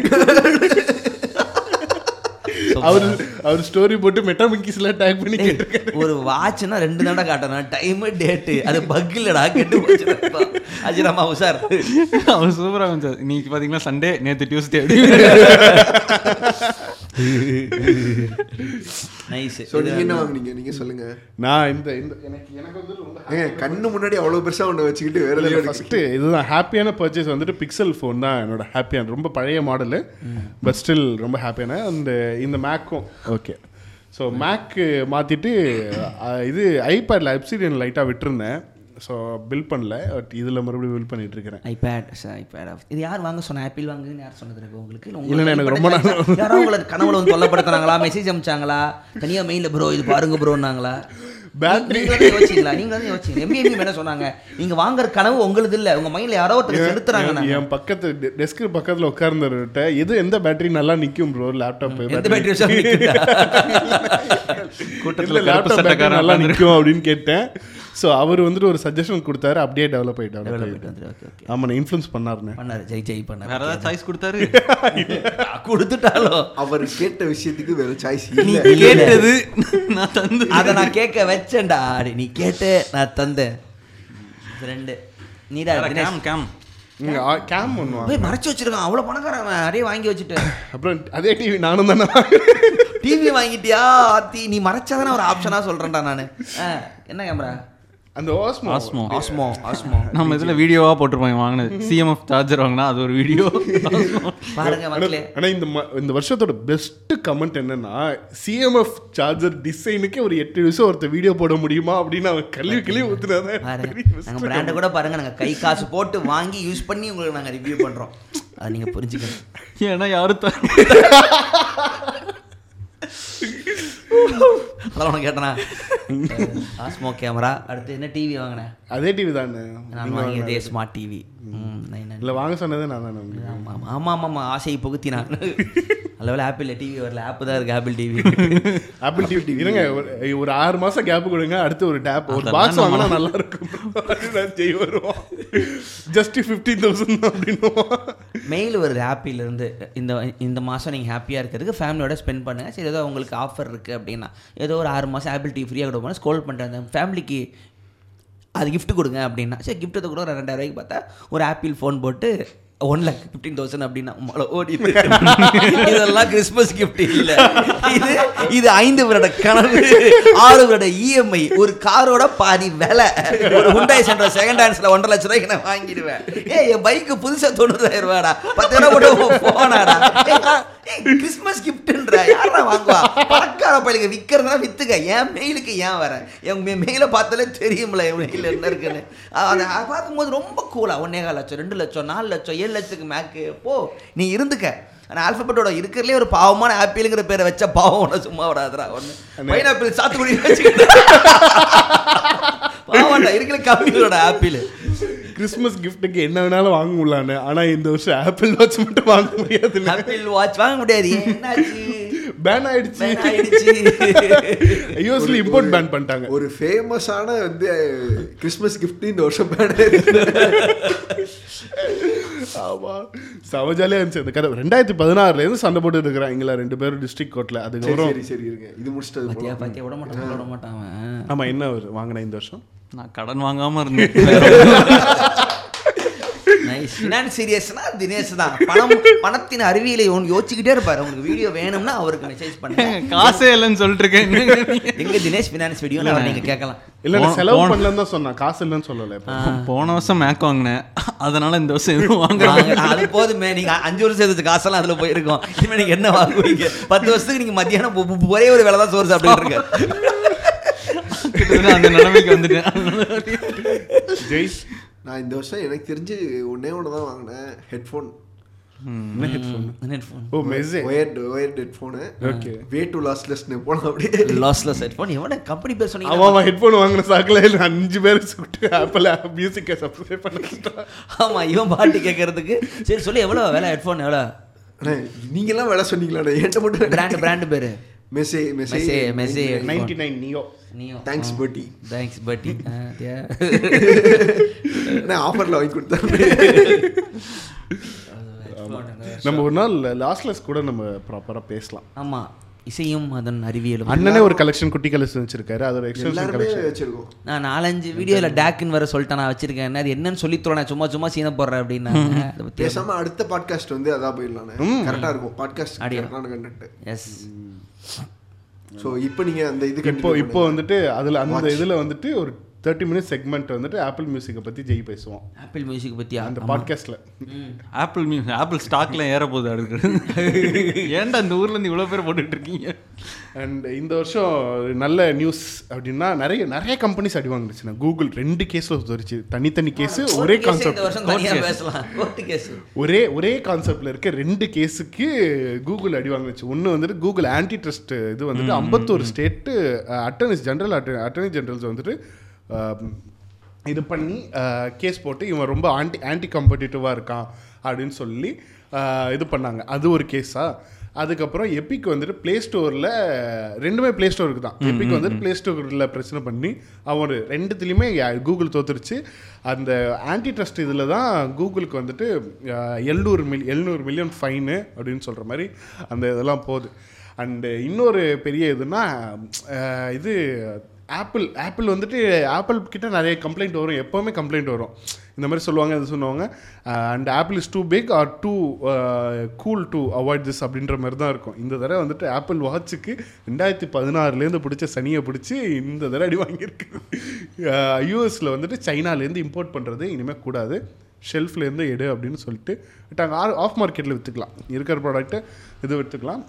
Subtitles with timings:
[2.80, 3.06] அவர்
[3.42, 5.92] அவர் ஸ்டோரி போட்டு மெட்டாமிக்கிஸ்ல டேக் பண்ணி கேட்டிருக்காரு.
[5.92, 7.68] ஒரு வாட்ச்னா ரெண்டு தடவை காட்டணும்.
[7.74, 10.06] டைமு டேட்டு அது பக் இல்லடா கெட்டு போச்சு.
[10.88, 11.58] அஜிராமா உஷார்.
[12.26, 14.80] அவர் சூப்பராக இருந்துச்சு இன்னைக்கு பார்த்தீங்கன்னா சண்டே நேற்று டியூஸ்டே
[19.32, 20.50] நைஸ் ஸோ நீங்க என்ன வாங்குனீங்க?
[20.58, 21.04] நீங்க சொல்லுங்க.
[21.44, 25.62] நான் இந்த இந்த எனக்கு எனக்கு வந்து ரொம்ப ஏங்க கண்ணு முன்னாடி அவ்வளவு பெருசா ஒண்ணு வச்சுக்கிட்டு வேற
[25.68, 26.48] ஃபர்ஸ்ட் இதுதான்.
[26.52, 30.00] ஹாப்பியான பர்ச்சேஸ் வந்துட்டு பிக்சல் ஃபோன் தான் என்னோட ஹாப்பியான ரொம்ப பழைய மாடலு
[30.66, 32.10] பட் ஸ்டில் ரொம்ப ஹாப்பியான அந்த
[32.46, 33.06] இந்த மேக்கும்
[33.36, 33.56] ஓகே
[34.18, 34.84] ஸோ மேக்கு
[35.14, 35.52] மாற்றிட்டு
[36.50, 38.60] இது ஐபேடில் எப்சிடியன் லைட்டாக விட்டுருந்தேன்.
[38.96, 39.14] ஸோ
[39.50, 43.64] பில் பண்ணல பட் இதில் மறுபடியும் பில் பண்ணிட்டு இருக்கிறேன் ஐபேட் ஐபேட் இது யார் வாங்க சொன்ன?
[43.68, 45.08] ஆப்பிள் வாங்குன்னு யார் சொன்னது இருக்கு உங்களுக்கு?
[45.32, 48.80] இல்ல எனக்கு ரொம்ப நாள் உங்களுக்கு யாரோ உங்களுக்கு கனவுல வந்து தொல்லப்படுத்துனாங்களா மெசேஜ் அனுப்பிச்சாங்களா
[49.22, 50.94] தனியா மெயில ப்ரோ இது பாருங்க ப்ரோன்னாங்களா
[51.64, 51.98] வந்து
[52.28, 52.70] யோசிச்சீங்களா?
[52.78, 53.42] நீங்க வந்து யோசிச்சீங்க.
[53.44, 54.28] எம்பிஎம் என்ன சொன்னாங்க?
[54.56, 55.90] நீங்க வாங்குற கனவு உங்களுது இல்ல.
[55.98, 58.08] உங்க மைண்ட்ல யாரோ ஒருத்தர் செலுத்துறாங்க என் பக்கத்து
[58.40, 62.42] டெஸ்க்கு பக்கத்தில் உட்கார்ந்துட்ட எது எந்த பேட்டரி நல்லா நிற்கும் ப்ரோ லேப்டாப் எந்த பேட்டரி?
[65.04, 67.46] கூட்டத்துல லேப்டாப் நல்லா நிற்கும் அப்படின்னு கேட்டேன்.
[68.00, 70.88] ஸோ அவர் வந்துட்டு ஒரு சஜஷன் கொடுத்தாரு அப்படியே டெவலப் ஆகி டெவலப் ஆகிட்டு.
[71.50, 72.54] ஆமாம் நான் இன்ஃப்ளூன்ஸ் பண்ணாருண்ணே.
[72.60, 73.50] பண்ணாரு ஜெய் ஜெய் பண்ணாரு.
[73.52, 74.38] வேற ஏதாவது சாய்ஸ் கொடுத்தாரு?
[75.68, 76.32] கொடுத்துட்டாலோ.
[76.62, 78.72] அவர் கேட்ட விஷயத்துக்கு வேற சாய்ஸ் நீ இல்ல.
[78.82, 79.32] கேட்டது
[79.98, 81.80] நான் தந்து அதை நான் கேட்க வச்சேன்டா.
[82.20, 83.54] நீ கேட்டு நான் தந்தேன்.
[84.70, 84.96] ரெண்டு.
[85.54, 86.44] நீடா கேம் கேம்
[87.50, 88.86] கேம் ஒன்று போய் மறைச்சு வச்சிருக்கான்.
[88.86, 90.36] அவ்வளோ பணக்காரன் அப்படியே வாங்கி வச்சுட்டு.
[90.74, 92.06] அப்புறம் அதே டிவி நானும் தானே
[93.04, 93.80] டிவி வாங்கிட்டியா
[94.16, 94.42] ஆத்தி?
[94.52, 96.24] நீ மறைச்சாதானே ஒரு ஆப்ஷனா சொல்றேன்டா நான்.
[97.12, 97.52] என்ன கேமரா
[98.16, 101.78] அந்த ஓஸ்மோ ஆஸ்மோ ஆஸ்மோ ஆஸ்மோ நம்ம இதுல வீடியோவா போட்டிருப்போம் வாங்கினது.
[101.88, 103.44] சிஎம்எஃப் சார்ஜர் வாங்கினா அது ஒரு வீடியோ
[104.56, 106.94] பாருங்க மக்களே ஆனா இந்த ம- இந்த வருஷத்தோட பெஸ்ட்
[107.28, 107.94] கமெண்ட் என்னன்னா
[108.42, 113.60] சிஎம்எஃப் சார்ஜர் டிசைனுக்கே ஒரு எட்டு நிமிஷம் ஒருத்தர் வீடியோ போட முடியுமா அப்படின்னு அவன் கழுவி கழுவி ஊத்துனாதான்
[113.62, 117.76] பாருங்க நாங்க பிராண்டை கூட பாருங்க நாங்க கை காசு போட்டு வாங்கி யூஸ் பண்ணி உங்களுக்கு நாங்க ரிவ்யூ
[117.82, 118.12] பண்றோம்.
[118.56, 119.42] அதை நீங்க புரிஞ்சுக்கணும்.
[119.84, 120.40] ஏன்னா யாரும்
[124.14, 125.50] அதெல்லாம் உனக்கு கேட்டனா?
[126.78, 129.62] ஆஸ்மோ கேமரா அடுத்து என்ன டிவி வாங்கினேன் அதே டிவி தானே.
[129.90, 131.20] நான் வாங்கியதே ஸ்மார்ட் டிவி
[132.18, 133.48] இல்ல வாங்க சொன்னதே நான் தானே உங்களுக்கு.
[133.48, 135.30] ஆமாம் ஆமாம் ஆமாம் ஆசையை புகுத்தினான்.
[136.18, 138.20] நல்ல வேலை ஆப்பிள் டிவி வரல ஆப் தான் இருக்கு ஆப்பிள் டிவி
[139.00, 143.30] ஆப்பிள் டிவி இருங்க ஒரு- ஆறு மாசம் கேப் கொடுங்க அடுத்து ஒரு டேப் ஒரு பாக்ஸ் வாங்கினா நல்லா
[143.32, 143.68] இருக்கும்
[144.34, 145.20] நான் செய்ய வருவோம்.
[146.12, 147.70] ஜஸ்ட் ஃபிஃப்டீன் தௌசண்ட் அப்படின்னு
[148.48, 149.68] மெயில் வருது ஆப்பிள் இருந்து.
[149.94, 152.70] இந்த இந்த மாதம் நீங்கள் ஹாப்பியாக இருக்கிறதுக்கு ஃபேமிலியோட ஸ்பெண்ட் பண்ணுங்க.
[152.70, 156.44] சரி ஏதோ உங்களுக்கு ஆஃபர் இருக்குது அப்படின்னா ஏதோ ஒரு ஆறு மாதம் ஆப்பிள் டிவி ஃப்ரீயாக கொடுப்போம் ஸ்கோல்
[156.46, 157.40] அந்த ஃபேமிலிக்கு
[158.54, 160.98] அது கிஃப்ட் கொடுங்க அப்படின்னா சரி கிஃப்ட்டு எதை கூட ரெண்டாயிரம் ரூபாய்க்கு பார்த்தா
[161.28, 162.30] ஒரு ஆப்பிள் ஃபோன் போட்டு
[162.90, 164.72] ஒன் லேக் ஃபிஃப்டீன் தௌசண்ட் அப்படின்னா மழை ஓடி
[165.90, 167.32] இதெல்லாம் கிறிஸ்மஸ் கிஃப்ட் இல்ல.
[167.96, 168.10] இது
[168.58, 169.80] இது ஐந்து வருட கனவு
[170.46, 173.08] ஆறு வருட இஎம்ஐ ஒரு காரோட பாதி விலை.
[173.58, 176.22] ஒரு ஹுண்டாய் சென்ற செகண்ட் ஹேண்ட்ஸ்ல ஒன்றரை லட்ச ரூபாய்க்கு நான் வாங்கிடுவேன்.
[176.52, 179.96] ஏ என் பைக்கு புதுசா தொண்ணூறாயிரம் ரூபாடா பத்து ரூபா போனாடா
[181.20, 182.98] கிறிஸ்மஸ் கிஃப்ட்ன்ற யாரா வாங்குவா?
[183.30, 184.96] பணக்கார பையனுக்கு விற்கிறதுனா வித்துக்க.
[185.14, 186.12] என் மெயிலுக்கு ஏன் வர?
[186.50, 189.00] என் மெயிலை பார்த்தாலே தெரியும்ல என் மெயில் என்ன இருக்குன்னு.
[189.50, 193.74] அதை பார்க்கும்போது ரொம்ப கூலா ஒன்னே லட்சம் ரெண்டு லட்சம் நாலு லட்சம் ஏழு லட்சத்துக்கு மேக்கு போ
[194.20, 194.68] நீ இருந்துக்க.
[195.08, 198.86] ஆனால் ஆல்பபெட்டோட இருக்கிறதுலே ஒரு பாவமான ஆப்பிளுங்கிற பேரை வச்ச பாவம் ஒன்று சும்மா விடாதுடா.
[198.96, 199.12] ஒன்று
[199.50, 200.34] பைனாப்பிள் சாத்துக்குடி
[202.94, 204.58] பாவம்டா இருக்கிற கம்மியோட ஆப்பிள்.
[205.36, 210.26] கிறிஸ்மஸ் கிஃப்ட்டுக்கு என்ன வேணாலும் வாங்க முடியலான்னு ஆனா இந்த வருஷம் ஆப்பிள் வாட்ச் மட்டும் வாங்க முடியாது ஆப்பிள்
[210.36, 211.10] வாட்ச் வாங்க முடியாது.
[211.32, 211.82] என்னாச்சு?
[212.44, 213.06] பேன் ஆயிடுச்சு.
[215.06, 216.26] யூஎஸ்ல இம்போர்ட் பேன் பண்ணிட்டாங்க.
[216.36, 217.70] ஒரு ஃபேமஸான வந்து
[218.42, 219.74] கிறிஸ்மஸ் கிஃப்ட் இந்த வருஷம் பேன்
[222.64, 222.94] ஆமா.
[223.42, 224.22] செம ஜாலியா இருந்துச்சு.
[224.22, 224.50] அந்த கதை.
[224.52, 228.68] ரெண்டாயிரத்தி பதினாறுல இருந்து சண்டை போட்டு இருக்கிறாங்களா ரெண்டு பேரும் டிஸ்ட்ரிக்ட் கோர்ட்ல சரி அதுக்கப்புறம் சரி சரி இருங்க.
[228.78, 229.56] இது முடிச்சிட்டு.
[229.56, 231.24] பாத்தியா விட மாட்டான் விட மாட்டான் அவன்.
[231.28, 232.62] ஆமா என்ன ஒரு வாங்கின இந்த வருஷம்?
[232.94, 234.12] நான் கடன் வாங்காம இருந்தேன்.
[236.74, 238.94] நைஸ் ஃபினான்ஸ் சீரியஸ்னா தினேஷ் தான் பணம்
[239.26, 241.00] பணத்தின் அறிவியலை ஒன்று யோசிச்சுக்கிட்டே இருப்பாரு.
[241.04, 244.26] உங்களுக்கு வீடியோ வேணும்னா அவருக்கு மெசேஜ் பண்ணுங்க காசே இல்லைன்னு சொல்லிட்டு இருக்கேன்
[245.04, 246.80] எங்க தினேஷ் ஃபினான்ஸ் வீடியோ நீங்க கேட்கலாம்.
[247.06, 248.36] இல்ல செலவு பண்ணலன்னு தான் சொன்னேன்.
[248.42, 249.16] காசு இல்லைன்னு சொல்லல.
[249.70, 250.82] போன வருஷம் மேக் வாங்கினேன்.
[251.26, 253.48] அதனால இந்த வருஷம் எதுவும் வாங்க வாங்க, அது போதுமே.
[253.58, 255.42] நீங்க அஞ்சு வருஷம் சேர்த்து காசெல்லாம் அதுல போயிருக்கோம்.
[255.58, 256.68] இனிமே நீங்க என்ன வாங்குவீங்க?
[256.92, 259.60] பத்து வருஷத்துக்கு நீங்க மத்தியானம் ஒரே ஒரு வேலை தான் சோறு சாப்பிட்டு இருக்க.
[261.76, 262.66] அந்த நிலைமைக்கு வந்துட்டேன்.
[264.30, 264.50] ஜெய்
[265.06, 266.16] நான் இந்த வருஷம் எனக்கு தெரிஞ்சு
[266.52, 267.50] ஒன்னே ஒன்று தான் வாங்கினேன்.
[267.72, 268.06] ஹெட்ஃபோன்
[269.14, 272.00] என்ன headphone headphone oh Messe wired wired headphone
[272.30, 274.24] okay way to லாஸ்ட்லெஸ்னு போனோம் அப்படியே.
[274.44, 279.08] லாஸ்லெஸ் ஹெட்ஃபோன் எவன கம்பெனி பேர் சொன்னீங்க ஹெட்ஃபோன் வாங்கின சாக்கில் அஞ்சு பேர் சுட்டு ஆப்பிள்
[279.38, 280.82] மியூசிக்கை சப்ஸ்கிரைப் பண்ணிட்டான்
[281.24, 282.56] ஆமா இவன் பாட்டு கேட்கறதுக்கு
[282.90, 284.30] சரி சொல்லி எவ்வளவு விலை ஹெட்ஃபோன் எவ்வளவு?
[284.80, 284.94] அண்ணே
[285.34, 286.32] நீங்கெல்லாம் வேலை சொன்னீங்களாண்ணே.
[286.38, 287.72] என்கிட்ட மட்டும் பிராண்ட் பிராண்ட் பேரு.
[288.14, 289.44] மெஸ்ஸே மெஸ்ஸே Messe
[290.00, 290.42] nine Neo
[290.78, 292.52] Neo thanks buddy thanks buddy
[295.08, 296.06] நான் ஆஃபரில் வாங்கி கொடுத்தேன்
[299.26, 299.74] நம்ம ஒரு நாள்
[300.04, 301.86] லாஸ்ட்லெஸ் கூட நம்ம ப்ராப்பரா பேசலாம்.
[302.02, 302.22] ஆமா.
[302.70, 303.90] இசையும் அதன் அறிவியலும்.
[303.94, 307.08] அண்ணனே ஒரு கலெக்ஷன் குட்டி கலெக்ஷன் வச்சிருக்காரு அது ஒரு எக்ஸ்டென்ஷன் கலெக்ஷன் வச்சிருக்கோம்.
[307.28, 309.20] நான் நாலஞ்சு வீடியோல டேக்குன்னு வர சொல்லிட்டேன்.
[309.20, 309.78] நான் வச்சிருக்கேன்.
[309.82, 311.92] அது என்னன்னு சொல்லி நான் சும்மா சும்மா சீன போடுறேன் அப்படின்னா.
[312.60, 314.56] பேசாம அடுத்த பாட்காஸ்ட் வந்து அதான் போயிடலாண்ணே
[314.88, 315.36] கரெக்டா இருக்கும்.
[315.42, 315.78] பாட்காஸ்ட்.
[315.80, 316.64] கரெக்டான கண்டென்ட்
[316.94, 317.08] எஸ்
[318.82, 322.32] ஸோ இப்போ நீங்க அந்த இது இப்போ இப்போ வந்துட்டு அதுல அந்த இதுல வந்துட்டு ஒரு
[322.64, 325.22] தேர்ட்டி மினிட்ஸ் செக்மெண்ட் வந்துட்டு ஆப்பிள் மியூசிக்கை பத்தி ஜெய் பேசுவோம்.
[325.44, 326.22] ஆப்பிள் மியூசிக் பத்தியா?
[326.28, 326.94] அந்த பாட்காஸ்ட்ல
[327.82, 329.76] ஆப்பிள் மியூ ஆப்பிள் ஸ்டாக்ல ஏற போகுது அடுக்கு
[331.00, 332.74] ஏன்டா இந்த ஊர்ல இருந்து இவ்வளவு பேர் போட்டுட்டு இருக்கீங்க?
[333.42, 334.32] அண்ட் இந்த வருஷம்
[334.82, 335.42] நல்ல நியூஸ்
[335.74, 339.18] அப்படின்னா நிறைய நிறைய கம்பெனிஸ் அடி வாங்கிடுச்சுன்னா கூகுள் ரெண்டு கேஸ் வந்துருச்சு.
[339.28, 341.84] தனித்தனி கேஸ் ஒரே கான்செப்ட் வருஷம் தனியா பேசலாம்.
[341.96, 345.06] கோர்ட்டு கேஸ் ஒரே ஒரே கான்செப்ட்ல இருக்க ரெண்டு கேஸுக்கு
[345.68, 349.54] கூகுள் அடி வாங்குச்சு ஒன்று வந்துட்டு கூகுள் ஆன்டி ட்ரஸ்ட் இது வந்துட்டு ஐம்பத்தோரு state
[350.10, 350.76] attorneys general
[351.08, 351.94] attorney generals வந்துட்டு
[353.72, 354.18] இது பண்ணி
[354.80, 357.26] கேஸ் போட்டு இவன் ரொம்ப ஆன்டி ஆன்டி காம்படிட்டிவாக இருக்கான்
[357.66, 358.30] அப்படின்னு சொல்லி
[359.16, 359.60] இது பண்ணாங்க.
[359.74, 360.46] அது ஒரு கேஸா
[361.02, 362.88] அதுக்கப்புறம் எபிக் வந்துட்டு ப்ளே ஸ்டோரில்
[363.64, 364.58] ரெண்டுமே ப்ளே ஸ்டோருக்கு தான்.
[364.70, 366.50] எபிக் வந்துட்டு ப்ளே ஸ்டோரில் பிரச்சனை பண்ணி
[366.92, 367.88] அவன் ரெண்டுத்துலேயுமே
[368.28, 368.98] கூகுள் தோத்துருச்சு.
[369.52, 369.70] அந்த
[370.12, 372.08] ஆன்டி ட்ரஸ்ட் இதில் தான் கூகுளுக்கு வந்துட்டு
[372.92, 375.46] எழுநூறு மில் எழுநூறு மில்லியன் ஃபைனு அப்படின்னு சொல்கிற மாதிரி
[375.94, 376.70] அந்த இதெல்லாம் போகுது.
[377.22, 378.84] அண்டு இன்னொரு பெரிய இதுனா
[379.98, 380.14] இது
[380.86, 383.78] ஆப்பிள் ஆப்பிள் வந்துட்டு ஆப்பிள் கிட்ட நிறைய கம்ப்ளைண்ட் வரும்.
[383.84, 384.72] எப்போவுமே கம்ப்ளைண்ட் வரும்.
[385.16, 386.24] இந்த மாதிரி சொல்லுவாங்க இது சொல்லுவாங்க.
[386.94, 388.32] And Apple is too big or too
[389.36, 391.36] cool to avoid this அப்படின்ற மாதிரி தான் இருக்கும்.
[391.38, 392.94] இந்த தடவை வந்துட்டு ஆப்பிள் வாட்சுக்கு
[393.28, 395.36] ரெண்டாயிரத்தி பதினாறுலேருந்து பிடிச்ச சனியை பிடிச்சி
[395.72, 396.66] இந்த தடவை அடி வாங்கியிருக்கு.
[397.50, 400.58] Uh, யூஎஸில் வந்துட்டு சைனாலேருந்து இம்போர்ட் பண்ணுறது இனிமேல் கூடாது.
[401.12, 402.64] ஷெல்ஃப்லேருந்து எடு அப்படின்னு சொல்லிட்டு.
[402.90, 405.22] விட்டாங்க ஆஃப் மார்க்கெட்டில் விற்றுக்கலாம் இருக்கிற ப்ராடக்ட்டை
[405.64, 406.24] இது விற்றுக்கலாம்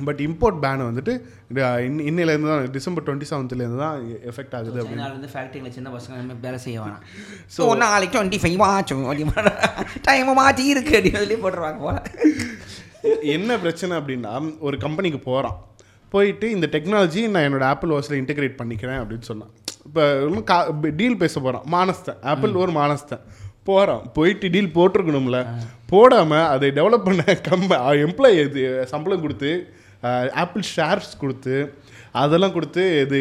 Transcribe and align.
பட் 0.00 0.20
இம்போர்ட் 0.20 0.58
பேன் 0.62 0.84
வந்துட்டு 0.86 1.12
இது 1.50 1.60
இன்ன- 1.86 2.04
இன்னையிலேருந்து 2.04 2.50
தான் 2.50 2.66
டிசம்பர் 2.72 3.04
டுவெண்ட்டி 3.06 3.28
செவன்த்லேருந்து 3.30 3.80
தான் 3.80 3.96
எஃபெக்ட் 4.30 4.54
ஆகுது 4.56 4.78
அப்படின்னு 4.80 5.30
ஃபேக்டரியில் 5.32 5.74
சின்ன 5.74 5.90
பசங்க 5.90 6.16
வேலை 6.40 6.58
செய்ய 6.58 6.78
வேணாம். 6.80 7.02
ஸோ 7.56 7.62
நாளைக்கு 7.82 8.16
டுவெண்ட்டி 8.16 8.40
ஃபைவ் 8.42 8.62
ஆச்சும் 8.68 9.04
டைம் 10.04 10.30
மாற்றி 10.34 10.64
இருக்கு 10.66 10.94
அப்படின்னு 10.96 11.22
சொல்லி 11.22 11.38
போட்டுருவாங்க 11.42 11.80
போல. 11.80 11.98
என்ன 13.34 13.58
பிரச்சனை 13.58 13.92
அப்படின்னா 13.98 14.32
ஒரு 14.60 14.78
கம்பெனிக்கு 14.78 15.20
போகிறான் 15.22 15.58
போயிட்டு 16.12 16.46
இந்த 16.50 16.66
டெக்னாலஜி 16.72 17.20
நான் 17.28 17.46
என்னோட 17.48 17.64
ஆப்பிள் 17.68 17.92
வாட்சில் 17.92 18.20
இன்டெகிரேட் 18.20 18.56
பண்ணிக்கிறேன் 18.56 19.00
அப்படின்னு 19.00 19.26
சொன்னான். 19.28 19.52
இப்போ 19.86 20.02
கா 20.44 20.56
டீல் 20.96 21.18
பேச 21.18 21.34
போகிறான் 21.40 21.66
மானஸ்தன் 21.72 22.18
ஆப்பிள் 22.24 22.60
ஒரு 22.62 22.72
மானஸ்தன் 22.72 23.22
போகிறான் 23.64 24.02
போயிட்டு 24.12 24.46
டீல் 24.50 24.74
போட்டிருக்கணும்ல. 24.74 25.38
போடாமல் 25.86 26.48
அதை 26.50 26.68
டெவலப் 26.70 27.06
பண்ண 27.06 27.22
கம்ப 27.48 27.70
எம்ப்ளாயி 28.04 28.36
சம்பளம் 28.86 29.22
கொடுத்து 29.22 29.50
ஆப்பிள் 30.42 30.64
ஷேர்ஸ் 30.74 31.12
கொடுத்து 31.22 31.56
அதெல்லாம் 32.22 32.54
கொடுத்து 32.54 32.82
இது 33.04 33.18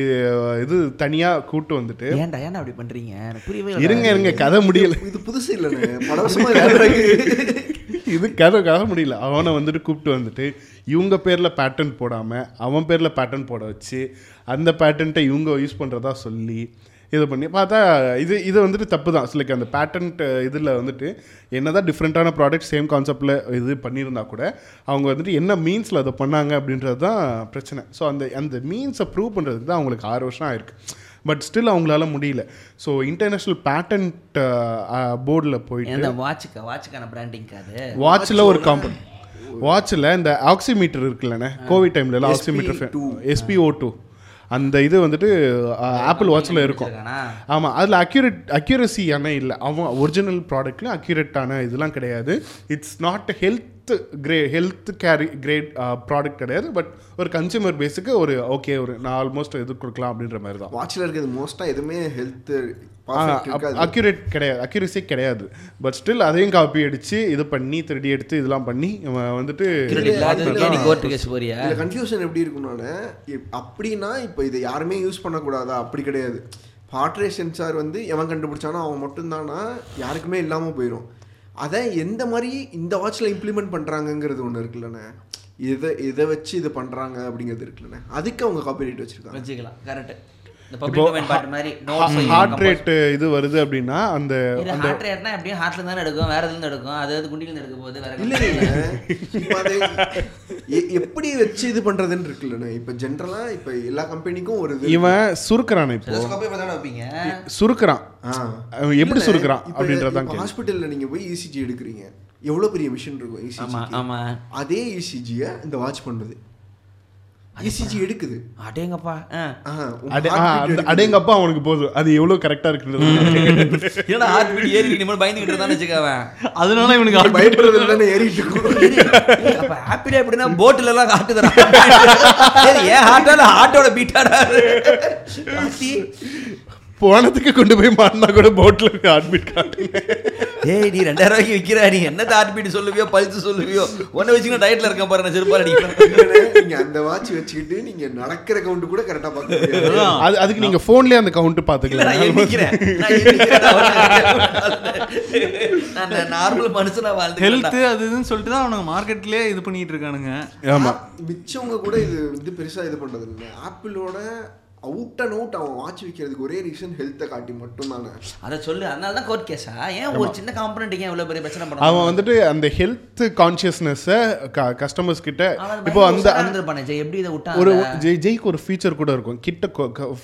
இது 0.63 0.75
தனியாக 1.01 1.43
கூட்டு 1.49 1.73
வந்துட்டு. 1.79 2.07
ஏன்டா 2.23 2.37
ஏன்டா 2.45 2.59
அப்படி 2.61 2.75
பண்றீங்க? 2.79 3.13
எனக்கு 3.29 3.47
புரியவே 3.47 3.71
இல்லை 3.71 3.83
இருங்க 3.87 4.07
இருங்க 4.13 4.31
கதை 4.43 4.59
முடியல. 4.67 4.95
இது 5.09 5.19
புதுசு 5.27 5.49
இல்லைண்ணே 5.57 5.89
பல 6.09 6.17
வருஷமா 6.25 6.47
விளையாடுறாங்க 6.51 6.99
இது 8.15 8.27
கதை 8.41 8.59
கதை 8.69 8.83
முடியல. 8.91 9.17
அவனை 9.27 9.51
வந்துட்டு 9.57 9.81
கூப்பிட்டு 9.87 10.15
வந்துட்டு 10.17 10.45
இவங்க 10.93 11.15
பேரில் 11.25 11.57
பேட்டன் 11.59 11.93
போடாமல் 12.01 12.47
அவன் 12.67 12.87
பேரில் 12.91 13.15
பேட்டன் 13.19 13.49
போட 13.51 13.63
வச்சு 13.71 13.99
அந்த 14.47 14.69
பேட்டன்ட்டை 14.81 15.23
இவங்க 15.31 15.59
யூஸ் 15.63 15.79
பண்ணுறதா 15.81 16.13
சொல்லி 16.25 16.61
இது 17.13 17.23
பண்ணி 17.29 17.47
பார்த்தா 17.55 17.77
இது 18.23 18.35
இது 18.49 18.57
வந்துட்டு 18.65 18.87
தப்பு 18.93 19.09
தான் 19.15 19.27
லைக் 19.39 19.53
அந்த 19.55 19.67
பேட்டன்ட் 19.75 20.19
இதில் 20.47 20.69
வந்துட்டு 20.79 21.07
என்னதான் 21.57 21.87
டிஃப்ரெண்ட்டான 21.89 22.33
ப்ராடக்ட் 22.39 22.69
சேம் 22.71 22.87
கான்செப்டில் 22.93 23.33
இது 23.59 23.75
பண்ணியிருந்தா 23.85 24.23
கூட 24.33 24.43
அவங்க 24.89 25.05
வந்துட்டு 25.11 25.33
என்ன 25.39 25.55
மீன்ஸில் 25.67 26.01
அதை 26.03 26.13
பண்ணாங்க 26.21 26.51
அப்படின்றது 26.59 26.99
தான் 27.07 27.21
பிரச்சனை. 27.53 27.83
ஸோ 27.97 28.03
அந்த 28.11 28.25
அந்த 28.41 28.61
மீன்ஸை 28.71 29.07
ப்ரூவ் 29.13 29.31
பண்ணுறதுக்கு 29.37 29.69
தான் 29.69 29.79
அவங்களுக்கு 29.79 30.07
ஆறு 30.13 30.23
வருஷம் 30.27 30.47
ஆயிருக்கு. 30.49 30.75
பட் 31.29 31.41
ஸ்டில் 31.47 31.71
அவங்களால 31.73 32.05
முடியல. 32.15 32.43
ஸோ 32.83 32.89
இன்டர்நேஷ்னல் 33.11 33.59
பேட்டன்ட் 33.69 34.37
போர்டில் 35.29 35.59
போயிட்டு 35.69 36.11
வாட்சுக்கா 36.23 36.63
வாட்சுக்கான 36.69 37.07
பிராண்டிங் 37.15 37.49
அது. 37.61 37.87
வாட்சில் 38.05 38.49
ஒரு 38.51 38.61
காம்பன் 38.67 38.97
வாட்சில் 39.67 40.07
இந்த 40.17 40.31
ஆக்சிமீட்டர் 40.51 41.05
இருக்குல்லண்ணே 41.07 41.49
கோவிட் 41.71 41.95
டைம்ல 41.97 42.19
ஆக்சிமீட்டர் 42.33 42.79
எஸ்பிஓ 43.35 43.67
டூ 43.81 43.89
அந்த 44.49 44.81
இது 44.81 44.97
வந்துட்டு 45.07 45.29
ஆப்பிள் 46.11 46.27
வாட்சில் 46.27 46.63
இருக்கும்? 46.63 46.93
ஆமாம் 47.47 47.75
அதில் 47.81 47.99
அக்யூரேட் 48.03 48.41
அக்யூரஸியான 48.59 49.25
இல்லை. 49.41 49.55
அவன் 49.59 49.91
ஒரிஜினல் 50.03 50.41
ப்ராடக்ட்ல 50.49 50.89
அக்யூரேட்டான 50.97 51.61
இதெல்லாம் 51.67 51.95
கிடையாது. 51.97 52.33
It's 52.67 52.95
not 53.07 53.35
health 53.41 53.69
grey 54.21 54.47
health 54.47 54.89
carry 54.97 55.25
great 55.39 55.69
product 56.07 56.35
கிடையாது 56.35 56.71
பட் 56.71 56.89
ஒரு 57.17 57.29
கன்சியூமர் 57.29 57.77
பேஸுக்கு 57.79 58.13
ஒரு 58.15 58.35
ஓகே 58.49 58.79
ஒரு 58.79 58.99
நான் 58.99 59.17
ஆல்மோஸ்ட் 59.21 59.61
இது 59.61 59.77
கொடுக்கலாம் 59.77 60.13
அப்படின்ற 60.13 60.39
மாதிரி 60.39 60.59
தான். 60.59 60.73
வாட்சில் 60.73 61.03
இருக்கிறது 61.03 61.31
மோஸ்ட்டாக 61.37 61.67
எதுவுமே 61.67 62.07
ஹெல்த் 62.17 62.51
பர்ஃபெக்ட் 63.07 63.47
இருக்காது. 63.47 63.77
அக்யூரேட் 63.79 64.19
கிடையாது 64.29 64.59
அக்யூரஸி 64.61 65.05
கிடையாது. 65.05 65.45
பட் 65.81 65.97
ஸ்டில் 65.99 66.19
அதையும் 66.19 66.49
காப்பி 66.49 66.83
அடிச்சு 66.83 67.27
இது 67.29 67.45
பண்ணி 67.45 67.83
திருடி 67.83 68.09
எடுத்து 68.09 68.37
இதெல்லாம் 68.37 68.63
பண்ணி 68.63 68.89
வந்துட்டு 69.39 69.67
கன்ஃபியூஷன் 71.79 72.21
எப்படி 72.21 72.43
இருக்கும்னால 72.43 72.83
இப்- 73.27 73.47
அப்படின்னா 73.59 74.19
இப்போ 74.23 74.43
இதை 74.43 74.61
யாருமே 74.61 75.01
யூஸ் 75.01 75.23
பண்ணக்கூடாதா? 75.23 75.75
அப்படி 75.77 76.03
கிடையாது. 76.03 76.39
ஹார்ட் 76.91 77.17
சென்சார் 77.29 77.75
வந்து 77.75 78.07
எவன் 78.07 78.27
கண்டுபிடிச்சானோ 78.27 78.79
அவன் 78.83 79.03
மட்டும்தானா? 79.03 79.59
யாருக்குமே 79.97 80.37
இல்லாமல் 80.37 80.77
போயிடும் 80.77 81.07
அதை 81.65 81.79
எந்த 82.03 82.23
மாதிரி 82.25 82.49
இந்த 82.79 82.95
வாட்சில் 83.01 83.31
இம்ப்ளிமெண்ட் 83.33 83.73
பண்ணுறாங்கங்கிறது 83.75 84.41
ஒன்று 84.47 84.61
இருக்குல்லண்ணே. 84.63 85.05
இதை 85.69 85.89
இதை 86.09 86.25
வச்சு 86.31 86.53
இது 86.57 86.69
பண்ணுறாங்க 86.75 87.17
அப்படிங்கிறது 87.29 87.63
இருக்குல்லண்ணே. 87.65 87.99
அதுக்கு 88.17 88.45
அவங்க 88.45 88.61
காப்பிரைட் 88.69 89.01
வச்சுருக்காங்க. 89.03 89.37
வச்சுக்கலாம். 89.37 89.77
கரெக்டு 89.87 90.15
ஹார்ட் 92.31 92.61
ரேட் 92.61 92.89
இது 93.13 93.25
வருது 93.29 93.57
அப்படின்னா 93.63 93.99
அந்த 94.11 94.33
இது 94.61 94.75
ஹார்ட் 94.81 95.05
ரேட்னா 95.07 95.31
எப்படியும் 95.35 95.59
ஹார்ட்ல 95.61 95.81
இருந்து 95.81 96.03
எடுக்கும் 96.03 96.29
வேற 96.29 96.43
இருந்து 96.47 96.67
எடுக்கும் 96.67 96.97
அது 96.97 97.15
அது 97.15 97.27
குண்டில 97.29 97.47
இருந்து 97.47 97.63
எடுக்க 97.63 97.77
போகுது 97.77 98.01
வேற 98.01 98.13
இல்ல 98.19 98.35
எப்படி 100.99 101.29
வச்சு 101.35 101.65
இது 101.69 101.81
பண்றதுன்னு 101.81 102.27
இருக்குல்லண்ணே. 102.27 102.69
இப்ப 102.73 102.91
ஜென்ரலா 102.99 103.41
இப்ப 103.51 103.71
எல்லா 103.83 104.03
கம்பெனிக்கும் 104.05 104.59
ஒரு 104.59 104.73
இவன் 104.89 105.35
சுருக்குறான் 105.45 105.93
இப்போ. 105.93 106.17
சுருக்குறான். 107.57 108.03
எப்படி 108.97 109.21
சுருக்குறான் 109.21 109.63
அப்படின்றதான் 109.71 110.29
ஹாஸ்பிட்டல்ல 110.35 110.87
நீங்க 110.87 111.07
போய் 111.07 111.25
இசிஜி 111.31 111.59
எடுக்கிறீங்க. 111.65 112.03
எவ்வளவு 112.43 112.71
பெரிய 112.71 112.89
மிஷின் 112.89 113.17
இருக்கும் 113.17 113.41
ஆமா 113.63 113.81
இசிஜி 113.81 113.95
ஆமா. 113.95 114.19
அதே 114.61 114.81
இசிஜிய 114.97 115.43
இந்த 115.63 115.77
வாட்ச் 115.77 116.05
பண்ணுது 116.05 116.35
இசிஜி 117.67 117.97
எடுக்குது. 118.03 118.35
அடேங்கப்பா. 118.67 119.13
அடேங்கப்பா 120.91 121.33
அவனுக்கு 121.37 121.61
போதும் 121.61 121.93
அது 121.93 122.09
எவ்வளவு 122.13 122.43
கரெக்டா 122.43 122.69
இருக்குன்றது 122.71 123.07
என்னடா 124.05 124.29
ஹார்ட் 124.33 124.53
பீட் 124.55 124.69
ஏறி 124.75 124.89
நீ 124.91 124.99
மட்டும் 125.01 125.23
பயந்துகிட்டு 125.23 125.53
இருந்தான்னு 125.53 125.75
வச்சுக்கவன் 125.75 126.23
அதனால 126.61 126.95
இவனுக்கு 126.97 127.19
beat 127.19 127.35
பயப்படுறதுல 127.37 127.89
தானே 127.91 128.09
ஏறிட்டு 128.13 128.41
இருக்கும் 128.41 128.67
அப்ப 129.61 129.75
ஹாப்பிடா 129.89 130.21
எப்படின்னா 130.21 130.49
போட்ல 130.61 130.93
எல்லாம் 130.93 131.11
ஹார்ட் 131.13 131.35
தரா 131.39 131.51
சரி 132.59 132.81
ஏன் 132.93 133.07
ஹார்ட்டால 133.09 133.49
ஹார்ட்டோட 133.53 133.89
பீட்டாடா 133.97 134.39
போனதுக்கு 137.01 137.51
கொண்டு 137.53 137.75
போய் 137.77 137.97
மாட்டினா 137.97 138.29
கூட 138.33 138.49
போட்ல 138.57 138.89
ஹார்ட்பீட் 139.05 139.51
காட்டுங்க 139.51 139.99
ஏய் 140.71 140.89
நீ 140.93 140.99
ரெண்டாயிரம் 141.07 141.33
ரூபாய்க்கு 141.33 141.53
விற்கிற 141.55 141.83
நீ 141.93 141.99
என்ன 142.07 142.25
ஹார்ட் 142.31 142.53
பீட் 142.55 142.73
சொல்லுவியோ 142.73 143.05
பல்ஸ் 143.13 143.37
சொல்லுவியோ? 143.45 143.83
ஒன்ன 144.17 144.33
வச்சுக்கிட்டு 144.33 144.63
டயட்ல 144.63 144.89
இருக்க 144.89 145.05
பாரு 145.11 145.25
நான் 145.25 145.35
செருப்பால் 145.35 145.63
அடிக்கிறேன் 145.63 146.51
நீங்க 146.57 146.75
அந்த 146.81 146.99
வாட்ச் 147.05 147.31
வச்சுக்கிட்டு 147.35 147.77
நீங்க 147.87 148.07
நடக்கிற 148.19 148.57
கவுண்ட் 148.65 148.91
கூட 148.91 149.01
கரெக்டா 149.03 149.31
பார்க்க. 149.31 150.11
அது 150.25 150.35
அதுக்கு 150.43 150.65
நீங்க 150.65 150.81
போன்லயே 150.87 151.21
அந்த 151.21 151.33
கவுண்ட் 151.37 151.57
இல்ல, 151.89 152.03
நான் 155.95 156.31
நார்மல் 156.33 156.69
மனுஷனா 156.75 157.11
வாழ்ந்து 157.17 157.43
ஹெல்த் 157.45 157.67
அது 157.89 158.03
இதுன்னு 158.07 158.29
சொல்லிட்டு 158.29 158.53
தான் 158.53 158.63
அவனுங்க 158.63 158.85
மார்க்கெட்லயே 158.91 159.43
இது 159.51 159.61
பண்ணிட்டு 159.61 159.93
இருக்கானுங்க. 159.93 160.31
ஆமா. 160.75 160.91
மிச்சவங்க 161.29 161.77
கூட 161.85 161.95
இது 162.05 162.17
வந்து 162.29 162.51
பெருசா 162.57 162.83
இது 162.89 162.97
பண்றது 163.01 163.25
இல்லை 163.29 163.49
ஆப்பிளோட 163.65 164.17
அவுட் 164.81 165.21
அண்ட் 165.21 165.31
அவுட் 165.31 165.53
அவன் 165.53 165.75
வாட்ச் 165.75 166.03
விற்கிறதுக்கு 166.03 166.37
ஒரே 166.37 166.61
ரீசன் 166.61 166.93
ஹெல்த்தை 166.97 167.27
காட்டி 167.27 167.53
மட்டும் 167.53 167.87
தானே 167.87 168.07
அதை 168.39 168.61
சொல்லு 168.61 168.85
அதனால 168.85 169.13
தான் 169.13 169.25
கோர்ட் 169.25 169.47
கேஸா 169.49 169.89
ஏன் 169.91 170.15
ஒரு 170.15 170.33
சின்ன 170.33 170.51
காம்பனண்ட் 170.51 170.93
ஏன் 170.93 171.09
இவ்வளவு 171.09 171.27
பெரிய 171.27 171.41
பிரச்சனை 171.41 171.77
அவன் 171.79 171.79
பண்ணுவான் 171.93 172.09
வந்துட்டு 172.09 172.47
அந்த 172.47 172.71
ஹெல்த் 172.77 173.23
கான்சியஸ்னஸ் 173.37 174.05
கஸ்டமர்ஸ் 174.79 175.21
கிட்ட 175.21 175.43
இப்போ 175.85 176.05
அந்த 176.05 176.29
எப்படி 176.95 177.17
இதை 177.17 177.31
விட்டான் 177.31 177.57
ஒரு? 177.57 177.73
ஜெய் 177.99 178.19
ஜெய்க்கு 178.19 178.41
ஒரு 178.41 178.59
ஃபீச்சர் 178.67 178.95
கூட 178.95 179.11
இருக்கும். 179.11 179.39
கிட்ட 179.39 179.67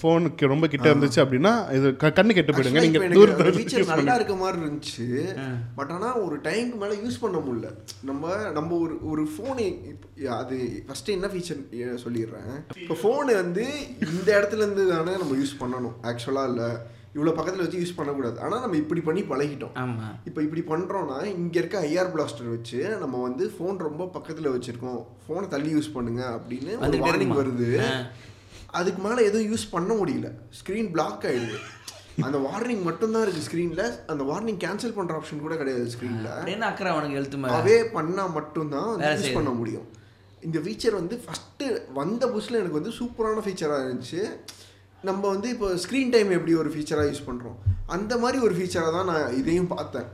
ஃபோனுக்கு 0.01 0.45
ரொம்ப 0.45 0.67
கிட்ட 0.67 0.93
இருந்துச்சு 0.93 1.19
அப்படின்னா 1.23 1.73
இது 1.73 1.95
க- 1.95 2.13
கண்ணு 2.15 2.33
கெட்டு 2.33 2.53
போயிடுங்க. 2.53 2.81
நீங்க 2.81 2.99
யூஸ் 3.07 3.87
நல்லா 3.87 4.15
இருக்க 4.15 4.35
மாதிரி 4.35 4.61
இருந்துச்சு. 4.61 5.05
பட் 5.75 5.89
ஆனா 5.89 6.17
ஒரு 6.17 6.39
டைம்க்கு 6.39 6.75
மேல 6.75 6.93
யூஸ் 6.95 7.21
பண்ண 7.21 7.37
முடியல. 7.37 7.69
நம்ம 8.03 8.23
நம்ம 8.51 8.75
ஒரு 8.77 8.97
ஒரு 9.03 9.27
ஃபோன் 9.33 9.61
அது 10.37 10.57
ஃபர்ஸ்ட் 10.87 11.09
என்ன 11.09 11.27
ஃபீச்சர் 11.27 11.61
சொல்லிடுறேன். 12.05 12.51
இப்போ 12.81 12.95
ஃபோனு 13.03 13.33
வந்து 13.35 13.65
இந்த 14.13 14.29
இடத்துல 14.37 14.44
இருந்து 14.53 14.87
தானே 14.87 15.11
நம்ம 15.17 15.35
யூஸ் 15.35 15.55
பண்ணணும். 15.59 15.95
ஆக்சுவலா 16.03 16.47
இல்ல. 16.47 16.85
இவ்வளவு 17.13 17.37
பக்கத்துல 17.37 17.57
வச்சு 17.57 17.79
யூஸ் 17.79 17.95
பண்ணக்கூடாது. 17.95 18.39
ஆனா 18.39 18.59
நம்ம 18.59 18.75
இப்படி 18.75 19.01
பண்ணி 19.01 19.21
பழகிட்டோம். 19.21 19.73
இப்போ 20.25 20.41
இப்படி 20.41 20.61
பண்ணுறோன்னா 20.61 21.25
இங்கே 21.25 21.59
இருக்க 21.59 21.79
ஐஆர் 21.79 22.11
பிளாஸ்டர் 22.15 22.49
வச்சு 22.49 22.97
நம்ம 22.99 23.21
வந்து 23.21 23.53
ஃபோன் 23.59 23.77
ரொம்ப 23.77 24.05
பக்கத்தில் 24.05 24.49
வச்சுருக்கோம். 24.49 25.05
ஃபோனை 25.27 25.47
தள்ளி 25.47 25.73
யூஸ் 25.73 25.93
பண்ணுங்க 25.93 26.39
அப்படின்னு 26.39 26.79
ஒரு 26.79 26.97
வார்னிங்? 26.97 27.33
வருது. 27.41 27.69
அதுக்கு 28.65 29.01
மேலே 29.01 29.25
எதுவும் 29.25 29.53
யூஸ் 29.53 29.71
பண்ண 29.71 29.93
முடியல. 29.93 30.31
ஸ்க்ரீன் 30.59 30.91
பிளாக் 30.91 31.25
ஆயிடுது. 31.25 31.59
அந்த 32.21 32.37
வார்னிங் 32.37 32.83
மட்டும்தான் 32.83 33.27
இருக்குது 33.27 33.45
ஸ்க்ரீனில் 33.49 33.97
அந்த 34.07 34.23
வார்னிங் 34.23 34.59
கேன்சல் 34.65 34.97
பண்ணுற 34.97 35.19
ஆப்ஷன் 35.19 35.39
கூட 35.39 35.55
கிடையாது 35.55 35.85
ஸ்க்ரீனில் 35.85 36.29
அப்படின்னு 36.37 36.59
அக்கறை 36.59 36.91
அவனுக்கு 36.91 37.15
எழுத்து 37.15 37.37
அவே 37.37 37.77
பண்ணால் 37.97 38.31
மட்டும்தான் 38.31 39.01
யூஸ். 39.01 39.33
பண்ண 39.33 39.49
முடியும். 39.49 39.87
இந்த 40.45 40.57
ஃபீச்சர் 40.63 40.99
வந்து 41.01 41.17
ஃபஸ்ட்டு 41.23 41.67
வந்த 41.99 42.23
புதுசில் 42.33 42.59
எனக்கு 42.61 42.79
வந்து 42.79 42.93
சூப்பரான 42.99 43.43
ஃபீச்சராக 43.45 43.83
இருந்துச்சு. 43.85 44.21
நம்ம 45.09 45.23
வந்து 45.33 45.47
இப்போ 45.53 45.67
ஸ்க்ரீன் 45.83 46.13
டைம் 46.13 46.29
எப்படி 46.37 46.53
ஒரு 46.61 46.69
ஃபீச்சராக 46.73 47.09
யூஸ் 47.09 47.27
பண்ணுறோம் 47.27 47.57
அந்த 47.95 48.13
மாதிரி 48.21 48.37
ஒரு 48.45 48.53
ஃபீச்சராக 48.57 48.93
தான் 48.97 49.09
நான் 49.11 49.35
இதையும் 49.39 49.69
பார்த்தேன். 49.75 50.07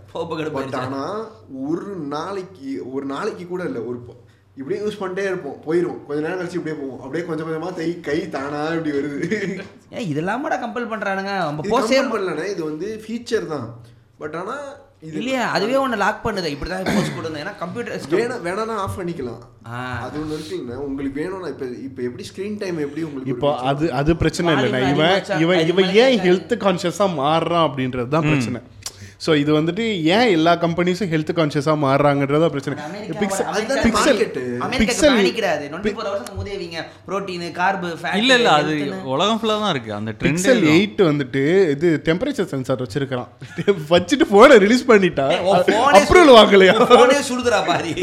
பட் 0.58 0.76
ஆனால் 0.82 1.22
ஒரு 1.68 1.94
நாளைக்கு 2.16 2.72
ஒரு 2.96 3.06
நாளைக்கு 3.14 3.46
கூட 3.54 3.64
இல்லை. 3.70 3.84
ஒரு 3.90 4.00
இப்படியே 4.60 4.80
யூஸ் 4.84 5.00
பண்ணிட்டே 5.02 5.26
இருப்போம். 5.30 5.60
போயிடும் 5.66 6.00
கொஞ்ச 6.08 6.20
நேரம் 6.24 6.40
கழிச்சு 6.40 6.60
இப்படியே 6.60 6.78
போவோம். 6.80 7.02
அப்படியே 7.04 7.24
கொஞ்சம் 7.28 7.48
கொஞ்சமாக 7.48 7.76
தை 7.78 7.90
கை 8.08 8.18
தானா 8.36 8.62
இப்படி 8.78 8.92
வருது. 8.98 9.20
ஏன் 9.96 10.10
இதெல்லாமடா 10.12 10.58
கம்பல் 10.64 10.92
பண்றானுங்க. 10.94 11.34
நம்ம 11.48 11.68
போஸ்டே 11.74 12.02
பண்ணலண்ணே. 12.14 12.48
இது 12.56 12.62
வந்து 12.72 12.88
ஃபீச்சர் 13.04 13.48
தான். 13.54 13.68
பட் 14.22 14.36
ஆனால் 14.42 14.66
இல்லையா? 15.10 15.44
அதுவே 15.56 15.76
ஒன்று 15.84 15.98
லாக் 16.02 16.26
பண்ணுது. 16.26 16.50
இப்படிதான் 16.56 16.90
போஸ்ட் 16.96 17.16
கொடுங்க. 17.18 17.38
ஏன்னா 17.44 17.54
கம்ப்யூட்டர் 17.62 17.96
வேணா 18.18 18.36
வேணானா 18.48 18.74
ஆஃப் 18.84 18.98
பண்ணிக்கலாம். 19.00 19.40
அது 20.06 20.16
ஒன்று 20.22 20.36
இருக்குங்க 20.38 20.76
உங்களுக்கு 20.88 21.18
வேணும்னா 21.22 21.50
இப்போ 21.54 21.68
இப்போ 21.88 22.02
எப்படி 22.10 22.24
ஸ்க்ரீன் 22.30 22.60
டைம் 22.62 22.78
எப்படி 22.86 23.04
உங்களுக்கு 23.08 23.34
இப்போ 23.36 23.50
அது 23.72 23.88
அது 24.02 24.12
பிரச்சனை 24.22 24.54
இல்லைண்ணா 24.56 24.82
இவன் 24.94 25.16
இவன் 25.46 25.64
இவன் 25.72 25.90
ஏன்? 26.04 26.20
ஹெல்த் 26.28 26.56
கான்ஷியஸா 26.66 27.08
மாறுறான் 27.22 27.68
அப்படின்றது 27.70 28.10
தான் 28.16 28.30
பிரச்சனை. 28.30 28.62
ஸோ 29.22 29.32
இது 29.40 29.52
வந்துட்டு 29.56 29.84
ஏன் 30.14 30.30
எல்லா 30.36 30.54
கம்பெனிஸும் 30.62 31.10
ஹெல்த் 31.12 31.32
கான்ஷியஸா 31.38 31.74
மாறுறாங்கன்றதா 31.84 32.48
பிரச்சனை. 32.54 32.76
பிக்சல் 33.22 33.50
பிக்சல் 33.86 34.20
பிக்சல் 34.76 35.18
இல்ல 38.22 38.32
இல்ல 38.40 38.50
அது 38.62 38.74
உலகம் 39.14 39.40
ஃபுல்லா 39.42 39.58
தான் 39.60 39.74
இருக்கு. 39.76 39.92
அந்த 40.00 40.14
பிக்சல் 40.24 40.64
எயிட் 40.74 41.04
வந்துட்டு 41.10 41.44
இது 41.76 41.90
டெம்பரேச்சர் 42.08 42.52
சென்சார் 42.54 42.84
வச்சிருக்கான் 42.86 43.30
வச்சுட்டு 43.94 44.28
போனை 44.34 44.58
ரிலீஸ் 44.66 44.90
பண்ணிட்டா 44.92 45.28
அப்ரூவல் 46.00 46.34
வாங்கலையா? 46.40 46.76
போனே 46.94 47.20
சுடுதுடா 47.30 47.62
பாரி. 47.70 47.94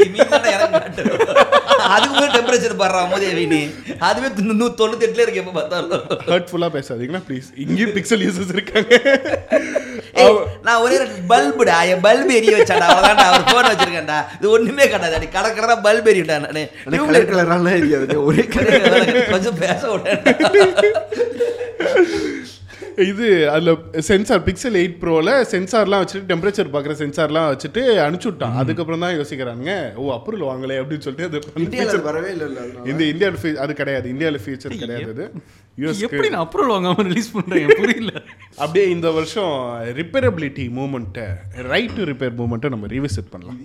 அதுக்கு 1.91 2.15
போய் 2.15 2.33
டெம்பரேச்சர் 2.33 2.73
பாடுறா 2.79 3.01
மூதேவி 3.11 3.43
நீ 3.51 3.59
அதுவே 4.07 4.27
நூ 4.53 4.65
தொண்ணூத்தி 4.79 5.05
எட்டுல 5.07 5.23
இருக்கு 5.25 5.41
எப்ப 5.41 5.51
பார்த்தாலும். 5.53 6.01
ஹர்ட்ஃபுல்லா 6.29 6.67
பேசாதீங்கன்னா 6.75 7.21
ப்ளீஸ் 7.27 7.47
இங்கேயும் 7.63 7.93
பிக்சல் 7.95 8.23
யூசர்ஸ் 8.25 8.51
இருக்காங்க. 8.55 8.91
ஏய், 10.21 10.35
நான் 10.65 10.81
ஒரே 10.85 10.97
பல்புடா 11.31 11.77
என் 11.91 12.03
பல்பு 12.05 12.31
எரிய 12.39 12.53
வச்சாடா 12.57 12.85
அவ்வளோதான்டா 12.89 13.25
அவர் 13.29 13.45
ஃபோன் 13.49 13.69
வச்சிருக்கேன்டா. 13.71 14.17
இது 14.37 14.47
ஒண்ணுமே 14.55 14.85
கிடையாது. 14.87 15.17
அடி 15.19 15.27
கடை 15.37 15.49
கடை 15.53 15.75
பல்பு 15.87 16.11
எரியும்டா 16.13 16.37
நானு. 16.45 16.63
கலர் 17.01 17.29
கலரான 17.31 17.71
தெரியாது 17.75 18.17
ஒரே 18.27 18.43
கலர் 18.47 19.19
கொஞ்சம் 19.33 19.59
பேச 19.59 19.81
விட்டேன் 19.91 20.23
இது 23.05 23.27
அதில் 23.49 23.71
சென்சார் 24.01 24.43
பிக்சல் 24.45 24.77
எயிட் 24.79 24.97
ப்ரோவில் 25.01 25.31
சென்சார்லாம் 25.51 26.01
வச்சுட்டு 26.03 26.29
டெம்பரேச்சர் 26.31 26.71
பார்க்குற 26.73 26.95
சென்சார்லாம் 27.01 27.49
வச்சுட்டு 27.49 27.81
அனுப்பிச்சு 27.99 28.29
விட்டான் 28.29 28.57
அதுக்கப்புறம் 28.57 29.03
தான் 29.05 29.15
யோசிக்கிறாங்க 29.15 29.71
ஓ 29.95 30.11
அப்ரூவல் 30.15 30.49
வாங்கலை 30.49 30.77
அப்படின்னு 30.77 31.05
சொல்லிட்டு 31.07 31.29
அது 31.29 31.63
இந்தியாவில் 31.63 32.05
வரவே 32.09 32.31
இல்லை 32.31 32.47
இல்லை 32.49 32.65
இந்த 32.85 33.03
இந்தியாவில் 33.05 33.59
அது 33.59 33.73
கிடையாது 33.73 34.07
இந்தியாவில் 34.09 34.43
ஃபீச்சர் 34.45 34.77
கிடையாது 34.77 35.09
அது 35.11 35.25
எப்படி 35.99 36.29
நான் 36.29 36.45
அப்ரூவல் 36.45 36.73
வாங்காம 36.73 37.07
ரிலீஸ் 37.07 37.31
பண்றேன் 37.31 37.73
புரியல 37.75 38.13
அப்படியே 38.57 38.85
இந்த 38.89 39.09
வருஷம் 39.11 39.55
ரிப்பேரபிலிட்டி 39.95 40.67
மூமெண்ட்டை 40.77 41.27
ரைட் 41.69 41.97
டு 41.97 42.05
ரிப்பேர் 42.11 42.37
மூமெண்ட்டை 42.39 42.69
நம்ம 42.69 42.87
ரீவிசிட் 42.87 43.33
பண்ணலாம் 43.33 43.59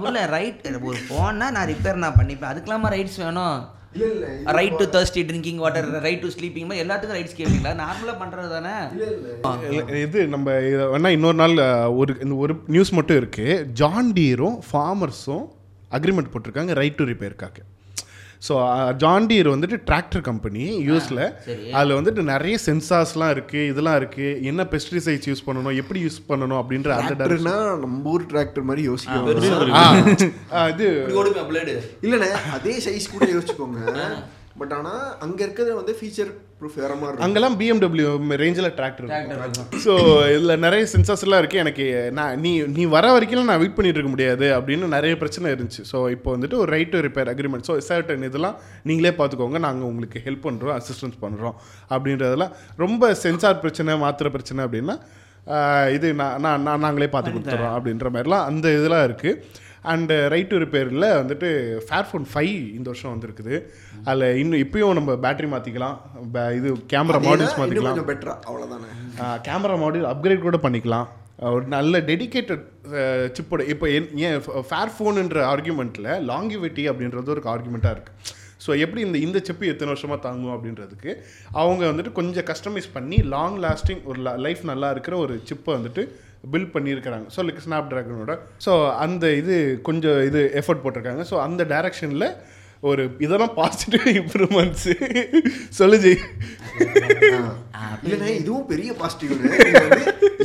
உள்ள 0.00 0.22
ரைட் 0.28 0.64
ஒரு 0.84 0.98
ஃபோன்னா 1.04 1.48
நான் 1.50 1.68
ரிப்பேர் 1.68 2.02
நான் 2.04 2.18
பண்ணிப்பேன் 2.18 2.50
அதுக்கெல்லாமா 2.50 2.90
ரைட்ஸ் 2.90 3.20
வேணும் 3.20 3.54
இல்ல 3.54 3.58
இல்ல 3.58 3.79
right 3.92 4.76
to 4.76 4.84
thirsty 4.84 5.22
drinking 5.22 5.56
water 5.56 6.00
right 6.00 6.20
to 6.20 6.28
sleeping 6.28 6.66
எல்லாத்துக்கும் 6.66 7.18
ரைட்ஸ் 7.18 7.38
கேட்பீங்களா? 7.38 7.72
நார்மலாக 7.82 8.16
பண்ணுறது 8.18 8.48
தானே? 8.48 8.74
இது 10.02 10.28
நம்ம 10.28 10.50
வேணா 10.50 11.08
இன்னொரு 11.08 11.34
நாள் 11.34 11.56
ஒரு 11.96 12.16
இந்த 12.20 12.34
ஒரு 12.34 12.60
நியூஸ் 12.66 12.92
மட்டும் 12.92 13.16
இருக்கு. 13.16 13.66
ஜான் 13.72 14.12
டீரும் 14.12 14.58
ஃபார்மர்ஸும் 14.72 15.46
அக்ரிமெண்ட் 15.90 16.30
போட்டிருக்காங்க 16.32 16.72
ரைட் 16.72 16.94
டு 16.94 17.04
ரிப்பேருக்காக 17.04 17.58
ஸோ 18.42 18.54
ஜான் 19.00 19.26
டீர் 19.30 19.48
வந்துட்டு 19.50 19.76
டிராக்டர் 19.86 20.22
கம்பெனி 20.22 20.62
யூஎஸில் 20.84 21.20
சரி. 21.46 21.66
அதில் 21.72 21.96
வந்துட்டு 21.96 22.22
நிறைய 22.28 22.56
சென்சார்ஸ்லாம் 22.64 23.32
இருக்குது 23.34 23.68
இதெல்லாம் 23.70 23.98
இருக்குது 24.00 24.46
என்ன 24.50 24.64
பெஸ்டிசைட்ஸ் 24.72 25.28
யூஸ் 25.30 25.44
பண்ணணும் 25.46 25.78
எப்படி 25.80 26.00
யூஸ் 26.04 26.18
பண்ணணும் 26.28 26.60
அப்படின்ற 26.60 26.90
அந்த 26.96 27.12
டிராக்டர்னா 27.20 27.54
நம்ம 27.82 28.12
ஊர் 28.12 28.26
டிராக்டர் 28.30 28.68
மாதிரி 28.68 28.84
யோசிக்கணும் 28.88 29.28
இது 30.72 30.88
இல்லண்ணே 32.02 32.30
அதே 32.54 32.74
சைஸ் 32.86 33.12
கூட 33.12 33.24
யோசிச்சுக்கோங்க. 33.34 33.82
பட் 34.60 34.72
ஆனா 34.76 34.92
அங்க 35.24 35.38
இருக்கிறது 35.44 35.72
வந்து 35.78 35.92
ஃபீச்சர் 35.98 36.30
ப்ரூஃப் 36.60 36.78
வேற 36.82 36.92
மாதிரி 36.94 37.08
இருக்கும். 37.10 37.26
அங்கெல்லாம் 37.26 37.56
பிஎம்டபிள்யூ 37.60 38.08
ரேஞ்சில் 38.42 38.68
டிராக்டர் 38.78 39.06
ஸோ 39.84 39.92
இதில் 40.34 40.54
நிறைய 40.64 40.82
சென்சார்ஸ் 40.92 41.24
எல்லாம் 41.26 41.40
இருக்குது 41.42 41.62
எனக்கு 41.64 41.86
நான் 42.18 42.40
நீ 42.44 42.52
நீ 42.76 42.84
வர 42.96 43.12
வரைக்கும் 43.16 43.50
நான் 43.50 43.60
வெயிட் 43.62 43.76
பண்ணிட்டு 43.76 43.98
இருக்க 43.98 44.12
முடியாது 44.14 44.48
அப்படின்னு 44.56 44.90
நிறைய 44.96 45.14
பிரச்சனை 45.22 45.52
இருந்துச்சு. 45.54 45.84
ஸோ 45.92 46.00
இப்போ 46.16 46.28
வந்துட்டு 46.36 46.58
ஒரு 46.62 46.70
right 46.76 46.92
to 46.94 47.00
repair 47.06 47.30
agreement 47.34 47.68
so 47.70 47.76
certain 47.88 48.26
இதெல்லாம் 48.30 48.58
நீங்களே 48.90 49.14
பார்த்துக்கோங்க. 49.20 49.60
நாங்கள் 49.68 49.88
உங்களுக்கு 49.92 50.24
ஹெல்ப் 50.26 50.44
பண்ணுறோம் 50.48 50.76
அசிஸ்டன்ஸ் 50.80 51.18
பண்ணுறோம் 51.24 51.56
அப்படின்றதெல்லாம் 51.94 52.54
ரொம்ப 52.84 53.12
சென்சார் 53.24 53.62
பிரச்சனை 53.64 53.98
மாத்திரை 54.04 54.32
பிரச்சனை 54.36 54.62
அப்படின்னா 54.66 54.96
இது 55.96 56.08
நான் 56.20 56.40
நான் 56.44 56.64
நான் 56.68 56.84
நாங்களே 56.86 57.10
பார்த்து 57.12 57.30
கொடுத்துறோம் 57.34 57.74
அப்படின்ற 57.76 58.08
மாதிரிலாம் 58.14 58.46
அந்த 58.48 58.66
இதெல்லாம் 58.78 59.04
இருக்குது 59.08 59.38
அண்டு 59.92 60.16
ரைட் 60.32 60.50
டு 60.52 60.56
ரிப்பேரில் 60.62 61.06
வந்துட்டு 61.20 61.48
ஃபேர்ஃபோன் 61.88 62.26
ஃபைவ் 62.32 62.56
இந்த 62.78 62.86
வருஷம் 62.92 63.12
வந்திருக்குது. 63.14 63.54
அதில் 64.08 64.38
இன்னும் 64.42 64.62
இப்பயும் 64.64 64.98
நம்ம 64.98 65.14
பேட்டரி 65.24 65.48
மாற்றிக்கலாம் 65.54 65.96
இது 66.58 66.70
கேமரா 66.92 67.20
மாடல்ஸ் 67.28 67.56
மாற்றிக்கலாம் 67.60 68.10
பெட்டரா 68.12 68.34
அவ்வளவுதானே? 68.48 68.90
கேமரா 69.48 69.76
மாடியூல் 69.84 70.10
அப்கிரேட் 70.12 70.46
கூட 70.48 70.60
பண்ணிக்கலாம். 70.66 71.08
ஒரு 71.54 71.64
நல்ல 71.76 71.98
டெடிகேட்டட் 72.10 72.64
சிப்போட 73.36 73.62
இப்போ 73.74 73.86
என் 73.96 74.08
ஏன் 74.26 74.38
ஃபேர் 74.70 74.92
ஃபோனுன்ற 74.96 75.38
ஆர்குமெண்ட்டில் 75.52 76.10
லாங்கிவிட்டி 76.30 76.84
அப்படின்றது 76.90 77.32
ஒரு 77.34 77.42
ஆர்குமெண்ட்டாக 77.54 77.94
இருக்குது 77.96 78.36
ஸோ 78.64 78.70
எப்படி 78.84 79.00
இந்த 79.06 79.18
இந்த 79.26 79.38
சிப்பு 79.46 79.70
எத்தனை 79.72 79.90
வருஷமாக 79.92 80.20
தாங்கும் 80.24 80.54
அப்படின்றதுக்கு 80.54 81.10
அவங்க 81.60 81.82
வந்துட்டு 81.90 82.12
கொஞ்சம் 82.18 82.46
கஸ்டமைஸ் 82.50 82.88
பண்ணி 82.96 83.18
லாங் 83.34 83.56
லாஸ்டிங் 83.64 84.02
ஒரு 84.10 84.20
லைஃப் 84.46 84.62
நல்லா 84.70 84.90
இருக்கிற 84.94 85.16
ஒரு 85.24 85.36
சிப்பை 85.50 85.72
வந்துட்டு 85.76 86.02
பில்ட் 86.52 86.72
பண்ணியிருக்கிறாங்க. 86.74 87.26
ஸோ 87.34 87.40
லைக் 87.46 87.64
ஸ்னாப் 87.66 87.90
ட்ராகனோட 87.90 88.34
ஸோ 88.66 88.72
அந்த 89.04 89.24
இது 89.40 89.56
கொஞ்சம் 89.88 90.20
இது 90.28 90.40
எஃபர்ட் 90.60 90.82
போட்டிருக்காங்க. 90.84 91.24
ஸோ 91.30 91.36
அந்த 91.46 91.64
டைரக்ஷனில் 91.74 92.26
ஒரு 92.90 93.02
இதெல்லாம் 93.24 93.54
பாசிட்டிவ் 93.58 94.06
இம்ப்ரூவ்மெண்ட்ஸு 94.20 94.94
சொல்லுஜி 95.80 96.14
இல்லைண்ணே 98.04 98.30
இதுவும் 98.40 98.68
பெரிய 98.72 98.90
பாசிட்டிவ் 99.02 99.32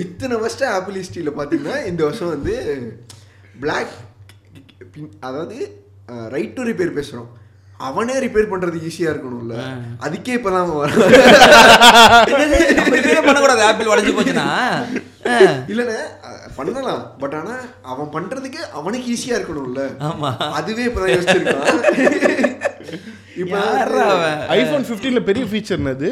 இத்தனை 0.06 0.36
வருஷம் 0.44 0.74
ஆப்பிள் 0.78 1.00
ஹிஸ்ட்ரியில 1.02 1.34
பாத்தீங்கன்னா 1.40 1.78
இந்த 1.92 2.02
வருஷம் 2.08 2.34
வந்து 2.36 2.56
பிளாக் 3.64 3.96
அதாவது 5.28 5.58
ரைட் 6.36 6.56
டு 6.58 6.64
ரிப்பேர் 6.70 6.98
பேசுறோம். 6.98 7.30
அவனே 7.88 8.16
ரிப்பேர் 8.26 8.52
பண்றது 8.52 8.78
ஈஸியா 8.90 9.10
இருக்கணும்ல. 9.14 9.56
அதுக்கே 10.06 10.36
இப்பதான் 10.38 10.70
பண்ணக்கூடாது. 13.28 13.62
ஆப்பிள் 13.70 13.92
உடஞ்சி 13.94 14.12
போச்சுன்னா. 14.18 14.46
இல்லைண்ணே 15.72 16.00
பண்ணலாம். 16.56 17.04
பட் 17.20 17.36
ஆனா 17.36 17.56
அவன் 17.84 18.10
பண்றதுக்கு 18.14 18.62
அவனுக்கு 18.74 19.08
ஈஸியா 19.16 19.38
இருக்கணும்ல. 19.38 19.84
ஆமா. 20.02 20.32
அதுவே 20.52 20.86
யோசிச்சிருக்கான் 20.86 21.72
இப்போ 23.42 23.58
அவன்? 24.02 24.42
ஐஃபோன் 24.50 24.86
ஃபிஃப்டீனில் 24.90 25.24
பெரிய 25.24 25.46
ஃபீச்சர் 25.46 25.80
என்னது? 25.80 26.10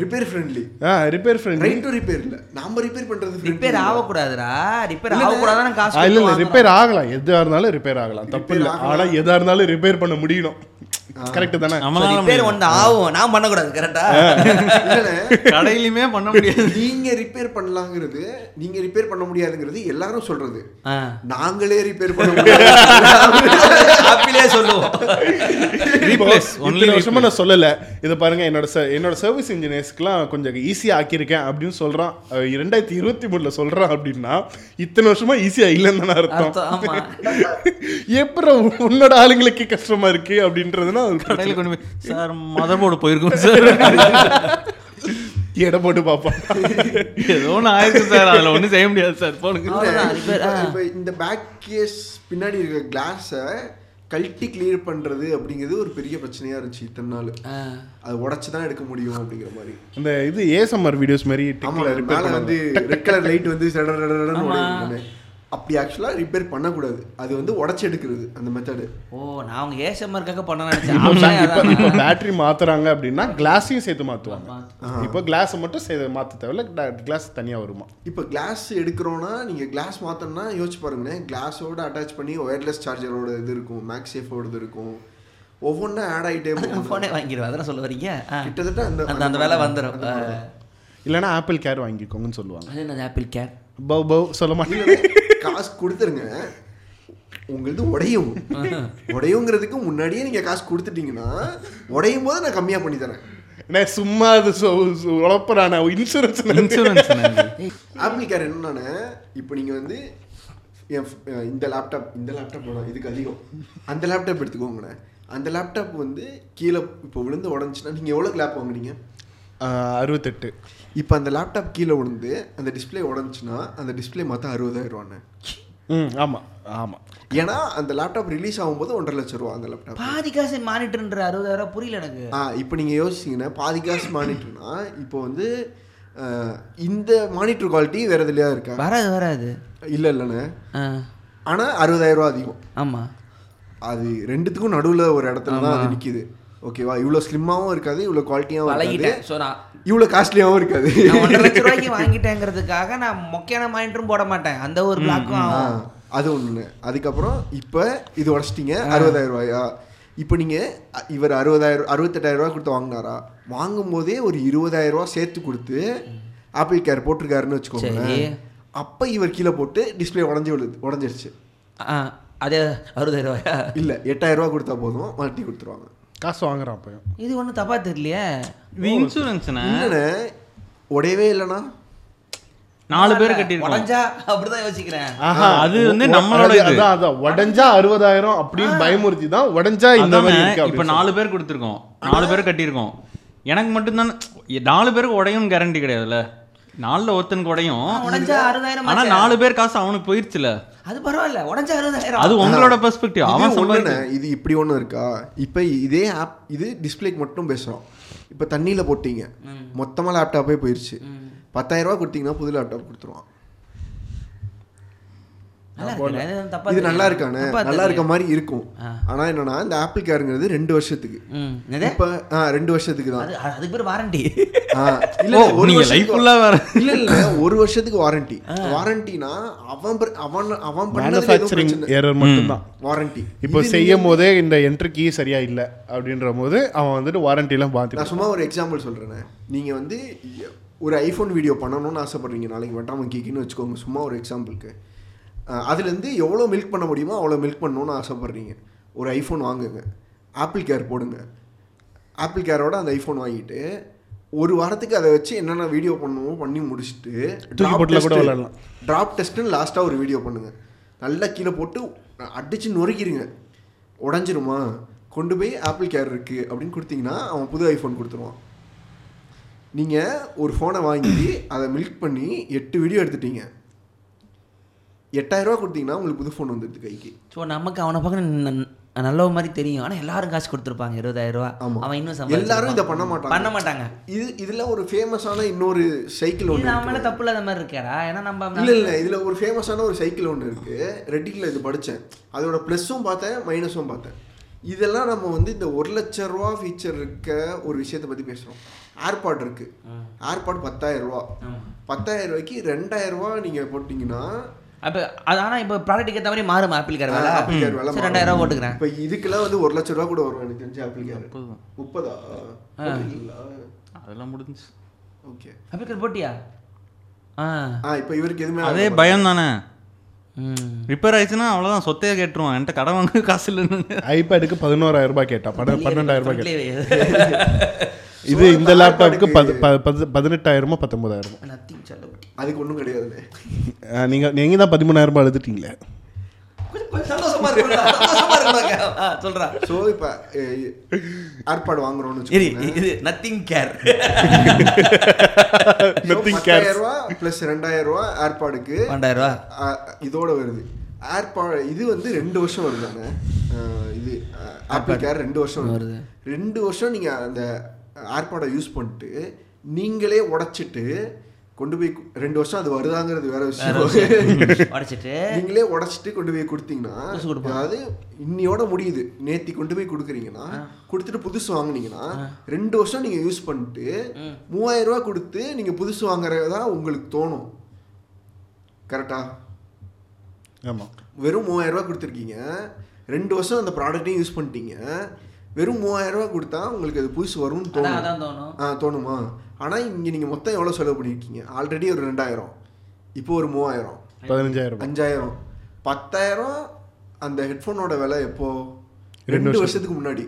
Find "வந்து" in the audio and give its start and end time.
62.38-62.56, 63.54-63.70, 67.36-67.52, 109.80-109.98, 116.04-116.24, 135.26-135.46, 185.86-186.06, 239.74-239.98, 295.36-295.50, 309.44-309.60, 351.86-352.08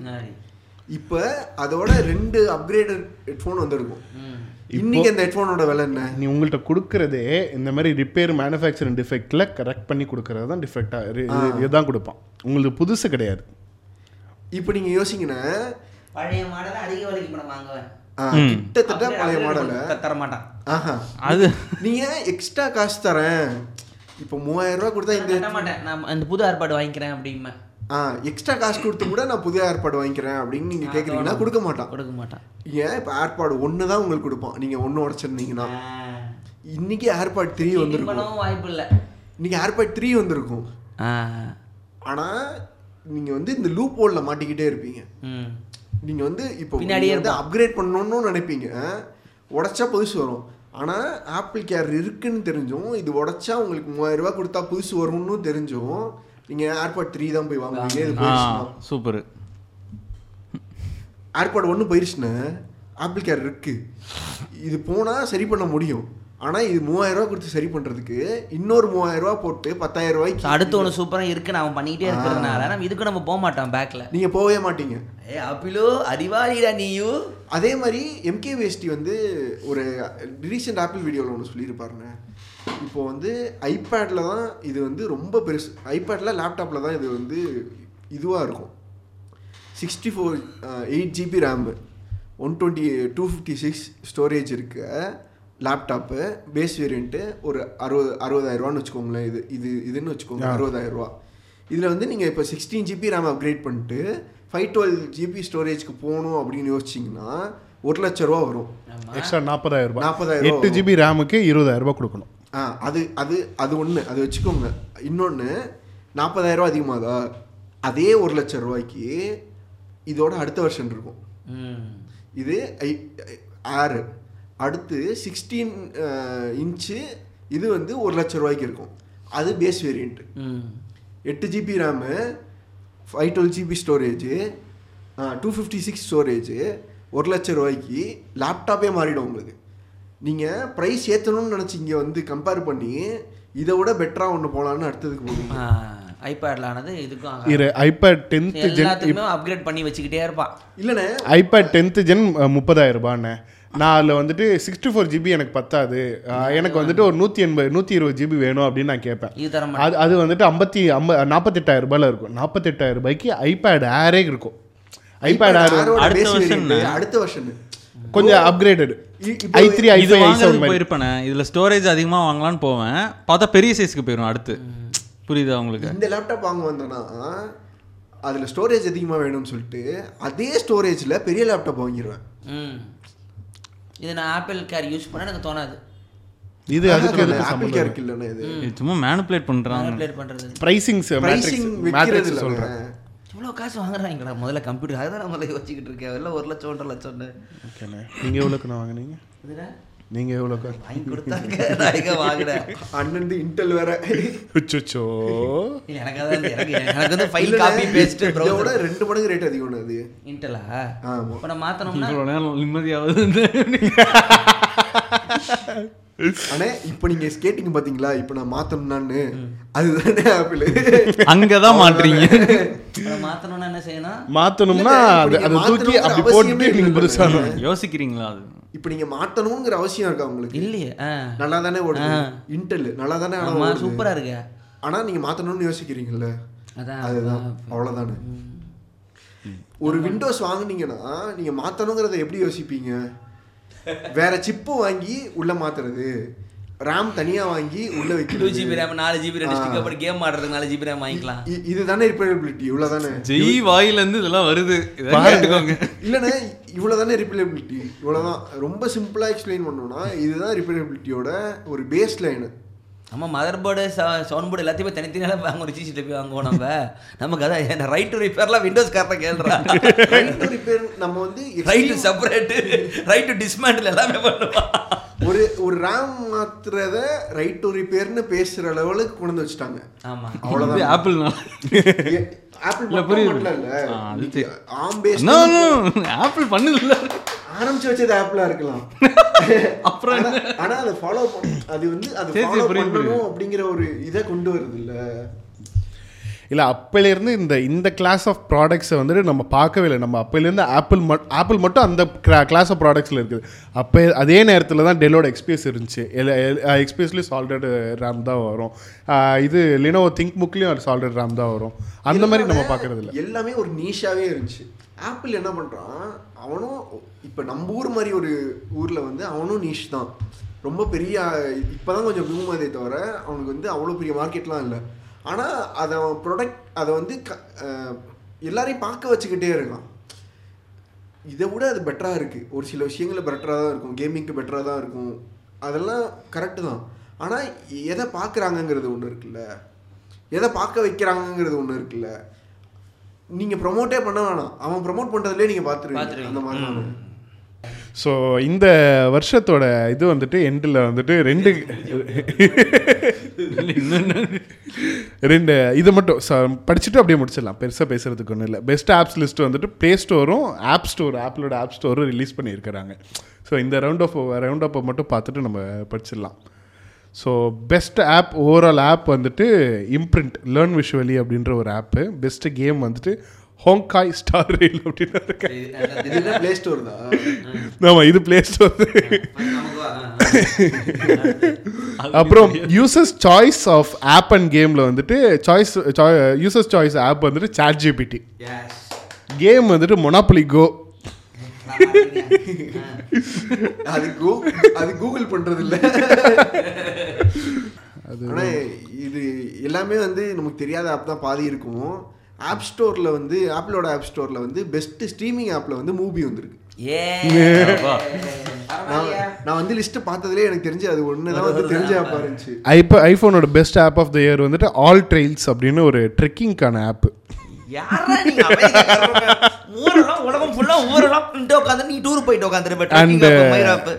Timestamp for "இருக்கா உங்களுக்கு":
230.11-230.59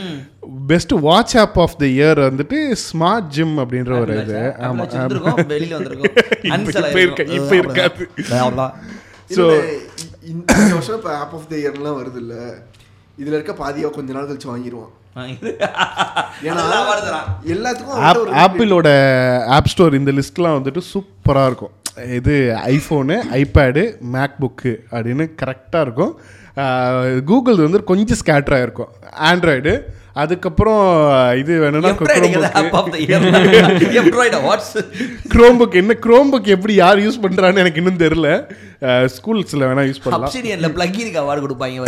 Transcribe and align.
ம். 0.00 0.18
Best 0.66 0.92
watch 0.92 1.36
app 1.36 1.60
of 1.60 1.78
the 1.78 1.84
year 1.84 2.30
வந்துட்டு 2.30 2.76
ஸ்மார்ட் 2.92 3.26
ஜிம் 3.26 3.58
அப்படின்ற 3.58 4.00
ஒரு 4.00 4.22
இது. 4.22 4.58
ஆமாம் 4.58 4.88
வந்திருக்கோம். 4.88 5.40
வெளியில 5.52 5.76
வந்திருக்கோம். 5.78 6.24
இப்ப- 6.44 6.88
இப்ப 6.88 7.00
இருக்க- 7.00 7.22
இப்ப 7.22 7.56
இருக்காது. 7.56 8.08
ஸோ 9.34 9.64
இந்த 10.26 10.54
வருஷம் 10.54 10.96
இப்போ 10.96 11.16
ஆப் 11.16 11.34
ஆஃப் 11.34 11.48
த 11.48 11.56
இயர்லாம் 11.56 12.02
வருது 12.02 12.16
இல்ல 12.16 12.34
இதுல 13.22 13.26
இருக்க 13.26 13.52
பாதியா 13.52 13.90
கொஞ்ச 13.90 14.12
நாள் 14.12 14.28
கழிச்சு 14.28 14.48
வாங்கிடுவான் 14.48 14.90
ஏன்னா 16.42 16.62
எல்லாத்துக்கும் 17.46 18.02
ஆப்பிளோட 18.34 18.88
ஆப் 19.44 19.66
ஸ்டோர் 19.66 19.94
இந்த 19.94 20.12
லிஸ்ட்லாம் 20.12 20.56
வந்துட்டு 20.56 20.80
சூப்பராக 20.94 21.46
இருக்கும். 21.46 21.70
இது 22.14 22.56
ஐஃபோனு 22.66 23.20
ஐபேடு 23.32 24.00
மேக் 24.00 24.34
புக்கு 24.40 24.76
அப்படின்னு 24.90 25.30
கரெக்டாக 25.42 25.80
இருக்கும். 25.80 26.20
கூகுள் 27.24 27.56
வந்து 27.56 27.84
கொஞ்சம் 27.84 28.16
ஸ்கேட்டராக 28.24 28.62
இருக்கும். 28.62 28.88
ஆண்ட்ராய்டு 29.16 29.82
அதுக்கப்புறம் 30.22 30.82
இது 31.40 31.52
வேணும்னா 31.62 31.90
க்ரோம் 35.32 35.56
புக் 35.60 35.74
என்ன 35.80 35.94
க்ரோம் 36.04 36.30
புக் 36.32 36.48
எப்படி 36.56 36.74
யார் 36.82 37.02
யூஸ் 37.04 37.18
பண்ணுறான்னு 37.24 37.62
எனக்கு 37.62 37.80
இன்னும் 37.82 38.02
தெரில 38.02 38.28
ஸ்கூல்ஸில் 39.14 39.64
வேணால் 39.68 39.88
யூஸ் 39.88 40.02
பண்ணலாம். 40.04 40.26
அப்சிடியன்ல 40.28 40.68
பிளக்கினுக்கு 40.76 41.20
அவார்டு 41.22 41.44
கொடுப்பாங்க 41.44 41.80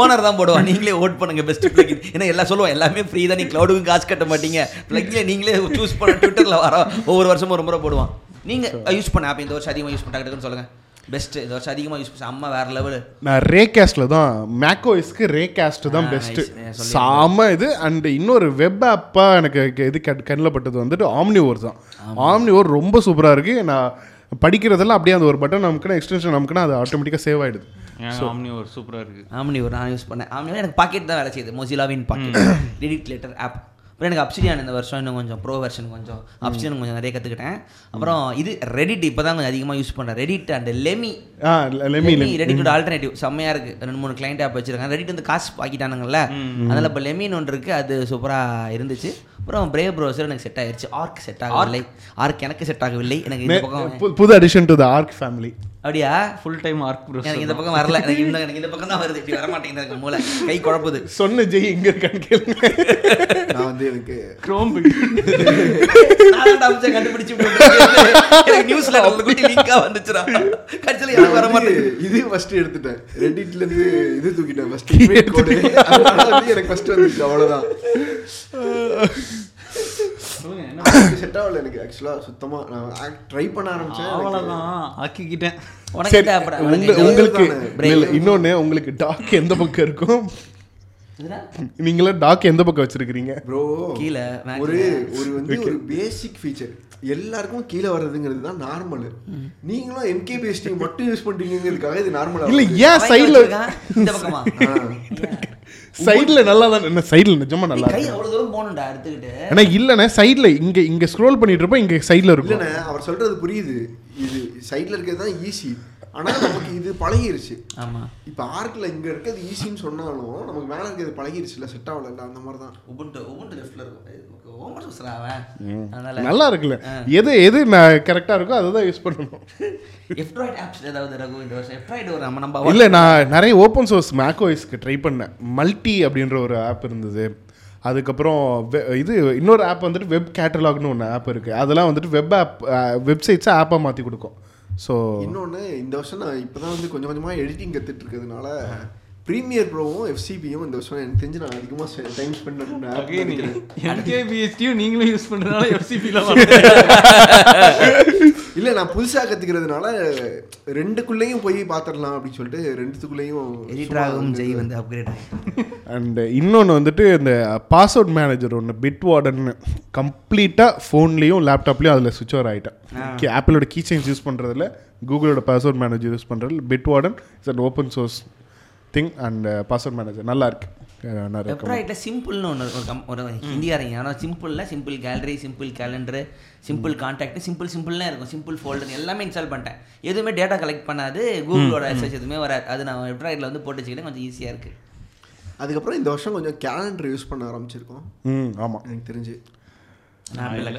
ஓனர் 0.00 0.24
தான் 0.26 0.38
போடுவான். 0.40 0.66
நீங்களே 0.70 0.94
ஓட் 1.04 1.18
பண்ணுங்க 1.20 1.44
பெஸ்ட் 1.50 1.66
பிளக்கின் 1.76 2.02
ஏன்னா 2.14 2.28
எல்லாம் 2.32 2.50
சொல்லுவோம் 2.50 2.74
எல்லாமே 2.76 3.04
ஃப்ரீ 3.12 3.22
தான். 3.30 3.40
நீ 3.42 3.46
க்ளவுடுக்கும் 3.52 3.88
காசு 3.90 4.10
கட்ட 4.12 4.26
மாட்டீங்க. 4.32 4.66
பிளக்கில 4.90 5.22
நீங்களே 5.30 5.54
சூஸ் 5.78 5.98
பண்ண 6.02 6.16
ட்விட்டர்ல 6.24 6.58
வர 6.64 6.74
ஒவ்வொரு 7.10 7.30
வருஷமும் 7.32 7.56
ஒரு 7.58 7.66
முறை 7.68 7.80
போடுவான். 7.86 8.12
நீங்க 8.50 8.66
யூஸ் 8.98 9.12
பண்ண 9.14 9.30
ஆப் 9.30 9.42
இந்த 9.46 9.56
வருஷம் 9.56 9.72
அதிகமாக 9.74 9.94
யூஸ் 9.96 10.06
பண்ணாங்கன்னு 10.08 10.46
சொல்லுங்க. 10.48 10.66
பெஸ்ட் 11.10 11.36
இந்த 11.36 11.48
வருஷம் 11.48 11.72
அதிகமாக 11.72 12.02
யூஸ் 12.02 12.10
பண்ண 12.10 12.26
அம்மா 12.26 12.48
வேற 12.50 12.70
லெவல் 12.70 12.96
நான் 13.20 13.40
ரேகாஸ்டில் 13.46 14.06
தான் 14.06 14.30
மேக்கோஸ்க்கு 14.60 15.24
ரேகாஸ்ட் 15.32 15.88
தான் 15.88 16.06
ஆ, 16.06 16.10
பெஸ்ட்டு 16.10 16.42
nice. 16.42 16.50
நான் 16.56 16.74
சொல்லியிருந்தேன். 16.74 16.92
சாம 16.92 17.52
இது. 17.52 17.76
அண்ட் 17.78 18.06
இன்னொரு 18.10 18.54
வெப் 18.54 18.84
ஆப்பாக 18.84 19.34
எனக்கு 19.34 19.72
க- 19.72 19.82
இது 19.84 20.00
கண் 20.00 20.22
கண்ணில் 20.22 20.52
பட்டது 20.52 20.84
வந்துட்டு 20.84 21.06
ஆம்னிவோர் 21.14 21.60
தான். 21.60 21.78
ஆம்னிவோர் 22.28 22.74
ரொம்ப 22.74 23.00
சூப்பராக 23.00 23.36
இருக்குது 23.36 23.62
நான் 23.62 23.88
படிக்கிறதெல்லாம் 24.40 24.96
அப்படியே 24.96 25.16
அந்த 25.16 25.26
ஒரு 25.26 25.38
பட்டன் 25.38 25.66
நமக்குன்னா 25.66 25.96
எக்ஸ்டென்ஷன் 25.98 26.36
நமக்குன்னா 26.36 26.62
அது 26.62 26.74
ஆட்டோமேட்டிக்காக 26.74 27.24
சேவ் 27.24 27.42
ஆகிடுது 27.42 27.66
ஆம்னி 28.24 28.56
ஒரு 28.56 28.66
சூப்பரா 28.74 29.00
இருக்கு. 29.00 29.22
ஆம்னி 29.34 29.60
ஒரு 29.60 29.70
நான் 29.70 29.90
யூஸ் 29.90 30.08
பண்ணேன். 30.10 30.30
ஆம்னி 30.30 30.54
எனக்கு 30.54 30.74
பாக்கெட் 30.74 31.06
தான் 31.06 31.18
வேலை 31.18 31.32
செய்யுது. 31.32 31.54
மொசிலாவின் 31.54 32.06
Pocket 32.06 32.36
read it 32.80 33.10
later 33.10 33.36
app 33.36 33.56
அப்புறம் 33.98 34.10
எனக்கு 34.10 34.24
அப்சிடியான் 34.24 34.60
இந்த 34.62 34.72
வருஷம் 34.74 35.00
இன்னும் 35.00 35.16
கொஞ்சம் 35.18 35.38
ப்ரோ 35.44 35.54
வெர்ஷன் 35.62 35.86
கொஞ்சம் 35.94 36.18
அப்சிடியான் 36.48 36.76
கொஞ்சம் 36.82 36.98
நிறைய 36.98 37.10
கற்றுக்கிட்டேன் 37.14 37.56
அப்புறம் 37.94 38.20
இது 38.40 38.50
ரெடிட் 38.78 39.06
இப்போ 39.08 39.22
தான் 39.26 39.36
கொஞ்சம் 39.36 39.50
அதிகமாக 39.52 39.78
யூஸ் 39.80 39.90
பண்ணுறேன் 39.96 40.18
ரெடிட் 40.20 40.50
அண்ட் 40.56 40.68
லெமி 40.86 41.10
லெமி 41.94 42.28
ரெடிட்டோட 42.42 42.70
ஆல்டர்னேட்டிவ் 42.74 43.12
செம்மையாக 43.22 43.54
இருக்குது 43.54 43.86
ரெண்டு 43.88 44.00
மூணு 44.02 44.14
கிளைண்ட் 44.20 44.42
ஆப் 44.46 44.58
வச்சிருக்காங்க. 44.58 44.92
ரெடிட் 44.96 45.10
வந்து 45.12 45.26
காசு 45.30 45.48
பாக்கிட்டானுங்கல்ல. 45.58 46.20
அதனால் 46.68 46.88
இப்போ 46.90 47.02
லெமின் 47.08 47.34
ஒன்று 47.38 47.52
இருக்குது 47.54 47.76
அது 47.80 47.96
சூப்பராக 48.10 48.76
இருந்துச்சு. 48.76 49.10
அப்புறம் 49.40 49.72
பிரேவ் 49.74 49.92
ப்ரௌசர் 49.98 50.28
எனக்கு 50.28 50.46
செட் 50.46 50.60
ஆயிருச்சு. 50.64 50.90
ஆர்க் 51.00 51.20
செட் 51.26 51.42
ஆகவில்லை. 51.48 51.82
ஆர்க் 52.26 52.44
எனக்கு 52.48 52.68
செட் 52.70 52.86
ஆகவில்லை. 52.88 53.18
எனக்கு 53.30 53.46
இந்த 53.48 53.58
பக்கம் 53.66 54.14
புது 54.22 54.34
addition 54.38 54.70
to 54.72 54.76
the 54.82 54.86
Arc 54.98 55.16
family 55.18 55.52
அப்படியா? 55.84 56.12
ஃபுல் 56.40 56.60
டைம் 56.62 56.80
ஆர்க் 56.86 57.04
ப்ரோ 57.08 57.20
எனக்கு 57.24 57.44
இந்த 57.44 57.54
பக்கம் 57.58 57.76
வரல. 57.76 57.98
எனக்கு 58.04 58.22
இந்த 58.24 58.38
எனக்கு 58.44 58.60
இந்த 58.60 58.70
பக்கம் 58.72 58.90
தான் 58.92 59.00
வருது. 59.02 59.18
இப்படி 59.20 59.36
வர 59.36 59.46
மாட்டேங்குது 59.52 59.80
எனக்கு 59.82 59.98
மூளை. 60.04 60.18
கை 60.48 60.56
குழப்புது. 60.64 60.98
சொன்ன 61.18 61.44
ஜெய் 61.52 61.68
எங்கே 61.74 61.90
இருக்கான்னு 61.92 62.20
கேளுங்க. 62.26 62.56
நான் 63.52 63.68
வந்து 63.70 63.84
எனக்கு 63.90 64.16
க்ரோம் 64.46 64.72
நான் 66.34 66.64
அம்சம் 66.68 66.94
கண்டுபிடிச்சு. 66.96 67.34
எனக்கு 68.48 68.68
நியூஸ்ல 68.70 68.96
நல்ல 69.06 69.22
குட்டி 69.28 69.42
லிங்கா 69.50 69.76
வந்துச்சுடா. 69.86 70.22
கடைசியில் 70.86 71.14
எனக்கு 71.16 71.38
வர 71.40 71.48
மாட்டேங்குது 71.54 71.92
இது 72.08 72.24
ஃபர்ஸ்ட் 72.32 72.58
எடுத்துட்டேன். 72.62 72.98
ரெடிட்ல 73.24 73.62
இருந்து 73.62 73.86
இது 74.20 74.34
தூக்கிட்டேன் 74.38 74.70
ஃபர்ஸ்ட் 74.72 74.92
கோடு 75.36 75.56
அதனால 75.90 76.28
வந்து 76.30 76.54
எனக்கு 76.56 76.72
ஃபர்ஸ்ட் 76.72 76.92
வந்துச்சு. 76.94 77.22
அவ்வளவுதான். 77.28 77.66
செட் 81.20 81.38
ஆகல 81.40 81.60
எனக்கு 81.62 81.80
ஆக்சுவலா 81.84 82.12
சுத்தமா. 82.26 82.58
நான் 82.72 83.16
ட்ரை 83.32 83.46
பண்ண 83.54 83.68
ஆரம்பிச்சேன் 83.76 84.10
அவ்வளோதான் 84.12 84.62
ஆக்கிக்கிட்டேன். 85.04 85.56
உங்களுக்கு 86.64 87.44
இன்னொன்னு 88.18 88.52
உங்களுக்கு 88.62 88.92
டாக் 89.04 89.32
எந்த 89.40 89.54
பக்கம் 89.62 89.86
இருக்கும்? 89.86 90.22
இதுடா. 91.20 91.38
நீங்களாம் 91.86 92.20
டாக் 92.24 92.50
எந்த 92.50 92.62
பக்கம் 92.64 92.84
வச்சிருக்கீங்க 92.84 93.34
ப்ரோ 93.48 93.62
கீழே. 94.00 94.24
ஒரு 94.64 94.76
ஒரு 95.18 95.30
வந்து 95.38 95.58
ஒரு 95.64 95.76
பேசிக் 95.92 96.40
ஃபீச்சர் 96.42 96.74
எல்லாருக்கும் 97.14 97.66
கீழே 97.66 97.88
வர்றதுங்கிறது 97.88 98.40
தான் 98.40 98.62
நார்மல் 98.66 99.04
நீங்களும் 99.70 100.08
என்கே 100.12 100.36
பேஸ்டிங் 100.44 100.80
மட்டும் 100.84 101.08
யூஸ் 101.10 101.26
பண்றீங்கிறதுக்காக 101.26 102.00
இது 102.04 102.16
நார்மல் 102.18 102.48
இல்ல 102.52 102.62
ஏன் 102.88 103.04
சைடுல 103.10 103.40
இந்த 103.96 104.10
பக்கமா? 104.16 104.42
சைடுல 105.94 106.40
நல்லா 106.48 106.66
தான் 106.74 106.86
என்ன 106.90 107.02
சைடுல 107.10 107.36
நிஜமா 107.42 107.66
நல்லா 107.72 107.88
கை 107.94 108.02
அவ்வளவு 108.12 108.32
தூரம் 108.34 108.54
போகணும்டா 108.56 108.84
எடுத்துக்கிட்டு. 108.92 109.32
ஆனா 109.50 109.62
இல்லண்ணே 109.78 110.06
சைடுல 110.18 110.48
இங்க 110.62 110.80
இங்க 110.92 111.06
ஸ்க்ரோல் 111.12 111.38
பண்ணிட்டு 111.40 111.62
இருப்போம் 111.64 111.82
இங்க 111.84 111.98
சைடுல 112.10 112.34
இருக்கும். 112.36 112.64
அவர் 112.90 113.06
சொல்றது 113.08 113.34
புரியுது. 113.44 113.76
இது 114.24 114.40
சைடுல 114.70 114.96
இருக்கிறது 114.96 115.22
தான் 115.24 115.36
ஈஸி 115.50 115.70
ஆனா 116.18 116.30
நமக்கு 116.44 116.70
இது 116.80 116.90
பழகிருச்சு. 117.02 117.54
ஆமா. 117.82 118.00
இப்போ 118.30 118.42
ஆர்க்ல 118.58 118.86
இங்க 118.94 119.06
இருக்கிறது 119.12 119.40
ஈஸின்னு 119.50 119.82
சொன்னாலும் 119.86 120.38
நமக்கு 120.48 120.68
மேல 120.72 120.84
இருக்கிறது 120.88 121.18
பழகிருச்சுல 121.20 121.66
செட் 121.74 121.90
ஆகல 121.92 122.24
அந்த 122.28 122.40
மாதிரி 122.46 122.58
தான் 122.64 122.74
உபுண்டு 122.92 123.20
உபுண்டு 123.32 123.56
லெஃப்ட்ல 123.60 123.82
இருக்கும். 123.84 124.06
நல்லா 126.20 126.50
இருக்குல்ல. 126.50 126.80
எது 127.06 127.42
எது 127.44 127.66
நான் 127.66 127.90
கரெக்டா 127.90 128.34
இருக்கோ 128.38 128.48
அதை 128.48 128.72
தான் 128.72 128.84
யூஸ் 128.84 129.04
பண்ணணும். 129.04 129.42
எஃப்ட்ராய்ட் 130.14 130.58
ஆப்ஸ் 130.64 130.86
ஏதாவது 130.86 131.16
ரகு 131.16 131.42
இந்த 131.42 131.54
வருஷம்? 131.54 131.76
எஃப்ட்ராய்ட் 131.76 132.10
ஒரு 132.10 132.18
நம்ம 132.18 132.38
நம்ம 132.38 132.68
இல்ல 132.68 132.88
நான் 132.88 133.28
நிறைய 133.28 133.56
ஓப்பன் 133.56 133.86
சோர்ஸ் 133.86 134.14
மேக்கோய்ஸ்க்கு 134.14 134.82
ட்ரை 134.84 134.96
பண்ணேன். 134.98 135.30
மல்டி 135.38 136.06
அப்படின்ற 136.06 136.42
ஒரு 136.42 136.58
ஆப் 136.58 136.84
இருந்தது. 136.84 137.40
அதுக்கப்புறம் 137.80 138.68
வெ- 138.72 138.94
இது 138.94 139.36
இன்னொரு 139.36 139.64
ஆப் 139.64 139.84
வந்துட்டு 139.84 140.06
வெப் 140.06 140.28
கேட்டலாக்னு 140.38 140.88
ஒன்று 140.88 141.06
ஆப் 141.06 141.28
இருக்கு. 141.28 141.54
அதெல்லாம் 141.54 141.94
வந்துட்டு 141.94 142.08
வெப் 142.08 142.34
ஆப் 142.34 142.62
வெப்சைட்ஸை 143.06 143.50
ஆப்பாக 143.52 143.80
மாற்றி 143.80 144.02
கொடுக்கும். 144.02 144.32
ஸோ 144.88 144.90
இன்னொன்னு 144.90 145.74
இந்த 145.74 145.96
வருஷம் 145.96 146.18
நான் 146.18 146.48
இப்பதான் 146.48 146.72
வந்து 146.74 146.88
கொஞ்சம் 146.88 147.10
கொஞ்சமா 147.10 147.30
எடிட்டிங் 147.30 147.72
கத்துட்டு 147.72 148.00
இருக்கிறதுனால 148.04 148.48
ப்ரீமியர் 149.28 149.66
ப்ரோவும் 149.72 150.10
எஃப்சிபியும் 150.12 150.62
இந்த 150.66 150.76
வருஷம் 150.76 151.00
எனக்கு 151.00 151.20
தெரிஞ்சு 151.20 151.40
நான் 151.42 151.54
அதிகமா 151.54 151.86
டைம் 152.18 152.34
ஸ்பெண்ட் 152.34 152.60
பண்ண 152.60 152.92
என்கேபிஎஸ்டியும் 153.88 154.78
நீங்களும் 154.82 155.10
யூஸ் 155.12 155.30
பண்றதுனால 155.32 155.66
எஃப்சிபியில் 155.74 156.28
இல்ல 158.58 158.70
நான் 158.76 158.90
புதுசா 158.94 159.20
கத்துக்கிறதுனால 159.22 159.86
ரெண்டுக்குள்ளேயும் 160.78 161.42
போய் 161.44 161.64
பாத்திரலாம் 161.64 162.14
அப்படின்னு 162.14 162.38
சொல்லிட்டு 162.38 162.74
ரெண்டுத்துக்குள்ளேயும் 162.80 163.68
எடிட்டராகவும் 163.72 164.32
ஜெய் 164.38 164.54
வந்து 164.54 164.74
அப்கிரேட் 164.78 165.10
அண்ட் 165.96 166.18
இன்னொன்று 166.38 166.78
வந்துட்டு 166.78 167.18
இந்த 167.18 167.60
பாஸ்வேர்ட் 167.70 168.12
மேனேஜர் 168.18 168.58
ஒன்று 168.58 168.80
பிட் 168.80 169.04
வார்டன் 169.10 169.54
கம்ப்ளீட்டாக 169.98 170.82
ஃபோன்லேயும் 170.86 171.48
லேப்டாப்லேயும் 171.48 171.96
அதில் 171.96 172.10
சுவிட்ச் 172.10 172.36
ஓவர் 172.36 172.52
ஆகிட்டேன் 172.52 173.34
ஆப்பிளோட 173.34 173.68
கீ 173.68 173.82
சேஞ்ச் 173.88 174.12
யூஸ் 174.12 174.26
பண்ணுறதுல 174.26 174.72
கூகுளோட 175.04 175.42
பாஸ்வேர்ட் 175.48 175.76
மேனேஜர் 175.76 176.10
யூஸ் 176.10 176.32
பண்ணுறது 176.32 176.60
Bitwarden 176.86 177.14
is 177.40 177.48
and 177.48 177.60
open 177.60 177.90
source 177.96 178.24
thing 178.96 179.10
and 179.26 179.46
password 179.70 179.98
manager 180.00 180.30
நல்லா 180.32 180.46
இருக்கு 180.50 180.68
வெப்ரைட்டில் 181.48 181.98
சிம்பிள்னு 182.04 182.48
ஒன்று 182.50 182.64
ஒரு 182.76 182.84
கம் 182.86 183.02
ஒரு 183.12 183.24
ஹிந்தியாரங்க 183.50 183.98
ஆனால் 184.00 184.16
சிம்பிளில் 184.22 184.62
simple 184.70 184.96
gallery 185.04 185.34
simple 185.42 185.68
calendar 185.80 186.22
simple 186.68 186.94
contact 187.02 187.38
simple 187.46 187.70
சிம்பிள்னே 187.74 188.06
இருக்கும். 188.10 188.30
சிம்பிள் 188.32 188.56
ஃபோல்டர் 188.62 188.96
எல்லாமே 188.98 189.24
இன்ஸ்டால் 189.26 189.50
பண்ணிட்டேன். 189.52 189.78
எதுவுமே 190.10 190.32
டேட்டா 190.38 190.56
கலெக்ட் 190.62 190.88
பண்ணாது. 190.88 191.20
கூகுளோட 191.48 191.84
எஸ்எஸ் 191.92 192.16
எதுவுமே 192.18 192.38
வராது. 192.44 192.66
அது 192.74 192.88
நான் 192.88 193.02
வெப்ரைட்டில் 193.10 193.48
வந்து 193.48 193.62
போட்டு 193.66 193.80
வச்சுக்கிட்டேன். 193.80 194.08
கொஞ்சம் 194.08 194.26
ஈஸியாக 194.28 194.52
இருக்குது 194.54 194.76
அதுக்கப்புறம் 195.62 195.98
இந்த 196.00 196.10
வருஷம் 196.14 196.36
கொஞ்சம் 196.38 196.58
கேலண்டர் 196.64 197.10
யூஸ் 197.12 197.28
பண்ண 197.30 197.44
ஆரம்பிச்சிருக்கோம். 197.52 198.02
ம் 198.32 198.50
ஆமாம் 198.64 198.84
எனக்கு 198.88 199.08
தெரிஞ்சு. 199.12 199.36
இல்லை. 200.58 200.72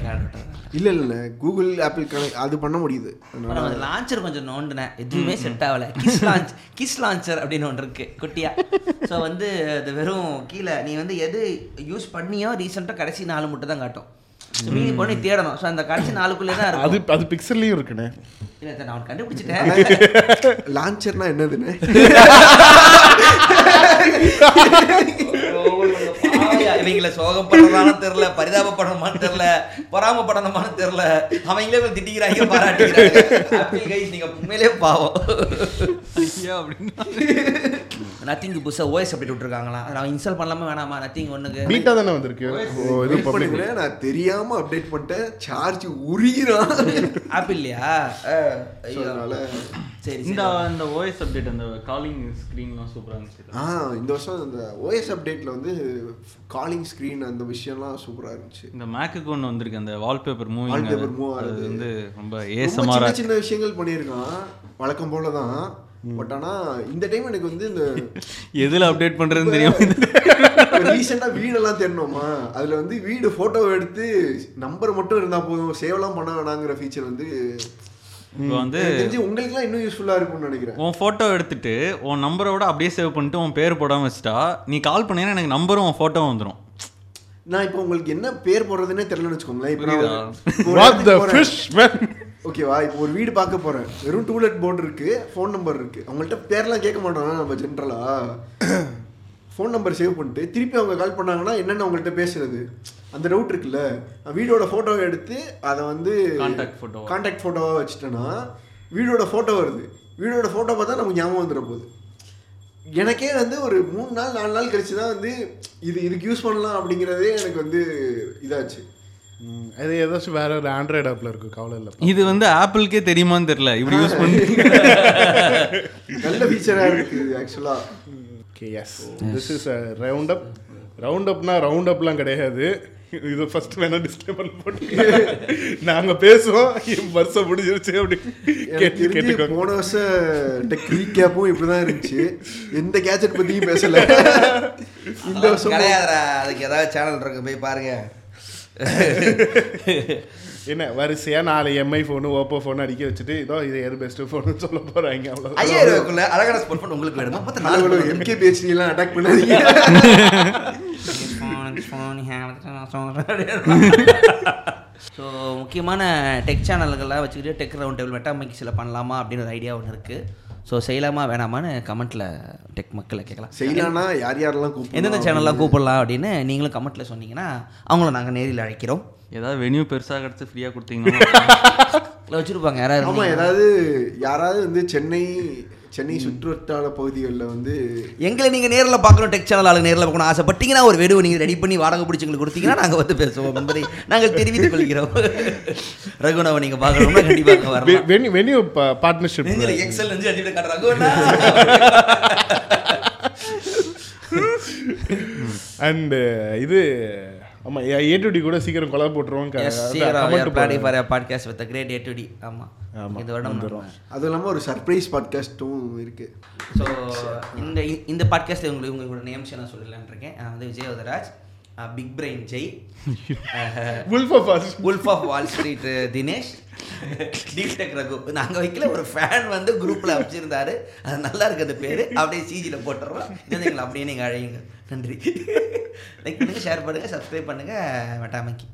இல்லை. 0.78 0.90
இல்ல 0.98 1.14
கூகுள் 1.42 1.70
ஆப்பிள் 1.86 2.04
கனெக்ட் 2.12 2.38
அது 2.42 2.54
பண்ண 2.64 2.76
முடியுது. 2.82 3.10
லான்ச்சர் 3.84 4.22
கொஞ்சம் 4.26 4.46
நோண்டினேன். 4.50 4.92
எதுவுமே 5.04 5.34
செட் 5.44 5.64
ஆகல. 5.68 5.86
கிஸ் 6.02 6.20
லான்ச் 6.28 6.52
கிஸ் 6.80 6.96
லான்ச்சர் 7.04 7.40
அப்படின்னு 7.42 7.68
ஒன்று 7.70 7.84
இருக்கு 7.84 8.06
குட்டியா. 8.22 8.50
ஸோ 9.10 9.14
வந்து 9.26 9.48
அது 9.80 9.92
வெறும் 9.98 10.30
கீழே 10.52 10.76
நீ 10.86 10.94
வந்து 11.02 11.16
எது 11.26 11.40
யூஸ் 11.90 12.06
பண்ணியோ 12.16 12.52
ரீசெண்டாக 12.62 13.00
கடைசி 13.02 13.24
நாலு 13.32 13.48
மட்டும் 13.52 13.72
தான் 13.72 13.84
காட்டும் 13.84 14.08
மீதி 14.76 14.92
பண்ணி 15.00 15.14
தேடணும். 15.26 15.56
ஸோ 15.60 15.66
அந்த 15.72 15.82
கடைசி 15.90 16.12
நாளுக்குள்ளே 16.20 16.54
தான் 16.60 16.80
அது 16.86 16.96
அது 17.16 17.24
பிக்சல்லையும் 17.32 17.76
இருக்குண்ணே. 17.76 18.06
இல்லை 18.62 18.72
சார் 18.78 18.90
நான் 18.92 19.08
கண்டுபிடிச்சிட்டேன். 19.10 19.66
லான்ச்சர்னா 20.78 21.26
என்னதுன்னு 21.34 21.72
பாவியா, 26.90 26.96
இவங்கள 26.96 27.10
சோகம் 27.18 27.48
படுறதானு 27.50 27.92
தெரியல 28.04 28.26
பரிதாபப்படணுமான்னு 28.38 29.20
தெரியல 29.24 29.46
பொறாமப்படணுமான்னு 29.92 30.78
தெரியல. 30.80 31.04
அவங்களே 31.50 31.80
கொஞ்சம் 31.82 31.98
திட்டிக்கிறாங்க 31.98 32.48
பாராட்டிக்கிறாங்க. 32.54 33.58
ஆப்பிள் 33.60 33.86
கைஸ் 33.92 34.12
நீங்க 34.14 34.28
உண்மையிலே 34.38 34.70
பாவம். 34.84 35.16
ஐயா 36.22 36.54
அப்படின்னு. 36.60 36.92
நத்திங் 38.28 38.56
புதுசாக 38.64 38.90
ஓஎஸ் 38.94 39.12
அப்டேட் 39.14 39.32
விட்டுருக்காங்களா? 39.32 39.80
அதை 39.84 39.94
நான் 39.96 40.10
இன்ஸ்டால் 40.12 40.38
பண்ணலாமா 40.40 40.66
வேணாமா? 40.70 40.96
நத்திங் 41.04 41.32
ஒன்றுக்கு 41.36 41.62
பீட்டா 41.72 41.92
தானே 41.98 42.12
வந்திருக்கு? 42.16 43.74
நான் 43.80 43.98
தெரியாம 44.06 44.58
அப்டேட் 44.60 44.90
பண்ணிட்டேன். 44.92 45.26
சார்ஜ் 45.46 45.86
உரிகிறான் 46.12 46.74
ஆப்பிள் 47.38 47.58
இல்லையா? 47.60 47.92
ஐயோ. 48.88 49.00
சரி 50.04 50.22
இந்த 50.30 50.42
அந்த 50.68 50.84
ஓஎஸ் 50.98 51.18
அப்டேட் 51.24 51.50
அந்த 51.52 51.64
காலிங் 51.88 52.22
ஸ்க்ரீன்லாம் 52.42 52.90
சூப்பராக 52.92 53.16
இருந்துச்சு. 53.18 53.42
ஆ 53.60 53.64
இந்த 53.98 54.10
வருஷம் 54.14 54.38
இந்த 54.46 54.60
ஓஎஸ் 54.86 55.10
அப்டேட்ல 55.14 55.50
வந்து 55.56 55.72
காலிங் 56.54 56.86
ஸ்க்ரீன் 56.92 57.22
அந்த 57.30 57.44
விஷயம்லாம் 57.52 57.98
சூப்பரா 58.04 58.30
இருந்துச்சு. 58.36 58.64
இந்த 58.76 58.86
மேக்குக்கு 58.94 59.32
ஒன்று 59.34 59.50
வந்திருக்கு 59.50 59.82
அந்த 59.82 59.94
வால்பேப்பர் 60.04 60.54
மூவிங் 60.56 60.74
Wallpaper 60.76 61.10
move 61.20 61.34
அது 61.40 61.50
ஆகுது. 61.50 61.66
வந்து 61.68 61.90
ரொம்ப 62.20 62.38
ஏசமாரா 62.62 63.10
சின்ன 63.10 63.20
சின்ன 63.20 63.38
விஷயங்கள் 63.42 63.78
பண்ணியிருக்கான் 63.80 64.34
வழக்கம் 64.82 65.14
போல 65.14 65.32
தான். 65.38 65.54
பட் 66.18 66.32
ஆனா 66.34 66.50
இந்த 66.92 67.04
டைம் 67.12 67.26
எனக்கு 67.30 67.50
வந்து 67.50 67.66
இந்த 67.70 67.82
எதில் 68.64 68.88
அப்டேட் 68.88 69.18
பண்ணுறதுன்னு 69.18 69.54
தெரியும் 69.56 69.78
ரீசெண்டாக 70.94 71.34
வீடெல்லாம் 71.38 71.78
தேடணுமா 71.80 72.26
அதில் 72.58 72.78
வந்து 72.78 72.94
வீடு 73.08 73.28
ஃபோட்டோ 73.36 73.60
எடுத்து 73.76 74.06
நம்பர் 74.64 74.96
மட்டும் 74.98 75.20
இருந்தால் 75.20 75.46
போதும் 75.48 75.78
சேவ்லாம் 75.82 76.16
பண்ண 76.18 76.30
வேணாங்கிற 76.38 76.76
ஃபீச்சர் 76.78 77.08
வந்து 77.10 77.26
இப்போ 78.32 78.54
வந்து 78.56 78.80
உங்களுக்குலாம் 79.24 79.64
இன்னும் 79.66 79.84
யூஸ்ஃபுல்லாக 79.84 80.18
இருக்கும்னு 80.18 80.48
நினைக்கிறேன். 80.48 80.76
உன் 80.84 80.96
ஃபோட்டோ 80.98 81.24
எடுத்துட்டு 81.36 81.72
உன் 82.08 82.24
நம்பரோட 82.26 82.64
அப்படியே 82.70 82.90
சேவ் 82.96 83.14
பண்ணிட்டு 83.14 83.40
உன் 83.44 83.56
பேர் 83.58 83.80
போடாமல் 83.80 84.08
வச்சுட்டா 84.08 84.36
நீ 84.72 84.76
கால் 84.88 85.06
பண்ணீங்கன்னா 85.06 85.36
எனக்கு 85.36 85.56
நம்பரும் 85.56 85.88
உன் 85.88 85.98
ஃபோட்டோவும் 85.98 86.32
வந்துடும் 86.32 86.58
நான் 87.52 87.66
இப்போ 87.66 87.78
உங்களுக்கு 87.84 88.14
என்ன 88.14 88.28
பேர் 88.46 88.68
போடுறதுன்னே 88.68 89.04
தெரியலன்னு 89.10 89.36
வச்சுக்கோங்களேன். 89.36 89.74
இப்போ 89.74 90.76
ஓகேவா 92.48 92.76
இப்போ 92.84 92.98
ஒரு 93.04 93.12
வீடு 93.16 93.30
பார்க்க 93.38 93.56
போறேன். 93.64 93.88
வெறும் 94.04 94.26
டூலெட் 94.28 94.60
போர்டு 94.62 94.82
இருக்கு 94.84 95.08
ஃபோன் 95.32 95.54
நம்பர் 95.56 95.78
இருக்கு. 95.80 96.00
அவங்கள்ட்ட 96.06 96.36
பேர்லாம் 96.50 96.84
கேட்க 96.84 97.00
மாட்டோம் 97.04 97.40
நம்ம 97.40 97.56
ஜென்ரலா 97.62 97.98
ஃபோன் 99.54 99.74
நம்பர் 99.76 99.96
சேவ் 100.00 100.16
பண்ணிட்டு 100.18 100.42
திருப்பி 100.54 100.78
அவங்க 100.80 100.96
கால் 101.00 101.16
பண்ணாங்கன்னா 101.18 101.54
என்னென்ன 101.60 101.84
அவங்கள்ட்ட 101.84 102.12
பேசுறது? 102.20 102.60
அந்த 103.14 103.26
டவுட் 103.32 103.52
இருக்குல்ல. 103.52 103.80
வீடோட 104.38 104.64
ஃபோட்டோவை 104.70 105.02
எடுத்து 105.08 105.36
அதை 105.70 105.80
வந்து 105.92 106.12
Contact 106.44 106.74
photo. 106.82 107.00
கான்டாக்ட் 107.12 107.42
ஃபோட்டோவாக 107.44 107.78
வச்சுட்டேன்னா 107.80 108.26
வீடோட 108.96 109.24
ஃபோட்டோ 109.32 109.54
வருது. 109.62 109.84
வீடோட 110.22 110.46
ஃபோட்டோ 110.54 110.74
பார்த்தா 110.78 111.00
நமக்கு 111.00 111.18
ஞாபகம் 111.20 111.42
வந்துட 111.42 111.62
போகுது. 111.70 111.86
எனக்கே 113.00 113.32
வந்து 113.40 113.56
ஒரு 113.66 113.76
மூணு 113.94 114.10
நாள் 114.18 114.36
நாலு 114.38 114.52
நாள் 114.56 114.72
கழிச்சு 114.72 114.94
தான் 115.00 115.12
வந்து 115.14 115.32
இது 115.88 115.98
இதுக்கு 116.06 116.28
யூஸ் 116.30 116.46
பண்ணலாம் 116.46 116.78
அப்படிங்கிறதே 116.78 117.28
எனக்கு 117.40 117.62
வந்து 117.64 117.80
இதாச்சு. 118.46 118.80
அது 119.82 119.92
ஏதாச்சும் 120.04 120.38
வேற 120.38 120.50
ஒரு 120.60 120.68
ஆண்ட்ராய்டு 120.78 121.10
ஆப்ல 121.10 121.30
இருக்கு 121.32 121.50
கவலை 121.54 121.76
இல்லை 121.78 121.92
இது 122.10 122.20
வந்து 122.30 122.46
ஆப்பிள்க்கே 122.62 123.00
தெரியுமான்னு 123.06 123.50
தெரியல 123.52 123.72
இப்படி 123.82 124.00
யூஸ் 124.00 124.18
பண்ணி 124.20 124.40
நல்ல 126.26 126.42
ஃபீச்சராக 126.50 126.90
இருக்குது 126.96 127.30
ஆக்சுவலாக 127.40 127.80
okay 128.60 128.72
yes 128.72 129.10
this 129.24 129.54
is 129.54 129.68
round 129.68 130.30
up 130.30 130.42
round 131.02 131.32
Apna 131.32 131.52
round 131.64 131.90
அப்லாம் 131.92 132.14
கிடையாது. 132.14 132.88
இது 133.10 133.46
ஃபர்ஸ்ட் 133.52 133.78
வேணா 133.78 134.04
டிஸ்கிளைமர் 134.04 134.50
போட்டு. 134.64 135.76
நாங்க 135.82 136.12
பேசுவோம் 136.12 137.12
வருஷம் 137.12 137.56
முடிஞ்சிருச்சு 137.56 137.92
அப்படின்னு 137.92 138.68
எனக்கு 138.68 139.10
கேட்டு 139.10 139.20
கேட்டுக்கோங்க. 139.20 139.54
போன 139.54 139.70
வருஷம் 139.70 140.70
டெக் 140.70 140.90
ரீகேப்பும் 140.90 141.52
இப்படிதான் 141.52 141.84
இருந்துச்சு. 141.84 142.38
எந்த 142.72 142.98
கேஜெட் 142.98 143.36
பத்தியும் 143.36 143.68
பேசல. 143.70 143.96
இந்த 145.26 145.40
வருஷம் 145.40 145.72
கிடையாதுடா. 145.72 146.20
அதுக்கு 146.38 146.64
ஏதாவது 146.64 146.90
சேனல் 146.90 147.20
இருக்கு. 147.20 147.42
போய் 147.42 147.56
பாருங்க. 147.56 148.08
என்ன 150.72 150.86
வரிசையா 150.98 151.40
நாலு 151.48 151.70
எம்ஐ 151.82 152.00
ஃபோனு 152.06 152.28
ஓப்போ 152.38 152.56
ஃபோன் 152.62 152.82
அடிக்க 152.84 153.02
வச்சுட்டு 153.08 153.34
இதோ 153.42 153.56
இது 153.68 153.78
எது 153.88 153.96
பெஸ்ட் 154.02 154.20
ஃபோன் 154.30 154.48
சொல்ல 154.64 154.80
போறாங்க 154.88 155.28
அவ்வளோ 155.34 155.52
ஐயாயிரம் 155.62 156.18
அழகான 156.34 156.58
ஸ்போர்ட் 156.62 156.82
ஃபோன் 156.82 156.94
உங்களுக்கு 156.96 157.20
வேணுமா? 157.20 157.40
பத்து 157.46 157.64
நாலு 157.66 158.00
எம்கே 158.14 158.34
பிஹெச்டி 158.42 158.72
எல்லாம் 158.74 158.90
அட்டாக் 158.92 159.14
பண்ணாதீங்க. 159.16 159.56
ஸோ 165.16 165.24
முக்கியமான 165.60 166.02
டெக் 166.48 166.66
சேனல்கள்லாம் 166.68 167.22
வச்சுக்கிட்டு 167.24 167.56
டெக் 167.60 167.76
ரவுண்ட் 167.80 167.98
டேபிள் 167.98 168.14
மெட்டாமிக்ஸில் 168.16 168.76
பண்ணலாமா 168.78 169.16
அப்படின்னு 169.20 169.44
ஒரு 169.44 169.52
ஐடியா 169.56 169.72
ஒன்று 169.78 169.92
இருக்குது 169.94 170.26
ஸோ 170.68 170.74
செய்யலாமா 170.86 171.22
வேணாமான்னு 171.30 171.70
கமெண்ட்டில் 171.88 172.24
டெக் 172.76 172.92
மக்களை 172.98 173.22
கேட்கலாம். 173.28 173.52
செய்யலாம்னா 173.60 174.04
யார் 174.24 174.42
யாரெல்லாம் 174.44 174.74
கூப்பிடலாம் 174.74 174.98
எந்தெந்த 175.00 175.20
சேனல்லாம் 175.26 175.58
கூப்பிடலாம் 175.60 176.00
அப்படின்னு 176.00 176.32
நீங்களும் 176.50 176.74
கமெண்ட்டில் 176.76 177.10
சொன்னீங்கன்னா 177.12 177.46
அவங்கள 177.90 178.10
நாங்கள் 178.18 178.36
நேரில் 178.38 178.64
அழைக்கிறோம். 178.66 179.02
ஏதாவது 179.38 179.56
வெனியூ 179.64 179.82
பெருசாக 179.90 180.20
கிடச்சி 180.22 180.46
ஃப்ரீயாக 180.50 180.72
கொடுத்தீங்கன்னா 180.76 181.20
வச்சுருப்பாங்க. 182.38 182.78
யாராவது 182.82 183.06
ஆமா 183.10 183.12
இருந்தீங்கன்னா. 183.12 183.36
ஏதாவது 183.36 183.64
யாராவது 184.24 184.58
வந்து 184.66 184.82
சென்னை 184.92 185.22
சென்னை 185.96 186.16
சுற்றுவட்டார 186.24 186.88
பகுதிகளில் 186.98 187.44
வந்து 187.52 187.72
எங்களை 188.28 188.48
நீங்கள் 188.54 188.72
நேரில் 188.74 189.04
பார்க்கணும் 189.06 189.32
டெக் 189.32 189.48
சேனல் 189.50 189.68
ஆளு 189.70 189.80
நேரில் 189.86 190.04
பார்க்கணும் 190.04 190.28
ஆசைப்பட்டீங்கன்னா 190.30 190.82
ஒரு 190.90 190.98
வீடியோ 191.00 191.22
நீங்கள் 191.26 191.42
ரெடி 191.44 191.56
பண்ணி 191.62 191.76
வாடகை 191.82 192.04
பிடிச்சி 192.08 192.26
எங்களுக்கு 192.26 192.44
கொடுத்தீங்கன்னா 192.44 192.76
நாங்கள் 192.82 193.00
வந்து 193.02 193.16
பேசுவோம். 193.22 193.56
என்பதை 193.60 193.82
நாங்கள் 194.12 194.36
தெரிவித்துக் 194.38 194.74
கொள்கிறோம். 194.74 195.10
ரகுணாவை 196.26 196.60
நீங்கள் 196.66 196.82
பார்க்கணும்னா 196.84 197.24
கண்டிப்பாக 197.30 197.72
வரலாம். 197.74 198.06
வென்யூ 198.12 198.30
வென்யூ 198.38 198.60
பார்ட்னர்ஷிப் 199.04 199.50
எக்ஸல் 199.86 200.12
நெஞ்சு 200.12 200.30
அடிட்டு 200.32 200.54
காட்டுற. 200.58 200.72
ரகுவண்ணா 200.76 201.10
அண்ட் 205.88 206.16
இது 206.66 206.80
ஆமா 207.64 207.80
ஏ 208.00 208.16
டு 208.16 208.28
டி 208.28 208.40
கூட 208.40 208.60
சீக்கிரம் 208.60 208.90
கொலை 208.90 209.06
போட்டுருவோம். 209.06 209.48
க- 209.48 209.58
Yes, 209.60 209.66
அதான் 209.66 209.70
சீக்கிரம் 209.70 210.30
we 210.30 210.34
are 210.34 210.36
comment 210.36 210.50
planning 210.50 210.78
போடுறேன். 210.78 210.80
for 210.80 210.94
a 210.94 211.04
podcast 211.06 211.42
with 211.48 211.60
a 211.60 211.66
great 211.66 211.88
A2D. 211.90 212.30
ஆமா 212.40 212.68
ஆமா, 212.96 213.18
இந்த 213.18 213.32
வருடம் 213.32 213.60
வந்துடும் 213.60 213.84
அதுவும் 214.08 214.30
இல்லாமல் 214.32 214.42
ஒரு 214.42 214.60
சர்ப்ரைஸ் 214.66 215.08
பாட்காஸ்ட்டும் 215.12 216.00
இருக்கு. 216.00 216.36
ஸோ 216.78 216.84
இந்த 217.56 217.84
இந்த 217.84 218.26
பாட்காஸ்ட்டில் 218.30 218.70
உங்களுக்கு 218.70 219.00
உங்களோட 219.00 219.28
நேம்ஸ் 219.28 219.56
நான் 219.56 219.70
சொல்லலான்னு 219.70 220.08
இருக்கேன். 220.08 220.34
நான் 220.36 220.50
வந்து 220.50 220.66
Vijay 220.66 220.86
big 221.96 222.14
brain 222.18 222.42
Jai 222.52 222.70
Wolf 224.12 224.30
of 224.36 224.42
Wall 224.48 224.60
Street. 224.64 224.82
Wolf 224.88 225.06
of 225.12 225.22
Wall 225.30 225.48
Street 225.52 225.86
Dinesh. 226.16 226.50
டீடெக் 227.56 227.94
Raghu. 227.98 228.16
நாங்கள் 228.38 228.62
வைக்கல 228.64 228.88
ஒரு 228.94 229.04
ஃபேன் 229.12 229.46
வந்து 229.54 229.72
குரூப்பில் 229.82 230.14
அமைச்சிருந்தாரு. 230.16 230.74
அது 231.04 231.16
நல்லா 231.26 231.46
இருக்கு 231.48 231.66
அந்த 231.66 231.76
பேர். 231.84 232.02
அப்படியே 232.20 232.42
சிஜியில் 232.50 232.84
போட்டுறோம். 232.86 233.30
எங்களை 233.54 233.82
அப்படியே 233.84 234.06
நீங்கள் 234.10 234.28
அழையுங்க. 234.28 234.60
நன்றி. 234.90 235.16
லைக் 236.24 236.38
பண்ணுங்கள் 236.40 236.66
ஷேர் 236.68 236.84
பண்ணுங்கள் 236.86 237.14
சப்ஸ்கிரைப் 237.16 237.50
பண்ணுங்கள் 237.50 238.20
வெட்டாமைக்கு. 238.24 238.68